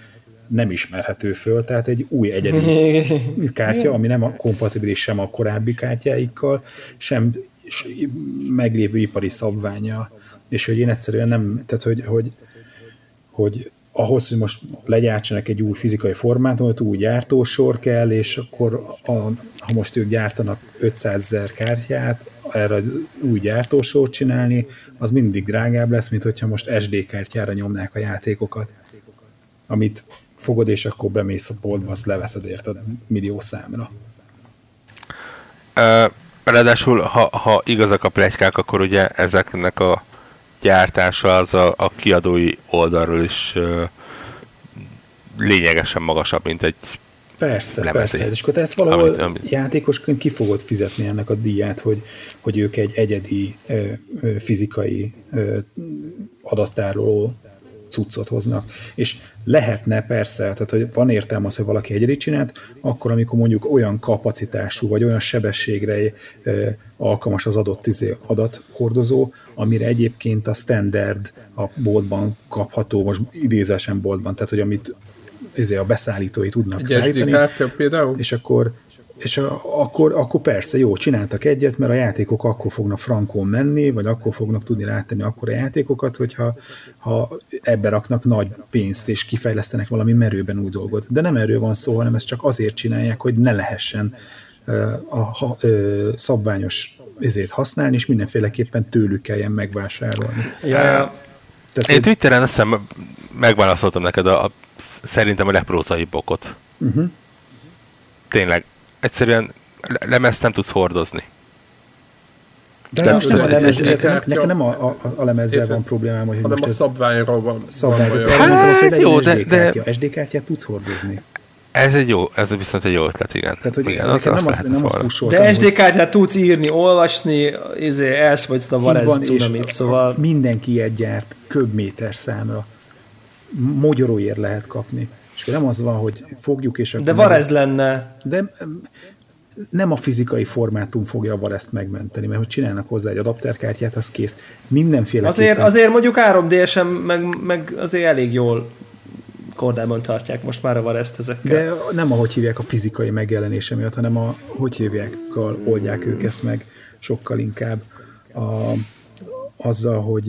nem 0.46 0.70
ismerhető 0.70 1.32
föl, 1.32 1.64
tehát 1.64 1.88
egy 1.88 2.06
új 2.08 2.30
egyedi 2.30 3.02
kártya, 3.52 3.92
ami 3.92 4.06
nem 4.06 4.22
a 4.22 4.32
kompatibilis 4.32 5.00
sem 5.00 5.18
a 5.18 5.30
korábbi 5.30 5.74
kártyáikkal, 5.74 6.64
sem 6.96 7.34
meglévő 8.48 8.98
ipari 8.98 9.28
szabványa, 9.28 10.10
és 10.48 10.64
hogy 10.64 10.78
én 10.78 10.88
egyszerűen 10.88 11.28
nem, 11.28 11.62
tehát 11.66 11.84
hogy, 11.84 12.04
hogy, 12.04 12.32
hogy 13.30 13.70
ahhoz, 13.98 14.28
hogy 14.28 14.38
most 14.38 14.60
legyártsanak 14.84 15.48
egy 15.48 15.62
új 15.62 15.72
fizikai 15.72 16.12
formátumot, 16.12 16.80
új 16.80 16.96
gyártósor 16.96 17.78
kell, 17.78 18.10
és 18.10 18.36
akkor 18.36 18.96
a, 19.02 19.12
ha 19.58 19.72
most 19.74 19.96
ők 19.96 20.08
gyártanak 20.08 20.58
500 20.78 21.22
ezer 21.22 21.52
kártyát, 21.52 22.30
erre 22.52 22.80
új 23.20 23.38
gyártósort 23.38 24.12
csinálni, 24.12 24.66
az 24.98 25.10
mindig 25.10 25.44
drágább 25.44 25.90
lesz, 25.90 26.08
mint 26.08 26.22
hogyha 26.22 26.46
most 26.46 26.80
SD 26.80 27.06
kártyára 27.06 27.52
nyomnák 27.52 27.94
a 27.94 27.98
játékokat, 27.98 28.68
amit 29.66 30.04
fogod, 30.36 30.68
és 30.68 30.84
akkor 30.84 31.10
bemész 31.10 31.50
a 31.50 31.54
boltba, 31.60 31.90
azt 31.90 32.06
leveszed 32.06 32.44
érted 32.44 32.76
millió 33.06 33.40
számra. 33.40 33.90
Ráadásul, 36.44 37.00
ha, 37.00 37.28
ha 37.32 37.62
igazak 37.64 38.04
a 38.04 38.08
plegykák, 38.08 38.58
akkor 38.58 38.80
ugye 38.80 39.08
ezeknek 39.08 39.80
a 39.80 40.02
gyártása 40.60 41.36
az 41.36 41.54
a, 41.54 41.74
a 41.76 41.90
kiadói 41.96 42.50
oldalról 42.70 43.22
is 43.22 43.52
uh, 43.56 43.82
lényegesen 45.38 46.02
magasabb, 46.02 46.44
mint 46.44 46.62
egy 46.62 46.74
Persze, 47.38 47.84
lemezé. 47.84 48.18
persze. 48.18 48.30
És 48.30 48.42
akkor 48.42 48.54
te 48.54 48.60
ezt 48.60 48.74
valahol 48.74 49.08
amit, 49.08 49.20
amit... 49.20 49.48
játékosként 49.50 50.18
ki 50.18 50.28
fogod 50.28 50.62
fizetni 50.62 51.06
ennek 51.06 51.30
a 51.30 51.34
díját, 51.34 51.80
hogy, 51.80 52.02
hogy 52.40 52.58
ők 52.58 52.76
egy 52.76 52.92
egyedi 52.94 53.56
ö, 53.66 53.86
ö, 54.20 54.38
fizikai 54.38 55.12
ö, 55.32 55.58
adattároló 56.42 57.34
cuccot 57.90 58.28
hoznak. 58.28 58.70
És 58.94 59.16
lehetne 59.44 60.02
persze, 60.02 60.42
tehát 60.42 60.70
hogy 60.70 60.92
van 60.92 61.10
értelme 61.10 61.46
az, 61.46 61.56
hogy 61.56 61.64
valaki 61.64 61.94
egyedi 61.94 62.16
csinált, 62.16 62.52
akkor 62.80 63.12
amikor 63.12 63.38
mondjuk 63.38 63.72
olyan 63.72 63.98
kapacitású, 63.98 64.88
vagy 64.88 65.04
olyan 65.04 65.20
sebességre 65.20 66.12
alkalmas 66.96 67.46
az 67.46 67.56
adott 67.56 67.86
izé, 67.86 68.16
adathordozó, 68.26 69.32
amire 69.54 69.86
egyébként 69.86 70.46
a 70.46 70.54
standard 70.54 71.32
a 71.56 71.64
boltban 71.74 72.36
kapható, 72.48 73.04
most 73.04 73.20
idézésen 73.30 74.00
boltban, 74.00 74.34
tehát 74.34 74.50
hogy 74.50 74.60
amit 74.60 74.94
izé, 75.54 75.76
a 75.76 75.84
beszállítói 75.84 76.48
tudnak 76.48 76.80
Egy 76.80 76.86
szállítani. 76.86 77.48
SD 77.48 77.76
például? 77.76 78.18
És 78.18 78.32
akkor 78.32 78.72
és 79.22 79.38
a, 79.38 79.60
akkor, 79.80 80.12
akkor 80.12 80.40
persze 80.40 80.78
jó, 80.78 80.96
csináltak 80.96 81.44
egyet, 81.44 81.78
mert 81.78 81.92
a 81.92 81.94
játékok 81.94 82.44
akkor 82.44 82.72
fognak 82.72 82.98
frankon 82.98 83.46
menni, 83.46 83.90
vagy 83.90 84.06
akkor 84.06 84.34
fognak 84.34 84.64
tudni 84.64 84.84
rátenni 84.84 85.22
akkor 85.22 85.48
a 85.48 85.52
játékokat, 85.52 86.16
hogyha 86.16 86.54
ha 86.98 87.38
ebbe 87.62 87.88
raknak 87.88 88.24
nagy 88.24 88.48
pénzt, 88.70 89.08
és 89.08 89.24
kifejlesztenek 89.24 89.88
valami 89.88 90.12
merőben 90.12 90.58
új 90.58 90.70
dolgot. 90.70 91.06
De 91.08 91.20
nem 91.20 91.36
erről 91.36 91.60
van 91.60 91.74
szó, 91.74 91.96
hanem 91.96 92.14
ezt 92.14 92.26
csak 92.26 92.44
azért 92.44 92.74
csinálják, 92.74 93.20
hogy 93.20 93.34
ne 93.34 93.52
lehessen 93.52 94.14
a, 95.08 95.16
a, 95.16 95.44
a 95.44 95.56
szabványos 96.16 96.96
ezért 97.20 97.50
használni, 97.50 97.94
és 97.94 98.06
mindenféleképpen 98.06 98.88
tőlük 98.88 99.22
kelljen 99.22 99.52
megvásárolni. 99.52 100.52
Ja. 100.62 101.14
Tehát, 101.72 101.90
Én 101.90 102.02
Twitteren 102.02 102.42
azt 102.42 102.50
hiszem 102.50 102.86
megválaszoltam 103.40 104.02
neked 104.02 104.26
a, 104.26 104.44
a 104.44 104.50
szerintem 105.02 105.48
a 105.48 105.52
legprózaibb 105.52 106.14
okot. 106.14 106.54
Uh-huh. 106.78 107.10
Tényleg, 108.28 108.64
egyszerűen 109.00 109.50
lemezt 110.06 110.42
nem 110.42 110.52
tudsz 110.52 110.70
hordozni. 110.70 111.22
De, 112.90 113.02
de 113.02 113.12
most 113.12 113.28
nem 113.28 113.40
a 113.40 113.46
lemez, 113.46 113.78
nekem, 113.78 114.20
nekem 114.26 114.46
nem 114.46 114.62
a, 114.62 114.68
a, 114.68 115.12
a 115.16 115.24
lemezzel 115.24 115.66
van 115.66 115.82
problémám, 115.82 116.26
hogy 116.26 116.38
hanem 116.42 116.50
most 116.50 116.64
a 116.64 116.74
szabványról 116.74 117.40
van. 117.40 117.64
Szabvány, 117.68 118.10
van 118.10 118.28
hát, 118.28 118.70
az, 118.70 118.78
hogy 118.78 119.00
jó, 119.00 119.20
de, 119.20 119.38
SD 119.38 119.48
kártya. 119.48 119.92
SD 119.92 120.10
kártyát 120.10 120.42
tudsz 120.42 120.64
hordozni. 120.64 121.22
Ez 121.70 121.94
egy 121.94 122.08
jó, 122.08 122.28
ez 122.34 122.56
viszont 122.56 122.84
egy 122.84 122.92
jó 122.92 123.06
ötlet, 123.06 123.34
igen. 123.34 123.56
Tehát, 123.56 123.74
hogy 123.74 123.88
igen, 123.88 124.08
az, 124.08 124.24
nem, 124.24 124.34
az, 124.34 124.60
nem 124.66 124.84
az 124.84 125.24
De 125.28 125.54
SD 125.54 125.72
kártyát 125.72 126.10
tudsz 126.10 126.36
írni, 126.36 126.70
olvasni, 126.70 127.52
izé, 127.78 128.14
elsz 128.16 128.44
vagy 128.44 128.64
a 128.70 128.78
Varez 128.78 129.18
cunamit, 129.18 129.68
szóval... 129.68 130.14
Mindenki 130.18 130.72
ilyet 130.72 130.94
gyárt 130.94 131.34
köbméter 131.46 132.14
számra. 132.14 132.66
Magyaróért 133.74 134.36
lehet 134.36 134.66
kapni. 134.66 135.08
És 135.38 135.44
nem 135.44 135.66
az 135.66 135.80
van, 135.80 135.94
hogy 135.94 136.24
fogjuk 136.40 136.78
és 136.78 136.94
akkor... 136.94 137.06
De 137.06 137.12
Varez 137.12 137.48
lenne. 137.48 138.16
De 138.24 138.50
nem 139.70 139.92
a 139.92 139.96
fizikai 139.96 140.44
formátum 140.44 141.04
fogja 141.04 141.32
a 141.32 141.38
Varezt 141.38 141.72
megmenteni, 141.72 142.26
mert 142.26 142.38
hogy 142.38 142.48
csinálnak 142.48 142.88
hozzá 142.88 143.10
egy 143.10 143.18
adapterkártyát, 143.18 143.96
az 143.96 144.10
kész. 144.10 144.36
Mindenféle. 144.68 145.28
Azért, 145.28 145.58
azért 145.58 145.90
mondjuk 145.90 146.14
3D-sen 146.18 146.86
meg, 146.86 147.44
meg 147.44 147.72
azért 147.76 148.04
elég 148.04 148.32
jól 148.32 148.70
kordában 149.54 150.02
tartják 150.02 150.42
most 150.42 150.62
már 150.62 150.76
a 150.76 150.82
Varezt 150.82 151.18
ezekkel. 151.18 151.64
De 151.64 151.72
nem 151.92 152.12
ahogy 152.12 152.32
hívják 152.32 152.58
a 152.58 152.62
fizikai 152.62 153.10
megjelenése 153.10 153.74
miatt, 153.74 153.94
hanem 153.94 154.16
a 154.16 154.36
hogy 154.46 154.76
hívják, 154.76 155.16
oldják 155.64 156.06
ők 156.06 156.22
ezt 156.22 156.42
meg 156.42 156.66
sokkal 156.98 157.38
inkább. 157.38 157.82
A, 158.34 158.72
azzal, 159.58 160.00
hogy, 160.00 160.24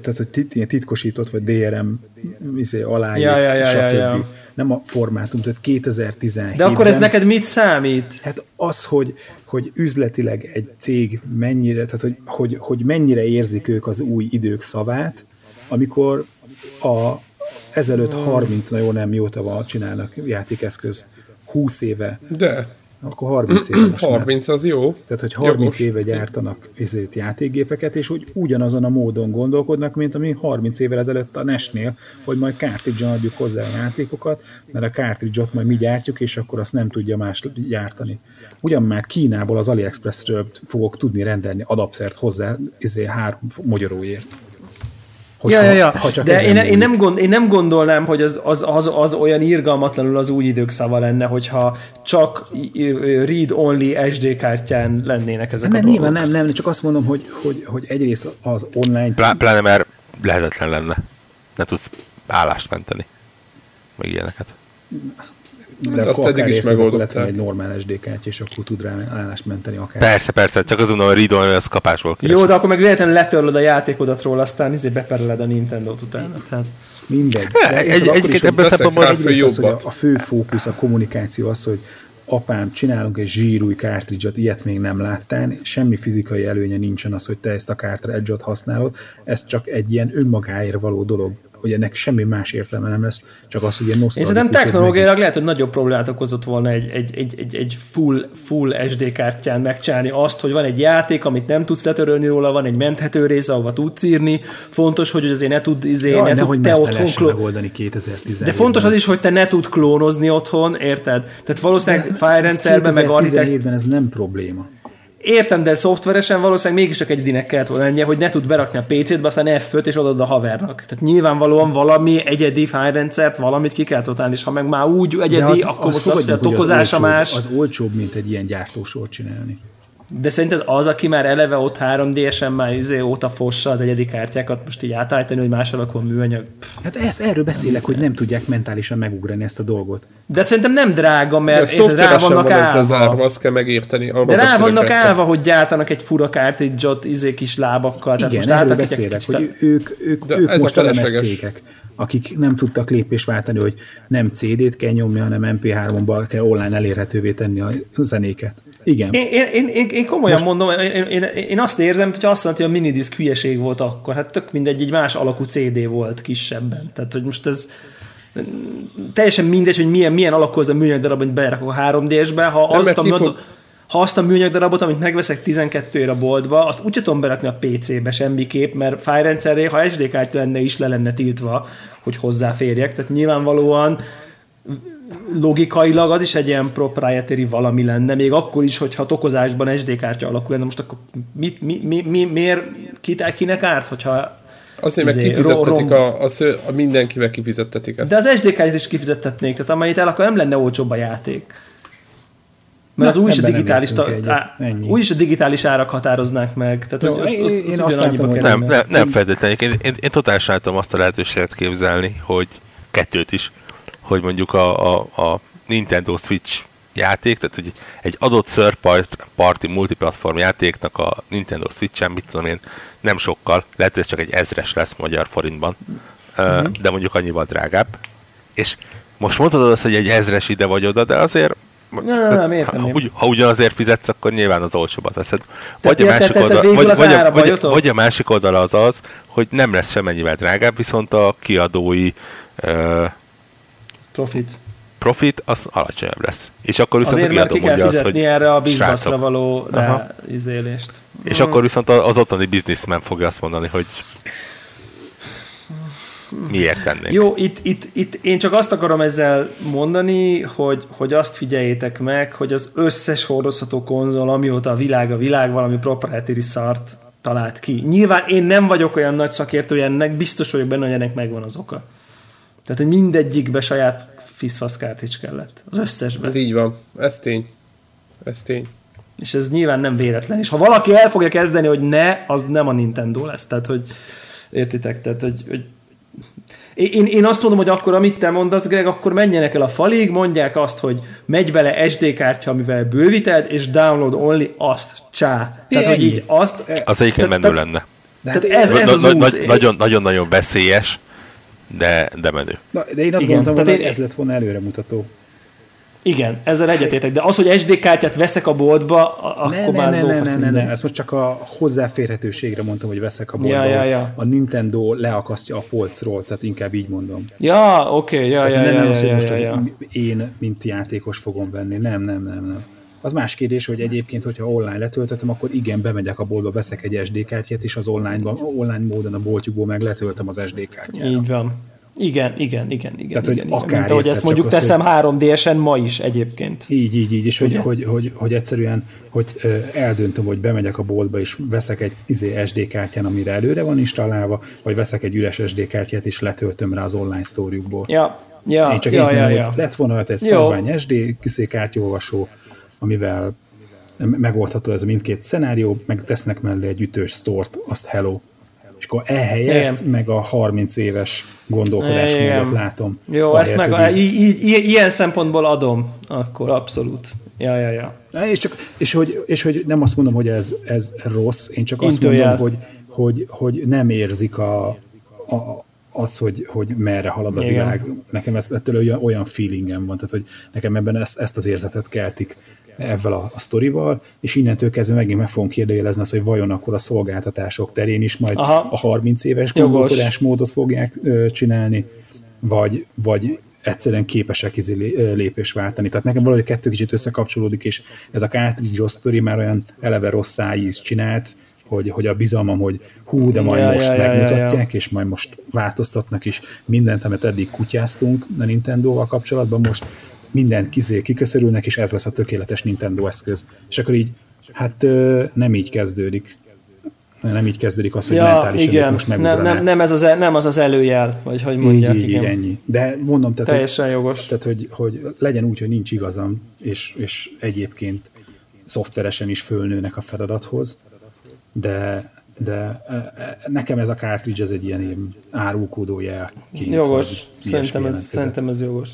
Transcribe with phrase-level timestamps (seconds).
[0.00, 1.92] tehát, hogy tit, titkosított, vagy DRM
[2.56, 3.76] izé, aláírt, ja, ja, ja, stb.
[3.76, 4.28] Ja, ja.
[4.54, 8.20] Nem a formátum, tehát 2017 De akkor ez neked mit számít?
[8.22, 13.86] Hát az, hogy, hogy üzletileg egy cég mennyire, tehát hogy, hogy, hogy mennyire érzik ők
[13.86, 15.24] az új idők szavát,
[15.68, 16.24] amikor
[16.82, 17.14] a
[17.70, 21.06] ezelőtt 30, na jó, nem mióta van, csinálnak játékeszközt,
[21.44, 22.20] 20 éve.
[22.28, 22.66] De
[23.02, 24.56] akkor 30 éve most 30 már.
[24.56, 24.94] az jó.
[25.06, 25.80] Tehát, hogy 30 Jogos.
[25.80, 31.36] éve gyártanak ezért játékgépeket, és hogy ugyanazon a módon gondolkodnak, mint ami 30 évvel ezelőtt
[31.36, 34.42] a NES-nél, hogy majd cartridge adjuk hozzá a játékokat,
[34.72, 38.18] mert a cartridge-ot majd mi gyártjuk, és akkor azt nem tudja más gyártani.
[38.60, 44.26] Ugyan már Kínából az AliExpress-ről fogok tudni rendelni adaptert hozzá, ezért három magyaróért.
[45.40, 46.22] Hogyha, ja, ja, ja.
[46.22, 50.16] De én, én, nem gond, én nem gondolnám, hogy az, az, az, az olyan irgalmatlanul
[50.16, 52.48] az új idők szava lenne, hogyha csak
[53.02, 56.02] read-only SD kártyán lennének ezek nem, a dolgok.
[56.02, 59.14] Nem, nem, nem, csak azt mondom, hogy, hogy, hogy egyrészt az online...
[59.14, 59.86] Plá, pláne mert
[60.22, 60.96] lehetetlen lenne.
[61.56, 61.90] Ne tudsz
[62.26, 63.06] állást menteni.
[63.96, 64.46] Meg ilyeneket.
[65.80, 67.26] De azt eddig is megoldották.
[67.26, 70.02] egy normál SD kártya, és akkor tud rá állást menteni akár.
[70.02, 72.36] Persze, persze, csak azon a read az kapásból keres.
[72.36, 76.34] Jó, de akkor meg véletlenül letörlöd a játékodat róla, aztán izé bepereled a Nintendo-t utána.
[76.48, 76.64] Tehát...
[77.06, 77.46] Mindegy.
[77.46, 81.80] De egy, egyébként ebből szempontból az, hogy a fő fókusz, a kommunikáció az, hogy
[82.24, 87.38] apám, csinálunk egy zsírúj kártridzsot, ilyet még nem láttál, semmi fizikai előnye nincsen az, hogy
[87.38, 92.22] te ezt a kártridzsot használod, ez csak egy ilyen önmagáért való dolog hogy ennek semmi
[92.22, 96.08] más értelme nem lesz, csak az, hogy ilyen Én szerintem technológiailag lehet, hogy nagyobb problémát
[96.08, 100.64] okozott volna egy, egy, egy, egy, egy full, full SD kártyán megcsinálni azt, hogy van
[100.64, 105.10] egy játék, amit nem tudsz letörölni róla, van egy menthető része, ahova tudsz írni, fontos,
[105.10, 107.72] hogy azért ne tud, izé, Jaj, ne tud te otthon klónozni.
[107.72, 111.22] 2010 De fontos az is, hogy te ne tud klónozni otthon, érted?
[111.44, 113.66] Tehát valószínűleg file rendszerben meg architekt...
[113.66, 114.68] ez nem probléma.
[115.22, 119.24] Értem, de szoftveresen valószínűleg mégiscsak egyedinek kellett volna lennie, hogy ne tud berakni a PC-t,
[119.24, 120.84] aztán f és adod a havernak.
[120.84, 125.42] Tehát nyilvánvalóan valami egyedi fájrendszert, valamit ki kell totálni, és ha meg már úgy egyedi,
[125.42, 127.36] az, akkor az most az, hogy a tokozása más.
[127.36, 129.58] Az olcsóbb, mint egy ilyen gyártósort csinálni.
[130.18, 134.60] De szerinted az, aki már eleve ott 3D-esen már izé óta fossa az egyedi kártyákat,
[134.64, 136.44] most így átállítani, hogy más alakon műanyag?
[136.58, 136.68] Pff.
[136.84, 140.06] Hát ezt erről beszélek, hogy nem tudják mentálisan megugrani ezt a dolgot.
[140.26, 143.24] De szerintem nem drága, De mert a érted, rá vannak van ez lezárva, állva.
[143.24, 144.12] azt kell megérteni.
[144.26, 148.16] De rá vannak állva, hogy gyártanak egy fura cartridge-ot izé kis lábakkal.
[148.16, 150.96] Tehát Igen, most erről beszélek, kicsit- hogy ők, ők, De ők a most a lemez
[150.98, 151.28] felesleges.
[151.28, 151.62] cégek,
[151.96, 153.74] akik nem tudtak lépést váltani, hogy
[154.08, 158.54] nem CD-t kell nyomni, hanem MP3-ba kell online elérhetővé tenni a zenéket.
[158.84, 159.12] Igen.
[159.12, 160.44] Én, én, én, én, komolyan Most...
[160.44, 164.14] mondom, én, én, én azt érzem, hogy azt mondta, hogy a minidisk hülyeség volt akkor.
[164.14, 166.90] Hát tök mindegy, egy más alakú CD volt kisebben.
[166.94, 167.70] Tehát, hogy most ez
[169.12, 172.44] teljesen mindegy, hogy milyen, milyen alakú az a műanyag darab, amit belerakok a 3D-sbe.
[172.44, 173.38] Ha Nem, azt, a, fog-
[173.88, 177.48] ha azt a műanyag darabot, amit megveszek 12 ér a boltba, azt úgy tudom berakni
[177.48, 181.68] a PC-be semmiképp, mert fájrendszerré, ha SD kártya lenne is, le lenne tiltva,
[182.02, 182.94] hogy hozzáférjek.
[182.94, 183.98] Tehát nyilvánvalóan
[185.40, 190.28] logikailag az is egy ilyen proprietary valami lenne, még akkor is, hogyha tokozásban SD kártya
[190.28, 190.98] alakul lenne, most akkor
[191.32, 192.62] mit, mi, mi, mi, miért
[193.00, 194.38] kit, kinek árt, hogyha
[194.80, 198.10] Azért meg izé, kifizettetik a, a, sző, a mindenkivel kifizettetik ezt.
[198.10, 201.44] De az SD kártyát is kifizettetnék, tehát amennyit el, akkor nem lenne olcsóbb a játék.
[202.94, 204.88] Mert Na, az úgyis a ebben nem digitális, ta, á, Ennyi.
[204.88, 206.86] úgyis a digitális árak határoznák meg.
[206.86, 208.40] Tehát, Jó, hogy az, én- az, én az azt látom, hogy.
[208.40, 209.56] Nem, nem, nem feltétlenül.
[209.60, 212.48] Én, én, én totálisan azt a lehetőséget képzelni, hogy
[212.90, 213.52] kettőt is,
[214.10, 219.66] hogy mondjuk a, a, a Nintendo Switch játék, tehát egy, egy adott third part- party
[219.66, 222.60] multiplatform játéknak a Nintendo Switch-en, mit tudom én,
[223.00, 225.76] nem sokkal, lehet, hogy ez csak egy ezres lesz magyar forintban,
[226.38, 227.86] uh de mondjuk annyival drágább.
[228.54, 228.76] És
[229.16, 231.56] most mondhatod azt, hogy egy ezres ide vagy oda, de azért
[231.90, 235.40] Nem, nem, nem, értem ha, ugy, ha ugyanazért fizetsz, akkor nyilván az olcsóbbat veszed.
[235.82, 239.48] Vagy a, másik oldal, vagy, vagy, a, vagy, vagy a másik oldala az az, hogy
[239.50, 242.12] nem lesz semennyivel drágább, viszont a kiadói
[242.62, 243.10] uh,
[244.12, 244.50] Profit.
[244.98, 246.50] profit az alacsonyabb lesz.
[246.62, 249.68] És akkor viszont Azért, mert ki kell fizetni hogy erre a bizbaszra való
[250.28, 250.90] izélést.
[251.24, 253.86] és akkor viszont az ottani bizniszmen fogja azt mondani, hogy
[256.50, 257.12] miért tennék.
[257.12, 262.32] Jó, itt, itt, itt én csak azt akarom ezzel mondani, hogy, hogy azt figyeljétek meg,
[262.32, 267.84] hogy az összes hordozható konzol, amióta a világ a világ, valami proprietary szart talált ki.
[267.88, 271.56] Nyilván én nem vagyok olyan nagy szakértő ennek, biztos vagyok benne, hogy ennek megvan az
[271.56, 271.82] oka.
[272.70, 275.62] Tehát, hogy mindegyikbe saját fiszfasz cartridge kellett.
[275.70, 276.26] Az összesbe.
[276.26, 276.76] Ez így van.
[276.98, 277.48] Ez tény.
[278.24, 278.66] Ez tény.
[279.18, 280.38] És ez nyilván nem véletlen.
[280.38, 283.46] És ha valaki el fogja kezdeni, hogy ne, az nem a Nintendo lesz.
[283.46, 283.82] Tehát, hogy
[284.50, 285.00] értitek?
[285.02, 285.64] Tehát, hogy, hogy
[286.74, 290.10] én, én azt mondom, hogy akkor, amit te mondasz, Greg, akkor menjenek el a falig,
[290.10, 295.64] mondják azt, hogy megy bele SD kártya, amivel bővíted, és download only azt, csá.
[295.68, 296.62] Tehát, hogy így azt...
[296.84, 297.86] Az egyébként menő lenne.
[298.24, 299.14] Tehát ez, ez az út.
[299.16, 300.98] nagy- nagyon- Nagyon-nagyon veszélyes,
[301.78, 302.58] de, de menő.
[302.70, 305.06] Na, de én azt Igen, gondoltam, hogy én- ez lett volna előremutató.
[306.02, 309.96] Igen, ezzel egyetértek, de az, hogy SD kártyát veszek a boltba, akkor ne, már az
[309.96, 313.64] ne, ne, ne, ne, ne, ezt most csak a hozzáférhetőségre mondtam, hogy veszek a boltba.
[313.64, 314.12] Ja, ja, ja.
[314.16, 317.24] A Nintendo leakasztja a polcról, tehát inkább így mondom.
[317.38, 319.62] Ja, oké, okay, ja, ja, ja, nem ja, ja, most ja, hogy ja.
[319.92, 321.76] én, mint játékos fogom venni.
[321.76, 322.64] Nem, nem, nem, nem.
[323.00, 327.00] Az más kérdés, hogy egyébként, hogyha online letöltöttem, akkor igen, bemegyek a boltba, veszek egy
[327.04, 331.06] SD kártyát, és az online, online módon a boltjukból meg letöltöm az SD kártyát.
[331.06, 331.52] Így van.
[331.96, 333.08] Igen, igen, igen, igen.
[333.08, 336.64] Tehát, hogy igen, akár Mint ahogy ezt mondjuk az, teszem 3DS-en ma is egyébként.
[336.68, 339.34] Így, így, így, és hogy, hogy, hogy, hogy, egyszerűen, hogy
[339.74, 344.42] eldöntöm, hogy bemegyek a boltba, és veszek egy izé, SD kártyán, amire előre van installálva,
[344.62, 347.84] vagy veszek egy üres SD kártyát, és letöltöm rá az online sztoriukból.
[347.88, 349.46] Ja, ja, Én csak ja, így ja, mondom, ja.
[349.46, 352.28] hogy lett volna rajta egy szabvány SD kiszé kártyaolvasó,
[352.80, 353.32] amivel
[353.96, 358.20] megoldható ez a mindkét szenárió, meg tesznek mellé egy ütős sztort, azt hello.
[358.78, 359.90] És akkor ehelyett Igen.
[359.90, 362.52] meg a 30 éves gondolkodásmódot Igen.
[362.52, 362.98] látom.
[363.04, 367.08] Jó, Ahelyett, ezt meg hogy így- ilyen szempontból adom, akkor abszolút.
[367.38, 367.94] Ja, ja, ja.
[368.24, 371.82] És, csak, és, hogy, és hogy nem azt mondom, hogy ez, ez rossz, én csak
[371.82, 372.36] azt Intőjel.
[372.36, 372.56] mondom, hogy,
[372.88, 374.68] hogy, hogy nem érzik a,
[375.26, 377.52] a, az, hogy, hogy merre halad a Igen.
[377.52, 377.84] világ.
[378.10, 381.88] Nekem ez, ettől olyan, olyan feelingem van, tehát hogy nekem ebben ezt, ezt az érzetet
[381.88, 382.36] keltik
[382.80, 386.74] ezzel a, a sztorival, és innentől kezdve megint meg fogom kérdőjelezni azt, hogy vajon akkor
[386.74, 388.68] a szolgáltatások terén is majd Aha.
[388.70, 391.84] a 30 éves gondolkodásmódot fogják ö, csinálni,
[392.40, 395.88] vagy, vagy egyszerűen képesek izé lé- ö, lépést váltani.
[395.88, 400.10] Tehát nekem valahogy a kettő kicsit összekapcsolódik, és ez a cartridge story már olyan eleve
[400.10, 401.36] rossz szájíz csinált,
[401.70, 404.88] hogy, hogy a bizalmam, hogy hú, de majd Ja, most ja, ja, ja, megmutatják, és
[404.88, 409.84] majd most változtatnak is mindent, amit eddig kutyáztunk a Nintendo-val kapcsolatban, most
[410.30, 413.46] mindent kizé kiköszörülnek, és ez lesz a tökéletes Nintendo eszköz.
[413.68, 414.08] És akkor így,
[414.52, 414.86] hát
[415.32, 416.38] nem így kezdődik.
[417.22, 419.54] Nem így kezdődik az, hogy Ja, mentálisan igen, most nem, megugranak.
[419.54, 422.24] nem, nem, ez az, el- nem az az előjel, vagy hogy mondják, így, így, igen.
[422.24, 422.58] ennyi.
[422.64, 424.18] De mondom, tehát, Teljesen jogos.
[424.18, 428.10] hogy, tehát hogy, hogy legyen úgy, hogy nincs igazam, és, és egyébként
[428.64, 430.78] szoftveresen is fölnőnek a feladathoz,
[431.52, 436.30] de, de e, e, nekem ez a cartridge ez egy ilyen, árulkódó jel.
[436.52, 438.88] Jogos, szerintem ez, szerintem ez jogos.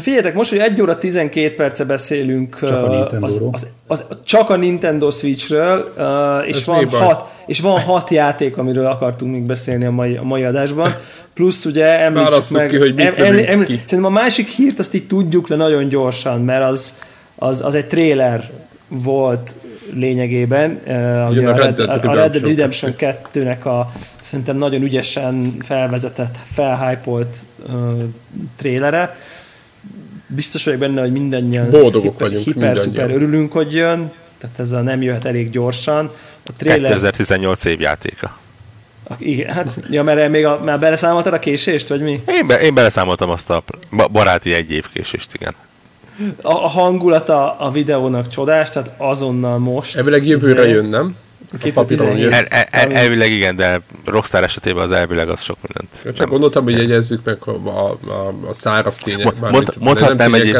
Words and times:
Figyeljetek, 0.00 0.34
most, 0.34 0.50
hogy 0.50 0.58
1 0.58 0.80
óra 0.80 0.98
12 0.98 1.54
perce 1.54 1.84
beszélünk 1.84 2.58
csak 2.58 2.84
a, 2.86 3.06
az, 3.20 3.42
az, 3.52 3.66
az, 3.86 4.04
csak 4.24 4.50
a 4.50 4.56
Nintendo 4.56 5.10
Switchről, 5.10 5.92
uh, 5.96 6.48
és, 6.48 6.64
van 6.64 6.88
hat, 6.88 7.30
és 7.46 7.60
van 7.60 7.80
hat 7.80 8.10
játék, 8.10 8.56
amiről 8.56 8.86
akartunk 8.86 9.32
még 9.32 9.42
beszélni 9.42 9.84
a 9.84 9.90
mai, 9.90 10.16
a 10.16 10.22
mai 10.22 10.44
adásban. 10.44 10.94
Plusz 11.34 11.64
ugye 11.64 11.84
említsük 11.84 12.50
meg... 12.50 12.68
ki, 12.68 12.76
hogy 12.76 12.94
mit 12.94 13.18
em, 13.18 13.36
em, 13.36 13.64
ki. 13.64 13.80
Szerintem 13.86 14.04
a 14.04 14.20
másik 14.20 14.48
hírt 14.48 14.78
azt 14.78 14.94
így 14.94 15.06
tudjuk 15.06 15.48
le 15.48 15.56
nagyon 15.56 15.88
gyorsan, 15.88 16.40
mert 16.40 16.70
az, 16.70 16.94
az, 17.36 17.60
az 17.64 17.74
egy 17.74 17.86
trailer 17.86 18.50
volt 18.88 19.54
lényegében. 19.94 20.80
Uh, 20.86 21.30
ugye 21.30 21.48
a, 21.48 21.56
Red, 21.56 21.76
Dead, 21.76 22.04
a 22.04 22.14
Red 22.14 22.32
Dead 22.32 22.44
Redemption 22.44 22.94
2-nek 22.98 23.62
a 23.62 23.92
szerintem 24.20 24.56
nagyon 24.56 24.82
ügyesen 24.82 25.56
felvezetett, 25.60 26.36
felhypolt 26.52 27.36
uh, 27.66 28.02
trailere 28.56 29.16
biztos 30.34 30.64
vagyok 30.64 30.80
benne, 30.80 31.00
hogy 31.00 31.12
mindannyian 31.12 31.70
Boldogok 31.70 32.02
hiper, 32.02 32.28
vagyunk, 32.28 32.44
hiper 32.44 32.78
szuper 32.78 33.10
örülünk, 33.10 33.52
hogy 33.52 33.74
jön, 33.74 34.12
tehát 34.38 34.58
ez 34.58 34.72
a 34.72 34.80
nem 34.80 35.02
jöhet 35.02 35.24
elég 35.24 35.50
gyorsan. 35.50 36.10
A 36.46 36.52
trailer... 36.56 36.90
2018 36.90 37.64
év 37.64 37.80
játéka. 37.80 38.38
Igen, 39.18 39.54
hát, 39.54 39.80
ja, 39.90 40.02
mert 40.02 40.30
még 40.30 40.46
a, 40.46 40.60
már 40.64 40.78
beleszámoltad 40.78 41.32
a 41.32 41.38
késést, 41.38 41.88
vagy 41.88 42.00
mi? 42.00 42.22
Én, 42.26 42.46
be, 42.46 42.60
én 42.60 42.74
beleszámoltam 42.74 43.30
azt 43.30 43.50
a 43.50 43.64
baráti 44.12 44.54
egy 44.54 44.70
év 44.70 44.84
késést, 44.92 45.34
igen. 45.34 45.54
A, 46.42 46.52
a 46.52 46.68
hangulata 46.68 47.56
a 47.58 47.70
videónak 47.70 48.28
csodás, 48.28 48.68
tehát 48.68 48.94
azonnal 48.96 49.58
most. 49.58 49.96
Ebből 49.96 50.24
jövőre 50.24 50.62
izé- 50.62 50.72
jön, 50.72 50.84
nem? 50.84 51.16
2017. 51.58 52.32
El, 52.32 52.44
el, 52.48 52.66
el, 52.70 52.90
elvileg 52.90 53.30
igen, 53.30 53.56
de 53.56 53.80
Rockstar 54.04 54.42
esetében 54.42 54.82
az 54.82 54.90
elvileg 54.90 55.28
az 55.28 55.42
sok 55.42 55.58
mindent. 55.62 56.02
Csak 56.04 56.16
nem, 56.16 56.28
gondoltam, 56.28 56.64
hogy 56.64 56.78
jegyezzük 56.78 57.24
meg 57.24 57.36
a, 57.40 57.50
a, 57.50 57.98
a, 58.10 58.34
a 58.48 58.52
száraz 58.52 58.96
tények. 58.96 59.24
Mond, 59.24 59.52
mond, 59.52 59.74
mondhatnám, 59.78 60.34
egy, 60.34 60.56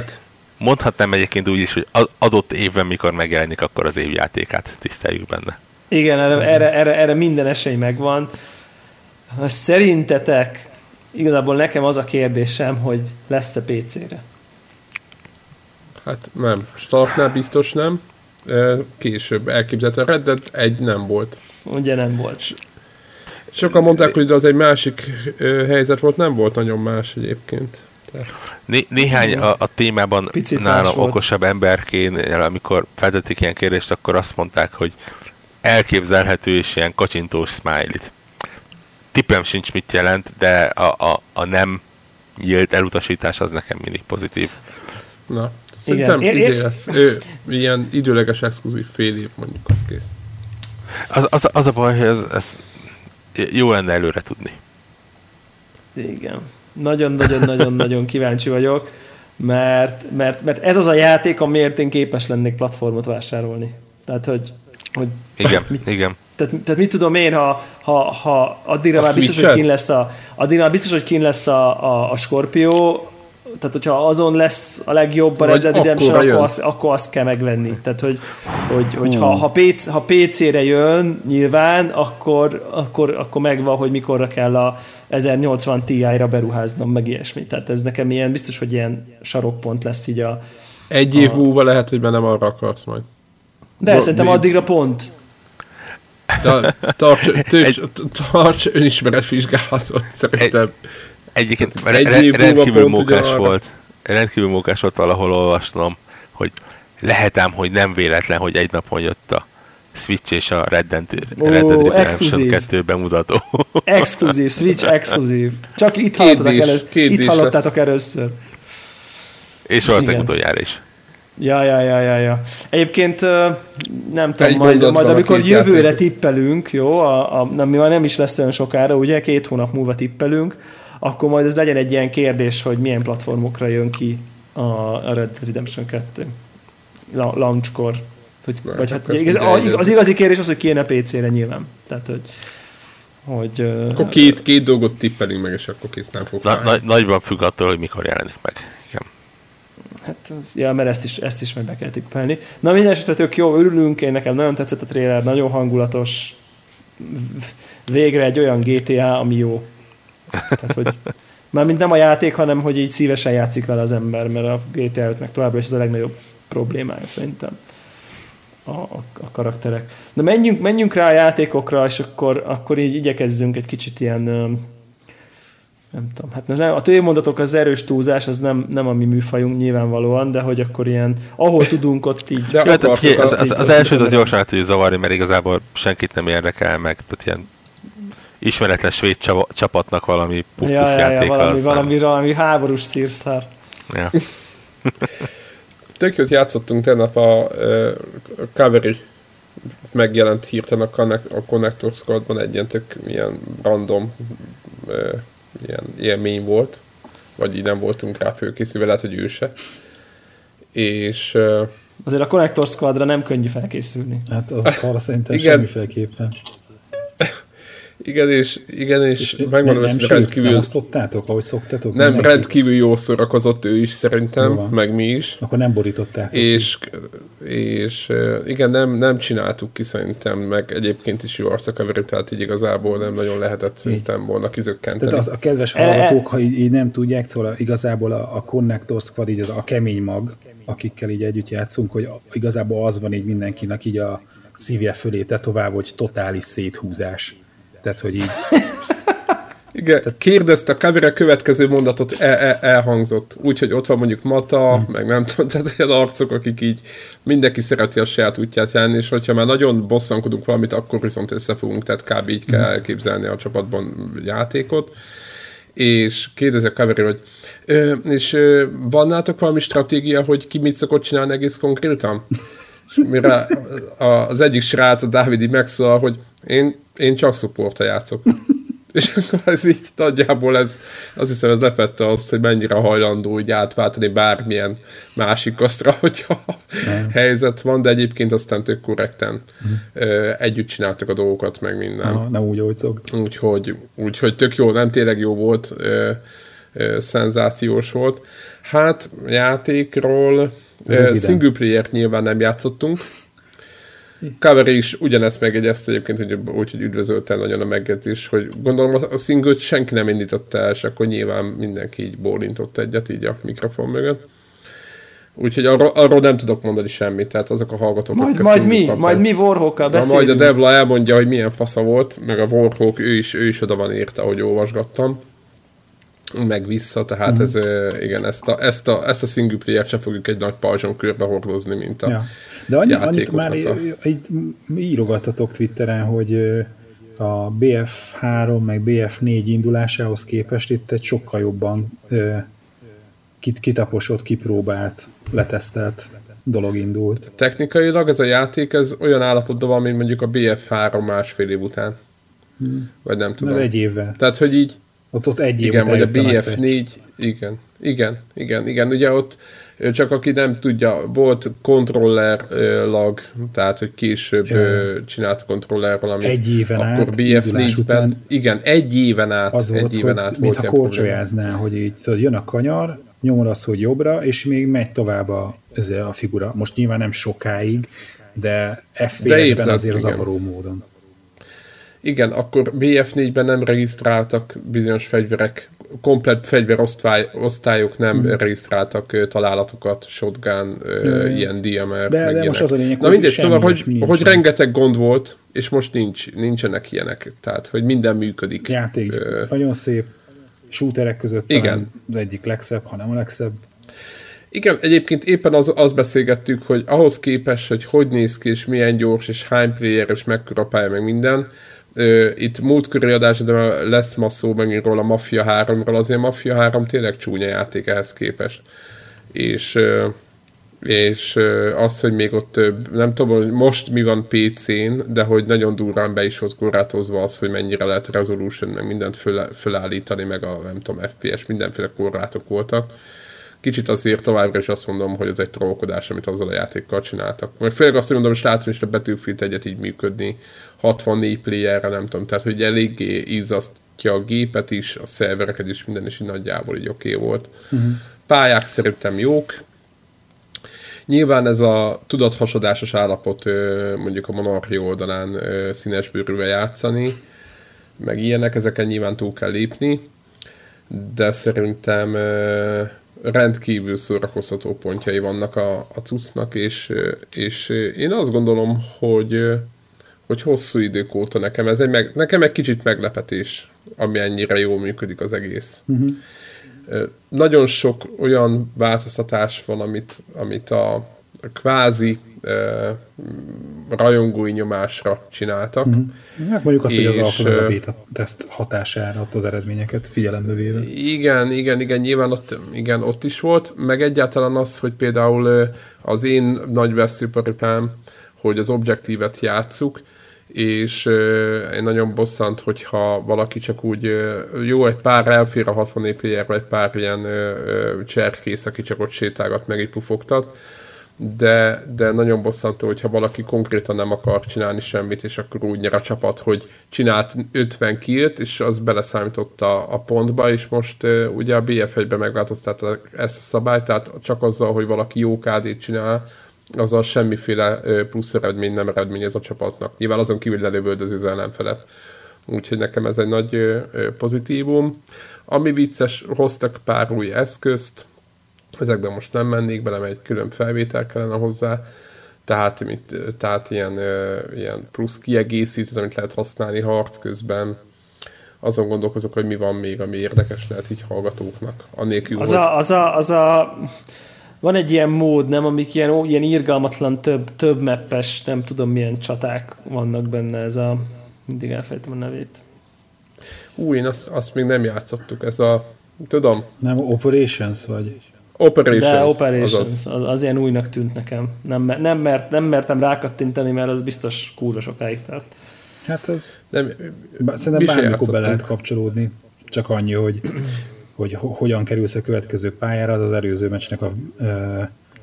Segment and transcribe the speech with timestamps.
[0.59, 1.87] mondhatnám egyébként úgy is, hogy
[2.19, 5.59] adott évben, mikor megjelenik, akkor az évjátékát tiszteljük benne.
[5.89, 8.29] Igen, erre, erre, erre, erre minden esély megvan.
[9.47, 10.71] Szerintetek,
[11.11, 14.23] igazából nekem az a kérdésem, hogy lesz-e PC-re?
[16.05, 16.67] Hát nem.
[16.75, 18.01] Starknál biztos nem
[18.99, 20.05] később elképzelhető.
[20.05, 21.41] Red Dead egy nem volt.
[21.63, 22.55] Ugye nem volt.
[23.51, 27.79] Sokan mondták, hogy az egy másik helyzet volt, nem volt nagyon más egyébként.
[28.65, 34.37] Né- néhány a, a témában Picit nálam okosabb emberként, amikor feltették ilyen kérdést, akkor azt
[34.37, 34.93] mondták, hogy
[35.61, 38.11] elképzelhető és ilyen kacsintós smiley-t.
[39.13, 41.81] Tippem sincs mit jelent, de a, a, a nem
[42.37, 44.51] nyílt elutasítás az nekem mindig pozitív.
[45.27, 45.53] Na,
[45.85, 46.37] Szerintem Igen.
[46.37, 46.87] izé lesz.
[46.87, 47.19] Ő,
[47.49, 50.05] ilyen időleges exkluzív fél év mondjuk, az kész.
[51.09, 52.57] Az, az, az a baj, hogy ez, ez
[53.53, 54.51] jó lenne előre tudni.
[55.93, 56.41] Igen.
[56.73, 58.91] Nagyon-nagyon-nagyon-nagyon kíváncsi vagyok,
[59.37, 63.75] mert, mert, mert ez az a játék, amiért én képes lennék platformot vásárolni.
[64.05, 64.53] Tehát, hogy...
[64.93, 66.17] hogy igen, mit, igen.
[66.37, 69.89] Tehát, tehát mit tudom én, ha, ha, ha addigra a már biztos, hogy kín lesz
[69.89, 73.07] a, addigra már biztos, hogy kín lesz a, a, a Scorpio,
[73.59, 77.25] tehát hogyha azon lesz a legjobb a Red Dead Redemption, akkor azt, akkor azt kell
[77.25, 77.79] megvenni.
[77.83, 78.19] Tehát, hogy,
[78.75, 84.27] hogy, hogy ha, ha, PC, ha PC-re jön, nyilván, akkor, akkor, akkor megvan, hogy mikorra
[84.27, 84.79] kell a
[85.09, 87.47] 1080 Ti-ra beruháznom, meg ilyesmi.
[87.47, 90.41] Tehát ez nekem ilyen, biztos, hogy ilyen sarokpont lesz így a...
[90.89, 91.35] Egy év a...
[91.35, 93.03] múlva lehet, hogy nem arra akarsz majd.
[93.79, 95.13] De Bo- szerintem addigra pont.
[96.97, 97.31] Tarts,
[98.33, 100.63] tarts önismeret vizsgálatot, szerintem.
[100.63, 100.73] Egy
[101.33, 103.71] Egyébként egy re- rendkívül mókás volt.
[104.03, 105.97] Rendkívül mókás volt valahol olvasnom,
[106.31, 106.53] hogy
[107.01, 109.47] lehetem, hogy nem véletlen, hogy egy napon jött a
[109.93, 111.05] Switch és a Red Dead,
[111.39, 113.43] oh, Red Dead Redemption 2 bemutató.
[113.85, 115.51] Exkluzív, Switch exkluzív.
[115.77, 118.29] Csak itt, hallottatok, először, itt hallottátok először.
[119.67, 120.81] És valószínűleg utoljára is.
[121.39, 122.41] Ja, ja, ja, ja, ja.
[122.71, 123.21] Egyébként
[124.13, 125.97] nem tudom, majd, majd amikor jövőre játék.
[125.97, 130.57] tippelünk, jó, a, a, nem, nem is lesz olyan sokára, ugye, két hónap múlva tippelünk,
[131.05, 134.19] akkor majd ez legyen egy ilyen kérdés, hogy milyen platformokra jön ki
[134.53, 136.27] a, a Red Redemption 2
[137.13, 137.95] La, launchkor.
[138.45, 139.21] Hogy, Na, vagy hát, az,
[139.73, 141.67] az igazi kérdés az, hogy kéne PC-re nyilván.
[141.87, 142.21] Tehát, hogy,
[143.25, 147.21] hogy akkor két, két dolgot tippelünk meg, és akkor kész nem fog na, na, Nagyban
[147.21, 148.55] függ attól, hogy mikor jelenik meg.
[148.89, 149.03] Igen.
[150.03, 152.39] Hát, az, ja, mert ezt is, ezt is meg be kell tippelni.
[152.61, 156.37] Na minden esetre tök jó, örülünk, én nekem nagyon tetszett a trailer, nagyon hangulatos,
[157.85, 159.63] végre egy olyan GTA, ami jó.
[160.49, 160.95] Tehát, hogy
[161.51, 165.15] mint nem a játék, hanem hogy így szívesen játszik vele az ember, mert a GTA
[165.19, 166.19] 5-nek továbbra is ez a legnagyobb
[166.49, 167.59] problémája szerintem
[168.65, 169.93] a, a, a karakterek.
[170.13, 174.23] De menjünk, menjünk rá a játékokra, és akkor, akkor így igyekezzünk egy kicsit ilyen
[175.93, 179.57] nem tudom, hát nem, a mondatok az erős túlzás, az nem, nem a mi műfajunk
[179.57, 182.43] nyilvánvalóan, de hogy akkor ilyen, ahol tudunk, ott így...
[182.43, 186.27] De hát, az, az, az, az első az gyorsan hogy zavarni, mert igazából senkit nem
[186.27, 187.49] érdekel meg, tehát ilyen
[188.43, 189.17] ismeretlen svéd
[189.49, 193.47] csapatnak valami puff ja, ja, ja, valami, valami, valami háborús szírszár.
[193.95, 194.11] Ja.
[195.99, 197.51] Tök jót játszottunk tegnap a, a
[198.53, 199.01] Cavalry
[199.91, 204.13] megjelent hirtelen a, Connect, a Connector Squadban egy ilyen tök ilyen random
[204.87, 205.13] uh,
[205.67, 206.81] ilyen élmény volt,
[207.37, 209.53] vagy így nem voltunk rá főkészülve, lehet, hogy ő se.
[210.73, 211.69] És uh,
[212.05, 214.23] Azért a Connector Squadra nem könnyű felkészülni.
[214.31, 215.53] Hát az arra szerintem Igen.
[215.53, 216.35] semmiféleképpen.
[218.05, 220.51] Igen, és, igen, és, és megmondom, hogy rendkívül...
[220.51, 221.95] Nem osztottátok, ahogy szoktatok?
[221.95, 222.29] Nem, mindenki?
[222.29, 225.37] rendkívül jó szórakozott ő is szerintem, meg mi is.
[225.41, 226.37] Akkor nem borították.
[226.37, 226.79] És,
[227.45, 228.13] és
[228.47, 233.15] igen, nem, nem csináltuk ki szerintem, meg egyébként is jó arcakaverő, tehát így igazából nem
[233.15, 235.11] nagyon lehetett szerintem volna kizökkenteni.
[235.11, 239.01] Tehát az, a kedves hallgatók, ha így, így nem tudják, szóval igazából a, a Connector
[239.01, 243.25] Squad, így az a kemény mag, akikkel így együtt játszunk, hogy igazából az van így
[243.25, 244.23] mindenkinek így a
[244.55, 247.42] szívje fölé tetoválva, hogy totális széthúzás.
[247.83, 248.31] Tehát, hogy így...
[249.75, 250.19] Igen, Tehát...
[250.19, 253.37] kérdezte, a Kavira következő mondatot el, el, elhangzott.
[253.41, 254.87] Úgyhogy ott van mondjuk Mata, hmm.
[254.93, 256.81] meg nem tudom, tehát olyan arcok, akik így
[257.23, 261.83] mindenki szereti a saját útját járni, és hogyha már nagyon bosszankodunk valamit, akkor viszont összefogunk,
[261.83, 262.29] tehát kb.
[262.29, 262.73] így kell hmm.
[262.73, 263.95] elképzelni a csapatban
[264.25, 264.91] játékot.
[265.75, 267.21] És kérdezi a Kavira, hogy
[267.65, 272.27] ö, és ö, van nátok valami stratégia, hogy ki mit szokott csinálni egész konkrétan?
[272.89, 273.47] És mire
[273.99, 278.23] az egyik srác, a Dávid így megszól, hogy én, én csak supporta játszok.
[278.93, 280.79] És akkor ez így nagyjából ez,
[281.15, 284.79] azt hiszem ez lefette azt, hogy mennyire hajlandó így átváltani bármilyen
[285.15, 286.45] másik asztra, hogyha
[286.87, 287.11] Nem.
[287.11, 290.31] helyzet van, de egyébként aztán tök korrekten mm.
[290.39, 292.07] együtt csináltak a dolgokat, meg minden.
[292.07, 293.01] Aha, nem úgy, szok.
[293.13, 296.11] Úgyhogy, úgyhogy tök jó, nem tényleg jó volt, ö,
[296.73, 298.27] ö, szenzációs volt.
[298.63, 300.53] Hát játékról,
[301.15, 302.99] single player nyilván nem játszottunk,
[304.39, 309.17] Cover is ugyanezt megjegyezte egyébként, hogy úgy, hogy üdvözölte nagyon a megjegyzés, hogy gondolom a
[309.17, 313.89] single senki nem indította el, és akkor nyilván mindenki így bólintott egyet így a mikrofon
[313.89, 314.29] mögött.
[315.35, 318.99] Úgyhogy arról, arról nem tudok mondani semmit, tehát azok a hallgatók, Majd, majd mi, kapnak.
[318.99, 320.27] majd mi Warhawkkal beszélünk.
[320.27, 323.61] Majd a Devla elmondja, hogy milyen fasza volt, meg a Warhawk, ő is, ő is
[323.61, 325.21] oda van érte, ahogy olvasgattam
[326.47, 327.43] meg vissza, tehát mm.
[327.43, 327.55] ez,
[328.01, 331.25] igen, ezt a, ezt a, ezt a single player sem fogjuk egy nagy pajzson körbe
[331.25, 332.23] hordozni, mint a ja.
[332.67, 333.55] De annyi, annyit már
[334.05, 334.19] így
[334.77, 336.35] írogattatok Twitteren, hogy
[337.17, 341.93] a BF3 meg BF4 indulásához képest itt egy sokkal jobban
[343.61, 346.11] kitaposott, kipróbált, letesztelt
[346.45, 347.31] dolog indult.
[347.35, 351.97] Technikailag ez a játék ez olyan állapotban van, mint mondjuk a BF3 másfél év után.
[352.59, 352.91] Hmm.
[353.03, 353.55] Vagy nem tudom.
[353.55, 354.15] Ez egy évvel.
[354.19, 354.73] Tehát, hogy így
[355.15, 356.87] ott, ott egy év Igen, vagy a BF4,
[357.17, 359.39] igen, igen, igen, igen, ugye ott
[359.93, 362.41] csak aki nem tudja, volt controller
[362.87, 363.21] lag,
[363.53, 365.05] tehát hogy később ja.
[365.05, 366.27] csinált controller valamit.
[366.27, 370.57] Egy éven akkor át, BF4-ben, igen, egy éven át, az volt, egy éven át volt
[370.57, 374.93] ha korcsolyáznál, hogy így tudod, jön a kanyar, nyomod azt, hogy jobbra, és még megy
[374.93, 375.57] tovább a,
[376.07, 376.53] a figura.
[376.55, 377.89] Most nyilván nem sokáig,
[378.33, 380.11] de FPS-ben azért igen.
[380.11, 380.85] zavaró módon.
[382.03, 385.71] Igen, akkor BF4-ben nem regisztráltak bizonyos fegyverek,
[386.01, 388.37] komplet fegyverosztályok nem hmm.
[388.37, 391.37] regisztráltak találatokat, shotgun, hmm.
[391.37, 394.97] ilyen DMR, de, de most az a lényeg, Na mindegy, szóval, hogy, hogy rengeteg gond
[394.97, 397.33] volt, és most nincs, nincsenek ilyenek.
[397.41, 398.69] Tehát, hogy minden működik.
[398.69, 400.05] Játék, uh, nagyon szép.
[400.69, 401.91] Shooterek között igen.
[402.11, 403.53] az egyik legszebb, hanem a legszebb.
[404.49, 408.97] Igen, egyébként éppen az, az beszélgettük, hogy ahhoz képest, hogy hogy néz ki, és milyen
[408.97, 411.47] gyors, és hány player, és mekkora pálya, meg minden,
[412.37, 417.17] itt múltkori de lesz ma szó megint róla a Mafia 3-ról, azért Mafia 3 tényleg
[417.17, 418.63] csúnya játék ehhez képest.
[419.33, 419.79] És,
[420.83, 421.39] és
[421.77, 422.61] az, hogy még ott
[422.93, 427.23] nem tudom, hogy most mi van PC-n, de hogy nagyon durván be is volt korlátozva
[427.23, 431.91] az, hogy mennyire lehet resolution, meg mindent föl, fölállítani, meg a nem tudom, FPS, mindenféle
[431.97, 432.93] korlátok voltak
[433.63, 437.59] kicsit azért továbbra is azt mondom, hogy ez egy trollkodás, amit azzal a játékkal csináltak.
[437.59, 440.39] Mert főleg azt mondom, hogy látom is a Battlefield egyet így működni,
[440.83, 446.07] 64 playerre, nem tudom, tehát hogy eléggé izzasztja a gépet is, a szervereket is, minden
[446.07, 447.51] is így nagyjából így oké okay volt.
[447.71, 447.91] Uh-huh.
[448.27, 449.63] Pályák szerintem jók,
[451.07, 453.45] Nyilván ez a tudathasadásos állapot
[453.97, 455.39] mondjuk a monarchia oldalán
[455.73, 457.15] színesbőrűvel játszani,
[457.97, 460.01] meg ilyenek, ezeken nyilván túl kell lépni,
[461.15, 462.17] de szerintem
[463.23, 466.93] rendkívül szórakoztató pontjai vannak a, a cuccnak, és,
[467.35, 469.53] és én azt gondolom, hogy,
[470.33, 474.79] hogy hosszú idők óta nekem ez egy, meg, nekem egy kicsit meglepetés, ami ennyire jól
[474.79, 475.83] működik az egész.
[475.87, 476.11] Uh-huh.
[477.29, 481.09] Nagyon sok olyan változtatás van, amit, amit a,
[481.53, 482.19] kvázi
[483.89, 485.87] rajongói nyomásra csináltak.
[485.87, 486.51] Mm-hmm.
[486.51, 490.55] Hát mondjuk azt, és, hogy az alfa a beta teszt hatására ott az eredményeket figyelembe
[490.55, 490.83] véve.
[490.85, 495.69] Igen, igen, igen, nyilván ott, igen, ott is volt, meg egyáltalán az, hogy például
[496.01, 497.91] az én nagy veszőparipám,
[498.35, 500.01] hogy az objektívet játsszuk,
[500.53, 501.07] és
[501.75, 504.17] én nagyon bosszant, hogyha valaki csak úgy,
[504.65, 507.27] jó, egy pár elfér a 60 player egy pár ilyen
[508.07, 510.57] cserkész, aki csak ott sétálgat, meg egy pufogtat,
[511.17, 515.95] de, de nagyon bosszantó, hogyha valaki konkrétan nem akar csinálni semmit, és akkor úgy nyer
[515.95, 521.57] a csapat, hogy csinált 50 killt, és az beleszámította a pontba, és most uh, ugye
[521.57, 526.25] a BF1-ben megváltoztatta ezt a szabályt, tehát csak azzal, hogy valaki jó KD-t csinál,
[526.71, 527.81] azzal semmiféle
[528.11, 529.99] plusz eredmény nem eredményez a csapatnak.
[529.99, 531.85] Nyilván azon kívül lelövöldözi az ellenfelet.
[532.47, 533.83] Úgyhogy nekem ez egy nagy
[534.19, 535.03] pozitívum.
[535.45, 538.05] Ami vicces, hoztak pár új eszközt,
[538.79, 541.83] ezekben most nem mennék bele, mert egy külön felvétel kellene hozzá,
[542.45, 543.93] tehát, mit, tehát ilyen,
[544.55, 547.77] ilyen plusz kiegészítőt, amit lehet használni harc közben,
[548.61, 551.85] azon gondolkozok, hogy mi van még, ami érdekes lehet így hallgatóknak.
[551.95, 552.57] Annélkül, az, hogy...
[552.57, 553.79] a, az, a, az a,
[554.63, 558.91] van egy ilyen mód, nem, amik ilyen, ó, ilyen irgalmatlan több, több meppes, nem tudom
[558.91, 560.99] milyen csaták vannak benne, ez a,
[561.45, 562.59] mindig elfejtem a nevét.
[563.75, 565.85] Ú, én azt, azt még nem játszottuk, ez a,
[566.29, 566.63] tudom.
[566.79, 568.21] Nem, Operations vagy?
[568.57, 569.13] Operations.
[569.13, 571.49] De Operations, az, az, az ilyen újnak tűnt nekem.
[571.63, 575.55] Nem, nem, mert, nem mertem rákattintani, mert az biztos kúra sokáig tart.
[576.07, 576.57] Hát az...
[576.69, 576.93] Nem,
[577.55, 579.31] szerintem bármikor be lehet kapcsolódni.
[579.65, 580.41] Csak annyi, hogy,
[581.15, 584.13] hogy hogyan kerülsz a következő pályára, az az előző meccsnek a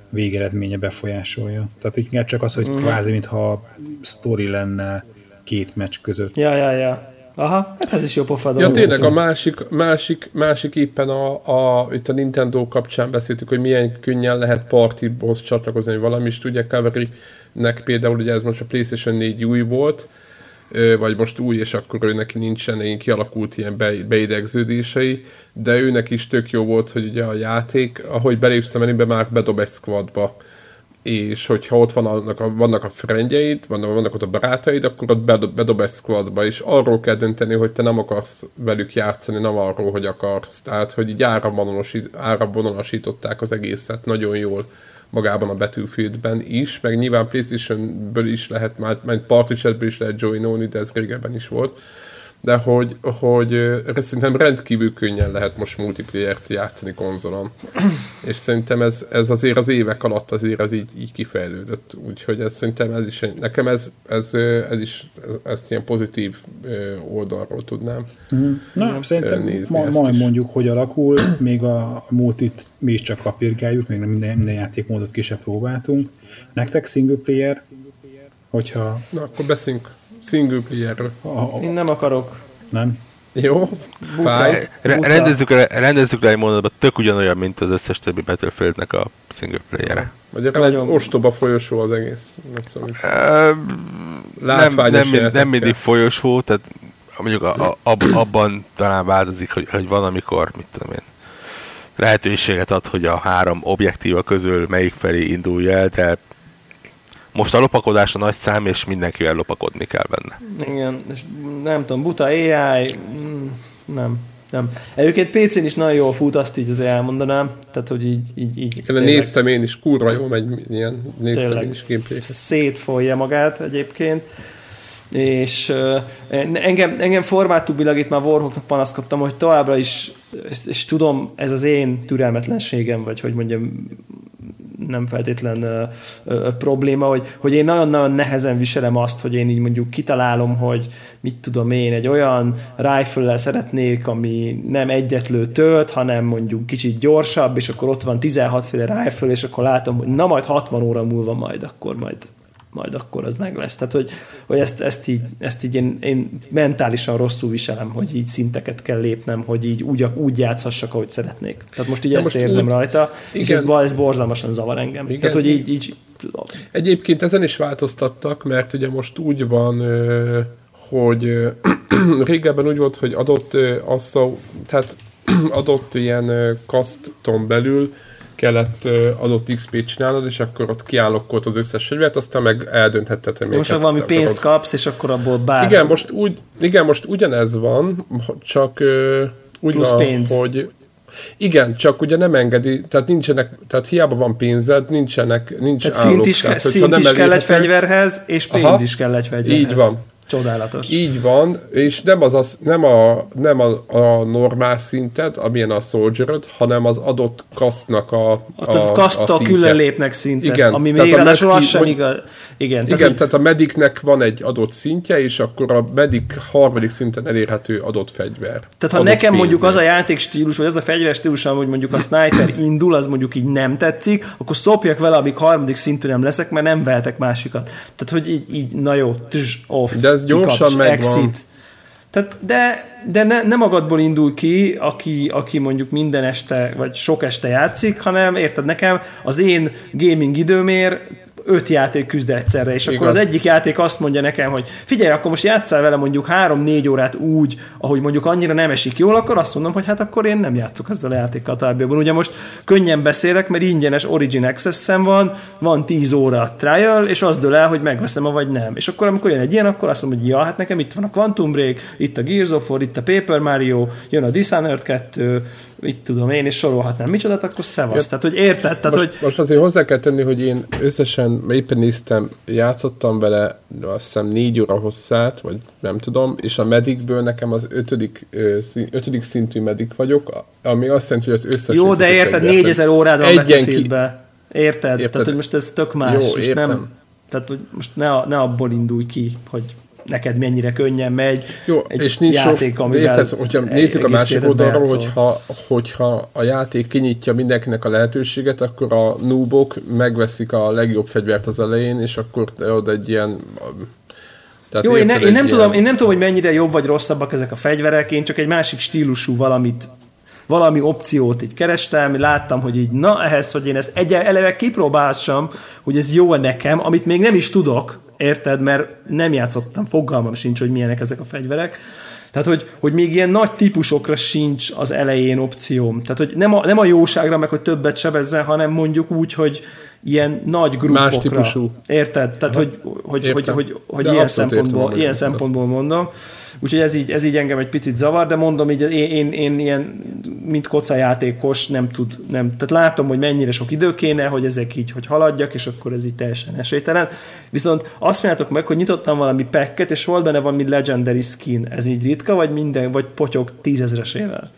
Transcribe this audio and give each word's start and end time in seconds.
végeredménye 0.10 0.78
befolyásolja. 0.78 1.68
Tehát 1.82 1.98
inkább 1.98 2.26
csak 2.26 2.44
az, 2.44 2.54
hogy 2.54 2.70
mm. 2.70 2.76
kvázi, 2.76 3.12
mintha 3.12 3.64
story 4.02 4.48
lenne 4.48 5.04
két 5.44 5.76
meccs 5.76 5.96
között. 6.02 6.36
Ja, 6.36 6.56
ja, 6.56 6.72
ja. 6.72 7.14
Aha, 7.36 7.76
hát 7.80 7.94
ez 7.94 8.04
is 8.04 8.16
jó 8.16 8.24
pofa 8.24 8.54
Ja, 8.58 8.72
tényleg 8.72 9.04
a 9.04 9.10
másik, 9.10 9.70
másik, 9.70 10.30
másik 10.34 10.76
éppen 10.76 11.10
a, 11.10 11.32
a, 11.34 11.88
itt 11.94 12.08
a 12.08 12.14
Nintendo 12.14 12.68
kapcsán 12.68 13.12
beszéltük, 13.12 13.50
hogy 13.50 13.60
milyen 13.60 14.00
könnyen 14.00 14.38
lehet 14.38 14.68
partihoz 14.68 15.42
csatlakozni, 15.42 15.92
hogy 15.92 16.02
valami 16.02 16.28
is 16.28 16.38
tudja, 16.38 16.66
Cavalry-nek 16.66 17.82
például, 17.84 18.20
ugye 18.20 18.34
ez 18.34 18.44
most 18.44 18.62
a 18.62 18.66
PlayStation 18.66 19.16
4 19.16 19.46
új 19.46 19.62
volt, 19.62 20.08
vagy 21.00 21.18
most 21.18 21.40
új, 21.40 21.58
és 21.58 21.74
akkor 21.74 22.04
ő 22.04 22.14
neki 22.14 22.38
nincsen 22.38 22.82
ilyen 22.82 22.98
kialakult 22.98 23.58
ilyen 23.58 23.78
be, 23.78 23.92
beidegződései, 24.04 25.24
de 25.54 25.80
őnek 25.80 26.10
is 26.10 26.28
tök 26.28 26.50
jó 26.50 26.66
volt, 26.66 26.90
hogy 26.90 27.08
ugye 27.08 27.24
a 27.24 27.34
játék, 27.34 28.04
ahogy 28.08 28.40
belépsz 28.40 28.76
a 28.76 28.80
menübe, 28.80 29.06
már 29.06 29.28
bedob 29.32 29.60
egy 29.60 29.68
squadba. 29.68 30.38
És 31.04 31.48
hogyha 31.48 31.78
ott 31.78 31.94
van 31.94 32.06
annak 32.06 32.40
a, 32.40 32.54
vannak 32.56 32.84
a 32.84 32.90
frendjeid, 32.90 33.64
vannak, 33.68 33.94
vannak 33.94 34.14
ott 34.14 34.22
a 34.22 34.28
barátaid, 34.28 34.84
akkor 34.84 35.12
ott 35.12 35.22
bedob, 35.22 35.56
bedob 35.56 35.82
egy 35.82 35.90
squadba, 35.90 36.46
és 36.46 36.60
arról 36.60 37.00
kell 37.00 37.16
dönteni, 37.16 37.54
hogy 37.54 37.72
te 37.72 37.82
nem 37.82 38.00
akarsz 38.00 38.46
velük 38.56 38.94
játszani, 38.94 39.40
nem 39.40 39.58
arról, 39.58 39.92
hogy 39.92 40.06
akarsz. 40.06 40.62
Tehát, 40.62 40.92
hogy 40.92 41.10
így 41.10 41.24
áramvonalasították 42.14 43.42
az 43.42 43.52
egészet 43.52 44.06
nagyon 44.06 44.38
jól 44.38 44.66
magában 45.10 45.50
a 45.50 45.56
Battlefieldben 45.56 46.42
is, 46.42 46.80
meg 46.80 46.98
nyilván 46.98 47.28
Playstation-ből 47.28 48.28
is 48.28 48.50
lehet, 48.50 48.78
már, 48.78 49.00
már 49.04 49.22
chatből 49.56 49.88
is 49.88 49.98
lehet 49.98 50.22
joinolni, 50.22 50.68
de 50.68 50.80
ez 50.80 50.92
régebben 50.94 51.36
is 51.36 51.48
volt 51.48 51.80
de 52.42 52.56
hogy, 52.56 52.96
hogy 53.02 53.50
szerintem 53.96 54.36
rendkívül 54.36 54.94
könnyen 54.94 55.32
lehet 55.32 55.58
most 55.58 55.78
multiplayer-t 55.78 56.50
játszani 56.50 56.94
konzolon. 56.94 57.52
És 58.26 58.36
szerintem 58.36 58.82
ez, 58.82 59.08
ez 59.12 59.30
azért 59.30 59.58
az 59.58 59.68
évek 59.68 60.04
alatt 60.04 60.32
azért 60.32 60.60
ez 60.60 60.72
így, 60.72 60.90
így 60.98 61.12
kifejlődött. 61.12 61.98
Úgyhogy 62.08 62.42
ez 62.42 62.54
szerintem 62.54 62.92
ez 62.92 63.08
is, 63.08 63.26
nekem 63.40 63.68
ez, 63.68 63.92
ez, 64.08 64.34
ez 64.70 64.80
is, 64.80 65.10
ezt 65.44 65.72
ilyen 65.72 65.84
pozitív 65.84 66.36
oldalról 67.10 67.64
tudnám 67.64 68.06
mm. 68.36 68.54
Na, 68.74 69.04
szerintem 69.04 69.44
nézni 69.44 69.78
ma, 69.78 69.90
majd 69.90 70.14
is. 70.14 70.20
mondjuk, 70.20 70.50
hogy 70.52 70.68
alakul, 70.68 71.20
még 71.38 71.64
a 71.64 72.06
multit 72.10 72.68
mi 72.78 72.94
is 72.94 73.02
csak 73.02 73.20
kapirgáljuk, 73.20 73.88
még 73.88 74.00
nem 74.00 74.10
minden, 74.10 74.38
minden 74.38 74.56
játékmódot 74.56 75.12
ki 75.12 75.22
se 75.22 75.36
próbáltunk. 75.36 76.10
Nektek 76.54 76.86
single 76.86 77.16
player, 77.16 77.64
hogyha... 78.50 79.00
Na, 79.10 79.22
akkor 79.22 79.46
beszéljünk 79.46 79.98
Single 80.22 80.60
player 80.68 81.12
Én 81.62 81.72
nem 81.72 81.90
akarok. 81.90 82.40
Nem? 82.70 82.98
Jó, 83.34 83.70
fáj. 84.24 84.68
Re- 84.82 85.00
rendezzük, 85.02 85.50
le, 85.50 85.68
rendezzük 85.68 86.22
le 86.22 86.30
egy 86.30 86.38
mondatban, 86.38 86.72
tök 86.80 86.98
ugyanolyan, 86.98 87.38
mint 87.38 87.60
az 87.60 87.72
összes 87.72 88.00
többi 88.00 88.22
Battlefieldnek 88.22 88.94
a 88.94 89.08
single 89.30 89.60
player-e. 89.70 90.12
Magyarán 90.30 90.64
egy 90.64 90.76
ostoba 90.76 91.32
folyosó 91.32 91.80
az 91.80 91.92
egész. 91.92 92.38
Uh, 92.46 93.58
nem, 94.42 94.74
nem, 94.76 95.30
nem 95.34 95.48
mindig 95.48 95.74
folyosó, 95.74 96.42
tehát 96.42 96.62
mondjuk 97.18 97.44
a, 97.44 97.70
a, 97.70 97.78
ab, 97.84 98.04
abban 98.14 98.66
talán 98.76 99.06
változik, 99.06 99.54
hogy, 99.54 99.70
hogy 99.70 99.88
van, 99.88 100.04
amikor, 100.04 100.52
mit 100.58 100.66
tudom 100.72 100.94
én, 100.94 101.04
lehetőséget 101.96 102.72
ad, 102.72 102.86
hogy 102.86 103.06
a 103.06 103.18
három 103.18 103.60
objektíva 103.64 104.22
közül 104.22 104.66
melyik 104.70 104.94
felé 104.98 105.26
indulj 105.26 105.72
el, 105.72 105.88
de 105.88 106.18
most 107.40 107.54
a 107.54 107.60
lopakodás 107.60 108.16
a 108.16 108.18
nagy 108.18 108.34
szám, 108.34 108.66
és 108.66 108.86
mindenkivel 108.86 109.34
lopakodni 109.34 109.86
kell 109.86 110.06
benne. 110.10 110.40
Igen, 110.74 111.04
és 111.14 111.20
nem 111.64 111.86
tudom, 111.86 112.04
buta 112.04 112.24
AI, 112.24 112.96
mm, 113.12 113.48
nem. 113.86 114.20
Nem. 114.52 114.72
Egyébként 114.96 115.30
PC-n 115.30 115.66
is 115.66 115.74
nagyon 115.74 115.94
jól 115.94 116.14
fut, 116.14 116.36
azt 116.36 116.58
így 116.58 116.70
azért 116.70 116.90
elmondanám. 116.90 117.50
Tehát, 117.72 117.88
hogy 117.88 118.06
így... 118.06 118.20
így, 118.36 118.58
így 118.58 118.84
tényleg, 118.86 119.04
néztem 119.04 119.48
én 119.48 119.64
is, 119.64 119.80
kurva 119.80 120.12
jó 120.12 120.28
megy 120.28 120.46
ilyen, 120.70 121.14
néztem 121.18 121.62
én 121.62 121.70
is 121.70 121.86
gameplay 121.88 122.20
Szétfolja 122.22 123.16
magát 123.16 123.60
egyébként. 123.60 124.24
És 125.12 125.74
engem, 126.54 126.96
engem 127.00 127.22
formátubilag 127.22 127.98
itt 127.98 128.10
már 128.10 128.22
Warhawknak 128.22 128.66
panaszkodtam, 128.66 129.20
hogy 129.20 129.36
továbbra 129.36 129.78
is, 129.78 130.12
és, 130.50 130.66
és 130.66 130.86
tudom, 130.86 131.32
ez 131.36 131.52
az 131.52 131.64
én 131.64 132.06
türelmetlenségem, 132.06 133.04
vagy 133.04 133.20
hogy 133.20 133.34
mondjam, 133.34 133.88
nem 134.88 135.08
feltétlen 135.08 135.62
ö, 135.62 135.84
ö, 136.24 136.50
probléma, 136.58 137.06
hogy, 137.06 137.28
hogy 137.38 137.54
én 137.54 137.66
nagyon-nagyon 137.66 138.12
nehezen 138.12 138.58
viselem 138.58 138.96
azt, 138.96 139.22
hogy 139.22 139.34
én 139.34 139.50
így 139.50 139.60
mondjuk 139.60 139.90
kitalálom, 139.90 140.58
hogy 140.58 140.88
mit 141.20 141.36
tudom 141.36 141.72
én, 141.72 141.94
egy 141.94 142.08
olyan 142.08 142.56
rifle 142.76 143.38
szeretnék, 143.38 144.08
ami 144.08 144.64
nem 144.68 144.90
egyetlő 144.90 145.46
tölt, 145.46 145.92
hanem 145.92 146.26
mondjuk 146.26 146.66
kicsit 146.66 147.00
gyorsabb, 147.00 147.58
és 147.58 147.70
akkor 147.70 147.90
ott 147.90 148.04
van 148.04 148.20
16 148.20 148.68
féle 148.68 149.04
rifle, 149.04 149.28
és 149.28 149.44
akkor 149.44 149.64
látom, 149.64 149.98
hogy 149.98 150.08
na 150.08 150.28
majd 150.28 150.46
60 150.46 150.82
óra 150.82 151.04
múlva 151.04 151.34
majd, 151.34 151.64
akkor 151.64 151.96
majd 151.96 152.18
majd 152.72 152.94
akkor 152.94 153.26
az 153.26 153.38
meg 153.38 153.56
lesz. 153.56 153.76
Tehát, 153.76 153.94
hogy, 153.94 154.10
hogy 154.46 154.60
ezt, 154.60 154.82
ezt 154.82 155.08
így, 155.08 155.22
ezt 155.38 155.64
így 155.64 155.76
én, 155.76 155.98
én, 156.02 156.30
mentálisan 156.50 157.18
rosszul 157.18 157.50
viselem, 157.50 157.90
hogy 157.90 158.16
így 158.16 158.28
szinteket 158.28 158.82
kell 158.82 159.00
lépnem, 159.00 159.44
hogy 159.44 159.66
így 159.66 159.84
úgy, 159.84 160.06
úgy 160.16 160.38
játszhassak, 160.38 160.94
ahogy 160.94 161.10
szeretnék. 161.10 161.64
Tehát 161.76 161.90
most 161.90 162.06
így 162.06 162.12
De 162.12 162.18
ezt 162.18 162.26
most 162.26 162.38
érzem 162.38 162.64
úgy, 162.64 162.70
rajta, 162.70 163.12
igen. 163.30 163.42
és 163.42 163.50
ez, 163.50 163.64
ez 163.68 163.94
borzalmasan 163.94 164.54
zavar 164.54 164.78
engem. 164.78 165.06
Igen. 165.06 165.20
Tehát, 165.20 165.36
hogy 165.36 165.48
így, 165.48 165.70
így... 165.70 165.96
Egyébként 166.72 167.22
ezen 167.22 167.44
is 167.44 167.56
változtattak, 167.56 168.44
mert 168.44 168.74
ugye 168.74 168.90
most 168.90 169.18
úgy 169.18 169.48
van, 169.48 169.84
hogy 170.90 171.38
régebben 172.26 172.68
úgy 172.68 172.78
volt, 172.78 172.96
hogy 172.96 173.14
adott 173.14 173.54
assza, 173.86 174.32
tehát 174.66 174.96
adott 175.52 175.94
ilyen 175.94 176.58
kaszton 176.66 177.48
belül 177.48 177.94
kellett 178.40 178.86
adott 179.20 179.56
XP-t 179.56 179.88
csinálnod, 179.88 180.26
és 180.26 180.40
akkor 180.40 180.70
ott 180.70 180.84
kiállokolt 180.84 181.46
az 181.46 181.56
összes 181.56 181.88
fegyvert, 181.88 182.16
aztán 182.16 182.42
meg 182.42 182.68
eldönthetted, 182.72 183.38
hogy 183.38 183.48
Most 183.48 183.72
meg 183.72 183.80
valami 183.80 184.02
pénzt 184.02 184.38
akarod. 184.38 184.40
kapsz, 184.40 184.74
és 184.74 184.86
akkor 184.86 185.12
abból 185.12 185.38
bár... 185.38 185.72
Igen, 185.72 185.86
most, 185.86 186.12
úgy, 186.12 186.38
igen, 186.60 186.86
most 186.86 187.06
ugyanez 187.06 187.58
van, 187.58 188.06
csak 188.42 188.80
úgy 189.60 189.74
Plusz 189.74 189.90
van, 189.90 189.98
pénz. 189.98 190.32
hogy 190.32 190.72
igen, 191.38 191.76
csak 191.76 192.02
ugye 192.02 192.18
nem 192.18 192.36
engedi, 192.36 192.82
tehát 192.82 193.08
nincsenek, 193.08 193.58
tehát 193.68 193.88
hiába 193.88 194.16
van 194.16 194.38
pénzed, 194.38 194.90
nincsenek, 194.90 195.60
nincs 195.60 195.82
tehát 195.82 195.98
állók, 195.98 196.14
szint 196.14 196.26
is, 196.26 196.42
tehát, 196.42 196.60
szint 196.60 196.98
is 196.98 197.12
kell 197.12 197.32
egy 197.32 197.44
fegyverhez, 197.44 198.22
és 198.26 198.48
pénz 198.48 198.64
Aha, 198.64 198.80
is 198.82 198.96
kell 198.96 199.16
egy 199.16 199.28
fegyverhez. 199.28 199.70
Így 199.70 199.76
van. 199.76 199.94
Csodálatos. 200.30 200.92
Így 200.92 201.22
van, 201.22 201.60
és 201.72 202.02
nem, 202.02 202.22
az, 202.22 202.34
az 202.34 202.58
nem, 202.64 202.84
a, 202.84 203.28
nem 203.36 203.60
a, 203.60 203.84
a 203.88 204.24
normál 204.24 204.78
szinted, 204.78 205.38
amilyen 205.38 205.72
a 205.72 205.80
soldier 205.80 206.40
hanem 206.58 206.86
az 206.86 206.98
adott 206.98 207.44
kasztnak 207.54 208.12
a, 208.12 208.32
a, 208.32 208.66
tehát 208.66 208.92
kaszttal 208.92 209.38
a 209.38 209.42
külön 209.42 209.76
lépnek 209.76 210.16
Igen, 210.24 210.74
ami 210.74 210.92
tehát 210.92 211.28
még 211.28 211.48
a 211.48 211.54
az 211.54 211.66
sem 211.66 211.84
igaz. 211.84 212.16
Igen, 212.58 212.86
Igen, 212.86 212.98
tehát, 212.98 213.16
tehát 213.16 213.34
a 213.34 213.38
mediknek 213.38 214.00
van 214.00 214.22
egy 214.22 214.44
adott 214.44 214.72
szintje, 214.72 215.22
és 215.22 215.40
akkor 215.40 215.72
a 215.72 215.86
medik 215.96 216.38
harmadik 216.52 216.90
szinten 216.90 217.28
elérhető 217.28 217.80
adott 217.80 218.12
fegyver. 218.12 218.60
Tehát 218.78 218.96
ha 218.96 219.04
nekem 219.04 219.36
mondjuk 219.36 219.64
az 219.64 219.76
a 219.76 219.78
pénzért. 219.78 219.98
játékstílus, 219.98 220.58
vagy 220.58 220.66
az 220.66 220.76
a 220.76 220.82
fegyveres 220.82 221.18
stílus, 221.18 221.44
hogy 221.44 221.68
mondjuk 221.68 221.94
a 221.94 222.00
sniper 222.00 222.54
indul, 222.60 222.94
az 222.94 223.08
mondjuk 223.08 223.36
így 223.36 223.46
nem 223.46 223.78
tetszik, 223.78 224.34
akkor 224.38 224.56
szopjak 224.56 225.00
vele, 225.00 225.16
amíg 225.16 225.38
harmadik 225.38 225.76
szintű 225.76 226.08
nem 226.08 226.24
leszek, 226.24 226.50
mert 226.50 226.66
nem 226.66 226.84
vehetek 226.84 227.18
másikat. 227.18 227.70
Tehát, 227.96 228.10
hogy 228.10 228.30
így, 228.30 228.56
így 228.56 228.72
na 228.72 228.94
jó, 228.94 229.16
tüzs, 229.30 229.58
off, 229.68 229.92
De 229.94 230.19
ez 230.20 230.26
gyorsan 230.26 230.68
kikapcs, 230.68 230.76
megvan. 230.76 230.94
exit. 230.98 231.38
Tehát, 232.10 232.38
de, 232.40 232.86
de 233.06 233.24
ne, 233.24 233.42
nem 233.42 233.58
magadból 233.58 234.00
indul 234.00 234.34
ki, 234.34 234.76
aki, 234.80 235.30
aki 235.34 235.58
mondjuk 235.58 235.92
minden 235.92 236.24
este, 236.24 236.74
vagy 236.78 236.96
sok 236.96 237.24
este 237.24 237.48
játszik, 237.48 238.02
hanem 238.02 238.36
érted, 238.36 238.66
nekem 238.66 239.02
az 239.24 239.40
én 239.40 239.72
gaming 239.92 240.38
időmér 240.38 241.02
öt 241.46 241.68
játék 241.68 242.06
küzd 242.06 242.30
egyszerre, 242.30 242.74
és 242.74 242.88
akkor 242.88 243.02
Igaz. 243.02 243.16
az 243.16 243.22
egyik 243.22 243.44
játék 243.44 243.80
azt 243.80 244.00
mondja 244.00 244.22
nekem, 244.22 244.52
hogy 244.52 244.68
figyelj, 244.86 245.12
akkor 245.12 245.30
most 245.30 245.44
játszál 245.44 245.82
vele 245.82 245.96
mondjuk 245.96 246.28
három-négy 246.28 246.90
órát 246.90 247.16
úgy, 247.16 247.60
ahogy 247.78 248.02
mondjuk 248.02 248.26
annyira 248.26 248.54
nem 248.54 248.72
esik 248.72 248.98
jól, 248.98 249.16
akkor 249.16 249.38
azt 249.38 249.54
mondom, 249.54 249.74
hogy 249.74 249.86
hát 249.86 250.00
akkor 250.00 250.26
én 250.26 250.38
nem 250.38 250.56
játszok 250.56 250.90
ezzel 250.90 251.12
a 251.12 251.16
játékkal 251.16 251.56
továbbiakban. 251.56 251.98
Ugye 251.98 252.14
most 252.14 252.34
könnyen 252.66 253.04
beszélek, 253.04 253.48
mert 253.48 253.64
ingyenes 253.64 254.10
Origin 254.10 254.46
Access-em 254.46 255.04
van, 255.04 255.34
van 255.60 255.86
10 255.86 256.14
óra 256.14 256.56
trial, 256.58 257.06
és 257.06 257.22
az 257.22 257.38
dől 257.38 257.56
el, 257.56 257.68
hogy 257.68 257.82
megveszem 257.82 258.24
vagy 258.24 258.50
nem. 258.50 258.76
És 258.76 258.88
akkor 258.88 259.08
amikor 259.08 259.32
jön 259.32 259.40
egy 259.40 259.54
ilyen, 259.54 259.66
akkor 259.66 259.90
azt 259.90 260.02
mondom, 260.02 260.20
hogy 260.20 260.30
ja, 260.30 260.44
hát 260.44 260.58
nekem 260.58 260.80
itt 260.80 260.94
van 260.94 261.04
a 261.04 261.10
Quantum 261.10 261.52
Break, 261.52 261.78
itt 261.98 262.18
a 262.18 262.22
Gears 262.22 262.50
of 262.50 262.70
War, 262.70 262.82
itt 262.82 262.98
a 262.98 263.02
Paper 263.04 263.40
Mario, 263.40 263.88
jön 264.10 264.24
a 264.24 264.30
Dishonored 264.30 264.82
2, 264.82 265.44
itt 265.82 266.04
tudom 266.04 266.30
én, 266.30 266.46
és 266.46 266.56
sorolhatnám 266.58 267.10
micsodát, 267.10 267.44
akkor 267.44 267.64
szevasz. 267.66 268.08
Tehát, 268.08 268.24
hogy 268.24 268.36
érted? 268.36 268.80
Tehát, 268.80 268.98
most, 268.98 269.10
hogy 269.10 269.18
most 269.22 269.40
azért 269.40 269.60
hozzá 269.60 269.86
kell 269.86 270.00
tenni, 270.00 270.22
hogy 270.22 270.40
én 270.42 270.66
összesen 270.82 271.44
éppen 271.52 271.78
néztem, 271.78 272.30
játszottam 272.46 273.20
vele 273.20 273.60
azt 273.82 274.04
hiszem 274.04 274.28
négy 274.28 274.60
óra 274.60 274.80
hosszát, 274.80 275.42
vagy 275.42 275.58
nem 275.80 275.98
tudom, 275.98 276.36
és 276.42 276.58
a 276.58 276.66
medikből 276.66 277.22
nekem 277.22 277.52
az 277.54 277.68
ötödik, 277.70 278.26
ötödik 278.92 279.22
szintű 279.22 279.62
medik 279.62 279.96
vagyok, 279.96 280.44
ami 280.64 280.88
azt 280.88 281.10
jelenti, 281.10 281.30
hogy 281.30 281.40
az 281.40 281.46
összes... 281.54 281.76
Jó, 281.76 281.94
de 281.96 282.12
érted, 282.12 282.44
4000 282.44 282.88
órád 282.88 283.20
van 283.20 283.30
ki- 283.30 283.36
Battlefieldbe. 283.36 284.24
Érted? 284.52 284.92
Érted. 285.00 285.12
Tehát, 285.12 285.28
hogy 285.28 285.36
most 285.36 285.54
ez 285.54 285.72
tök 285.72 285.94
más. 285.94 286.14
Jó, 286.14 286.20
most 286.20 286.48
értem. 286.48 286.68
nem, 286.70 286.90
tehát, 287.30 287.48
hogy 287.48 287.60
most 287.72 287.96
ne, 287.96 288.12
a- 288.12 288.26
ne 288.28 288.38
abból 288.40 288.72
indulj 288.72 289.06
ki, 289.06 289.32
hogy 289.50 289.64
neked 290.06 290.38
mennyire 290.38 290.72
könnyen 290.72 291.12
megy 291.12 291.44
Jó, 291.66 291.82
egy 291.88 292.02
és 292.02 292.18
nincs 292.18 292.36
játék, 292.36 292.76
sok, 292.76 292.86
amivel 292.86 293.02
érted, 293.02 293.30
hogyha 293.30 293.60
nézzük 293.60 294.04
a 294.04 294.08
másik 294.08 294.48
oldalról, 294.48 294.88
hogyha, 294.88 295.36
hogyha 295.68 296.30
a 296.32 296.44
játék 296.44 296.88
kinyitja 296.88 297.34
mindenkinek 297.34 297.86
a 297.86 297.90
lehetőséget, 297.90 298.62
akkor 298.62 298.94
a 298.94 299.16
noobok 299.22 299.76
megveszik 299.98 300.54
a 300.54 300.72
legjobb 300.72 301.08
fegyvert 301.08 301.48
az 301.48 301.60
elején, 301.60 302.02
és 302.02 302.18
akkor 302.18 302.48
oda 302.60 302.92
egy 302.92 303.10
ilyen... 303.10 303.40
Tehát 304.70 304.86
Jó, 304.86 304.98
én, 304.98 305.06
ne, 305.06 305.16
én, 305.20 305.32
nem 305.32 305.44
egy 305.46 305.52
tudom, 305.52 305.74
én 305.74 305.82
nem 305.82 305.96
tudom, 305.96 306.08
hogy 306.08 306.22
mennyire 306.22 306.52
jobb 306.52 306.72
vagy 306.72 306.86
rosszabbak 306.86 307.34
ezek 307.34 307.52
a 307.52 307.56
fegyverek, 307.56 308.12
én 308.12 308.24
csak 308.24 308.38
egy 308.38 308.48
másik 308.48 308.80
stílusú 308.80 309.36
valamit 309.36 309.84
valami 310.50 310.82
opciót 310.82 311.42
így 311.42 311.54
kerestem, 311.54 312.20
láttam, 312.20 312.62
hogy 312.62 312.78
így, 312.78 312.92
na 312.92 313.24
ehhez, 313.24 313.52
hogy 313.52 313.68
én 313.68 313.76
ezt 313.76 313.98
egy 313.98 314.14
eleve 314.14 314.56
kipróbálsam, 314.56 315.50
hogy 315.82 315.98
ez 315.98 316.16
jó 316.16 316.36
nekem, 316.36 316.86
amit 316.86 317.06
még 317.06 317.22
nem 317.22 317.36
is 317.36 317.50
tudok, 317.50 318.00
érted, 318.20 318.62
mert 318.62 318.88
nem 319.08 319.34
játszottam, 319.34 319.86
fogalmam 319.86 320.34
sincs, 320.34 320.60
hogy 320.60 320.72
milyenek 320.72 321.00
ezek 321.00 321.20
a 321.20 321.24
fegyverek. 321.24 321.80
Tehát, 322.32 322.48
hogy, 322.48 322.70
hogy 322.80 322.94
még 322.94 323.14
ilyen 323.14 323.30
nagy 323.30 323.52
típusokra 323.52 324.16
sincs 324.16 324.72
az 324.78 324.92
elején 324.92 325.38
opcióm. 325.38 326.02
Tehát, 326.02 326.18
hogy 326.18 326.34
nem 326.36 326.54
a, 326.54 326.66
nem 326.66 326.78
a 326.78 326.86
jóságra, 326.86 327.38
meg 327.38 327.50
hogy 327.50 327.62
többet 327.62 327.98
sebezzen, 327.98 328.44
hanem 328.44 328.72
mondjuk 328.72 329.12
úgy, 329.12 329.34
hogy 329.34 329.62
ilyen 330.04 330.42
nagy 330.46 330.78
grupokra. 330.78 331.20
típusú. 331.20 331.72
Érted? 331.88 332.38
Tehát, 332.38 332.56
hogy, 332.56 332.80
hogy, 332.84 333.02
hogy, 333.04 333.26
Értem. 333.26 333.54
hogy, 333.54 333.82
hogy 333.88 334.04
De 334.04 334.12
ilyen 334.12 334.28
szempontból, 334.28 334.94
ilyen 334.96 335.14
szempontból 335.14 335.66
mondom. 335.66 336.10
Úgyhogy 336.60 336.80
ez 336.80 336.94
így, 336.94 337.12
ez 337.12 337.24
így 337.24 337.38
engem 337.38 337.58
egy 337.58 337.70
picit 337.70 337.98
zavar, 337.98 338.28
de 338.28 338.36
mondom, 338.36 338.72
így 338.72 338.82
én, 338.82 339.12
én, 339.12 339.32
én 339.32 339.60
ilyen, 339.60 340.04
mint 340.46 340.68
kocajátékos 340.68 341.68
nem 341.68 341.90
tud, 341.90 342.18
nem, 342.32 342.56
tehát 342.56 342.72
látom, 342.72 343.08
hogy 343.08 343.20
mennyire 343.20 343.52
sok 343.52 343.72
idő 343.72 343.96
kéne, 343.96 344.26
hogy 344.26 344.46
ezek 344.46 344.76
így, 344.76 344.92
hogy 344.92 345.06
haladjak, 345.06 345.54
és 345.54 345.68
akkor 345.68 345.94
ez 345.94 346.06
így 346.06 346.16
teljesen 346.16 346.56
esélytelen. 346.56 347.08
Viszont 347.50 347.96
azt 348.00 348.24
mondjátok 348.24 348.54
meg, 348.54 348.66
hogy 348.66 348.78
nyitottam 348.78 349.18
valami 349.18 349.46
packet, 349.46 349.92
és 349.92 350.06
volt 350.06 350.24
benne 350.24 350.40
valami 350.40 350.70
legendary 350.70 351.22
skin. 351.22 351.68
Ez 351.70 351.86
így 351.86 352.04
ritka, 352.04 352.36
vagy 352.36 352.52
minden, 352.52 352.92
vagy 352.92 353.06
potyog 353.06 353.52
tízezresével? 353.62 354.52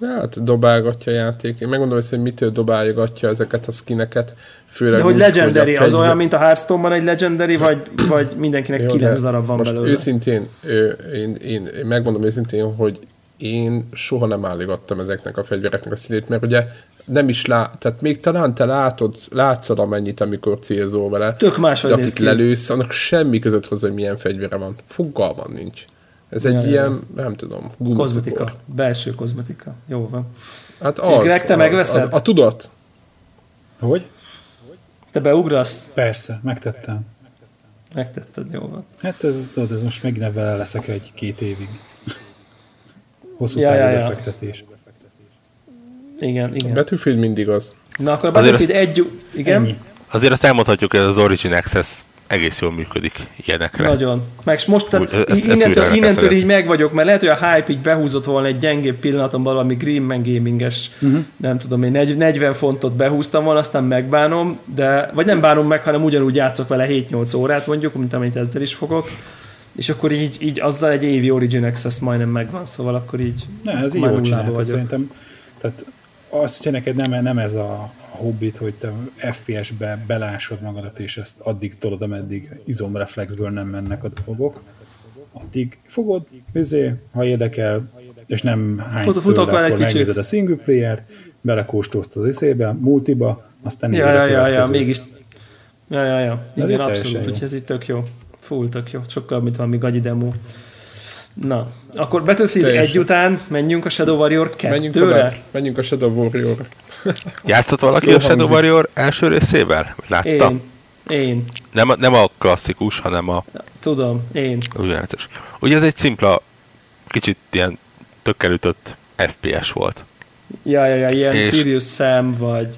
Hát 0.00 0.44
dobálgatja 0.44 1.12
a 1.12 1.14
játék. 1.14 1.60
Én 1.60 1.68
megmondom 1.68 1.98
hogy 2.10 2.20
mitől 2.20 2.50
dobálgatja 2.50 3.28
ezeket 3.28 3.66
a 3.66 3.72
skineket. 3.72 4.34
Főleg 4.70 4.96
De 4.98 5.02
hogy 5.02 5.12
úgy, 5.14 5.18
legendary, 5.20 5.76
az 5.76 5.94
olyan, 5.94 6.16
mint 6.16 6.32
a 6.32 6.38
Hearthstone-ban 6.38 6.92
egy 6.92 7.04
legendary, 7.04 7.56
vagy, 7.56 7.82
vagy 8.08 8.34
mindenkinek 8.36 8.80
Jó, 8.80 8.86
kilenc 8.86 9.20
de 9.20 9.22
darab 9.22 9.46
van 9.46 9.56
most 9.56 9.72
belőle? 9.72 9.90
őszintén, 9.90 10.48
én, 11.14 11.34
én, 11.34 11.66
én 11.66 11.86
megmondom 11.86 12.24
őszintén, 12.24 12.74
hogy 12.74 12.98
én 13.36 13.88
soha 13.92 14.26
nem 14.26 14.44
álligattam 14.44 15.00
ezeknek 15.00 15.36
a 15.36 15.44
fegyvereknek 15.44 15.92
a 15.92 15.96
színét, 15.96 16.28
mert 16.28 16.42
ugye 16.42 16.66
nem 17.04 17.28
is 17.28 17.46
lát, 17.46 17.78
tehát 17.78 18.00
még 18.00 18.20
talán 18.20 18.54
te 18.54 18.64
látod, 18.64 19.14
látszod 19.30 19.78
amennyit, 19.78 20.20
amikor 20.20 20.58
célzol 20.58 21.10
vele. 21.10 21.34
Tök 21.34 21.58
máshogy 21.58 21.90
de 21.90 21.96
akit 21.96 22.12
ki. 22.12 22.24
lelősz, 22.24 22.70
annak 22.70 22.90
semmi 22.92 23.38
között 23.38 23.66
hozzá, 23.66 23.86
hogy 23.86 23.96
milyen 23.96 24.16
fegyvere 24.16 24.56
van. 24.56 24.74
Fogalmam 24.86 25.52
nincs. 25.52 25.84
Ez 26.28 26.44
egy 26.44 26.52
Ja, 26.54 26.68
ilyen, 26.68 27.00
nem 27.16 27.34
tudom, 27.34 27.60
gumicukor. 27.76 28.04
Kozmetika. 28.06 28.54
Belső 28.64 29.14
kozmetika. 29.14 29.74
Jó 29.86 30.08
van. 30.10 30.26
Hát 30.80 30.98
És 30.98 31.16
az, 31.16 31.22
Greg, 31.22 31.44
te 31.44 31.52
az, 31.52 31.58
megveszed? 31.58 32.02
Az, 32.02 32.08
a 32.10 32.22
tudat? 32.22 32.70
Hogy? 33.80 34.06
Te 35.10 35.20
beugrasz? 35.20 35.90
Persze, 35.94 36.40
megtettem. 36.42 37.00
Megtetted, 37.94 38.52
jó 38.52 38.60
van. 38.60 38.84
Hát 39.02 39.24
ez, 39.24 39.34
tudod, 39.54 39.72
ez 39.72 39.82
most 39.82 40.02
megint 40.02 40.34
vele 40.34 40.56
leszek 40.56 40.88
egy-két 40.88 41.40
évig. 41.40 41.68
Hosszú 43.36 43.60
Ja, 43.60 43.68
távú 43.68 43.80
ja, 43.80 43.88
ja. 43.88 43.98
befektetés. 43.98 44.64
Igen, 46.18 46.54
igen. 46.54 46.74
Battlefield 46.74 47.18
mindig 47.18 47.48
az. 47.48 47.74
Na 47.98 48.12
akkor 48.12 48.28
a 48.28 48.38
Azért 48.38 48.58
Battlefield 48.58 48.88
egy... 48.88 49.10
Igen? 49.34 49.62
Ennyi. 49.62 49.78
Azért 50.10 50.32
azt 50.32 50.44
elmondhatjuk, 50.44 50.90
hogy 50.90 51.00
ez 51.00 51.06
az 51.06 51.18
Origin 51.18 51.52
Access 51.52 52.00
egész 52.30 52.60
jól 52.60 52.72
működik 52.72 53.26
ilyenekre. 53.46 53.88
Nagyon. 53.88 54.22
Meg 54.44 54.60
most 54.66 54.88
tehát 54.88 55.06
Úgy, 55.06 55.14
ezt- 55.14 55.30
ezt 55.30 55.44
innentől, 55.44 55.84
kell 55.84 55.94
innentől 55.94 56.30
így 56.30 56.44
meg 56.44 56.66
vagyok, 56.66 56.92
mert 56.92 57.06
lehet, 57.06 57.20
hogy 57.20 57.28
a 57.28 57.46
hype 57.46 57.72
így 57.72 57.78
behúzott 57.78 58.24
volna 58.24 58.46
egy 58.46 58.58
gyengébb 58.58 58.94
pillanaton 58.96 59.42
valami 59.42 59.74
Greenman 59.74 60.22
gaminges, 60.22 60.90
uh-huh. 61.00 61.24
nem 61.36 61.58
tudom 61.58 61.82
én, 61.82 61.90
negy- 61.90 62.16
40 62.16 62.54
fontot 62.54 62.92
behúztam 62.92 63.44
volna, 63.44 63.58
aztán 63.58 63.84
megbánom, 63.84 64.58
de, 64.74 65.10
vagy 65.14 65.26
nem 65.26 65.40
bánom 65.40 65.66
meg, 65.66 65.82
hanem 65.82 66.04
ugyanúgy 66.04 66.34
játszok 66.34 66.68
vele 66.68 66.86
7-8 66.88 67.36
órát 67.36 67.66
mondjuk, 67.66 67.94
mint 67.94 68.12
amit 68.12 68.36
ezzel 68.36 68.62
is 68.62 68.74
fogok, 68.74 69.10
és 69.76 69.88
akkor 69.88 70.12
így, 70.12 70.36
így 70.40 70.60
azzal 70.60 70.90
egy 70.90 71.04
évi 71.04 71.30
Origin 71.30 71.64
Access 71.64 71.98
majdnem 71.98 72.28
megvan, 72.28 72.64
szóval 72.64 72.94
akkor 72.94 73.20
így 73.20 73.42
Ne, 73.64 73.72
ez 73.72 73.92
már 73.92 74.10
jó 74.10 74.16
nullába 74.16 74.22
csinálta 74.22 74.64
szerintem. 74.64 75.10
Tehát 75.60 75.84
azt, 76.28 76.56
hogyha 76.56 76.70
neked 76.70 76.94
nem, 76.94 77.22
nem 77.22 77.38
ez 77.38 77.52
a 77.52 77.92
hobbit, 78.20 78.56
hogy 78.56 78.74
te 78.74 78.92
FPS-be 79.16 80.04
belásod 80.06 80.60
magadat, 80.60 80.98
és 80.98 81.16
ezt 81.16 81.40
addig 81.40 81.78
tolod, 81.78 82.02
ameddig 82.02 82.50
izomreflexből 82.64 83.50
nem 83.50 83.66
mennek 83.66 84.04
a 84.04 84.08
dolgok, 84.26 84.60
addig 85.32 85.78
fogod, 85.86 86.26
vizé, 86.52 86.94
ha 87.12 87.24
érdekel, 87.24 87.90
és 88.26 88.42
nem 88.42 88.86
hánysz 88.90 89.04
Fut- 89.04 89.16
futok 89.22 89.34
tőle, 89.44 89.50
vele 89.52 89.66
egy 89.66 89.72
akkor 89.72 89.84
kicsit. 89.84 89.96
megnézed 89.98 90.22
a 90.24 90.26
single 90.26 90.56
player-t, 90.56 91.02
belekóstolsz 91.40 92.16
az 92.16 92.26
izébe, 92.26 92.72
multiba, 92.72 93.48
aztán 93.62 93.92
Ja, 93.92 94.06
a 94.06 94.12
ja, 94.12 94.26
ja, 94.26 94.46
ja, 94.46 94.66
mégis. 94.66 95.00
Ja, 95.88 96.04
ja, 96.04 96.18
ja. 96.20 96.46
Igen, 96.56 96.70
egy 96.70 96.78
abszolút, 96.80 97.26
jó. 97.26 97.32
hogy 97.32 97.42
ez 97.42 97.52
itt 97.52 97.66
tök 97.66 97.86
jó. 97.86 98.02
Full 98.38 98.68
tök 98.68 98.90
jó. 98.92 99.00
Sokkal, 99.08 99.40
mint 99.40 99.56
valami 99.56 99.78
gagyi 99.78 100.00
demo. 100.00 100.32
Na, 101.34 101.70
akkor 101.94 102.24
Battlefield 102.24 102.66
Teljesen. 102.66 102.90
egy 102.90 102.98
után 102.98 103.40
menjünk 103.48 103.84
a 103.84 103.88
Shadow 103.88 104.16
Warrior 104.16 104.54
Menjünk 104.62 104.94
2-re. 104.94 105.00
tovább. 105.00 105.34
Menjünk 105.50 105.78
a 105.78 105.82
Shadow 105.82 106.10
Warrior. 106.10 106.66
Játszott 107.44 107.80
valaki 107.80 108.08
Jó 108.10 108.16
a 108.16 108.20
Shadow 108.20 108.36
hangzik. 108.36 108.54
Warrior 108.54 108.88
első 108.94 109.28
részével? 109.28 109.94
Látta? 110.08 110.28
Én. 110.28 110.62
Én. 111.08 111.44
Nem, 111.72 111.88
a- 111.90 111.96
nem 111.96 112.14
a 112.14 112.26
klasszikus, 112.38 112.98
hanem 112.98 113.28
a 113.28 113.44
Tudom. 113.80 114.22
Én. 114.32 114.58
ugyanezes. 114.76 115.28
Ugye 115.60 115.76
ez 115.76 115.82
egy 115.82 115.96
szimpla, 115.96 116.42
kicsit 117.08 117.36
ilyen 117.50 117.78
tökkel 118.22 118.50
ütött 118.50 118.94
FPS 119.16 119.72
volt. 119.72 120.04
Ja, 120.62 120.86
ja, 120.86 120.94
ja, 120.94 121.08
ilyen 121.10 121.34
És- 121.34 121.48
Sirius 121.48 121.84
Sam, 121.84 122.36
vagy 122.38 122.68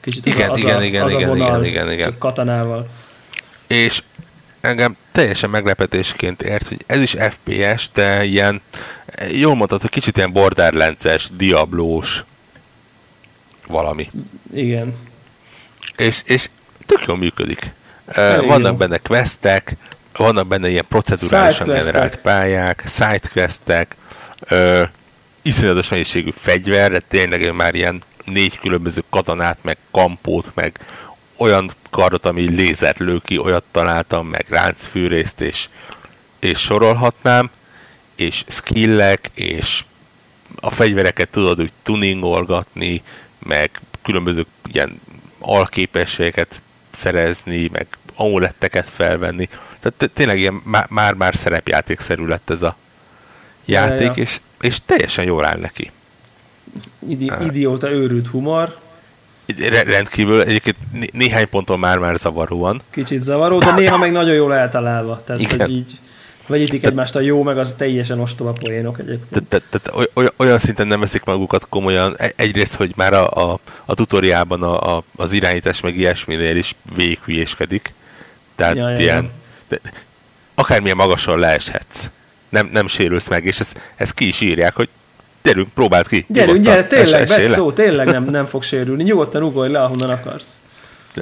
kicsit 0.00 0.26
Igen, 0.26 0.50
az, 0.50 0.58
a- 0.58 0.62
igen, 0.62 0.76
az, 0.76 0.82
igen, 0.82 1.04
az 1.04 1.12
igen, 1.12 1.28
a 1.28 1.32
vonal, 1.32 1.64
igen, 1.64 1.84
igen, 1.84 1.92
igen. 1.92 2.18
katanával. 2.18 2.88
És 3.66 4.02
engem 4.60 4.96
teljesen 5.12 5.50
meglepetésként 5.50 6.42
ért, 6.42 6.68
hogy 6.68 6.84
ez 6.86 7.00
is 7.00 7.10
FPS, 7.30 7.90
de 7.94 8.24
ilyen, 8.24 8.60
jól 9.32 9.54
mondtad, 9.54 9.80
hogy 9.80 9.90
kicsit 9.90 10.16
ilyen 10.16 10.32
borderlances, 10.32 11.28
diablós 11.36 12.24
valami. 13.72 14.10
Igen. 14.54 14.94
És, 15.96 16.22
és 16.24 16.48
tök 16.86 17.04
jól 17.06 17.16
működik. 17.16 17.72
Elég 18.06 18.48
Vannak 18.48 18.72
jó. 18.72 18.76
benne 18.76 18.98
questek, 18.98 19.76
vannak 20.16 20.46
benne 20.46 20.68
ilyen 20.68 20.86
procedurálisan 20.88 21.66
generált 21.66 22.16
pályák, 22.16 22.84
sidequestek, 22.86 23.96
iszonyatos 25.42 25.88
mennyiségű 25.88 26.30
fegyver, 26.34 26.90
de 26.90 27.00
tényleg 27.00 27.54
már 27.54 27.74
ilyen 27.74 28.02
négy 28.24 28.58
különböző 28.58 29.02
katonát, 29.10 29.58
meg 29.62 29.76
kampót, 29.90 30.50
meg 30.54 30.78
olyan 31.36 31.70
kardot, 31.90 32.26
ami 32.26 32.48
lézer 32.48 32.94
lő 32.98 33.20
ki, 33.24 33.38
olyat 33.38 33.64
találtam, 33.70 34.26
meg 34.26 34.46
ráncfűrészt, 34.48 35.40
és, 35.40 35.68
és 36.38 36.58
sorolhatnám, 36.58 37.50
és 38.14 38.44
skillek, 38.48 39.30
és 39.34 39.84
a 40.60 40.70
fegyvereket 40.70 41.28
tudod 41.28 41.60
úgy 41.60 41.72
tuningolgatni, 41.82 43.02
meg 43.42 43.80
különböző 44.02 44.46
ilyen 44.72 45.00
alképességeket 45.38 46.60
szerezni, 46.90 47.68
meg 47.72 47.86
amuletteket 48.16 48.88
felvenni. 48.88 49.46
Tehát 49.80 49.94
té- 49.96 50.10
tényleg 50.10 50.38
ilyen 50.38 50.60
má- 50.64 50.90
már-már 50.90 51.36
szerepjátékszerű 51.36 52.26
lett 52.26 52.50
ez 52.50 52.62
a 52.62 52.76
játék, 53.64 54.00
Ja, 54.00 54.12
ja. 54.16 54.22
És, 54.22 54.40
és 54.60 54.78
teljesen 54.86 55.24
jól 55.24 55.44
áll 55.46 55.58
neki. 55.58 55.90
Idi, 57.08 57.30
idióta 57.40 57.90
őrült 57.90 58.26
humor, 58.26 58.80
Re- 59.58 59.82
rendkívül 59.82 60.42
egyébként 60.42 60.76
né- 60.92 61.12
néhány 61.12 61.48
ponton 61.48 61.78
már-már 61.78 62.16
zavaróan. 62.16 62.82
kicsit 62.90 63.22
zavaró, 63.22 63.58
de 63.58 63.72
néha 63.74 63.96
meg 63.98 64.12
nagyon 64.12 64.34
jól 64.34 64.54
eltalálva. 64.54 65.22
Tehát, 65.24 65.42
Igen. 65.42 65.60
hogy 65.60 65.70
így 65.70 65.98
vegyítik 66.52 66.84
egymást 66.84 67.16
a 67.16 67.20
jó, 67.20 67.42
meg 67.42 67.58
az 67.58 67.74
teljesen 67.74 68.20
ostoba 68.20 68.52
poénok 68.52 68.98
egyébként. 68.98 69.48
Tehát 69.48 69.64
te, 69.70 69.78
te, 69.78 69.90
oly- 70.14 70.32
olyan 70.36 70.58
szinten 70.58 70.86
nem 70.86 71.00
veszik 71.00 71.24
magukat 71.24 71.66
komolyan. 71.68 72.14
E- 72.18 72.32
Egyrészt, 72.36 72.74
hogy 72.74 72.92
már 72.96 73.12
a, 73.12 73.30
a, 73.30 73.58
a 73.84 73.94
tutoriában 73.94 74.62
a, 74.62 74.96
a, 74.96 75.02
az 75.16 75.32
irányítás 75.32 75.80
meg 75.80 75.96
ilyesminél 75.96 76.56
is 76.56 76.74
véghülyéskedik. 76.96 77.92
Tehát 78.56 78.76
Ja, 78.76 78.96
ilyen, 78.98 79.30
de, 79.68 79.80
akármilyen 80.54 80.96
magasan 80.96 81.38
leeshetsz. 81.38 82.04
Nem, 82.48 82.68
nem 82.72 82.86
sérülsz 82.86 83.28
meg, 83.28 83.44
és 83.44 83.60
ezt, 83.60 83.80
ezt 83.96 84.14
ki 84.14 84.26
is 84.26 84.40
írják, 84.40 84.74
hogy 84.74 84.88
gyerünk, 85.42 85.68
próbáld 85.74 86.08
ki. 86.08 86.24
Gyerünk, 86.28 86.64
gyere, 86.64 86.84
tényleg, 86.84 87.28
vedd 87.28 87.46
szó, 87.46 87.72
tényleg 87.72 88.06
nem, 88.06 88.24
nem 88.38 88.46
fog 88.46 88.62
sérülni. 88.62 89.02
Nyugodtan 89.02 89.42
ugorj 89.42 89.72
le, 89.72 89.82
ahonnan 89.82 90.10
akarsz. 90.10 90.60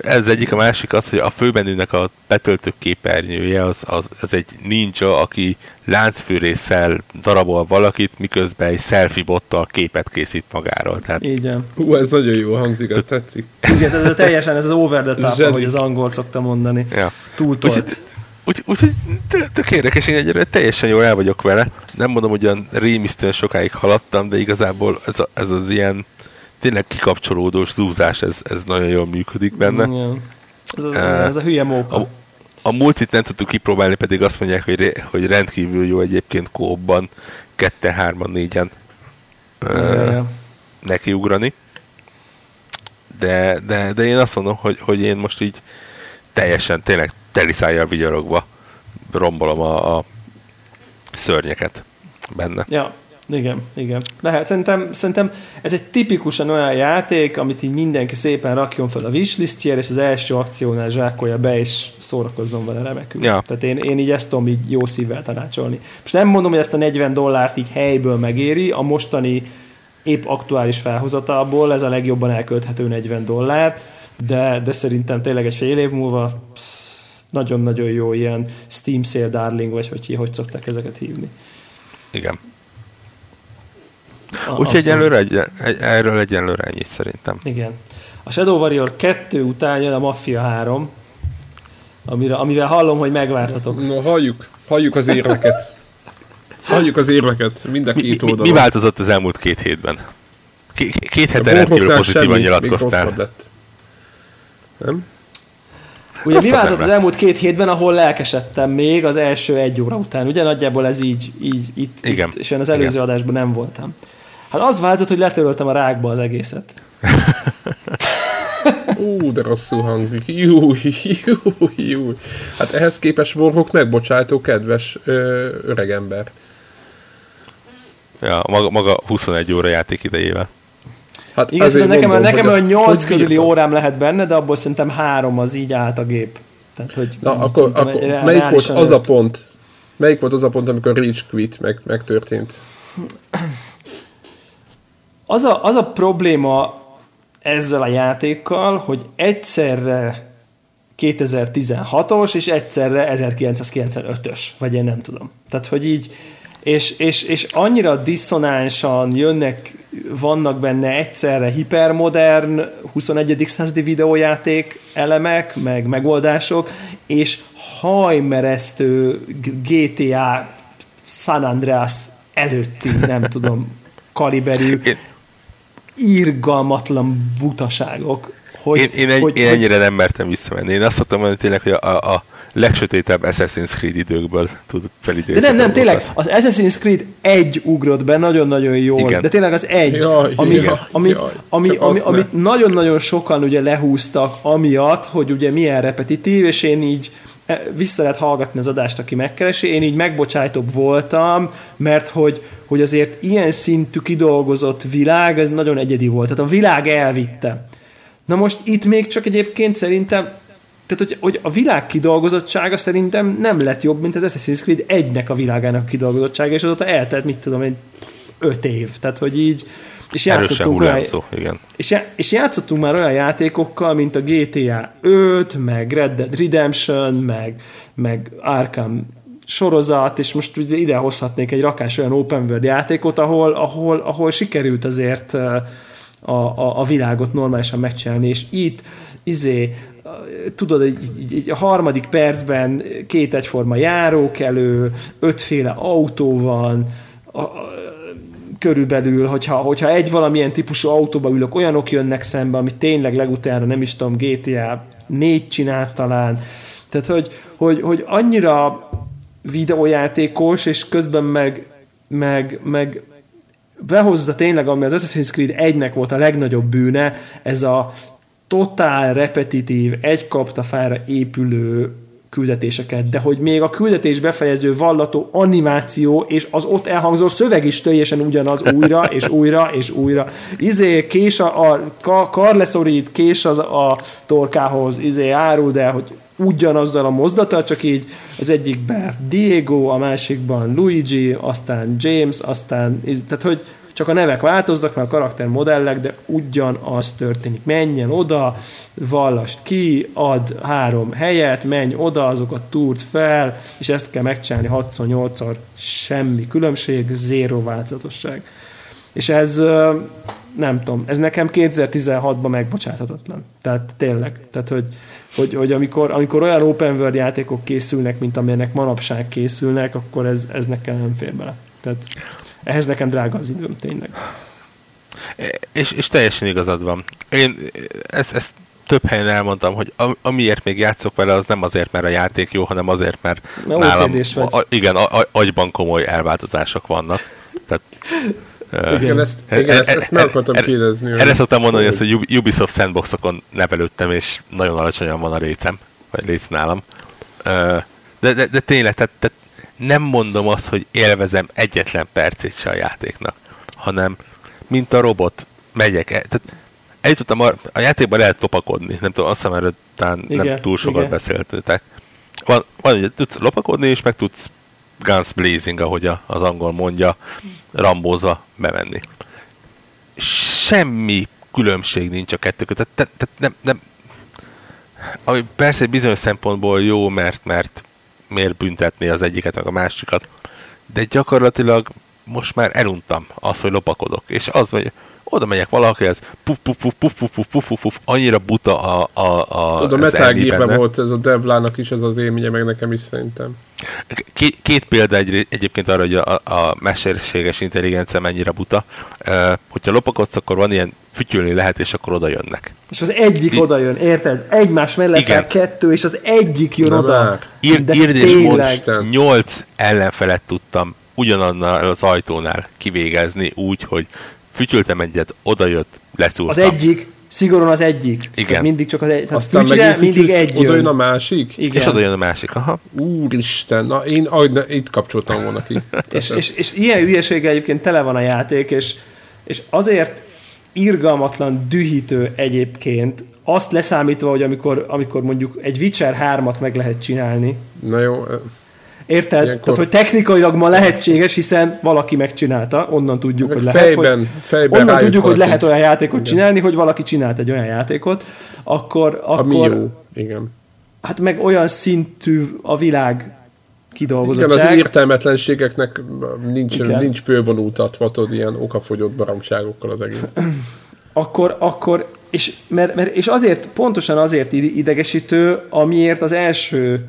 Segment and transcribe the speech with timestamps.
[0.03, 4.47] Ez egyik, a másik az, hogy a főbenőnek a betöltő képernyője az, az, az egy
[4.65, 11.01] ninja, aki láncfűrészsel darabol valakit, miközben egy selfie bottal képet készít magáról.
[11.01, 11.67] Tehát van.
[11.75, 13.45] Hú, ez nagyon jó hangzik, ez tetszik.
[13.69, 16.87] Igen, ez a teljesen ez az over the top, ahogy az angol szokta mondani.
[16.91, 17.11] Ja.
[17.35, 18.01] Túl Úgyhogy, tolt.
[18.45, 18.93] úgy, úgyhogy
[19.29, 21.67] tök- tök érdekes, én egyre teljesen jól el vagyok vele.
[21.97, 26.07] Nem mondom, hogy olyan rémisztően sokáig haladtam, de igazából ez, a, ez az ilyen
[26.61, 29.85] tényleg kikapcsolódós zúzás, ez, ez nagyon jól működik benne.
[29.85, 30.23] Igen.
[30.77, 31.97] Ez, az, Eh, ez a hülye móka.
[31.97, 32.07] A,
[32.63, 37.09] a multit nem tudtuk kipróbálni, pedig azt mondják, hogy, hogy rendkívül jó egyébként kóban,
[37.57, 38.71] ketten, hárman, négyen
[39.61, 40.31] Ja, ö, ja.
[40.81, 41.53] nekiugrani.
[43.19, 45.63] De, de, de én azt mondom, hogy, hogy én most így
[46.33, 48.47] teljesen, tényleg teliszájjal vigyorogva
[49.13, 50.05] rombolom a, a
[51.13, 51.83] szörnyeket
[52.37, 52.65] benne.
[52.69, 52.95] Ja,
[53.33, 54.03] igen, igen.
[54.21, 55.33] Lehet, szerintem, szerintem
[55.63, 59.99] ez egy tipikusan olyan játék, amit így mindenki szépen rakjon fel a wishlistjére, és az
[59.99, 63.25] első akciónál zsákolja be, és szórakozzon vele remekül.
[63.25, 63.43] Ja.
[63.47, 65.81] Tehát én, én így ezt tudom így jó szívvel tanácsolni.
[66.03, 69.51] Most nem mondom, hogy ezt a 40 dollárt így helyből megéri, a mostani
[70.03, 73.81] épp aktuális felhozatalból ez a legjobban elkölthető 40 dollár,
[74.27, 76.31] de, de szerintem tényleg egy fél év múlva
[77.31, 81.29] nagyon-nagyon jó ilyen Steam Sale Darling, vagy hogy, hogy szokták ezeket hívni.
[82.11, 82.39] Igen.
[84.59, 87.37] Úgyhogy egyelőre, egy, egy, erről egyelőre ennyit szerintem.
[87.43, 87.73] Igen.
[88.23, 90.91] A Shadow Warrior 2 után jön a Mafia 3,
[92.05, 93.87] amire, amivel hallom, hogy megvártatok.
[93.87, 95.77] No, halljuk, halljuk az érveket.
[96.65, 98.53] Halljuk az érveket, mind a Mi, két mi, oldalon.
[98.53, 99.99] mi változott az elmúlt két hétben?
[100.75, 103.13] Két, két A hete rendkívül pozitívan semmi, nyilatkoztál.
[103.17, 103.51] lett.
[104.85, 105.05] Nem?
[106.25, 110.27] Ugye mi változott az elmúlt két hétben, ahol lelkesedtem még az első egy óra után.
[110.27, 112.29] Ugye nagyjából ez így, így itt, Igen.
[112.29, 113.03] itt és én az előző Igen.
[113.03, 113.95] adásban nem voltam.
[114.51, 116.73] Hát az változott, hogy letöröltem a rákba az egészet.
[118.97, 120.23] Ú, de rosszul hangzik.
[120.27, 120.79] Júj,
[121.25, 122.17] júj, júj.
[122.59, 126.31] Hát ehhez képest Warhawk megbocsájtó, kedves ö, öregember.
[128.23, 130.49] Ja, maga, maga 21 óra játék idejével.
[131.35, 133.45] Hát Igen, azért nekem, mondom, nekem ezt 8 hogy körüli bírtam.
[133.45, 136.39] órám lehet benne, de abból szerintem három az így állt a gép.
[136.75, 139.47] Tehát, hogy Na, akkor, akkor melyik volt az a pont?
[139.97, 142.55] Melyik volt az a pont, amikor Rage Quit meg, megtörtént?
[145.33, 146.81] Az a, az a probléma
[147.41, 150.31] ezzel a játékkal, hogy egyszerre
[150.99, 155.31] 2016-os, és egyszerre 1995-ös, vagy én nem tudom.
[155.51, 156.17] Tehát, hogy így,
[156.63, 159.75] és, és, és annyira diszonánsan jönnek,
[160.21, 162.61] vannak benne egyszerre hipermodern
[162.93, 163.45] 21.
[163.47, 166.71] századi videójáték elemek, meg megoldások,
[167.07, 167.39] és
[167.81, 169.21] hajmeresztő
[169.69, 170.49] GTA
[171.05, 171.93] San Andreas
[172.35, 173.79] előtti, nem tudom,
[174.13, 174.81] kaliberű
[176.01, 178.33] Én, irgalmatlan butaságok.
[178.63, 180.73] Hogy, én, én, egy, hogy, én hogy, ennyire nem mertem visszamenni.
[180.73, 185.41] Én azt szoktam mondani tényleg, hogy a, a legsötétebb Assassin's Creed időkből tud felidézni.
[185.41, 189.23] de nem, nem, tényleg, az Assassin's Creed egy ugrott be nagyon-nagyon jól, Igen.
[189.23, 193.61] de tényleg az egy, Jaj, amit, jaj, amit, jaj, ami, ami, amit nagyon-nagyon sokan ugye
[193.61, 197.11] lehúztak amiatt, hogy ugye milyen repetitív, és én így
[197.77, 203.23] vissza lehet hallgatni az adást, aki megkeresi, én így megbocsájtóbb voltam, mert hogy, hogy azért
[203.23, 206.29] ilyen szintű kidolgozott világ, ez nagyon egyedi volt.
[206.29, 207.67] Tehát a világ elvitte.
[208.25, 210.29] Na most itt még csak egyébként szerintem
[210.87, 215.31] tehát, hogy, hogy a világ kidolgozottsága szerintem nem lett jobb, mint az Assassin's Creed egynek
[215.31, 217.77] a világának a kidolgozottsága, és azóta eltelt, mit tudom én,
[218.39, 218.91] öt év.
[219.01, 219.67] Tehát, hogy így,
[220.13, 221.59] És játszottunk, olyan, igen.
[221.77, 227.63] és, és játszottunk már olyan játékokkal, mint a GTA 5, meg Red Dead Redemption, meg,
[227.95, 229.07] meg Arkham
[229.47, 234.31] sorozat, és most ugye ide hozhatnék egy rakás olyan open world játékot, ahol, ahol, ahol
[234.31, 235.65] sikerült azért a,
[236.21, 238.83] a, a világot normálisan megcsinálni, és itt
[239.23, 239.75] izé,
[240.55, 246.87] tudod, egy, egy, egy a harmadik percben két egyforma járókelő, ötféle autó van,
[247.33, 247.73] a, a,
[248.61, 253.83] körülbelül, hogyha, hogyha egy valamilyen típusú autóba ülök, olyanok jönnek szembe, amit tényleg legutára nem
[253.83, 256.39] is tudom, GTA 4 csinált talán.
[256.89, 258.89] Tehát, hogy, hogy, hogy annyira
[259.43, 261.67] videójátékos, és közben meg,
[262.09, 263.03] meg, meg
[263.87, 267.95] behozza tényleg, ami az Assassin's Creed 1-nek volt a legnagyobb bűne, ez a
[268.47, 271.93] totál repetitív, egy kaptafára épülő
[272.31, 277.81] küldetéseket, de hogy még a küldetés befejező vallató animáció és az ott elhangzó szöveg is
[277.81, 280.29] teljesen ugyanaz újra és újra és újra.
[280.59, 286.05] Izé, kés a, a ka, kar leszorít, kés az a torkához, izé árul, de hogy
[286.37, 288.07] ugyanazzal a mozdata, csak így
[288.39, 294.95] az egyikben Diego, a másikban Luigi, aztán James, aztán, tehát hogy csak a nevek változnak,
[294.95, 297.65] mert a karaktermodellek, de ugyanaz történik.
[297.65, 298.57] Menjen oda,
[298.95, 305.57] vallast ki, ad három helyet, menj oda, azokat túrt fel, és ezt kell megcsinálni 6-8-szor,
[305.75, 308.43] semmi különbség, zéro változatosság.
[309.13, 309.63] És ez,
[310.57, 313.45] nem tudom, ez nekem 2016-ban megbocsáthatatlan.
[313.61, 314.41] Tehát tényleg.
[314.51, 314.85] Tehát, hogy,
[315.35, 320.49] hogy, hogy amikor, amikor olyan open world játékok készülnek, mint amilyenek manapság készülnek, akkor ez,
[320.53, 321.55] ez nekem nem fér bele.
[321.81, 322.07] Tehát
[322.65, 324.11] ehhez nekem drága az időm, tényleg.
[325.73, 327.05] És, és teljesen igazad van.
[327.29, 327.59] Én
[328.07, 328.53] ezt, ezt
[328.87, 329.93] több helyen elmondtam, hogy
[330.23, 333.79] amiért még játszok vele, az nem azért, mert a játék jó, hanem azért, mert Na,
[333.79, 334.35] nálam, vagy.
[334.35, 337.21] A, igen, a, a, agyban komoly elváltozások vannak.
[337.67, 337.83] Tehát,
[339.01, 341.11] igen, ezt, igen, ezt, ezt meg akartam kérdezni.
[341.11, 341.93] Erre szoktam mondani, hogy...
[341.93, 345.79] azt, hogy Ubisoft sandboxokon nevelődtem, és nagyon alacsonyan van a récem,
[346.11, 346.83] vagy rész nálam.
[348.21, 349.37] De, de, de tényleg, tehát, tehát
[349.81, 353.35] nem mondom azt, hogy élvezem egyetlen percét se a játéknak,
[353.77, 354.17] hanem
[354.67, 356.11] mint a robot megyek.
[356.11, 356.23] el.
[356.23, 356.57] Tehát
[357.01, 360.77] eljutottam a, a játékban lehet lopakodni, nem tudom, azt hiszem erről talán igen, nem túl
[360.77, 361.11] sokat igen.
[361.11, 361.83] beszéltetek.
[362.45, 364.51] Van, van, hogy tudsz lopakodni, és meg tudsz
[364.99, 367.17] guns blazing, ahogy a, az angol mondja,
[367.73, 369.01] rambózva bemenni.
[370.17, 372.89] Semmi különbség nincs a kettő között.
[372.95, 373.81] Tehát, tehát nem, nem,
[375.25, 377.83] ami persze egy bizonyos szempontból jó, mert, mert
[378.31, 380.29] miért büntetni az egyiket, meg a másikat.
[380.95, 381.89] De gyakorlatilag
[382.25, 384.23] most már eluntam azt, hogy lopakodok.
[384.27, 384.93] És az, hogy
[385.25, 389.09] oda megyek valakihez, puf, puf, puf, puf, puf, puf, puf, puf, puf, annyira buta a,
[389.13, 392.93] a, a Tudod, a Metal volt ez a Devlának is ez az élménye, meg nekem
[392.93, 393.57] is szerintem.
[394.33, 398.85] Két, két példa egy, egyébként arra, hogy a, a mesterséges intelligencia mennyire buta.
[399.27, 402.73] Uh, hogyha lopakodsz, akkor van ilyen fütyülni lehet, és akkor oda jönnek.
[402.91, 404.47] És az egyik I- oda jön, érted?
[404.49, 405.47] Egymás mellett Igen.
[405.47, 407.39] kettő, és az egyik jön oda.
[407.61, 408.63] Ír, írd és mond,
[409.11, 414.07] nyolc ellenfelet tudtam ugyanannál az ajtónál kivégezni úgy, hogy
[414.53, 416.65] fütyültem egyet, oda jött, leszúrtam.
[416.65, 418.31] Az egyik, szigorúan az egyik.
[418.35, 418.49] Igen.
[418.49, 419.33] Tehát mindig csak az egy.
[419.33, 420.59] Aztán fütyre, mindig egy.
[420.59, 421.59] Oda jön a másik?
[421.59, 421.83] Igen.
[421.83, 422.79] És oda jön a másik, aha.
[422.93, 425.79] Úristen, na én ahogy ne, itt kapcsoltam volna ki.
[426.11, 428.95] és, és, és, ilyen hülyeséggel egyébként tele van a játék, és,
[429.45, 430.23] és azért
[430.73, 437.57] irgalmatlan, dühítő egyébként, azt leszámítva, hogy amikor, amikor mondjuk egy Witcher 3-at meg lehet csinálni.
[437.81, 438.25] Na jó.
[439.11, 439.45] Érted?
[439.45, 439.65] Ilyenkor...
[439.65, 443.83] Tehát, hogy technikailag ma lehetséges, hiszen valaki megcsinálta, onnan tudjuk, Meg hogy lehet.
[443.83, 446.25] fejben, hogy, fejben onnan tudjuk, hogy lehet olyan játékot Igen.
[446.25, 448.25] csinálni, hogy valaki csinált egy olyan játékot,
[448.63, 449.21] akkor...
[449.25, 449.91] Ami akkor jó.
[450.15, 450.51] Igen.
[451.03, 453.35] Hát meg olyan szintű a világ
[453.93, 454.51] kidolgozottság.
[454.51, 456.01] Igen, az értelmetlenségeknek
[456.53, 460.33] nincs, nincs fölvonultatva, tudod, ilyen okafogyott baromságokkal az egész.
[461.13, 467.05] Akkor, akkor és, mert, mert, és azért, pontosan azért idegesítő, amiért az első,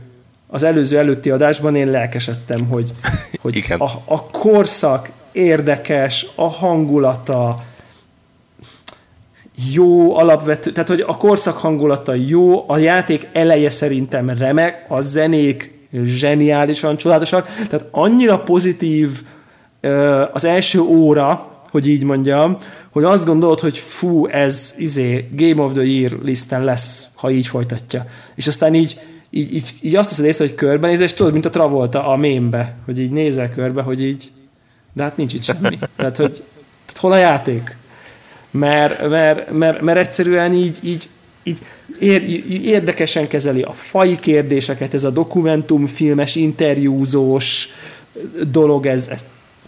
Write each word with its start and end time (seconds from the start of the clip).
az 0.54 0.64
előző 0.64 0.98
előtti 0.98 1.30
adásban 1.30 1.76
én 1.76 1.90
lelkesedtem, 1.90 2.68
hogy, 2.68 2.94
hogy 3.42 3.56
Igen. 3.56 3.80
a, 3.80 3.90
a 4.06 4.24
korszak 4.24 5.10
érdekes, 5.32 6.28
a 6.36 6.48
hangulata 6.48 7.64
jó 9.74 10.18
alapvető, 10.18 10.72
tehát 10.72 10.90
hogy 10.90 11.04
a 11.08 11.18
korszak 11.18 11.58
hangulata 11.58 12.14
jó, 12.14 12.70
a 12.70 12.78
játék 12.78 13.28
eleje 13.34 13.70
szerintem 13.70 14.30
remek, 14.30 14.86
a 14.88 15.02
zenék 15.02 15.80
zseniálisan 16.04 16.98
csodálatosak, 16.98 17.46
tehát 17.70 17.86
annyira 17.92 18.40
pozitív 18.40 19.22
az 20.34 20.46
első 20.46 20.80
óra, 20.80 21.50
hogy 21.72 21.88
így 21.88 22.04
mondjam, 22.04 22.58
hogy 22.92 23.04
azt 23.04 23.26
gondolod, 23.26 23.60
hogy 23.60 23.78
fú, 23.78 24.28
ez 24.28 24.74
izé 24.78 25.28
Game 25.32 25.62
of 25.62 25.72
the 25.72 25.84
Year 25.84 26.12
listen 26.24 26.64
lesz, 26.64 27.08
ha 27.16 27.32
így 27.32 27.48
folytatja. 27.48 28.06
És 28.36 28.48
aztán 28.48 28.74
így, 28.74 29.00
így, 29.32 29.54
így, 29.54 29.74
így 29.82 29.96
azt 29.96 30.10
hiszed 30.10 30.26
észre, 30.26 30.46
hogy 30.46 30.56
körbenézel, 30.56 31.06
és 31.06 31.14
tudod, 31.14 31.32
mint 31.32 31.46
a 31.46 31.50
Travolta 31.50 32.08
a 32.08 32.16
mémbe, 32.16 32.76
hogy 32.86 33.00
így 33.00 33.12
nézel 33.12 33.50
körbe, 33.50 33.82
hogy 33.82 34.04
így, 34.04 34.32
de 34.94 35.04
hát 35.04 35.18
nincs 35.18 35.34
itt 35.34 35.44
semmi. 35.44 35.78
Tehát, 35.96 36.18
hogy 36.18 36.32
tehát 36.86 36.98
hol 37.00 37.12
a 37.12 37.18
játék? 37.18 37.76
Mert, 38.52 39.10
mert, 39.10 39.52
mert, 39.52 39.82
mert 39.82 39.98
egyszerűen 39.98 40.54
így, 40.54 40.78
így, 40.82 41.10
így 41.44 41.60
ér, 42.00 42.24
érdekesen 42.64 43.28
kezeli 43.28 43.62
a 43.62 43.72
fai 43.72 44.20
kérdéseket, 44.20 44.94
ez 44.94 45.04
a 45.04 45.10
dokumentumfilmes, 45.10 46.36
interjúzós 46.36 47.70
dolog, 48.52 48.86
ez, 48.86 49.08
ez 49.08 49.26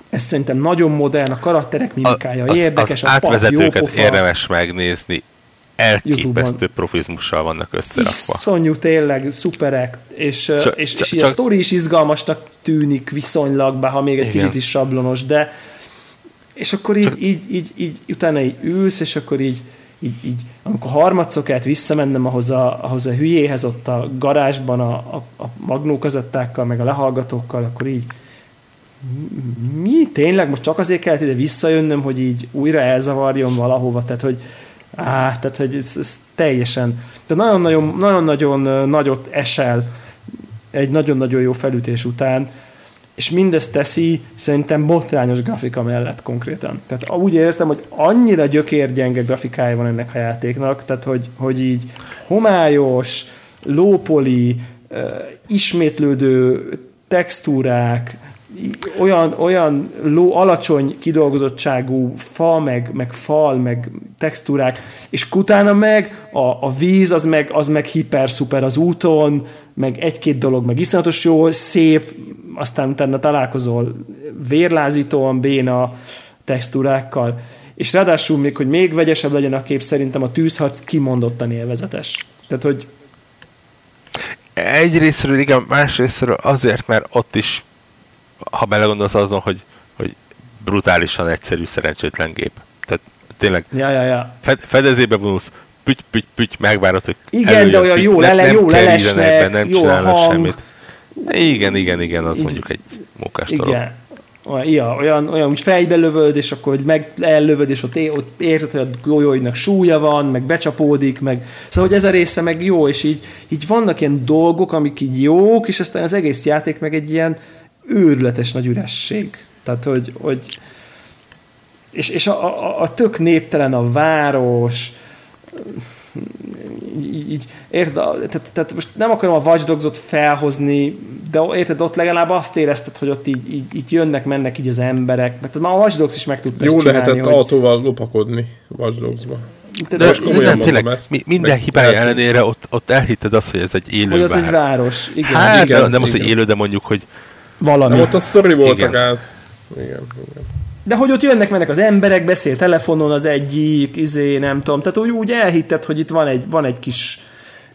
ez 0.09 0.21
szerintem 0.21 0.57
nagyon 0.57 0.91
modern, 0.91 1.31
a 1.31 1.39
karakterek 1.39 1.95
mimikája 1.95 2.45
az, 2.45 2.57
érdekes, 2.57 3.03
az 3.03 3.09
a 3.15 3.19
pap, 3.19 3.51
jó 3.51 3.69
pofa. 3.69 4.01
érdemes 4.01 4.47
megnézni, 4.47 5.23
elképesztő 5.75 6.67
profizmussal 6.75 7.43
vannak 7.43 7.67
összerakva. 7.71 8.33
Iszonyú 8.35 8.75
tényleg, 8.75 9.31
szuperek, 9.31 9.97
és, 10.15 10.43
Csak- 10.45 10.61
csak, 10.61 10.77
és, 10.77 10.91
csak- 10.93 10.99
és 11.01 11.11
így 11.11 11.19
a 11.19 11.21
csak- 11.21 11.31
sztori 11.31 11.57
is 11.57 11.71
izgalmasnak 11.71 12.49
tűnik 12.61 13.09
viszonylag, 13.09 13.75
bár 13.75 13.91
ha 13.91 14.01
még 14.01 14.19
egy 14.19 14.27
Igen. 14.27 14.39
kicsit 14.41 14.55
is 14.55 14.69
sablonos, 14.69 15.25
de 15.25 15.51
és 16.53 16.73
akkor 16.73 16.97
így, 16.97 17.03
Csak- 17.03 17.21
így, 17.21 17.41
így, 17.51 17.71
így 17.75 17.99
utána 18.07 18.41
így 18.41 18.55
ülsz, 18.61 18.99
és 18.99 19.15
akkor 19.15 19.39
így, 19.39 19.61
így, 19.99 20.25
így 20.25 20.41
amikor 20.63 20.91
harmadszor 20.91 21.43
kellett 21.43 21.63
visszamennem 21.63 22.25
ahhoz 22.25 22.49
a, 22.49 22.83
ahhoz 22.83 23.05
a 23.07 23.13
hülyéhez 23.13 23.65
ott 23.65 23.87
a 23.87 24.09
garázsban 24.17 24.79
a, 24.79 24.91
a, 24.93 25.23
a 25.43 25.45
magnókazettákkal, 25.57 26.65
meg 26.65 26.79
a 26.79 26.83
lehallgatókkal, 26.83 27.63
akkor 27.63 27.87
így 27.87 28.03
mi 29.81 30.07
tényleg 30.13 30.49
most 30.49 30.61
csak 30.61 30.77
azért 30.79 31.01
kellett 31.01 31.21
ide 31.21 31.33
visszajönnöm, 31.33 32.01
hogy 32.01 32.19
így 32.19 32.47
újra 32.51 32.79
elzavarjon 32.79 33.55
valahova, 33.55 34.03
tehát 34.05 34.21
hogy 34.21 34.37
á, 34.95 35.37
tehát 35.39 35.57
hogy 35.57 35.75
ez, 35.75 35.93
ez 35.99 36.19
teljesen, 36.35 37.01
tehát 37.25 37.43
nagyon-nagyon, 37.43 37.95
nagyon-nagyon 37.97 38.89
nagyot 38.89 39.27
esel 39.31 39.85
egy 40.71 40.89
nagyon-nagyon 40.89 41.41
jó 41.41 41.51
felütés 41.51 42.05
után, 42.05 42.49
és 43.15 43.29
mindezt 43.29 43.71
teszi 43.71 44.21
szerintem 44.35 44.85
botrányos 44.85 45.41
grafika 45.41 45.81
mellett 45.81 46.21
konkrétan. 46.21 46.81
Tehát 46.87 47.09
úgy 47.09 47.33
éreztem, 47.33 47.67
hogy 47.67 47.83
annyira 47.89 48.45
gyökérgyenge 48.45 49.21
grafikája 49.21 49.75
van 49.75 49.85
ennek 49.85 50.15
a 50.15 50.17
játéknak, 50.17 50.85
tehát 50.85 51.03
hogy, 51.03 51.29
hogy 51.35 51.61
így 51.61 51.83
homályos, 52.27 53.25
lópoli, 53.63 54.55
ismétlődő 55.47 56.63
textúrák, 57.07 58.17
olyan, 58.99 59.33
olyan 59.37 59.91
ló, 60.03 60.35
alacsony 60.35 60.97
kidolgozottságú 60.99 62.13
fa, 62.17 62.59
meg, 62.59 62.89
meg 62.93 63.13
fal, 63.13 63.55
meg 63.55 63.91
textúrák, 64.17 64.79
és 65.09 65.31
utána 65.31 65.73
meg 65.73 66.27
a, 66.31 66.39
a 66.39 66.73
víz, 66.77 67.11
az 67.11 67.25
meg, 67.25 67.49
az 67.51 67.67
meg 67.67 67.85
hiper-szuper 67.85 68.63
az 68.63 68.77
úton, 68.77 69.45
meg 69.73 69.99
egy-két 69.99 70.37
dolog 70.37 70.65
meg 70.65 70.79
iszonyatos 70.79 71.23
jó, 71.23 71.51
szép, 71.51 72.15
aztán 72.55 72.89
utána 72.89 73.19
találkozol 73.19 73.91
vérlázítóan 74.47 75.39
béna 75.39 75.93
textúrákkal, 76.45 77.39
és 77.75 77.93
ráadásul 77.93 78.37
még, 78.37 78.55
hogy 78.55 78.69
még 78.69 78.93
vegyesebb 78.93 79.31
legyen 79.31 79.53
a 79.53 79.63
kép, 79.63 79.81
szerintem 79.81 80.23
a 80.23 80.31
tűzharc 80.31 80.79
kimondottan 80.79 81.51
élvezetes. 81.51 82.25
Tehát, 82.47 82.63
hogy 82.63 82.87
Egyrésztről 84.53 85.37
igen, 85.37 85.65
másrésztről 85.67 86.33
azért, 86.41 86.87
mert 86.87 87.05
ott 87.11 87.35
is, 87.35 87.63
ha 88.51 88.65
belegondolsz 88.65 89.15
azon, 89.15 89.39
hogy, 89.39 89.61
hogy 89.95 90.15
brutálisan 90.65 91.27
egyszerű, 91.27 91.65
szerencsétlen 91.65 92.33
gép. 92.33 92.51
Tehát 92.85 93.01
tényleg 93.37 93.65
ja, 93.73 93.89
ja, 93.89 94.01
ja. 94.01 94.35
fed, 94.41 94.59
fedezébe 94.59 95.17
vonulsz, 95.17 95.51
püty, 95.83 96.01
püty, 96.11 96.25
püty, 96.35 96.55
megvárod, 96.59 97.05
hogy 97.05 97.15
Igen, 97.29 97.53
előjön, 97.53 97.71
de 97.71 97.79
olyan 97.79 97.99
jó 97.99 98.19
ne- 98.19 98.33
lele- 98.33 98.51
jó 98.51 98.69
lelesnek, 98.69 99.39
be, 99.39 99.47
nem 99.47 99.67
jó 99.67 99.85
hang. 99.87 100.31
semmit. 100.31 100.55
Igen, 101.31 101.75
igen, 101.75 102.01
igen, 102.01 102.25
az 102.25 102.37
Így- 102.37 102.43
mondjuk 102.43 102.69
egy 102.69 102.99
mókás. 103.17 103.49
Igen. 103.49 104.01
Olyan, 104.45 104.67
ja, 104.67 104.95
olyan, 104.99 105.27
olyan 105.27 105.49
úgy 105.49 105.61
fejbe 105.61 105.95
lövöd, 105.95 106.35
és 106.35 106.51
akkor 106.51 106.77
meg 106.85 107.11
ellövöd, 107.21 107.69
és 107.69 107.83
ott, 107.83 107.95
é, 107.95 108.09
ott 108.09 108.41
érzed, 108.41 108.71
hogy 108.71 108.79
a 108.79 109.07
golyóidnak 109.07 109.55
súlya 109.55 109.99
van, 109.99 110.25
meg 110.25 110.41
becsapódik, 110.43 111.19
meg 111.19 111.47
szóval, 111.69 111.89
hogy 111.89 111.97
ez 111.97 112.03
a 112.03 112.09
része 112.09 112.41
meg 112.41 112.63
jó, 112.63 112.87
és 112.87 113.03
így, 113.03 113.23
így 113.47 113.67
vannak 113.67 114.01
ilyen 114.01 114.25
dolgok, 114.25 114.73
amik 114.73 115.01
így 115.01 115.21
jók, 115.21 115.67
és 115.67 115.79
aztán 115.79 116.03
az 116.03 116.13
egész 116.13 116.45
játék 116.45 116.79
meg 116.79 116.93
egy 116.95 117.11
ilyen 117.11 117.37
őrületes 117.87 118.51
nagy 118.51 118.65
üresség. 118.65 119.45
Tehát, 119.63 119.83
hogy, 119.83 120.13
hogy 120.19 120.59
és, 121.91 122.09
és 122.09 122.27
a, 122.27 122.63
a, 122.63 122.81
a 122.81 122.93
tök 122.93 123.19
néptelen 123.19 123.73
a 123.73 123.91
város, 123.91 124.91
így, 127.01 127.31
így 127.31 127.45
érted, 127.69 127.93
tehát, 127.93 128.49
tehát 128.53 128.73
most 128.73 128.87
nem 128.95 129.11
akarom 129.11 129.35
a 129.35 129.49
Watch 129.49 129.65
Dogs-ot 129.65 129.97
felhozni, 129.97 130.97
de 131.31 131.41
érted, 131.53 131.81
ott 131.81 131.95
legalább 131.95 132.29
azt 132.29 132.57
érezted, 132.57 132.97
hogy 132.97 133.09
ott 133.09 133.27
így, 133.27 133.53
így, 133.53 133.75
így 133.75 133.91
jönnek, 133.91 134.25
mennek 134.25 134.57
így 134.57 134.67
az 134.67 134.79
emberek, 134.79 135.41
mert 135.41 135.59
már 135.59 135.73
a 135.73 135.77
Watch 135.77 135.97
Dogs 135.97 136.15
is 136.15 136.25
meg 136.25 136.41
tudta 136.41 136.65
Jó 136.65 136.75
ezt 136.75 136.85
csinálni, 136.85 137.07
lehetett 137.07 137.25
hogy, 137.25 137.33
autóval 137.33 137.81
lopakodni 137.81 138.47
Watch 138.67 138.99
Dogs-ba. 138.99 139.37
de, 139.73 139.85
De, 139.89 139.97
de, 139.97 140.05
most 140.07 140.19
de 140.19 140.25
komolyan 140.25 140.49
nem, 140.49 140.57
mondom 140.57 140.75
tényleg, 140.75 140.95
ezt, 140.95 141.09
mi, 141.09 141.23
minden 141.25 141.51
meg 141.51 141.61
hibája 141.61 141.93
ellenére 141.93 142.43
ott, 142.43 142.63
ott 142.69 142.89
elhitted 142.89 143.33
azt, 143.33 143.49
hogy 143.51 143.59
ez 143.59 143.73
egy 143.73 143.93
élő 143.93 144.11
hogy 144.11 144.21
az 144.21 144.31
egy 144.31 144.41
vár. 144.41 144.51
város, 144.51 145.09
igen, 145.15 145.33
Hát, 145.33 145.65
igen, 145.65 145.81
de 145.81 145.87
nem 145.87 146.03
az, 146.03 146.11
hogy 146.11 146.19
igen. 146.19 146.31
élő, 146.31 146.43
de 146.43 146.55
mondjuk, 146.55 146.85
hogy 146.85 147.01
valami. 147.57 147.95
Nem, 147.95 148.03
ott 148.03 148.13
a 148.13 148.19
sztori 148.19 148.53
volt 148.53 148.77
Igen. 148.77 148.89
a 148.89 148.91
gáz. 148.91 149.35
Igen, 149.75 149.85
igen. 150.31 150.43
De 150.83 150.95
hogy 150.95 151.11
ott 151.11 151.21
jönnek, 151.21 151.49
mennek 151.49 151.69
az 151.69 151.77
emberek, 151.77 152.25
beszél 152.25 152.55
telefonon 152.55 153.11
az 153.11 153.25
egyik, 153.25 153.95
izé, 153.95 154.37
nem 154.37 154.61
tudom, 154.61 154.81
tehát 154.81 154.97
úgy, 154.97 155.09
úgy 155.09 155.31
elhitted, 155.31 155.83
hogy 155.83 155.99
itt 155.99 156.09
van 156.09 156.27
egy, 156.27 156.49
van 156.49 156.65
egy 156.65 156.79
kis 156.79 157.19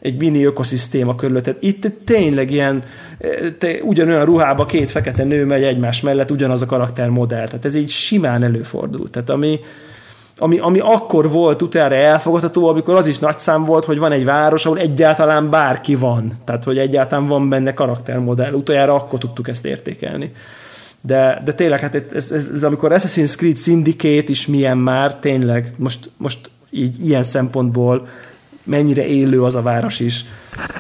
egy 0.01 0.19
mini 0.19 0.45
ökoszisztéma 0.45 1.15
körülötted. 1.15 1.57
Itt 1.61 1.87
tényleg 2.05 2.51
ilyen, 2.51 2.83
te, 3.59 3.83
ugyanolyan 3.83 4.25
ruhába 4.25 4.67
két 4.67 4.91
fekete 4.91 5.25
nő 5.25 5.45
megy 5.45 5.63
egymás 5.63 6.01
mellett, 6.01 6.31
ugyanaz 6.31 6.63
a 6.63 6.67
karaktermodell. 6.67 7.47
Tehát 7.47 7.65
ez 7.65 7.75
így 7.75 7.89
simán 7.89 8.43
előfordul. 8.43 9.11
Tehát 9.11 9.31
ami, 9.31 9.61
ami, 10.39 10.59
ami 10.59 10.79
akkor 10.79 11.31
volt 11.31 11.63
utána 11.63 11.95
elfogadható, 11.95 12.69
amikor 12.69 12.95
az 12.95 13.07
is 13.07 13.19
nagy 13.19 13.39
szám 13.39 13.65
volt, 13.65 13.85
hogy 13.85 13.99
van 13.99 14.13
egy 14.13 14.25
város, 14.25 14.67
ahol 14.67 14.79
egyáltalán 14.79 15.51
bárki 15.51 15.95
van. 15.95 16.33
Tehát, 16.45 16.65
hogy 16.65 16.79
egyáltalán 16.79 17.27
van 17.27 17.49
benne 17.49 17.75
karaktermodell. 17.75 18.53
Utoljára 18.53 18.95
akkor 18.95 19.19
tudtuk 19.19 19.49
ezt 19.49 19.65
értékelni. 19.65 20.33
De, 21.01 21.43
de 21.45 21.53
tényleg, 21.53 21.81
hát 21.81 21.95
ez, 21.95 22.33
ez, 22.33 22.51
ez, 22.53 22.65
amikor 22.65 22.93
Assassin's 22.93 23.37
Creed 23.37 23.57
Syndicate 23.57 24.31
is 24.31 24.47
milyen 24.47 24.79
már, 24.79 25.17
tényleg, 25.17 25.75
most, 25.77 26.11
most 26.17 26.51
így 26.71 27.07
ilyen 27.07 27.23
szempontból 27.23 28.07
mennyire 28.63 29.07
élő 29.07 29.43
az 29.43 29.55
a 29.55 29.63
város 29.63 30.01
is, 30.01 30.25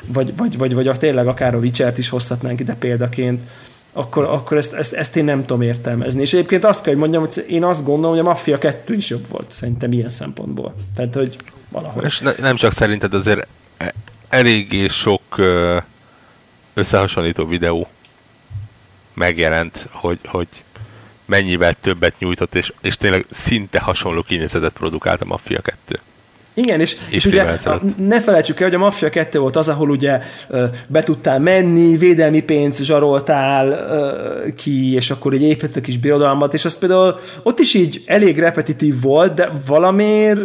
vagy, 0.06 0.36
vagy, 0.36 0.59
vagy, 0.59 0.74
vagy 0.74 0.89
a, 0.89 0.97
tényleg 0.97 1.26
akár 1.26 1.55
a 1.55 1.59
Witcher-t 1.59 1.98
is 1.98 2.09
hozhatnánk 2.09 2.60
ide 2.60 2.74
példaként, 2.74 3.40
akkor, 3.93 4.24
akkor 4.24 4.56
ezt, 4.56 4.73
ezt, 4.73 4.93
ezt 4.93 5.16
én 5.16 5.24
nem 5.24 5.40
tudom 5.40 5.62
értelmezni. 5.62 6.20
És 6.20 6.32
egyébként 6.32 6.65
azt 6.65 6.82
kell, 6.82 6.93
hogy 6.93 7.02
mondjam, 7.02 7.23
hogy 7.23 7.44
én 7.48 7.65
azt 7.65 7.85
gondolom, 7.85 8.10
hogy 8.10 8.27
a 8.27 8.28
Mafia 8.28 8.59
2 8.59 8.94
is 8.94 9.09
jobb 9.09 9.28
volt, 9.28 9.51
szerintem 9.51 9.93
ilyen 9.93 10.09
szempontból. 10.09 10.74
Tehát, 10.97 11.15
hogy 11.15 11.36
valahogy. 11.69 12.05
És 12.05 12.20
ne, 12.20 12.32
nem 12.39 12.56
csak 12.56 12.73
szerinted 12.73 13.15
azért 13.15 13.47
e- 13.77 13.94
eléggé 14.28 14.89
sok 14.89 15.23
összehasonlító 16.74 17.47
videó 17.47 17.89
megjelent, 19.15 19.86
hogy, 19.90 20.19
hogy 20.24 20.48
mennyivel 21.24 21.74
többet 21.74 22.19
nyújtott, 22.19 22.55
és, 22.55 22.73
és 22.81 22.97
tényleg 22.97 23.27
szinte 23.31 23.81
hasonló 23.81 24.23
kinézetet 24.23 24.73
produkált 24.73 25.20
a 25.23 25.24
Mafia 25.24 25.60
2. 25.60 26.01
Igen, 26.59 26.80
és, 26.80 26.97
és 27.10 27.24
ugye 27.26 27.43
a- 27.64 27.80
ne 27.97 28.20
felejtsük 28.20 28.60
el, 28.60 28.66
hogy 28.66 28.76
a 28.76 28.78
Mafia 28.78 29.09
2 29.09 29.39
volt 29.39 29.56
az, 29.56 29.68
ahol 29.68 29.90
ugye 29.90 30.20
be 30.86 31.02
tudtál 31.02 31.39
menni, 31.40 31.97
védelmi 31.97 32.43
pénzt 32.43 32.85
zsaroltál 32.85 33.85
ki, 34.56 34.94
és 34.94 35.10
akkor 35.10 35.35
így 35.35 35.43
építettek 35.43 35.86
is 35.86 35.98
birodalmat, 35.98 36.55
és 36.55 36.64
az 36.64 36.78
például 36.78 37.18
ott 37.43 37.59
is 37.59 37.74
így 37.74 38.02
elég 38.06 38.39
repetitív 38.39 39.01
volt, 39.01 39.35
de 39.35 39.51
valamiért 39.66 40.40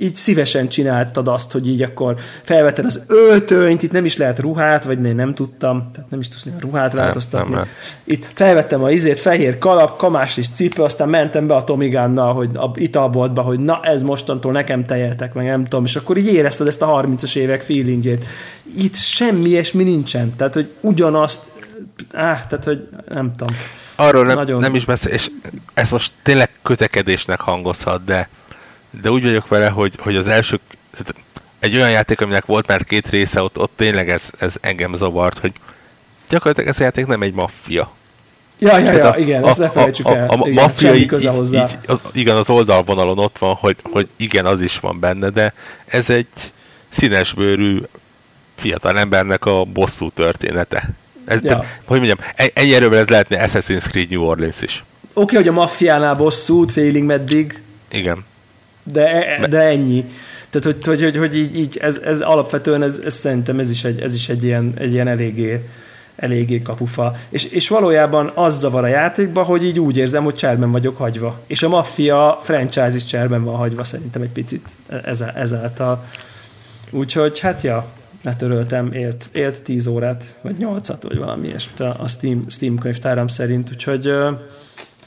így 0.00 0.14
szívesen 0.14 0.68
csináltad 0.68 1.28
azt, 1.28 1.52
hogy 1.52 1.68
így 1.68 1.82
akkor 1.82 2.16
felvetted 2.42 2.84
az 2.84 3.02
öltönyt, 3.06 3.82
itt 3.82 3.92
nem 3.92 4.04
is 4.04 4.16
lehet 4.16 4.38
ruhát, 4.38 4.84
vagy 4.84 5.04
én 5.04 5.14
nem 5.14 5.34
tudtam, 5.34 5.90
tehát 5.92 6.10
nem 6.10 6.20
is 6.20 6.28
tudsz 6.28 6.46
a 6.46 6.60
ruhát 6.60 6.92
változtatni. 6.92 7.54
nem. 7.54 7.66
Itt 8.04 8.26
felvettem 8.34 8.82
a 8.82 8.90
izét, 8.90 9.18
fehér 9.18 9.58
kalap, 9.58 9.96
kamás 9.96 10.36
és 10.36 10.48
cipő, 10.48 10.82
aztán 10.82 11.08
mentem 11.08 11.46
be 11.46 11.54
a 11.54 11.64
Tomigánnal, 11.64 12.34
hogy 12.34 12.50
a 12.54 12.70
italboltba, 12.74 13.42
hogy 13.42 13.58
na 13.58 13.80
ez 13.82 14.02
mostantól 14.02 14.52
nekem 14.52 14.84
tejeltek, 14.84 15.34
meg 15.34 15.46
nem 15.46 15.64
tudom, 15.64 15.84
és 15.84 15.96
akkor 15.96 16.16
így 16.16 16.32
érezted 16.32 16.66
ezt 16.66 16.82
a 16.82 17.02
30-as 17.02 17.36
évek 17.36 17.62
feelingét. 17.62 18.24
Itt 18.76 18.96
semmi 18.96 19.48
ilyesmi 19.48 19.82
nincsen, 19.82 20.36
tehát 20.36 20.54
hogy 20.54 20.70
ugyanazt, 20.80 21.50
áh, 22.12 22.46
tehát 22.46 22.64
hogy 22.64 22.88
nem 23.08 23.34
tudom. 23.36 23.56
Arról 23.94 24.24
nem, 24.24 24.36
Nagyon. 24.36 24.60
nem 24.60 24.74
is 24.74 24.84
beszél, 24.84 25.12
és 25.12 25.30
ez 25.74 25.90
most 25.90 26.12
tényleg 26.22 26.50
kötekedésnek 26.62 27.40
hangozhat, 27.40 28.04
de, 28.04 28.28
de 28.90 29.10
úgy 29.10 29.22
vagyok 29.22 29.48
vele, 29.48 29.68
hogy, 29.68 29.94
hogy 29.98 30.16
az 30.16 30.26
első, 30.26 30.58
tehát 30.90 31.14
egy 31.58 31.76
olyan 31.76 31.90
játék, 31.90 32.20
aminek 32.20 32.46
volt 32.46 32.66
már 32.66 32.84
két 32.84 33.08
része, 33.08 33.42
ott, 33.42 33.58
ott 33.58 33.72
tényleg 33.76 34.10
ez, 34.10 34.30
ez 34.38 34.54
engem 34.60 34.94
zavart, 34.94 35.38
hogy 35.38 35.52
gyakorlatilag 36.28 36.68
ez 36.70 36.80
a 36.80 36.82
játék 36.82 37.06
nem 37.06 37.22
egy 37.22 37.34
maffia. 37.34 37.90
Ja, 38.58 38.78
ja, 38.78 38.92
ja, 38.92 38.98
Tehát 38.98 39.18
igen, 39.18 39.46
ezt 39.46 39.58
ne 39.58 39.70
felejtsük 39.70 40.06
a, 40.06 40.16
el. 40.16 40.28
A, 40.28 40.32
a, 40.32 40.36
a 40.36 40.48
igen, 40.48 40.62
maffia 40.62 40.94
így, 40.94 41.06
köze 41.06 41.30
hozzá. 41.30 41.64
így, 41.64 41.78
az, 41.86 42.00
igen, 42.12 42.36
az 42.36 42.50
oldalvonalon 42.50 43.18
ott 43.18 43.38
van, 43.38 43.54
hogy, 43.54 43.76
hogy 43.82 44.08
igen, 44.16 44.46
az 44.46 44.60
is 44.60 44.78
van 44.78 45.00
benne, 45.00 45.28
de 45.30 45.52
ez 45.86 46.10
egy 46.10 46.26
színesbőrű 46.88 47.80
fiatal 48.54 48.98
embernek 48.98 49.44
a 49.44 49.64
bosszú 49.64 50.10
története. 50.10 50.90
Ez, 51.24 51.42
Ja. 51.42 51.50
ja. 51.50 51.64
hogy 51.84 51.96
mondjam, 51.96 52.18
egy, 52.36 52.52
egy 52.54 52.72
erővel 52.72 52.98
ez 52.98 53.08
lehetne 53.08 53.46
Assassin's 53.46 53.88
Creed 53.90 54.10
New 54.10 54.22
Orleans 54.22 54.60
is. 54.60 54.84
Oké, 55.12 55.36
hogy 55.36 55.48
a 55.48 55.52
maffiánál 55.52 56.14
bosszút, 56.14 56.72
félig 56.72 57.02
meddig, 57.02 57.62
Igen. 57.92 58.24
De, 58.92 59.38
de 59.48 59.60
ennyi. 59.60 60.04
Tehát, 60.50 60.66
hogy, 60.66 60.84
hogy, 60.84 61.02
hogy, 61.02 61.16
hogy 61.16 61.36
így, 61.36 61.58
így 61.58 61.76
ez, 61.76 61.98
ez, 61.98 62.20
alapvetően 62.20 62.82
ez, 62.82 63.00
ez, 63.04 63.14
szerintem 63.14 63.58
ez 63.58 63.70
is 63.70 63.84
egy, 63.84 64.00
ez 64.00 64.14
is 64.14 64.28
egy 64.28 64.44
ilyen, 64.44 64.72
egy 64.76 64.92
ilyen 64.92 65.08
eléggé, 65.08 65.68
eléggé 66.16 66.62
kapufa. 66.62 67.16
És, 67.28 67.44
és 67.44 67.68
valójában 67.68 68.32
az 68.34 68.58
zavar 68.58 68.84
a 68.84 68.86
játékba, 68.86 69.42
hogy 69.42 69.64
így 69.64 69.80
úgy 69.80 69.96
érzem, 69.96 70.24
hogy 70.24 70.34
cserben 70.34 70.70
vagyok 70.70 70.96
hagyva. 70.96 71.40
És 71.46 71.62
a 71.62 71.68
Mafia 71.68 72.38
franchise 72.42 72.94
is 72.94 73.04
cserben 73.04 73.44
van 73.44 73.56
hagyva 73.56 73.84
szerintem 73.84 74.22
egy 74.22 74.30
picit 74.30 74.68
ezáltal. 75.34 76.04
Úgyhogy 76.90 77.38
hát 77.38 77.62
ja, 77.62 77.86
letöröltem, 78.22 78.92
élt, 78.92 79.28
élt 79.32 79.62
10 79.62 79.86
órát, 79.86 80.38
vagy 80.42 80.56
8-at, 80.60 81.02
vagy 81.02 81.18
valami 81.18 81.46
ilyesmit 81.46 81.80
a 81.80 82.04
Steam, 82.06 82.42
Steam 82.48 82.78
könyvtáram 82.78 83.28
szerint, 83.28 83.70
úgyhogy 83.70 84.12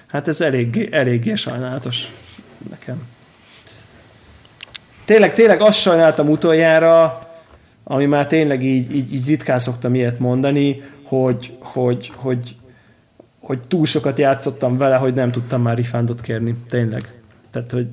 hát 0.08 0.28
ez 0.28 0.42
eléggé, 0.42 0.90
eléggé 0.92 1.34
sajnálatos 1.34 2.12
nekem. 2.70 3.02
Tényleg, 5.06 5.34
tényleg 5.34 5.62
azt 5.62 5.80
sajnáltam 5.80 6.30
utoljára, 6.30 7.20
ami 7.84 8.06
már 8.06 8.28
tényleg 8.28 8.64
így, 8.64 8.96
így, 8.96 9.14
így 9.14 9.28
ritkán 9.28 9.60
szoktam 9.60 9.96
ilyet 9.96 10.20
mondani, 10.20 10.82
hogy, 11.04 11.58
hogy, 11.60 12.12
hogy, 12.16 12.56
hogy 13.40 13.60
túl 13.68 13.86
sokat 13.86 14.20
játszottam 14.20 14.78
vele, 14.78 14.96
hogy 14.96 15.14
nem 15.14 15.32
tudtam 15.32 15.62
már 15.62 15.78
refundot 15.78 16.22
kérni. 16.22 16.56
Tényleg. 16.70 17.14
Tehát, 17.52 17.72
hogy 17.72 17.88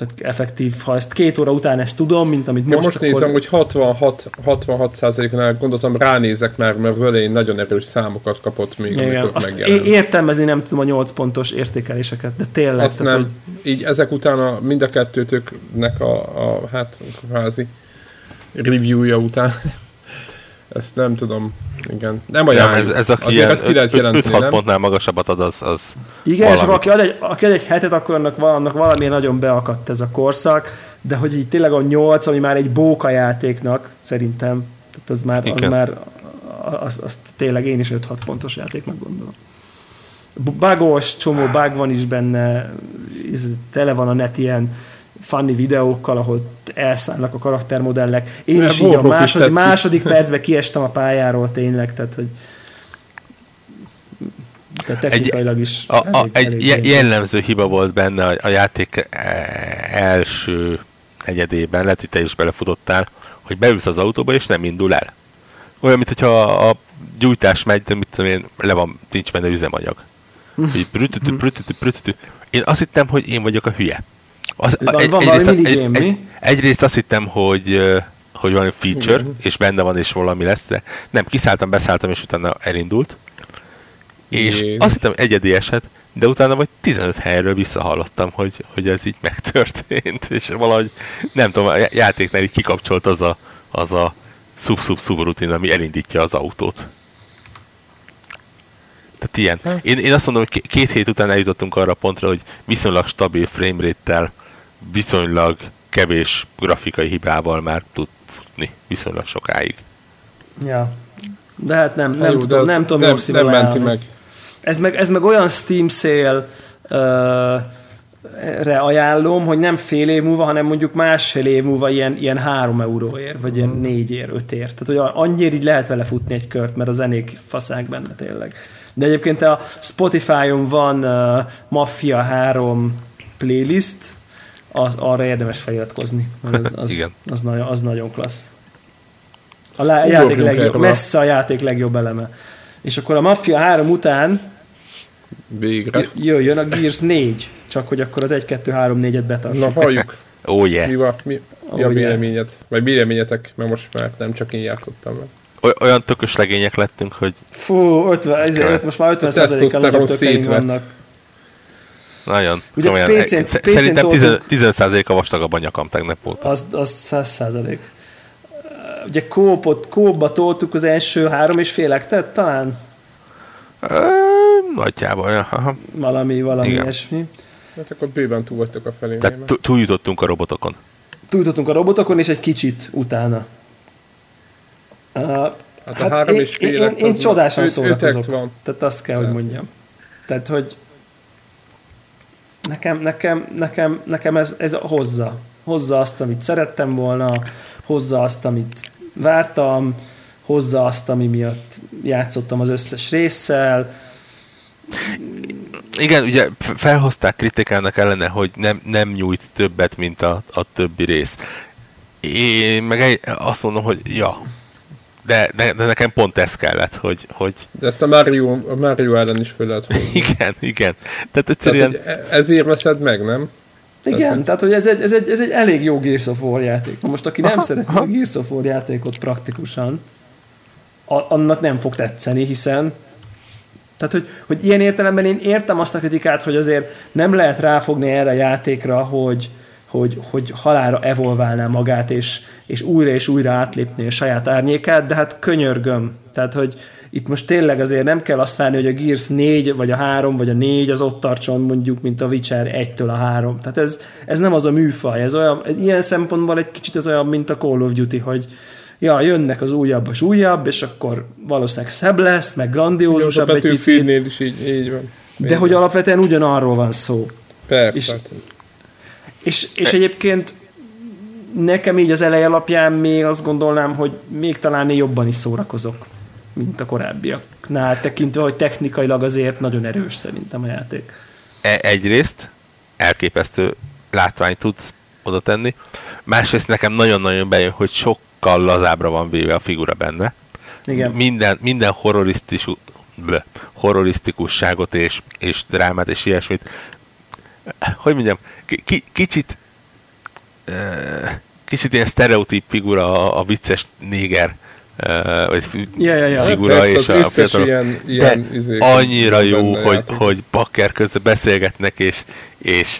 tehát 0.00 0.20
effektív, 0.20 0.74
ha 0.84 0.94
ezt 0.94 1.12
két 1.12 1.38
óra 1.38 1.52
után 1.52 1.80
ezt 1.80 1.96
tudom, 1.96 2.28
mint 2.28 2.48
amit 2.48 2.66
most... 2.66 2.84
most 2.84 2.96
akkor... 2.96 3.08
nézem, 3.08 3.32
hogy 3.32 3.46
66, 3.46 4.30
66 4.44 4.94
százaléknál 4.94 5.56
gondoltam, 5.58 5.96
ránézek 5.96 6.56
már, 6.56 6.76
mert 6.76 6.94
az 6.94 7.02
elején 7.02 7.30
nagyon 7.30 7.60
erős 7.60 7.84
számokat 7.84 8.40
kapott 8.40 8.78
még, 8.78 8.92
Igen, 8.92 9.16
amikor 9.16 9.30
azt 9.34 9.50
megjelent. 9.50 9.86
Értelmezni 9.86 10.44
nem 10.44 10.62
tudom 10.62 10.78
a 10.78 10.84
8 10.84 11.12
pontos 11.12 11.50
értékeléseket, 11.50 12.36
de 12.36 12.44
tényleg. 12.52 12.84
Azt 12.84 12.98
tehát, 12.98 13.12
nem, 13.12 13.30
hogy... 13.44 13.70
így 13.70 13.82
ezek 13.82 14.12
után 14.12 14.38
a, 14.38 14.58
mind 14.60 14.82
a 14.82 14.88
kettőtöknek 14.88 16.00
a, 16.00 16.14
a 16.20 16.68
hát 16.72 17.00
kvázi 17.28 17.66
reviewja 18.52 19.16
után 19.16 19.52
ezt 20.72 20.94
nem 20.96 21.14
tudom. 21.14 21.52
Igen. 21.88 22.20
Nem 22.26 22.48
a 22.48 22.52
nem, 22.52 22.72
ez, 22.72 22.88
ez 22.88 23.10
aki 23.10 23.34
ilyen 23.34 23.50
5-6 23.54 24.46
pontnál 24.50 24.78
magasabbat 24.78 25.28
ad, 25.28 25.40
az, 25.40 25.62
az 25.62 25.94
Igen, 26.22 26.52
és 26.52 26.60
aki 26.60 26.88
ad, 26.88 27.00
egy, 27.00 27.16
aki 27.18 27.44
ad 27.44 27.52
egy 27.52 27.64
hetet, 27.64 27.92
akkor 27.92 28.14
annak, 28.14 28.38
annak 28.38 28.72
valami 28.72 29.06
nagyon 29.06 29.38
beakadt 29.38 29.88
ez 29.88 30.00
a 30.00 30.08
korszak, 30.12 30.94
de 31.00 31.16
hogy 31.16 31.34
így 31.34 31.48
tényleg 31.48 31.72
a 31.72 31.80
8, 31.80 32.26
ami 32.26 32.38
már 32.38 32.56
egy 32.56 32.70
bóka 32.70 33.08
játéknak, 33.08 33.90
szerintem, 34.00 34.64
tehát 34.90 35.10
az 35.10 35.22
már, 35.22 35.52
az 35.54 35.70
már 35.70 35.98
azt, 36.80 37.00
azt 37.00 37.18
tényleg 37.36 37.66
én 37.66 37.78
is 37.78 37.92
5-6 37.92 38.16
pontos 38.24 38.56
játéknak 38.56 38.98
gondolom. 38.98 39.32
Bugos, 40.34 41.16
csomó 41.16 41.46
bug 41.46 41.76
van 41.76 41.90
is 41.90 42.04
benne, 42.04 42.72
tele 43.70 43.92
van 43.92 44.08
a 44.08 44.12
net 44.12 44.38
ilyen 44.38 44.74
funny 45.20 45.56
videókkal, 45.56 46.16
ahol 46.16 46.50
elszállnak 46.74 47.34
a 47.34 47.38
karaktermodellek. 47.38 48.42
Én 48.44 48.62
is 48.62 48.80
így 48.80 48.94
a 48.94 49.02
második, 49.02 49.52
második 49.52 50.02
percben 50.02 50.40
kiestem 50.40 50.82
a 50.82 50.88
pályáról 50.88 51.50
tényleg, 51.52 51.94
tehát 51.94 52.14
hogy 52.14 52.28
tehát 54.86 55.00
technikailag 55.00 55.58
is. 55.58 55.84
A, 55.86 55.96
a, 55.96 56.26
elég, 56.32 56.70
egy 56.70 56.86
jellemző 56.86 57.40
hiba 57.40 57.66
volt 57.66 57.92
benne 57.92 58.26
a, 58.26 58.36
a 58.42 58.48
játék 58.48 59.06
e, 59.10 59.26
első 59.90 60.80
negyedében, 61.24 61.82
lehet, 61.82 62.00
hogy 62.00 62.08
te 62.08 62.22
is 62.22 62.34
belefutottál, 62.34 63.08
hogy 63.42 63.58
beülsz 63.58 63.86
az 63.86 63.98
autóba 63.98 64.32
és 64.32 64.46
nem 64.46 64.64
indul 64.64 64.94
el. 64.94 65.12
Olyan, 65.80 65.96
mint 65.96 66.08
hogyha 66.08 66.42
a 66.42 66.74
gyújtás 67.18 67.62
megy, 67.62 67.82
de 67.82 67.94
mit 67.94 68.08
tudom 68.10 68.30
én, 68.30 68.44
le 68.56 68.72
van, 68.72 68.98
nincs 69.10 69.32
benne 69.32 69.48
üzemanyag. 69.48 69.96
Én 72.50 72.62
azt 72.64 72.78
hittem, 72.78 73.08
hogy 73.08 73.28
én 73.28 73.42
vagyok 73.42 73.66
a 73.66 73.70
hülye. 73.70 74.02
Az, 74.62 74.76
van, 74.80 74.98
egy, 74.98 75.10
van 75.10 75.20
egyrészt, 75.20 75.44
valami 75.44 75.66
egy, 75.66 75.96
egy, 75.96 76.16
egyrészt 76.40 76.82
azt 76.82 76.94
hittem, 76.94 77.26
hogy 77.26 77.80
hogy 78.40 78.52
valami 78.52 78.72
feature, 78.78 79.20
Igen. 79.20 79.36
és 79.42 79.56
benne 79.56 79.82
van, 79.82 79.96
és 79.96 80.12
valami 80.12 80.44
lesz, 80.44 80.64
de 80.68 80.82
nem, 81.10 81.24
kiszálltam, 81.24 81.70
beszálltam, 81.70 82.10
és 82.10 82.22
utána 82.22 82.54
elindult. 82.60 83.16
És 84.28 84.60
Igen. 84.60 84.80
azt 84.80 84.92
hittem, 84.92 85.12
egyedi 85.16 85.54
eset, 85.54 85.82
de 86.12 86.26
utána 86.26 86.56
vagy 86.56 86.68
15 86.80 87.16
helyről 87.16 87.54
visszahallottam, 87.54 88.30
hogy, 88.32 88.54
hogy 88.74 88.88
ez 88.88 89.06
így 89.06 89.16
megtörtént, 89.20 90.24
és 90.30 90.48
valahogy, 90.48 90.90
nem 91.32 91.50
tudom, 91.50 91.68
a 91.68 91.76
játéknál 91.90 92.42
így 92.42 92.50
kikapcsolt 92.50 93.06
az 93.06 93.20
a, 93.20 93.36
az 93.70 93.92
a 93.92 94.14
sub-sub-sub 94.54 95.22
rutin, 95.22 95.50
ami 95.50 95.70
elindítja 95.70 96.22
az 96.22 96.34
autót. 96.34 96.86
Tehát 99.18 99.36
ilyen. 99.36 99.80
Én, 99.82 99.98
én 99.98 100.12
azt 100.12 100.26
mondom, 100.26 100.44
hogy 100.48 100.62
két 100.68 100.90
hét 100.90 101.08
után 101.08 101.30
eljutottunk 101.30 101.76
arra 101.76 101.90
a 101.90 101.94
pontra, 101.94 102.28
hogy 102.28 102.40
viszonylag 102.64 103.06
stabil 103.06 103.46
framerate-tel, 103.46 104.32
viszonylag 104.92 105.56
kevés 105.88 106.46
grafikai 106.58 107.08
hibával 107.08 107.60
már 107.60 107.82
tud 107.92 108.08
futni 108.26 108.70
viszonylag 108.86 109.26
sokáig. 109.26 109.74
Ja. 110.64 110.92
De 111.56 111.74
hát 111.74 111.96
nem, 111.96 112.12
nem, 112.12 112.32
jó, 112.32 112.38
tudom, 112.38 112.64
nem 112.64 112.86
tudom 112.86 113.00
nem, 113.00 113.16
nem 113.32 113.46
menti 113.46 113.78
meg. 113.78 114.00
Ez 114.60 114.78
meg, 114.78 114.94
ez 114.94 115.10
meg 115.10 115.24
olyan 115.24 115.48
Steam 115.48 115.88
sale 115.88 116.48
uh, 116.90 117.62
re 118.62 118.78
ajánlom, 118.78 119.46
hogy 119.46 119.58
nem 119.58 119.76
fél 119.76 120.08
év 120.08 120.22
múlva, 120.22 120.44
hanem 120.44 120.66
mondjuk 120.66 120.92
másfél 120.94 121.46
év 121.46 121.64
múlva 121.64 121.90
ilyen, 121.90 122.16
ilyen 122.16 122.38
három 122.38 122.80
euróért, 122.80 123.40
vagy 123.40 123.56
ilyen 123.56 123.68
mhm. 123.68 123.80
négy 123.80 124.10
ér, 124.10 124.30
öt 124.32 124.52
ér. 124.52 124.74
Tehát, 124.74 125.04
hogy 125.04 125.22
annyira 125.22 125.54
így 125.54 125.64
lehet 125.64 125.86
vele 125.86 126.04
futni 126.04 126.34
egy 126.34 126.48
kört, 126.48 126.76
mert 126.76 126.88
a 126.88 126.92
zenék 126.92 127.38
faszák 127.46 127.88
benne 127.88 128.14
tényleg. 128.14 128.54
De 128.94 129.06
egyébként 129.06 129.42
a 129.42 129.60
Spotify-on 129.80 130.64
van 130.64 131.04
uh, 131.04 131.44
Mafia 131.68 132.22
3 132.22 133.00
playlist, 133.38 133.96
az, 134.72 134.94
arra 134.98 135.24
érdemes 135.24 135.58
feliratkozni. 135.58 136.28
Az, 136.52 136.72
az, 136.76 136.90
Igen. 136.90 137.10
Az, 137.30 137.40
nagyon, 137.40 137.66
az 137.66 137.80
nagyon 137.80 138.10
klassz. 138.10 138.52
A 139.76 139.82
lá, 139.82 140.06
játék 140.06 140.38
legjobb, 140.38 140.76
messze 140.76 141.18
a 141.18 141.22
játék 141.22 141.60
legjobb 141.60 141.96
eleme. 141.96 142.34
És 142.80 142.98
akkor 142.98 143.16
a 143.16 143.20
Mafia 143.20 143.58
3 143.58 143.90
után 143.90 144.40
Végre. 145.48 146.08
jöjjön 146.14 146.58
a 146.58 146.64
Gears 146.64 146.98
4, 146.98 147.50
csak 147.68 147.88
hogy 147.88 148.00
akkor 148.00 148.22
az 148.22 148.30
1, 148.30 148.44
2, 148.44 148.70
3, 148.70 148.98
4-et 149.02 149.24
betartsuk. 149.26 149.74
Na, 149.74 149.80
halljuk. 149.82 150.16
oh 150.44 150.70
yeah. 150.70 150.88
Mi, 150.88 150.94
mi, 151.24 151.40
mi 151.72 151.82
oh, 151.82 151.84
a 151.84 151.88
véleményed? 151.88 152.34
Yeah. 152.34 152.60
Vagy 152.68 152.82
véleményetek, 152.82 153.52
mert 153.54 153.70
most 153.70 153.88
már 153.92 154.10
nem 154.18 154.32
csak 154.32 154.52
én 154.52 154.60
játszottam 154.60 155.14
meg 155.14 155.26
olyan 155.80 156.02
tökös 156.04 156.36
legények 156.36 156.74
lettünk, 156.74 157.12
hogy... 157.12 157.34
Fú, 157.50 158.10
50, 158.10 158.40
ezért, 158.40 158.84
most 158.84 158.98
már 158.98 159.10
50 159.10 159.30
százalékkal 159.30 159.80
nagyobb 159.80 160.06
tökeink 160.06 160.44
vannak. 160.44 160.82
Nagyon. 162.24 162.62
Ugye 162.76 162.86
komolyan, 162.86 163.24
PC-n, 163.24 163.42
PC-n 163.42 163.70
Szerintem 163.70 164.06
15% 164.10 165.06
a 165.06 165.14
vastagabb 165.14 165.52
a 165.52 165.58
nyakam 165.58 165.88
tegnap 165.88 166.16
volt. 166.22 166.44
Az, 166.44 166.64
az 166.72 166.88
100 166.88 167.28
százalék. 167.28 167.90
Ugye 169.06 169.26
kópot, 169.28 169.88
kóba 169.88 170.32
toltuk 170.32 170.74
az 170.74 170.84
első 170.84 171.28
három 171.28 171.58
és 171.58 171.70
fél 171.70 172.06
tehát 172.06 172.26
talán? 172.26 172.78
nagyjából, 174.74 175.46
aha. 175.50 175.76
Valami, 175.92 176.42
valami 176.42 176.68
Igen. 176.68 176.82
ilyesmi. 176.82 177.28
Hát 177.76 177.90
akkor 177.90 178.08
bőven 178.08 178.44
túl 178.44 178.58
vagytok 178.58 178.86
a 178.86 178.92
felé. 178.98 179.18
Tehát 179.18 179.38
túljutottunk 179.60 180.20
a 180.20 180.26
robotokon. 180.26 180.74
Túljutottunk 181.28 181.68
a 181.68 181.72
robotokon, 181.72 182.18
és 182.18 182.28
egy 182.28 182.40
kicsit 182.40 182.88
utána. 182.92 183.46
Uh, 185.14 185.26
hát, 185.26 185.56
hát 185.86 186.00
a 186.00 186.08
három 186.08 186.34
és 186.34 186.56
fél 186.56 186.82
én, 186.82 186.82
én, 186.82 187.06
én 187.06 187.14
csodásan 187.14 187.68
szórakozok. 187.68 188.26
Van. 188.26 188.52
Tehát 188.62 188.82
azt 188.82 189.02
kell, 189.02 189.16
hogy 189.16 189.32
mondjam. 189.32 189.68
Tehát, 190.26 190.46
hogy 190.46 190.76
nekem, 192.68 193.00
nekem, 193.00 193.46
nekem, 193.56 194.00
nekem 194.04 194.36
ez, 194.36 194.54
ez 194.58 194.74
hozza. 194.74 195.38
Hozza 195.64 196.00
azt, 196.00 196.20
amit 196.20 196.42
szerettem 196.42 196.94
volna, 196.94 197.44
hozza 197.84 198.22
azt, 198.22 198.44
amit 198.44 198.90
vártam, 199.12 199.94
hozza 200.42 200.84
azt, 200.84 201.08
ami 201.08 201.26
miatt 201.26 201.74
játszottam 202.02 202.60
az 202.60 202.68
összes 202.68 203.10
résszel. 203.10 203.94
Igen, 205.98 206.22
ugye 206.22 206.48
felhozták 206.58 207.36
kritikának 207.36 207.96
ellene, 207.96 208.28
hogy 208.28 208.50
nem, 208.54 208.80
nem 208.84 209.10
nyújt 209.10 209.42
többet, 209.54 209.96
mint 209.96 210.22
a, 210.22 210.42
a 210.52 210.64
többi 210.72 211.04
rész. 211.04 211.36
Én 212.20 212.82
meg 212.82 213.20
azt 213.38 213.62
mondom, 213.62 213.82
hogy 213.82 214.00
ja, 214.16 214.42
de, 215.30 215.50
de, 215.56 215.72
de 215.72 215.86
nekem 215.86 216.12
pont 216.12 216.38
ez 216.38 216.54
kellett, 216.54 216.94
hogy... 216.94 217.26
hogy... 217.32 217.54
De 217.80 217.86
ezt 217.86 218.02
a 218.02 218.06
Mario, 218.06 218.58
a 218.68 218.74
Mario 218.74 219.14
ellen 219.14 219.40
is 219.40 219.50
föl 219.50 219.66
lehet 219.66 219.86
hozni. 219.86 220.10
igen, 220.12 220.54
igen. 220.58 220.94
Tehát 221.32 221.50
egyszerűen... 221.50 221.90
Tehát, 221.90 222.06
e- 222.06 222.26
ezért 222.36 222.66
veszed 222.66 223.00
meg, 223.00 223.24
nem? 223.24 223.50
Igen, 224.04 224.18
tehát, 224.18 224.44
tehát 224.44 224.60
hogy 224.60 224.72
ez 224.72 224.86
egy, 224.86 225.02
ez, 225.02 225.12
egy, 225.12 225.30
ez 225.30 225.40
egy 225.40 225.50
elég 225.50 225.82
jó 225.84 226.00
Gears 226.00 226.26
of 226.26 226.40
War 226.40 226.62
játék. 226.62 227.00
Na 227.02 227.08
most, 227.08 227.26
aki 227.26 227.40
nem 227.40 227.52
aha, 227.52 227.60
szereti 227.60 227.86
aha. 227.88 228.00
a 228.00 228.06
Gears 228.06 228.34
of 228.34 228.50
War 228.50 228.64
játékot 228.64 229.18
praktikusan, 229.18 230.00
a, 231.04 231.14
annak 231.28 231.60
nem 231.60 231.78
fog 231.78 231.94
tetszeni, 231.94 232.44
hiszen 232.44 232.92
tehát, 233.96 234.14
hogy, 234.14 234.28
hogy 234.46 234.64
ilyen 234.64 234.80
értelemben 234.80 235.24
én 235.24 235.38
értem 235.42 235.80
azt 235.80 235.94
a 235.94 235.98
kritikát, 235.98 236.42
hogy 236.42 236.56
azért 236.56 236.90
nem 237.12 237.34
lehet 237.34 237.58
ráfogni 237.58 238.10
erre 238.10 238.30
a 238.30 238.32
játékra, 238.32 239.02
hogy, 239.02 239.50
hogy, 239.90 240.18
hogy 240.30 240.52
halára 240.54 240.98
evolválná 241.02 241.66
magát, 241.66 242.10
és, 242.10 242.40
és 242.66 242.82
újra 242.82 243.10
és 243.10 243.28
újra 243.28 243.50
átlépni 243.50 244.06
a 244.06 244.10
saját 244.10 244.48
árnyékát, 244.48 245.06
de 245.06 245.14
hát 245.14 245.36
könyörgöm. 245.38 246.12
Tehát, 246.32 246.54
hogy 246.54 246.74
itt 247.10 247.28
most 247.28 247.46
tényleg 247.46 247.80
azért 247.80 248.04
nem 248.04 248.22
kell 248.22 248.38
azt 248.38 248.56
várni, 248.56 248.76
hogy 248.76 248.86
a 248.86 248.92
Gears 248.92 249.26
4, 249.26 249.74
vagy 249.74 249.90
a 249.90 249.96
3, 249.96 250.36
vagy 250.36 250.48
a 250.48 250.52
4 250.52 250.90
az 250.90 251.00
ott 251.00 251.20
tartson 251.20 251.60
mondjuk, 251.60 252.00
mint 252.00 252.20
a 252.20 252.26
Witcher 252.26 252.70
1-től 252.74 253.08
a 253.08 253.14
3. 253.14 253.58
Tehát 253.60 253.78
ez, 253.78 254.00
ez 254.26 254.38
nem 254.38 254.52
az 254.52 254.64
a 254.64 254.70
műfaj. 254.70 255.22
Ez 255.22 255.34
olyan, 255.34 255.62
ilyen 255.78 256.00
szempontból 256.00 256.58
egy 256.58 256.70
kicsit 256.70 256.96
ez 256.96 257.06
olyan, 257.06 257.26
mint 257.26 257.50
a 257.50 257.56
Call 257.56 257.80
of 257.80 257.92
Duty, 257.92 258.18
hogy 258.18 258.46
ja, 258.98 259.20
jönnek 259.20 259.62
az 259.62 259.72
újabb, 259.72 260.08
az 260.08 260.20
újabb, 260.20 260.66
és 260.66 260.82
akkor 260.82 261.26
valószínűleg 261.46 261.92
szebb 261.92 262.18
lesz, 262.18 262.54
meg 262.54 262.70
grandiózusabb 262.70 263.48
egy 263.48 263.68
picit. 263.68 264.26
Is 264.26 264.40
így, 264.40 264.68
így 264.68 264.90
van. 264.90 265.10
De 265.36 265.56
hogy 265.56 265.72
alapvetően 265.72 266.18
ugyanarról 266.18 266.74
van 266.74 266.92
szó. 266.92 267.26
Persze. 267.66 267.98
és- 267.98 268.10
hát, 268.10 268.30
És, 269.42 269.68
és 269.74 269.92
egyébként 269.92 270.54
nekem 271.54 271.98
így 271.98 272.10
az 272.10 272.20
elej 272.20 272.44
alapján 272.44 272.92
még 272.92 273.24
azt 273.24 273.44
gondolnám, 273.44 273.94
hogy 273.94 274.12
még 274.28 274.58
talán 274.58 274.90
én 274.90 274.96
jobban 274.96 275.26
is 275.26 275.34
szórakozok, 275.34 276.06
mint 276.52 276.80
a 276.80 276.86
korábbiaknál, 276.86 278.00
tekintve, 278.00 278.42
hogy 278.42 278.54
technikailag 278.54 279.22
azért 279.22 279.60
nagyon 279.60 279.84
erős 279.84 280.14
szerintem 280.14 280.62
a 280.62 280.66
játék. 280.66 281.12
E- 281.62 281.78
egyrészt 281.82 282.48
elképesztő 282.96 283.74
látványt 284.10 284.58
tud 284.58 284.74
oda 285.22 285.40
tenni, 285.40 285.74
másrészt 286.24 286.68
nekem 286.68 286.92
nagyon-nagyon 286.92 287.48
bejön, 287.48 287.70
hogy 287.70 287.90
sokkal 287.90 288.60
lazábbra 288.64 289.10
van 289.10 289.30
véve 289.30 289.54
a 289.54 289.58
figura 289.58 289.94
benne. 289.94 290.34
Igen. 290.84 291.10
Minden, 291.10 291.58
minden 291.60 291.90
horrorisztikus, 291.90 292.76
horrorisztikusságot 293.72 294.94
és, 294.94 295.22
és 295.38 295.64
drámát 295.68 296.08
és 296.08 296.24
ilyesmit, 296.24 296.70
hogy 297.96 298.14
mondjam, 298.14 298.38
ki, 298.84 299.04
kicsit 299.12 299.56
kicsit 301.64 301.92
ilyen 301.92 302.06
sztereotíp 302.06 302.64
figura 302.68 303.12
a, 303.32 303.38
a 303.40 303.44
vicces 303.44 303.84
néger 303.98 304.54
vagy 305.46 305.64
Ja, 305.98 306.14
ja, 306.14 306.26
ja. 306.26 306.44
figura 306.44 306.74
Persze, 306.80 306.98
és 306.98 307.08
a 307.08 307.24
fiatalok. 307.24 307.66
ilyen- 307.66 308.00
ilyen 308.06 308.46
annyira 308.78 309.40
jó, 309.40 309.74
hogy, 309.76 309.94
játék. 309.94 310.16
hogy 310.16 310.42
bakker 310.50 310.92
közben 310.92 311.22
beszélgetnek, 311.22 311.98
és, 311.98 312.24
és 312.58 312.98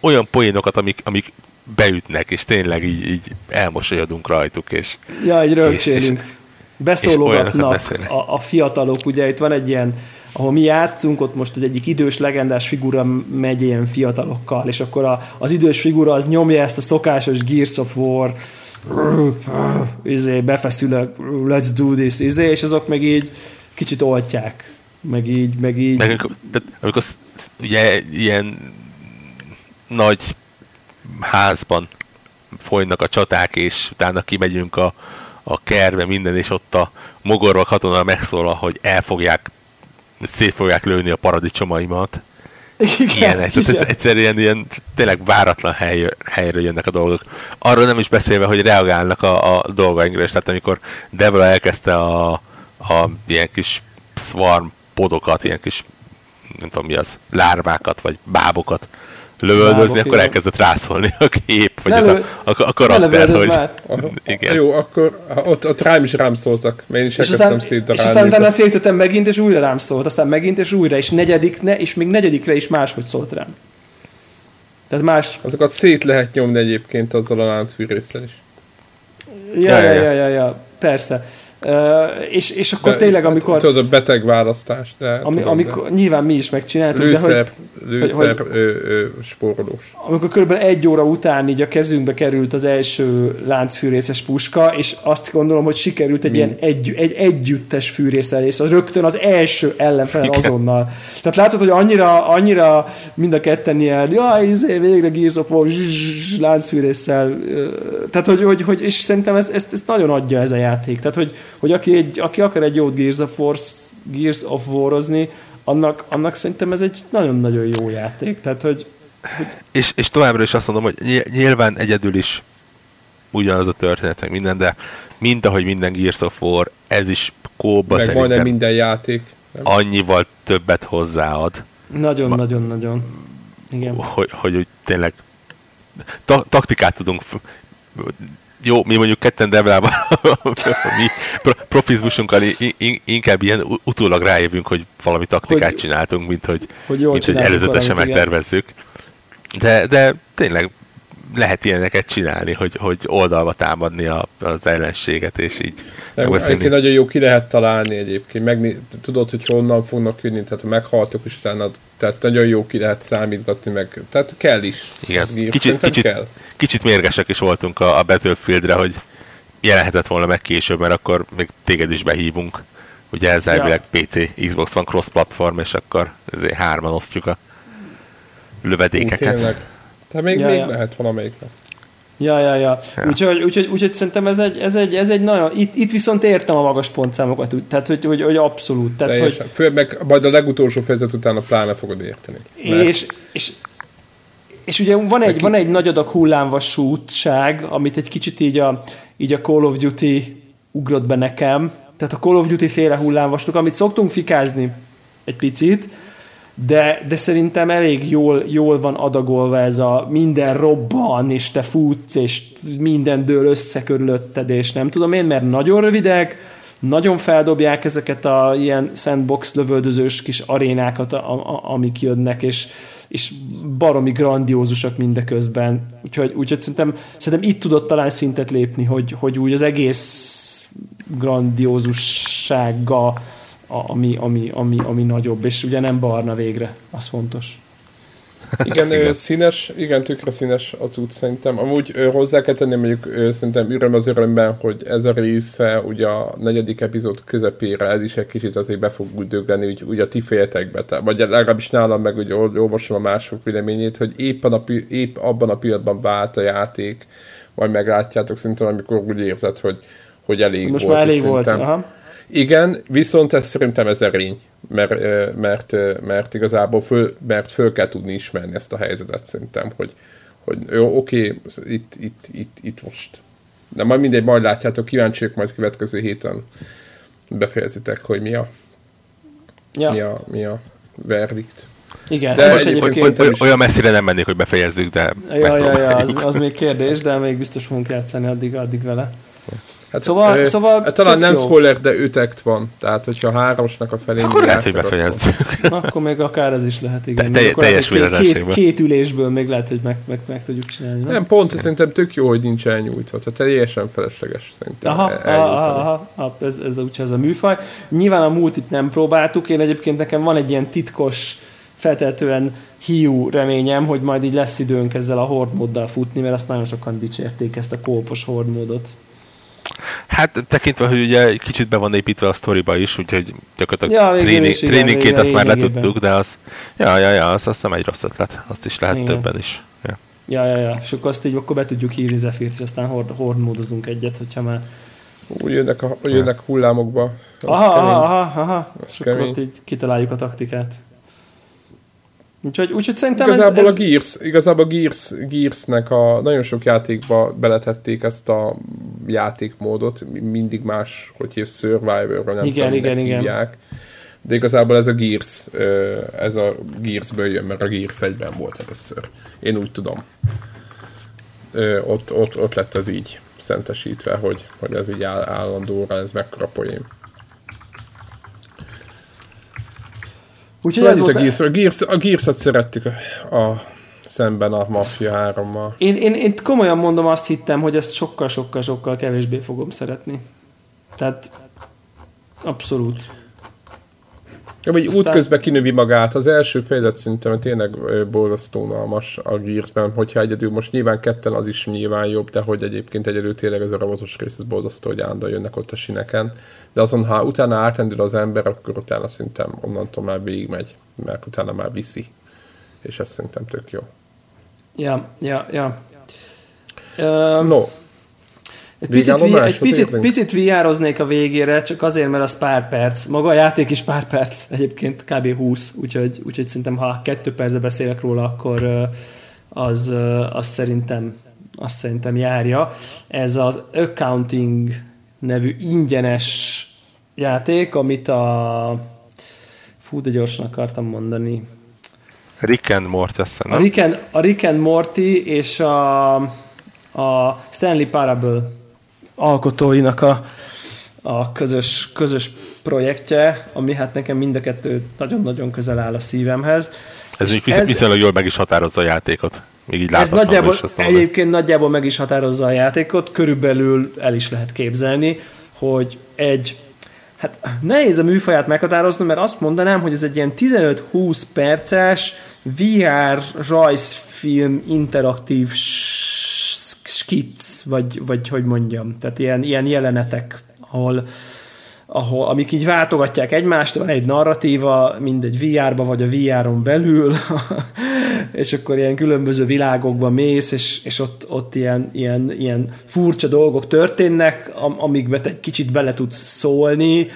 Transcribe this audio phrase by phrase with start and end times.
[0.00, 1.32] olyan poénokat, amik, amik
[1.76, 6.36] beütnek, és tényleg így, így elmosolyodunk rajtuk, és Ja, egy rögcsélünk.
[6.76, 9.94] Beszólogatnak a, a fiatalok, ugye itt van egy ilyen,
[10.38, 13.04] ahol mi játszunk, ott most az egyik idős legendás figura
[13.34, 17.78] megy ilyen fiatalokkal, és akkor a, az idős figura az nyomja ezt a szokásos Gears
[17.78, 18.34] of War
[20.02, 21.16] izé, befeszülök,
[21.46, 23.30] let's do this, izé, és azok meg így
[23.74, 25.98] kicsit oltják, meg így, meg így.
[25.98, 27.02] meg amikor, tehát amikor
[27.60, 28.72] ugye ilyen
[29.88, 30.36] nagy
[31.20, 31.88] házban
[32.58, 34.92] folynak a csaták, és utána kimegyünk a,
[35.42, 36.92] a kerbe, minden, és ott a
[37.22, 39.50] mogorvak katona megszólal, hogy el fogják,
[40.32, 42.20] szét fogják lőni a paradicsomaimat.
[43.18, 43.52] ilyenek.
[43.52, 47.22] Tehát ez egyszerűen ilyen tényleg váratlan hely, helyről jönnek a dolgok.
[47.58, 50.78] Arról nem is beszélve, hogy reagálnak a, a dolgainkra, és tehát amikor
[51.10, 52.32] Devla elkezdte a,
[52.78, 53.82] a ilyen kis
[54.16, 55.84] swarm podokat, ilyen kis
[56.58, 58.88] nem tudom mi az, lárvákat, vagy bábokat
[59.40, 63.46] lövöldözni, akkor elkezdett rászolni a kép, vagy Ne az lő- a, a, a karakter, hogy...
[63.46, 63.72] már.
[64.26, 64.54] Igen.
[64.54, 67.64] Jó, akkor ott, ott rám is rám szóltak, mert én is És elkezdtem aztán, és
[67.66, 68.10] szétdarálni.
[68.10, 71.76] aztán utána szétöttem megint, és újra rám szólt, aztán megint, és újra, és negyedik, ne,
[71.78, 73.56] és még negyedikre is máshogy szólt rám.
[74.88, 78.30] Tehát más, Azokat szét lehet nyomni egyébként azzal a láncfűrészsel is.
[79.60, 81.26] ja, ja, Ja, ja, ja, ja, ja persze.
[81.64, 81.72] Uh,
[82.30, 85.20] és, és akkor De- tényleg, amikor, Tudod, a beteg választás, de...
[85.22, 87.52] ami, tudom, amikor nyilván mi is megcsináltuk, de de hogy, lőszer,
[87.88, 89.92] lőszer hogy- spórolós.
[90.06, 95.30] amikor körülbelül egy óra után így a kezünkbe került az első láncfűrészes puska, és azt
[95.32, 96.36] gondolom, hogy sikerült egy Mi?
[96.36, 100.38] ilyen egy, egy együttes fűrészelés, az rögtön az első ellenfelen Igen.
[100.38, 100.90] azonnal.
[101.22, 105.66] Tehát látszott, hogy annyira, annyira mind a ketten ilyen, jaj, izé, végre Gears of War,
[106.40, 107.36] láncfűrészsel.
[108.10, 110.98] Tehát, hogy, hogy, hogy és szerintem ez, ezt, ezt nagyon adja ez a játék.
[110.98, 113.56] Tehát, hogy, hogy aki, egy, aki akar egy jót Gears of, War,
[114.02, 115.30] Gears of War-ozni,
[115.64, 118.40] annak, annak szerintem ez egy nagyon-nagyon jó játék.
[118.40, 118.86] Tehát, hogy
[119.72, 122.42] És, és továbbra is azt mondom, hogy ny- nyilván egyedül is
[123.30, 124.76] ugyanaz a történet, meg minden, de
[125.18, 129.22] mint ahogy minden Gears of War, ez is kóba Meg majdnem minden játék.
[129.50, 129.62] Nem?
[129.66, 133.26] annyival többet hozzáad, Nagyon-nagyon-nagyon.
[133.70, 133.94] Igen.
[133.94, 135.12] hogy, hogy úgy tényleg
[136.24, 137.22] ta- taktikát tudunk
[138.62, 139.92] jó, mi mondjuk ketten Devrában
[140.98, 141.06] mi
[141.42, 142.42] pro- profizmusunkkal
[143.04, 147.96] inkább ilyen utólag rájövünk, hogy valami taktikát Hogy- csináltunk, mint hogy, Hogy mint hogy előzetesen
[147.96, 148.66] megtervezzük.
[149.58, 150.70] De, de tényleg
[151.34, 155.74] lehet ilyeneket csinálni, hogy, hogy oldalba támadni a, az ellenséget, és így
[156.14, 158.44] egyébként nagyon jó ki lehet találni egyébként.
[158.44, 162.78] Megné- tudod, hogy honnan fognak jönni, tehát ha meghaltok, és utána tehát nagyon jó ki
[162.78, 164.92] lehet számítgatni, meg tehát kell is.
[165.06, 165.26] Igen.
[165.26, 166.26] Kicsit, szerintem kicsit, kell.
[166.56, 168.94] kicsit mérgesek is voltunk a, a Battlefieldre, hogy
[169.60, 172.62] jelenhetett volna meg később, mert akkor még téged is behívunk.
[173.10, 177.38] Ugye ez elvileg PC, Xbox van cross-platform, és akkor ezért hárman osztjuk a
[178.62, 179.34] lövedékeket.
[179.34, 179.66] tényleg.
[180.08, 180.66] Tehát még, Ja, még ja.
[180.66, 181.46] lehet valamelyikre.
[182.20, 182.78] Ja, ja, ja.
[182.96, 183.06] Ja.
[183.06, 185.50] Úgyhogy, úgyhogy, úgyhogy szerintem ez egy, ez egy, ez egy nagyon...
[185.56, 188.96] Itt, itt viszont értem a magas pontszámokat, tehát hogy, hogy, hogy abszolút.
[188.96, 189.42] Tehát, hogy.
[189.52, 192.38] Főleg meg majd a legutolsó fejezet után pláne fogod érteni.
[192.64, 193.52] Mert és, és,
[194.64, 198.82] és ugye van egy, van egy nagy adag hullámvasútság, amit egy kicsit így a,
[199.16, 201.72] így a Call of Duty ugrott be nekem.
[201.96, 204.72] Tehát a Call of Duty féle hullámvastuk, amit szoktunk fikázni
[205.24, 205.88] egy picit,
[206.66, 212.14] de, de szerintem elég jól, jól van adagolva ez a minden robban, és te futsz,
[212.14, 212.42] és
[212.78, 216.36] minden dől össze körülötted, és nem tudom én, mert nagyon rövidek,
[216.78, 222.66] nagyon feldobják ezeket a ilyen sandbox lövöldözős kis arénákat, a, a, amik jönnek, és,
[223.08, 223.32] és
[223.78, 226.00] baromi grandiózusak mindeközben.
[226.04, 230.62] Úgyhogy, úgyhogy szerintem, szerintem itt tudott talán szintet lépni, hogy, hogy úgy az egész
[231.18, 233.14] grandiózussága,
[233.68, 237.60] ami, ami, ami, ami nagyobb, és ugye nem barna végre, az fontos.
[238.62, 241.58] Igen, ő színes, igen, tükre színes a cucc szerintem.
[241.58, 246.34] Amúgy hozzá kell tenni, mondjuk szerintem öröm az örömben, hogy ez a része ugye a
[246.38, 250.08] negyedik epizód közepére ez is egy kicsit azért be fog úgy dögleni, úgy, úgy a
[250.08, 255.16] ti fejetekbe, vagy legalábbis nálam meg úgy olvasom a mások véleményét, hogy éppen a, épp
[255.16, 257.06] abban a pillanatban vált a játék,
[257.54, 259.78] majd meglátjátok szerintem, amikor úgy érzed, hogy,
[260.24, 260.96] hogy elég Most volt.
[260.96, 261.84] már elég volt, aha.
[262.30, 265.00] Igen, viszont ez szerintem ez erény, mert,
[265.36, 265.76] mert,
[266.06, 269.92] mert igazából föl, mert föl kell tudni ismerni ezt a helyzetet szerintem, hogy,
[270.44, 273.20] hogy jó, oké, itt, itt, itt, itt most.
[273.68, 276.44] De majd mindegy, majd látjátok, kíváncsiak majd következő héten
[277.28, 278.48] befejezitek, hogy mi a,
[279.74, 279.90] ja.
[279.90, 280.60] mi a, mi a
[280.94, 281.66] verdikt.
[282.08, 285.96] Igen, de ez egyébként oly, olyan messzire nem mennék, hogy befejezzük, de ja, ja, ja,
[285.96, 289.12] az, az még kérdés, de még biztos fogunk játszani addig, addig vele.
[289.92, 291.40] Hát, szóval, ö, szóval hát talán nem jó.
[291.40, 292.72] spoiler, de ütekt van.
[292.78, 294.20] Tehát, hogyha a háromsnak a felé...
[294.22, 295.34] Akkor lehet, hogy befejezzük.
[295.62, 295.80] Akkor...
[295.82, 297.32] akkor még akár ez is lehet, igen.
[297.32, 301.00] Te, te, teljes két, két, két, ülésből még lehet, hogy meg, meg, meg tudjuk csinálni.
[301.00, 301.62] Nem, nem pont, igen.
[301.62, 303.18] szerintem tök jó, hogy nincs elnyújtva.
[303.18, 307.56] Tehát teljesen felesleges szerintem aha, aha, aha, aha, ez, ez, úgy ez a műfaj.
[307.88, 309.48] Nyilván a multit nem próbáltuk.
[309.48, 311.38] Én egyébként nekem van egy ilyen titkos
[311.74, 316.48] feltehetően hiú reményem, hogy majd így lesz időnk ezzel a hord móddal futni, mert azt
[316.48, 318.88] nagyon sokan dicsérték ezt a kópos hord módot.
[320.06, 324.46] Hát tekintve, hogy ugye kicsit be van építve a sztoriba is, úgyhogy gyakorlatilag ja, tréning,
[324.46, 326.38] is, tréningként igen, azt már letudtuk, de az,
[326.76, 329.06] ja, ja, ja, az, azt nem egy rossz ötlet, azt is lehet igen.
[329.06, 329.62] többen is.
[329.84, 329.98] Ja.
[330.26, 333.10] Ja, ja, ja, és akkor azt így akkor be tudjuk hívni Zephyrt, és aztán hord,
[333.16, 334.60] hord módozunk egyet, hogyha már
[335.28, 337.12] úgy jönnek, a, jönnek hullámokba.
[337.42, 340.74] Aha, aha, aha, aha, és akkor ott így kitaláljuk a taktikát.
[342.48, 343.74] Úgyhogy, úgyhogy szerintem igazából ez, ez...
[343.74, 348.56] a Gears, igazából a Gears, Gearsnek a nagyon sok játékba beletették ezt a
[349.06, 353.16] játékmódot, mindig más, hogy hív Survivor, nem igen, tudom, igen, igen.
[353.16, 353.56] hívják.
[354.22, 355.46] De igazából ez a Gears,
[356.18, 359.08] ez a Gearsből jön, mert a Gears egyben volt először.
[359.40, 360.02] Én úgy tudom.
[361.84, 366.84] Ott, ott, ott lett ez így szentesítve, hogy, hogy ez így állandóra, ez mekkora poén.
[370.62, 372.84] Úgyhogy szóval ez a Gears, a, Gears, a Gears-et szerettük
[373.30, 373.62] a, a
[374.04, 375.78] szemben a Mafia 3-mal.
[375.78, 380.20] Én, én, én komolyan mondom, azt hittem, hogy ezt sokkal-sokkal-sokkal kevésbé fogom szeretni.
[380.96, 381.30] Tehát
[382.42, 383.10] abszolút.
[384.68, 385.04] Ja, vagy Aztán...
[385.04, 386.14] útközben kinövi magát.
[386.14, 387.76] Az első fejezet szerintem tényleg
[388.10, 392.62] borzasztó unalmas a Gears-ben, hogyha egyedül most nyilván ketten az is nyilván jobb, de hogy
[392.62, 396.32] egyébként egyedül tényleg ez a robotos rész, ez borzasztó, hogy állandóan jönnek ott a sineken
[396.72, 401.52] de azon, ha utána átrendül az ember, akkor utána szerintem onnantól már végigmegy, mert utána
[401.52, 402.06] már viszi.
[402.80, 403.80] És ez szerintem tök jó.
[404.76, 405.82] Ja, ja, ja.
[407.42, 407.64] No.
[408.80, 413.06] Egy picit, vi- egy picit, picit viároznék a végére, csak azért, mert az pár perc.
[413.06, 415.36] Maga a játék is pár perc, egyébként kb.
[415.36, 418.88] 20, úgyhogy, úgyhogy szerintem ha kettő percbe beszélek róla, akkor
[419.48, 419.94] az,
[420.32, 421.16] az szerintem
[421.56, 422.72] azt szerintem járja.
[423.08, 424.70] Ez az accounting
[425.18, 426.66] nevű ingyenes
[427.14, 428.80] játék, amit a...
[429.78, 431.42] Fú, de gyorsan akartam mondani.
[432.40, 436.14] Rick and Morty, azt a Rick, and, a Rick and Morty és a,
[436.92, 438.50] a Stanley Parable
[439.18, 440.24] alkotóinak a,
[441.02, 442.30] a közös, közös
[442.62, 446.70] projektje, ami hát nekem mind a kettő nagyon-nagyon közel áll a szívemhez.
[447.18, 449.40] Ez, ez viszonylag jól meg is határozza a játékot.
[449.64, 454.30] Még így ez nagyjából, is egyébként nagyjából meg is határozza a játékot, körülbelül el is
[454.30, 455.20] lehet képzelni,
[455.58, 456.56] hogy egy
[457.18, 463.22] Hát nehéz a műfaját meghatározni, mert azt mondanám, hogy ez egy ilyen 15-20 perces VR
[463.48, 465.50] rajzfilm interaktív
[467.08, 471.04] skic, vagy, vagy hogy mondjam, tehát ilyen, ilyen jelenetek, ahol
[471.90, 477.14] ahol, amik így váltogatják egymást, van egy narratíva, mindegy VR-ba vagy a VR-on belül,
[478.32, 483.66] és akkor ilyen különböző világokba mész, és, és ott, ott ilyen, ilyen, ilyen furcsa dolgok
[483.66, 487.06] történnek, amikbe te egy kicsit bele tudsz szólni,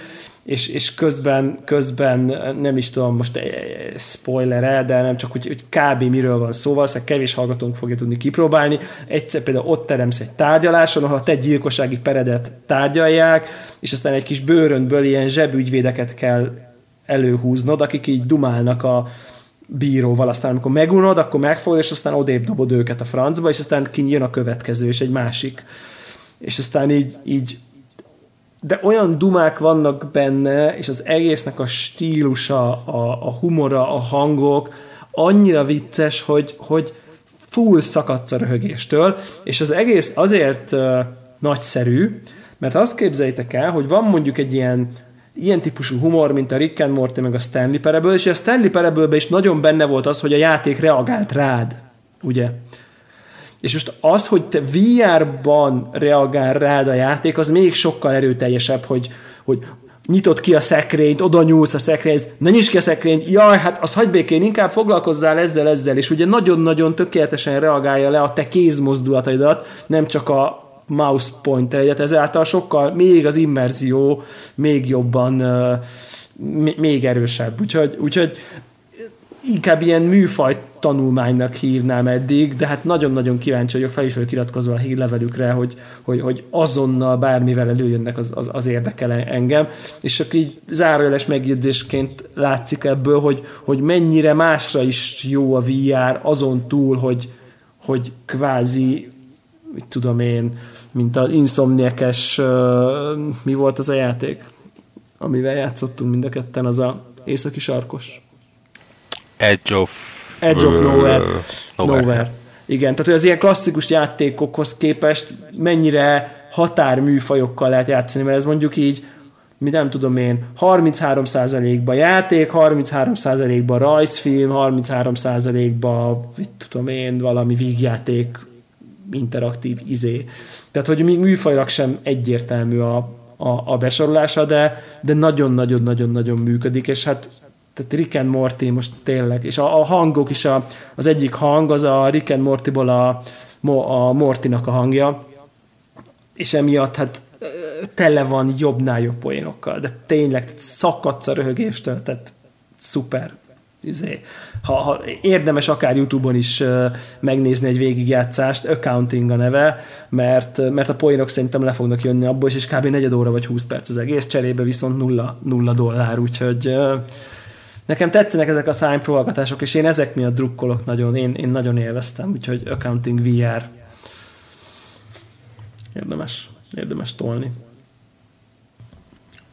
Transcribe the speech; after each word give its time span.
és, 0.45 0.69
és 0.69 0.95
közben, 0.95 1.59
közben 1.65 2.21
nem 2.61 2.77
is 2.77 2.91
tudom 2.91 3.17
most 3.17 3.37
eh, 3.37 3.51
spoiler 3.97 4.85
de 4.85 5.03
nem 5.03 5.17
csak 5.17 5.33
hogy, 5.33 5.47
hogy 5.47 5.65
kb. 5.69 6.03
miről 6.03 6.39
van 6.39 6.53
szó, 6.53 6.75
valószínűleg 6.75 7.09
kevés 7.09 7.35
hallgatónk 7.35 7.77
fogja 7.77 7.97
tudni 7.97 8.17
kipróbálni. 8.17 8.79
Egyszer 9.07 9.43
például 9.43 9.67
ott 9.67 9.87
teremsz 9.87 10.21
egy 10.21 10.31
tárgyaláson, 10.31 11.05
ahol 11.05 11.17
a 11.17 11.23
te 11.23 11.35
gyilkossági 11.35 11.99
peredet 11.99 12.53
tárgyalják, 12.67 13.49
és 13.81 13.93
aztán 13.93 14.13
egy 14.13 14.23
kis 14.23 14.41
bőrönből 14.41 15.05
ilyen 15.05 15.29
zsebügyvédeket 15.29 16.15
kell 16.15 16.51
előhúznod, 17.07 17.81
akik 17.81 18.07
így 18.07 18.27
dumálnak 18.27 18.83
a 18.83 19.09
bíróval, 19.67 20.29
aztán 20.29 20.51
amikor 20.51 20.73
megunod, 20.73 21.19
akkor 21.19 21.41
megfogod, 21.41 21.79
és 21.79 21.91
aztán 21.91 22.15
odébb 22.15 22.45
dobod 22.45 22.73
őket 22.73 23.01
a 23.01 23.05
francba, 23.05 23.49
és 23.49 23.59
aztán 23.59 23.89
jön 23.95 24.23
a 24.23 24.31
következő, 24.31 24.87
és 24.87 25.01
egy 25.01 25.11
másik. 25.11 25.65
És 26.39 26.59
aztán 26.59 26.91
így, 26.91 27.15
így 27.25 27.59
de 28.65 28.81
olyan 28.83 29.19
dumák 29.19 29.59
vannak 29.59 30.11
benne, 30.13 30.77
és 30.77 30.89
az 30.89 31.05
egésznek 31.05 31.61
a 31.61 31.67
stílusa, 31.67 32.85
a, 32.85 33.27
a 33.27 33.33
humora, 33.33 33.95
a 33.95 33.99
hangok 33.99 34.75
annyira 35.11 35.65
vicces, 35.65 36.23
hogy, 36.23 36.55
hogy 36.59 36.95
full 37.49 37.81
szakadsz 37.81 38.33
a 38.33 38.37
röhögéstől, 38.37 39.17
és 39.45 39.61
az 39.61 39.71
egész 39.71 40.17
azért 40.17 40.73
uh, 40.73 40.99
nagyszerű, 41.39 42.23
mert 42.59 42.75
azt 42.75 42.97
képzeljétek 42.97 43.53
el, 43.53 43.71
hogy 43.71 43.89
van 43.89 44.05
mondjuk 44.05 44.39
egy 44.39 44.53
ilyen 44.53 44.91
ilyen 45.35 45.61
típusú 45.61 45.99
humor, 45.99 46.33
mint 46.33 46.53
a 46.53 46.57
Rick 46.57 46.81
and 46.81 46.97
Morty 46.97 47.21
meg 47.21 47.35
a 47.35 47.39
Stanley 47.39 47.81
Parable, 47.81 48.13
és 48.13 48.27
a 48.27 48.35
Stanley 48.35 48.71
Parable 48.71 49.17
is 49.17 49.29
nagyon 49.29 49.61
benne 49.61 49.85
volt 49.85 50.07
az, 50.07 50.21
hogy 50.21 50.33
a 50.33 50.37
játék 50.37 50.81
reagált 50.81 51.33
rád, 51.33 51.77
ugye? 52.23 52.51
És 53.63 53.73
most 53.73 53.93
az, 54.01 54.27
hogy 54.27 54.43
te 54.43 54.61
VR-ban 54.61 55.89
reagál 55.93 56.53
rád 56.53 56.89
a 56.89 56.95
játék, 56.95 57.39
az 57.39 57.51
még 57.51 57.75
sokkal 57.75 58.13
erőteljesebb, 58.13 58.85
hogy, 58.85 59.09
hogy 59.45 59.59
nyitott 60.07 60.41
ki 60.41 60.55
a 60.55 60.61
szekrényt, 60.61 61.21
oda 61.21 61.43
nyúlsz 61.43 61.75
a 61.75 61.79
szekrényhez, 61.79 62.27
ne 62.39 62.51
nyisd 62.51 62.71
ki 62.71 62.77
a 62.77 62.81
szekrényt, 62.81 63.29
jaj, 63.29 63.59
hát 63.59 63.83
az 63.83 63.95
hagy 63.95 64.09
békén, 64.09 64.43
inkább 64.43 64.71
foglalkozzál 64.71 65.39
ezzel, 65.39 65.69
ezzel, 65.69 65.97
és 65.97 66.11
ugye 66.11 66.27
nagyon-nagyon 66.27 66.95
tökéletesen 66.95 67.61
reagálja 67.61 68.11
le 68.11 68.23
a 68.23 68.33
te 68.33 68.49
kézmozdulataidat, 68.49 69.67
nem 69.87 70.07
csak 70.07 70.29
a 70.29 70.71
mouse 70.87 71.31
pointer 71.43 72.01
ezáltal 72.01 72.45
sokkal, 72.45 72.95
még 72.95 73.27
az 73.27 73.37
immerzió 73.37 74.23
még 74.55 74.89
jobban, 74.89 75.43
még 76.77 77.05
erősebb. 77.05 77.61
Úgyhogy, 77.61 77.97
úgyhogy 78.01 78.37
inkább 79.45 79.83
ilyen 79.83 80.03
műfaj 80.03 80.63
tanulmánynak 80.81 81.55
hívnám 81.55 82.07
eddig, 82.07 82.57
de 82.57 82.67
hát 82.67 82.85
nagyon-nagyon 82.85 83.39
kíváncsi 83.39 83.77
vagyok, 83.77 83.91
fel 83.91 84.05
is 84.05 84.15
vagyok 84.15 84.33
iratkozva 84.33 84.73
a 84.73 84.79
hírlevelükre, 84.79 85.51
hogy, 85.51 85.75
hogy, 86.03 86.21
hogy 86.21 86.45
azonnal 86.51 87.17
bármivel 87.17 87.69
előjönnek, 87.69 88.19
az, 88.19 88.33
az, 88.35 88.51
az 88.53 88.67
érdekel 88.67 89.13
engem. 89.13 89.69
És 90.01 90.17
csak 90.17 90.33
így 90.33 90.61
zárójeles 90.69 91.27
megjegyzésként 91.27 92.29
látszik 92.35 92.85
ebből, 92.85 93.21
hogy, 93.21 93.43
hogy 93.65 93.81
mennyire 93.81 94.33
másra 94.33 94.83
is 94.83 95.25
jó 95.25 95.55
a 95.55 95.61
VR 95.61 96.21
azon 96.23 96.69
túl, 96.69 96.97
hogy, 96.97 97.31
hogy 97.85 98.13
kvázi, 98.25 99.09
mit 99.75 99.85
tudom 99.89 100.21
én, 100.21 100.59
mint 100.91 101.17
az 101.17 101.33
Insomniakes, 101.33 102.41
mi 103.43 103.55
volt 103.55 103.79
az 103.79 103.89
a 103.89 103.95
játék, 103.95 104.45
amivel 105.19 105.55
játszottunk 105.55 106.11
mind 106.11 106.25
a 106.25 106.29
ketten, 106.29 106.67
az 106.67 106.79
a 106.79 107.05
északi 107.25 107.61
sarkos. 107.61 108.22
Edge 109.43 109.77
of... 109.77 109.91
Edge 110.39 110.67
of 110.67 110.81
Nowhere. 110.81 111.19
Nowhere. 111.77 112.01
nowhere. 112.01 112.33
Igen, 112.65 112.91
tehát 112.91 113.05
hogy 113.05 113.15
az 113.15 113.25
ilyen 113.25 113.39
klasszikus 113.39 113.91
játékokhoz 113.91 114.77
képest 114.77 115.35
mennyire 115.57 116.41
határműfajokkal 116.51 117.69
lehet 117.69 117.89
játszani, 117.89 118.25
mert 118.25 118.37
ez 118.37 118.45
mondjuk 118.45 118.77
így, 118.77 119.05
mi 119.59 119.71
nem 119.71 119.91
tudom 119.91 120.17
én, 120.17 120.45
33%-ba 120.61 121.93
játék, 121.93 122.51
33%-ba 122.55 123.79
rajzfilm, 123.79 124.51
33%-ba, 124.55 126.25
mit 126.37 126.51
tudom 126.69 126.89
én, 126.89 127.19
valami 127.19 127.55
vígjáték, 127.55 128.39
interaktív 129.13 129.79
izé. 129.87 130.25
Tehát, 130.71 130.89
hogy 130.89 131.03
még 131.03 131.19
műfajlag 131.19 131.69
sem 131.69 131.99
egyértelmű 132.03 132.79
a, 132.79 132.97
a, 133.37 133.63
a 133.65 133.77
besorolása, 133.77 134.45
de, 134.45 134.83
de 135.01 135.15
nagyon-nagyon-nagyon-nagyon 135.15 136.39
működik, 136.39 136.89
és 136.89 137.05
hát 137.05 137.29
tehát 137.75 137.93
Rick 137.93 138.15
and 138.15 138.29
Morty 138.29 138.71
most 138.71 138.93
tényleg, 139.03 139.45
és 139.45 139.59
a, 139.59 139.81
a 139.81 139.85
hangok 139.85 140.31
is, 140.31 140.45
a, 140.45 140.67
az 140.95 141.07
egyik 141.07 141.35
hang, 141.35 141.71
az 141.71 141.83
a 141.83 142.09
Rick 142.09 142.31
and 142.31 142.43
Mortyból 142.43 142.89
a, 142.89 143.23
a 143.71 144.13
Mortinak 144.13 144.67
a 144.67 144.71
hangja, 144.71 145.25
és 146.35 146.55
emiatt 146.55 146.97
hát 146.97 147.21
tele 147.95 148.23
van 148.23 148.55
jobbnál 148.59 149.01
jobb 149.01 149.17
poénokkal, 149.17 149.79
de 149.79 149.99
tényleg 150.07 150.45
tehát 150.45 150.61
szakadsz 150.61 151.27
a 151.27 151.33
röhögéstől, 151.33 152.03
tehát 152.03 152.33
szuper. 152.77 153.33
Izé. 153.85 154.21
Ha, 154.63 154.75
ha 154.75 155.01
érdemes 155.21 155.69
akár 155.69 155.97
Youtube-on 155.97 156.35
is 156.35 156.61
uh, 156.61 156.85
megnézni 157.21 157.69
egy 157.69 157.79
végigjátszást, 157.79 158.65
Accounting 158.65 159.31
a 159.31 159.37
neve, 159.37 159.85
mert, 160.09 160.71
mert 160.71 160.89
a 160.89 160.95
poénok 160.95 161.29
szerintem 161.29 161.63
le 161.63 161.73
fognak 161.73 162.03
jönni 162.03 162.27
abból, 162.27 162.51
és 162.51 162.67
kb. 162.67 162.87
negyed 162.87 163.13
óra 163.13 163.31
vagy 163.31 163.47
20 163.47 163.65
perc 163.65 163.89
az 163.89 163.97
egész, 163.97 164.27
cserébe 164.27 164.63
viszont 164.63 164.99
nulla, 164.99 165.39
nulla 165.43 165.73
dollár, 165.73 166.19
úgyhogy 166.19 166.67
uh, 166.67 167.01
nekem 167.87 168.11
tetszenek 168.11 168.49
ezek 168.49 168.67
a 168.67 168.73
szájpróbálgatások, 168.73 169.63
és 169.63 169.75
én 169.75 169.87
ezek 169.87 170.15
miatt 170.15 170.35
drukkolok 170.35 170.85
nagyon, 170.85 171.17
én, 171.17 171.35
én 171.35 171.49
nagyon 171.49 171.77
élveztem, 171.77 172.31
úgyhogy 172.31 172.69
Accounting 172.69 173.21
VR 173.21 173.69
érdemes, 175.93 176.51
érdemes 176.77 177.15
tolni. 177.15 177.53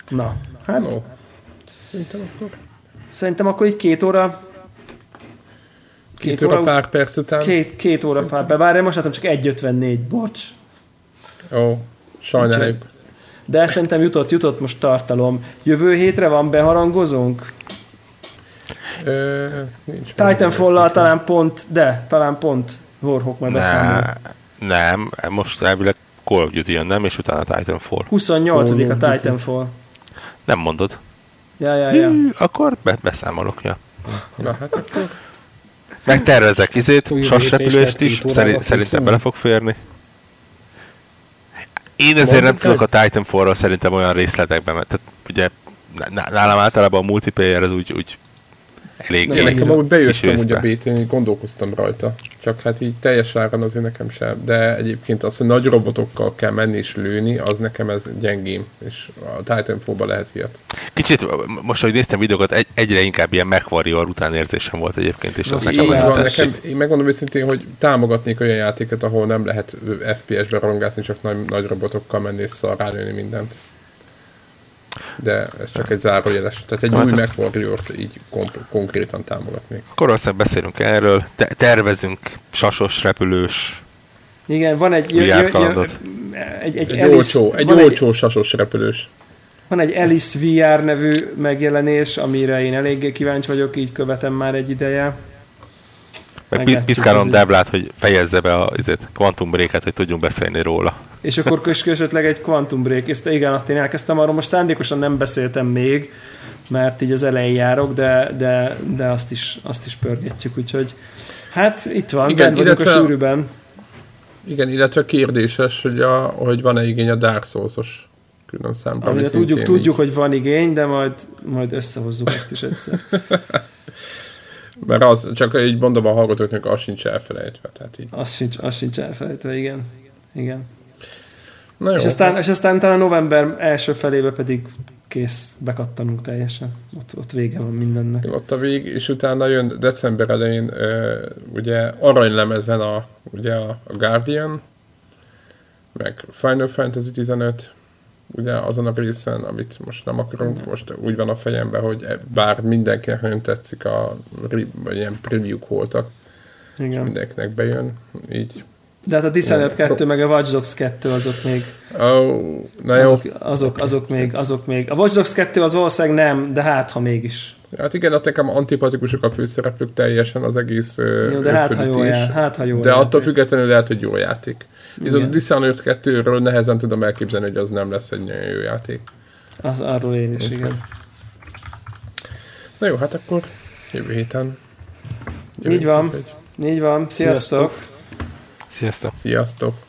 Na, 0.10 0.36
hát... 0.66 0.80
No. 0.80 1.02
Szerintem 1.90 2.30
akkor... 2.36 2.50
Szerintem 3.08 3.48
akkor 3.48 3.68
így 3.68 3.76
két 3.76 4.04
óra 4.04 4.48
Két, 6.20 6.38
két 6.38 6.48
óra, 6.48 6.56
óra 6.60 6.64
pár 6.64 6.90
perc 6.90 7.18
után? 7.18 7.42
Két, 7.42 7.76
két 7.76 8.04
óra 8.04 8.26
pár 8.26 8.46
perc. 8.46 8.60
Bár 8.60 8.82
most 8.82 8.96
látom 8.96 9.12
csak 9.12 9.24
1.54, 9.24 10.00
bocs. 10.10 10.40
Ó, 11.56 11.78
sajnáljuk. 12.20 12.86
De 13.46 13.68
szerintem 13.68 14.02
jutott, 14.02 14.32
jutott 14.32 14.60
most 14.60 14.80
tartalom. 14.80 15.44
Jövő 15.64 15.96
hétre 15.96 16.28
van 16.28 16.50
beharangozónk? 16.50 17.52
Ö, 19.04 19.48
nincs 19.84 20.14
Titanfall-lal 20.14 20.92
talán 20.92 21.24
pont, 21.24 21.66
de 21.70 22.06
talán 22.08 22.38
pont 22.38 22.72
Warhawk 23.00 23.40
majd 23.40 23.54
beszámol. 23.54 24.04
Nem, 24.60 25.12
most 25.30 25.62
elvileg 25.62 25.96
Call 26.24 26.44
of 26.44 26.52
Duty 26.52 26.72
jön, 26.72 26.86
nem, 26.86 27.06
és 27.06 27.18
utána 27.18 27.44
Titanfall. 27.44 28.06
28 28.08 28.72
a 28.72 28.76
Titanfall. 28.76 29.68
Nem 30.46 30.60
mondod. 30.60 30.98
Ja, 31.58 31.76
ja, 31.76 31.92
ja. 31.92 32.10
Hű, 32.10 32.30
akkor 32.38 32.78
be, 32.82 32.98
beszámolok, 33.02 33.64
ja. 33.64 33.78
Na 34.36 34.56
hát 34.60 34.76
akkor... 34.76 35.10
Megtervezek 36.04 36.76
izét, 36.76 37.14
sasrepülést 37.24 38.02
is, 38.02 38.22
szerint, 38.28 38.64
szerintem 38.64 39.04
bele 39.04 39.18
fog 39.18 39.36
férni. 39.36 39.76
Én 41.96 42.18
ezért 42.18 42.44
nem 42.44 42.58
tudok 42.58 42.82
a 42.82 42.86
Titanfall-ról 42.86 43.56
szerintem 43.56 43.94
olyan 43.94 44.14
részletekben, 44.14 44.76
mert 44.76 44.88
tehát 44.88 45.06
ugye 45.30 45.50
nálam 46.30 46.60
általában 46.60 47.02
a 47.02 47.06
multiplayer 47.06 47.64
az 47.64 47.72
úgy, 47.72 47.94
úgy 47.94 48.18
elég... 49.08 49.30
Én 49.30 49.44
nekem 49.44 49.72
ahogy 49.72 49.86
bejöttem 49.86 50.38
ugye 50.38 50.56
a 50.56 50.60
bt 50.60 50.86
én 50.86 51.08
gondolkoztam 51.08 51.74
rajta. 51.74 52.16
Csak 52.40 52.62
hát 52.62 52.82
így 52.82 52.94
teljes 53.00 53.36
áron 53.36 53.62
azért 53.62 53.84
nekem 53.84 54.10
sem. 54.10 54.46
De 54.46 54.76
egyébként 54.76 55.24
az, 55.24 55.38
hogy 55.38 55.48
nagy 55.48 55.66
robotokkal 55.66 56.36
kell 56.36 56.52
menni 56.52 56.78
és 56.78 56.96
lőni, 56.96 57.38
az 57.38 57.60
nekem 57.60 57.90
ez 57.90 58.10
gyengém. 58.20 58.66
És 58.86 59.10
a 59.38 59.56
Titanfall-ba 59.56 60.06
lehet 60.06 60.30
ilyet. 60.34 60.60
Kicsit, 60.94 61.26
most, 61.62 61.82
hogy 61.82 61.94
néztem 61.94 62.20
videókat, 62.20 62.52
egy, 62.52 62.68
egyre 62.74 63.02
inkább 63.02 63.34
ilyen 63.34 63.48
MechWarrior 63.48 64.08
után 64.08 64.34
érzésem 64.34 64.80
volt 64.80 64.98
egyébként. 64.98 65.38
És 65.38 65.52
az 65.52 65.64
nekem, 65.64 65.86
van, 65.86 66.22
nekem, 66.22 66.56
én 66.66 66.76
megmondom 66.76 67.08
őszintén, 67.08 67.46
hogy 67.46 67.66
támogatnék 67.78 68.40
olyan 68.40 68.56
játéket, 68.56 69.04
ahol 69.04 69.26
nem 69.26 69.46
lehet 69.46 69.76
FPS-be 70.18 70.60
rongászni, 70.60 71.02
csak 71.02 71.22
nagy, 71.22 71.38
nagy 71.46 71.66
robotokkal 71.66 72.20
menni 72.20 72.42
és 72.42 72.52
szarrálni 72.52 73.12
mindent 73.12 73.54
de 75.16 75.48
ez 75.62 75.72
csak 75.74 75.90
egy 75.90 76.00
zárójeles. 76.00 76.64
Tehát 76.68 76.84
egy 76.84 76.94
hát, 76.94 77.06
új 77.06 77.12
MacWarrior-t 77.12 77.98
így 77.98 78.20
komp- 78.30 78.60
konkrétan 78.70 79.24
támogatnék. 79.24 79.82
Akkor 79.92 80.08
valószínűleg 80.08 80.46
beszélünk 80.46 80.80
erről, 80.80 81.24
Te- 81.36 81.54
tervezünk 81.58 82.20
sasos, 82.52 83.04
repülős 83.04 83.82
igen, 84.50 84.78
van 84.78 84.94
egy... 84.94 85.16
Jö, 85.16 85.24
jö, 85.24 85.48
jö, 85.48 85.84
egy, 86.62 86.78
egy, 86.78 86.92
egy, 86.92 87.00
Alice, 87.00 87.16
olcsó, 87.16 87.54
egy 87.54 87.72
olcsó 87.72 88.08
egy, 88.08 88.14
sasos 88.14 88.54
repülős. 88.54 89.10
Van 89.68 89.80
egy 89.80 89.96
Alice 89.96 90.40
VR 90.40 90.84
nevű 90.84 91.26
megjelenés, 91.38 92.18
amire 92.18 92.64
én 92.64 92.74
eléggé 92.74 93.12
kíváncsi 93.12 93.48
vagyok, 93.48 93.76
így 93.76 93.92
követem 93.92 94.34
már 94.34 94.56
egy 94.56 94.70
ideje. 94.70 95.16
Meg 96.50 96.84
piszkálom 96.86 97.30
Deblát, 97.30 97.70
hogy 97.70 97.92
fejezze 97.98 98.40
be 98.40 98.54
a 98.54 98.72
izét, 98.76 99.00
Quantum 99.14 99.52
break 99.52 99.84
hogy 99.84 99.94
tudjunk 99.94 100.22
beszélni 100.22 100.62
róla. 100.62 100.94
És 101.22 101.38
akkor 101.38 101.62
esetleg 101.86 102.26
egy 102.26 102.42
Quantum 102.42 102.84
Break. 102.84 103.10
Ezt, 103.10 103.28
igen, 103.28 103.54
azt 103.54 103.70
én 103.70 103.78
elkezdtem, 103.78 104.20
arról 104.20 104.34
most 104.34 104.48
szándékosan 104.48 105.00
nem 105.00 105.18
beszéltem 105.18 105.66
még, 105.66 106.12
mert 106.68 107.02
így 107.02 107.12
az 107.12 107.24
elején 107.24 107.54
járok, 107.54 107.94
de, 107.94 108.32
de, 108.38 108.78
de 108.96 109.06
azt, 109.06 109.32
is, 109.32 109.60
azt 109.64 109.86
is 109.86 109.96
pörgetjük, 109.96 110.58
úgyhogy 110.58 110.96
hát 111.52 111.86
itt 111.86 112.10
van, 112.10 112.30
igen, 112.30 112.54
bent 112.54 112.80
a 112.80 112.86
sűrűben. 112.86 113.48
Igen, 114.44 114.70
illetve 114.70 115.06
kérdéses, 115.06 115.82
hogy, 115.82 116.00
a, 116.00 116.18
hogy 116.26 116.62
van-e 116.62 116.84
igény 116.84 117.10
a 117.10 117.16
Dark 117.16 117.46
Souls-os 117.46 118.10
külön 118.46 118.74
számban. 118.74 119.10
Amire 119.10 119.30
tudjuk, 119.30 119.64
tudjuk, 119.64 119.96
hogy 119.96 120.14
van 120.14 120.34
igény, 120.34 120.74
de 120.74 120.86
majd, 120.86 121.14
majd 121.46 121.74
összehozzuk 121.74 122.30
ezt 122.30 122.52
is 122.52 122.64
egyszer. 122.64 123.00
Mert 124.88 125.04
az, 125.04 125.30
csak 125.34 125.60
így 125.60 125.80
mondom 125.80 126.06
a 126.06 126.12
hallgatóknak, 126.12 126.66
az 126.66 126.82
sincs 126.82 127.06
elfelejtve. 127.06 127.70
Tehát 127.74 128.00
így. 128.00 128.08
Az 128.12 128.36
sincs, 128.36 128.58
az 128.58 128.76
sincs 128.76 129.00
elfelejtve, 129.00 129.58
igen. 129.58 129.86
igen. 130.34 130.66
Na 131.80 131.90
jó, 131.90 131.96
és, 131.96 132.06
aztán, 132.06 132.38
és 132.38 132.48
aztán 132.48 132.80
talán 132.80 133.00
november 133.00 133.56
első 133.60 133.94
felébe 133.94 134.32
pedig 134.32 134.68
kész, 135.08 135.56
bekattanunk 135.60 136.22
teljesen. 136.22 136.74
Ott, 136.98 137.12
ott 137.18 137.32
vége 137.32 137.60
van 137.60 137.74
mindennek. 137.74 138.26
Ott 138.32 138.52
a 138.52 138.58
vég, 138.58 138.86
és 138.86 139.10
utána 139.10 139.48
jön 139.48 139.80
december 139.80 140.30
elején 140.30 140.74
ugye 141.54 141.92
aranylemezen 142.00 142.80
a, 142.80 143.08
ugye 143.24 143.56
a, 143.56 143.80
Guardian, 143.98 144.62
meg 145.92 146.24
Final 146.32 146.68
Fantasy 146.68 147.12
15, 147.12 147.74
ugye 148.32 148.54
azon 148.54 148.88
a 148.88 148.92
részen, 148.96 149.42
amit 149.44 149.86
most 149.86 150.06
nem 150.06 150.20
akarunk, 150.20 150.56
Igen. 150.56 150.70
most 150.70 150.94
úgy 151.02 151.16
van 151.16 151.30
a 151.30 151.36
fejemben, 151.36 151.82
hogy 151.82 152.04
e- 152.04 152.20
bár 152.34 152.62
mindenkinek 152.62 153.22
nagyon 153.22 153.42
tetszik 153.42 153.86
a 153.86 154.18
ilyen 154.90 155.18
preview 155.22 155.58
voltak, 155.68 156.10
Igen. 156.78 156.92
és 156.92 156.98
mindenkinek 156.98 157.50
bejön, 157.50 157.94
így 158.32 158.64
De 159.10 159.16
hát 159.16 159.26
a 159.26 159.30
Dishonored 159.30 159.76
2 159.76 160.06
meg 160.06 160.22
a 160.22 160.26
Watch 160.28 160.52
Dogs 160.52 160.74
2 160.74 161.10
azok 161.10 161.34
még 161.44 161.62
Oh, 162.00 162.42
na 162.84 162.96
jó. 162.96 163.02
azok, 163.12 163.22
azok, 163.40 163.78
azok, 163.78 164.10
még, 164.10 164.36
azok 164.36 164.66
még. 164.66 164.92
A 164.92 164.96
Watch 164.96 165.16
Dogs 165.16 165.34
2 165.34 165.62
az 165.64 165.74
valószínűleg 165.74 166.16
nem, 166.26 166.54
de 166.54 166.62
hát 166.64 166.92
ha 166.92 167.00
mégis. 167.00 167.56
Hát 167.78 167.94
igen, 167.94 168.14
ott 168.14 168.26
nekem 168.26 168.50
antipatikusok 168.50 169.24
a 169.24 169.32
főszereplők 169.32 169.94
teljesen 169.94 170.44
az 170.44 170.56
egész 170.58 170.98
Jó, 171.32 171.40
de 171.40 171.52
hát 171.52 171.74
ha 171.74 171.84
jól 171.84 171.90
őrfölütés. 171.96 172.18
jár, 172.20 172.32
hát 172.32 172.56
ha 172.56 172.64
jól 172.64 172.82
De 172.82 172.90
jár. 172.90 173.00
attól 173.00 173.22
függetlenül 173.22 173.68
lehet, 173.68 173.88
hogy 173.88 174.02
jó 174.02 174.16
játék. 174.16 174.66
Viszont 174.96 175.24
a. 175.24 175.28
Dishonored 175.28 175.82
2-ről 175.86 176.42
nehezen 176.42 176.78
tudom 176.78 177.04
elképzelni, 177.04 177.46
hogy 177.48 177.58
az 177.58 177.70
nem 177.70 177.92
lesz 177.92 178.12
egy 178.12 178.24
nagyon 178.24 178.44
jó 178.46 178.60
játék. 178.62 179.00
Az, 179.62 179.80
arról 179.80 180.16
én 180.16 180.34
is, 180.34 180.50
igen. 180.50 180.82
Na 182.78 182.88
jó, 182.88 182.96
hát 182.96 183.14
akkor 183.14 183.42
jövő 183.94 184.14
héten. 184.14 184.58
Így 185.70 185.86
van. 185.86 186.04
héten. 186.04 186.72
Így 186.72 186.80
van, 186.80 187.06
sziasztok! 187.10 187.72
Sziasztok. 187.72 187.89
Sziasztok! 188.70 189.16
Sziasztok! 189.16 189.88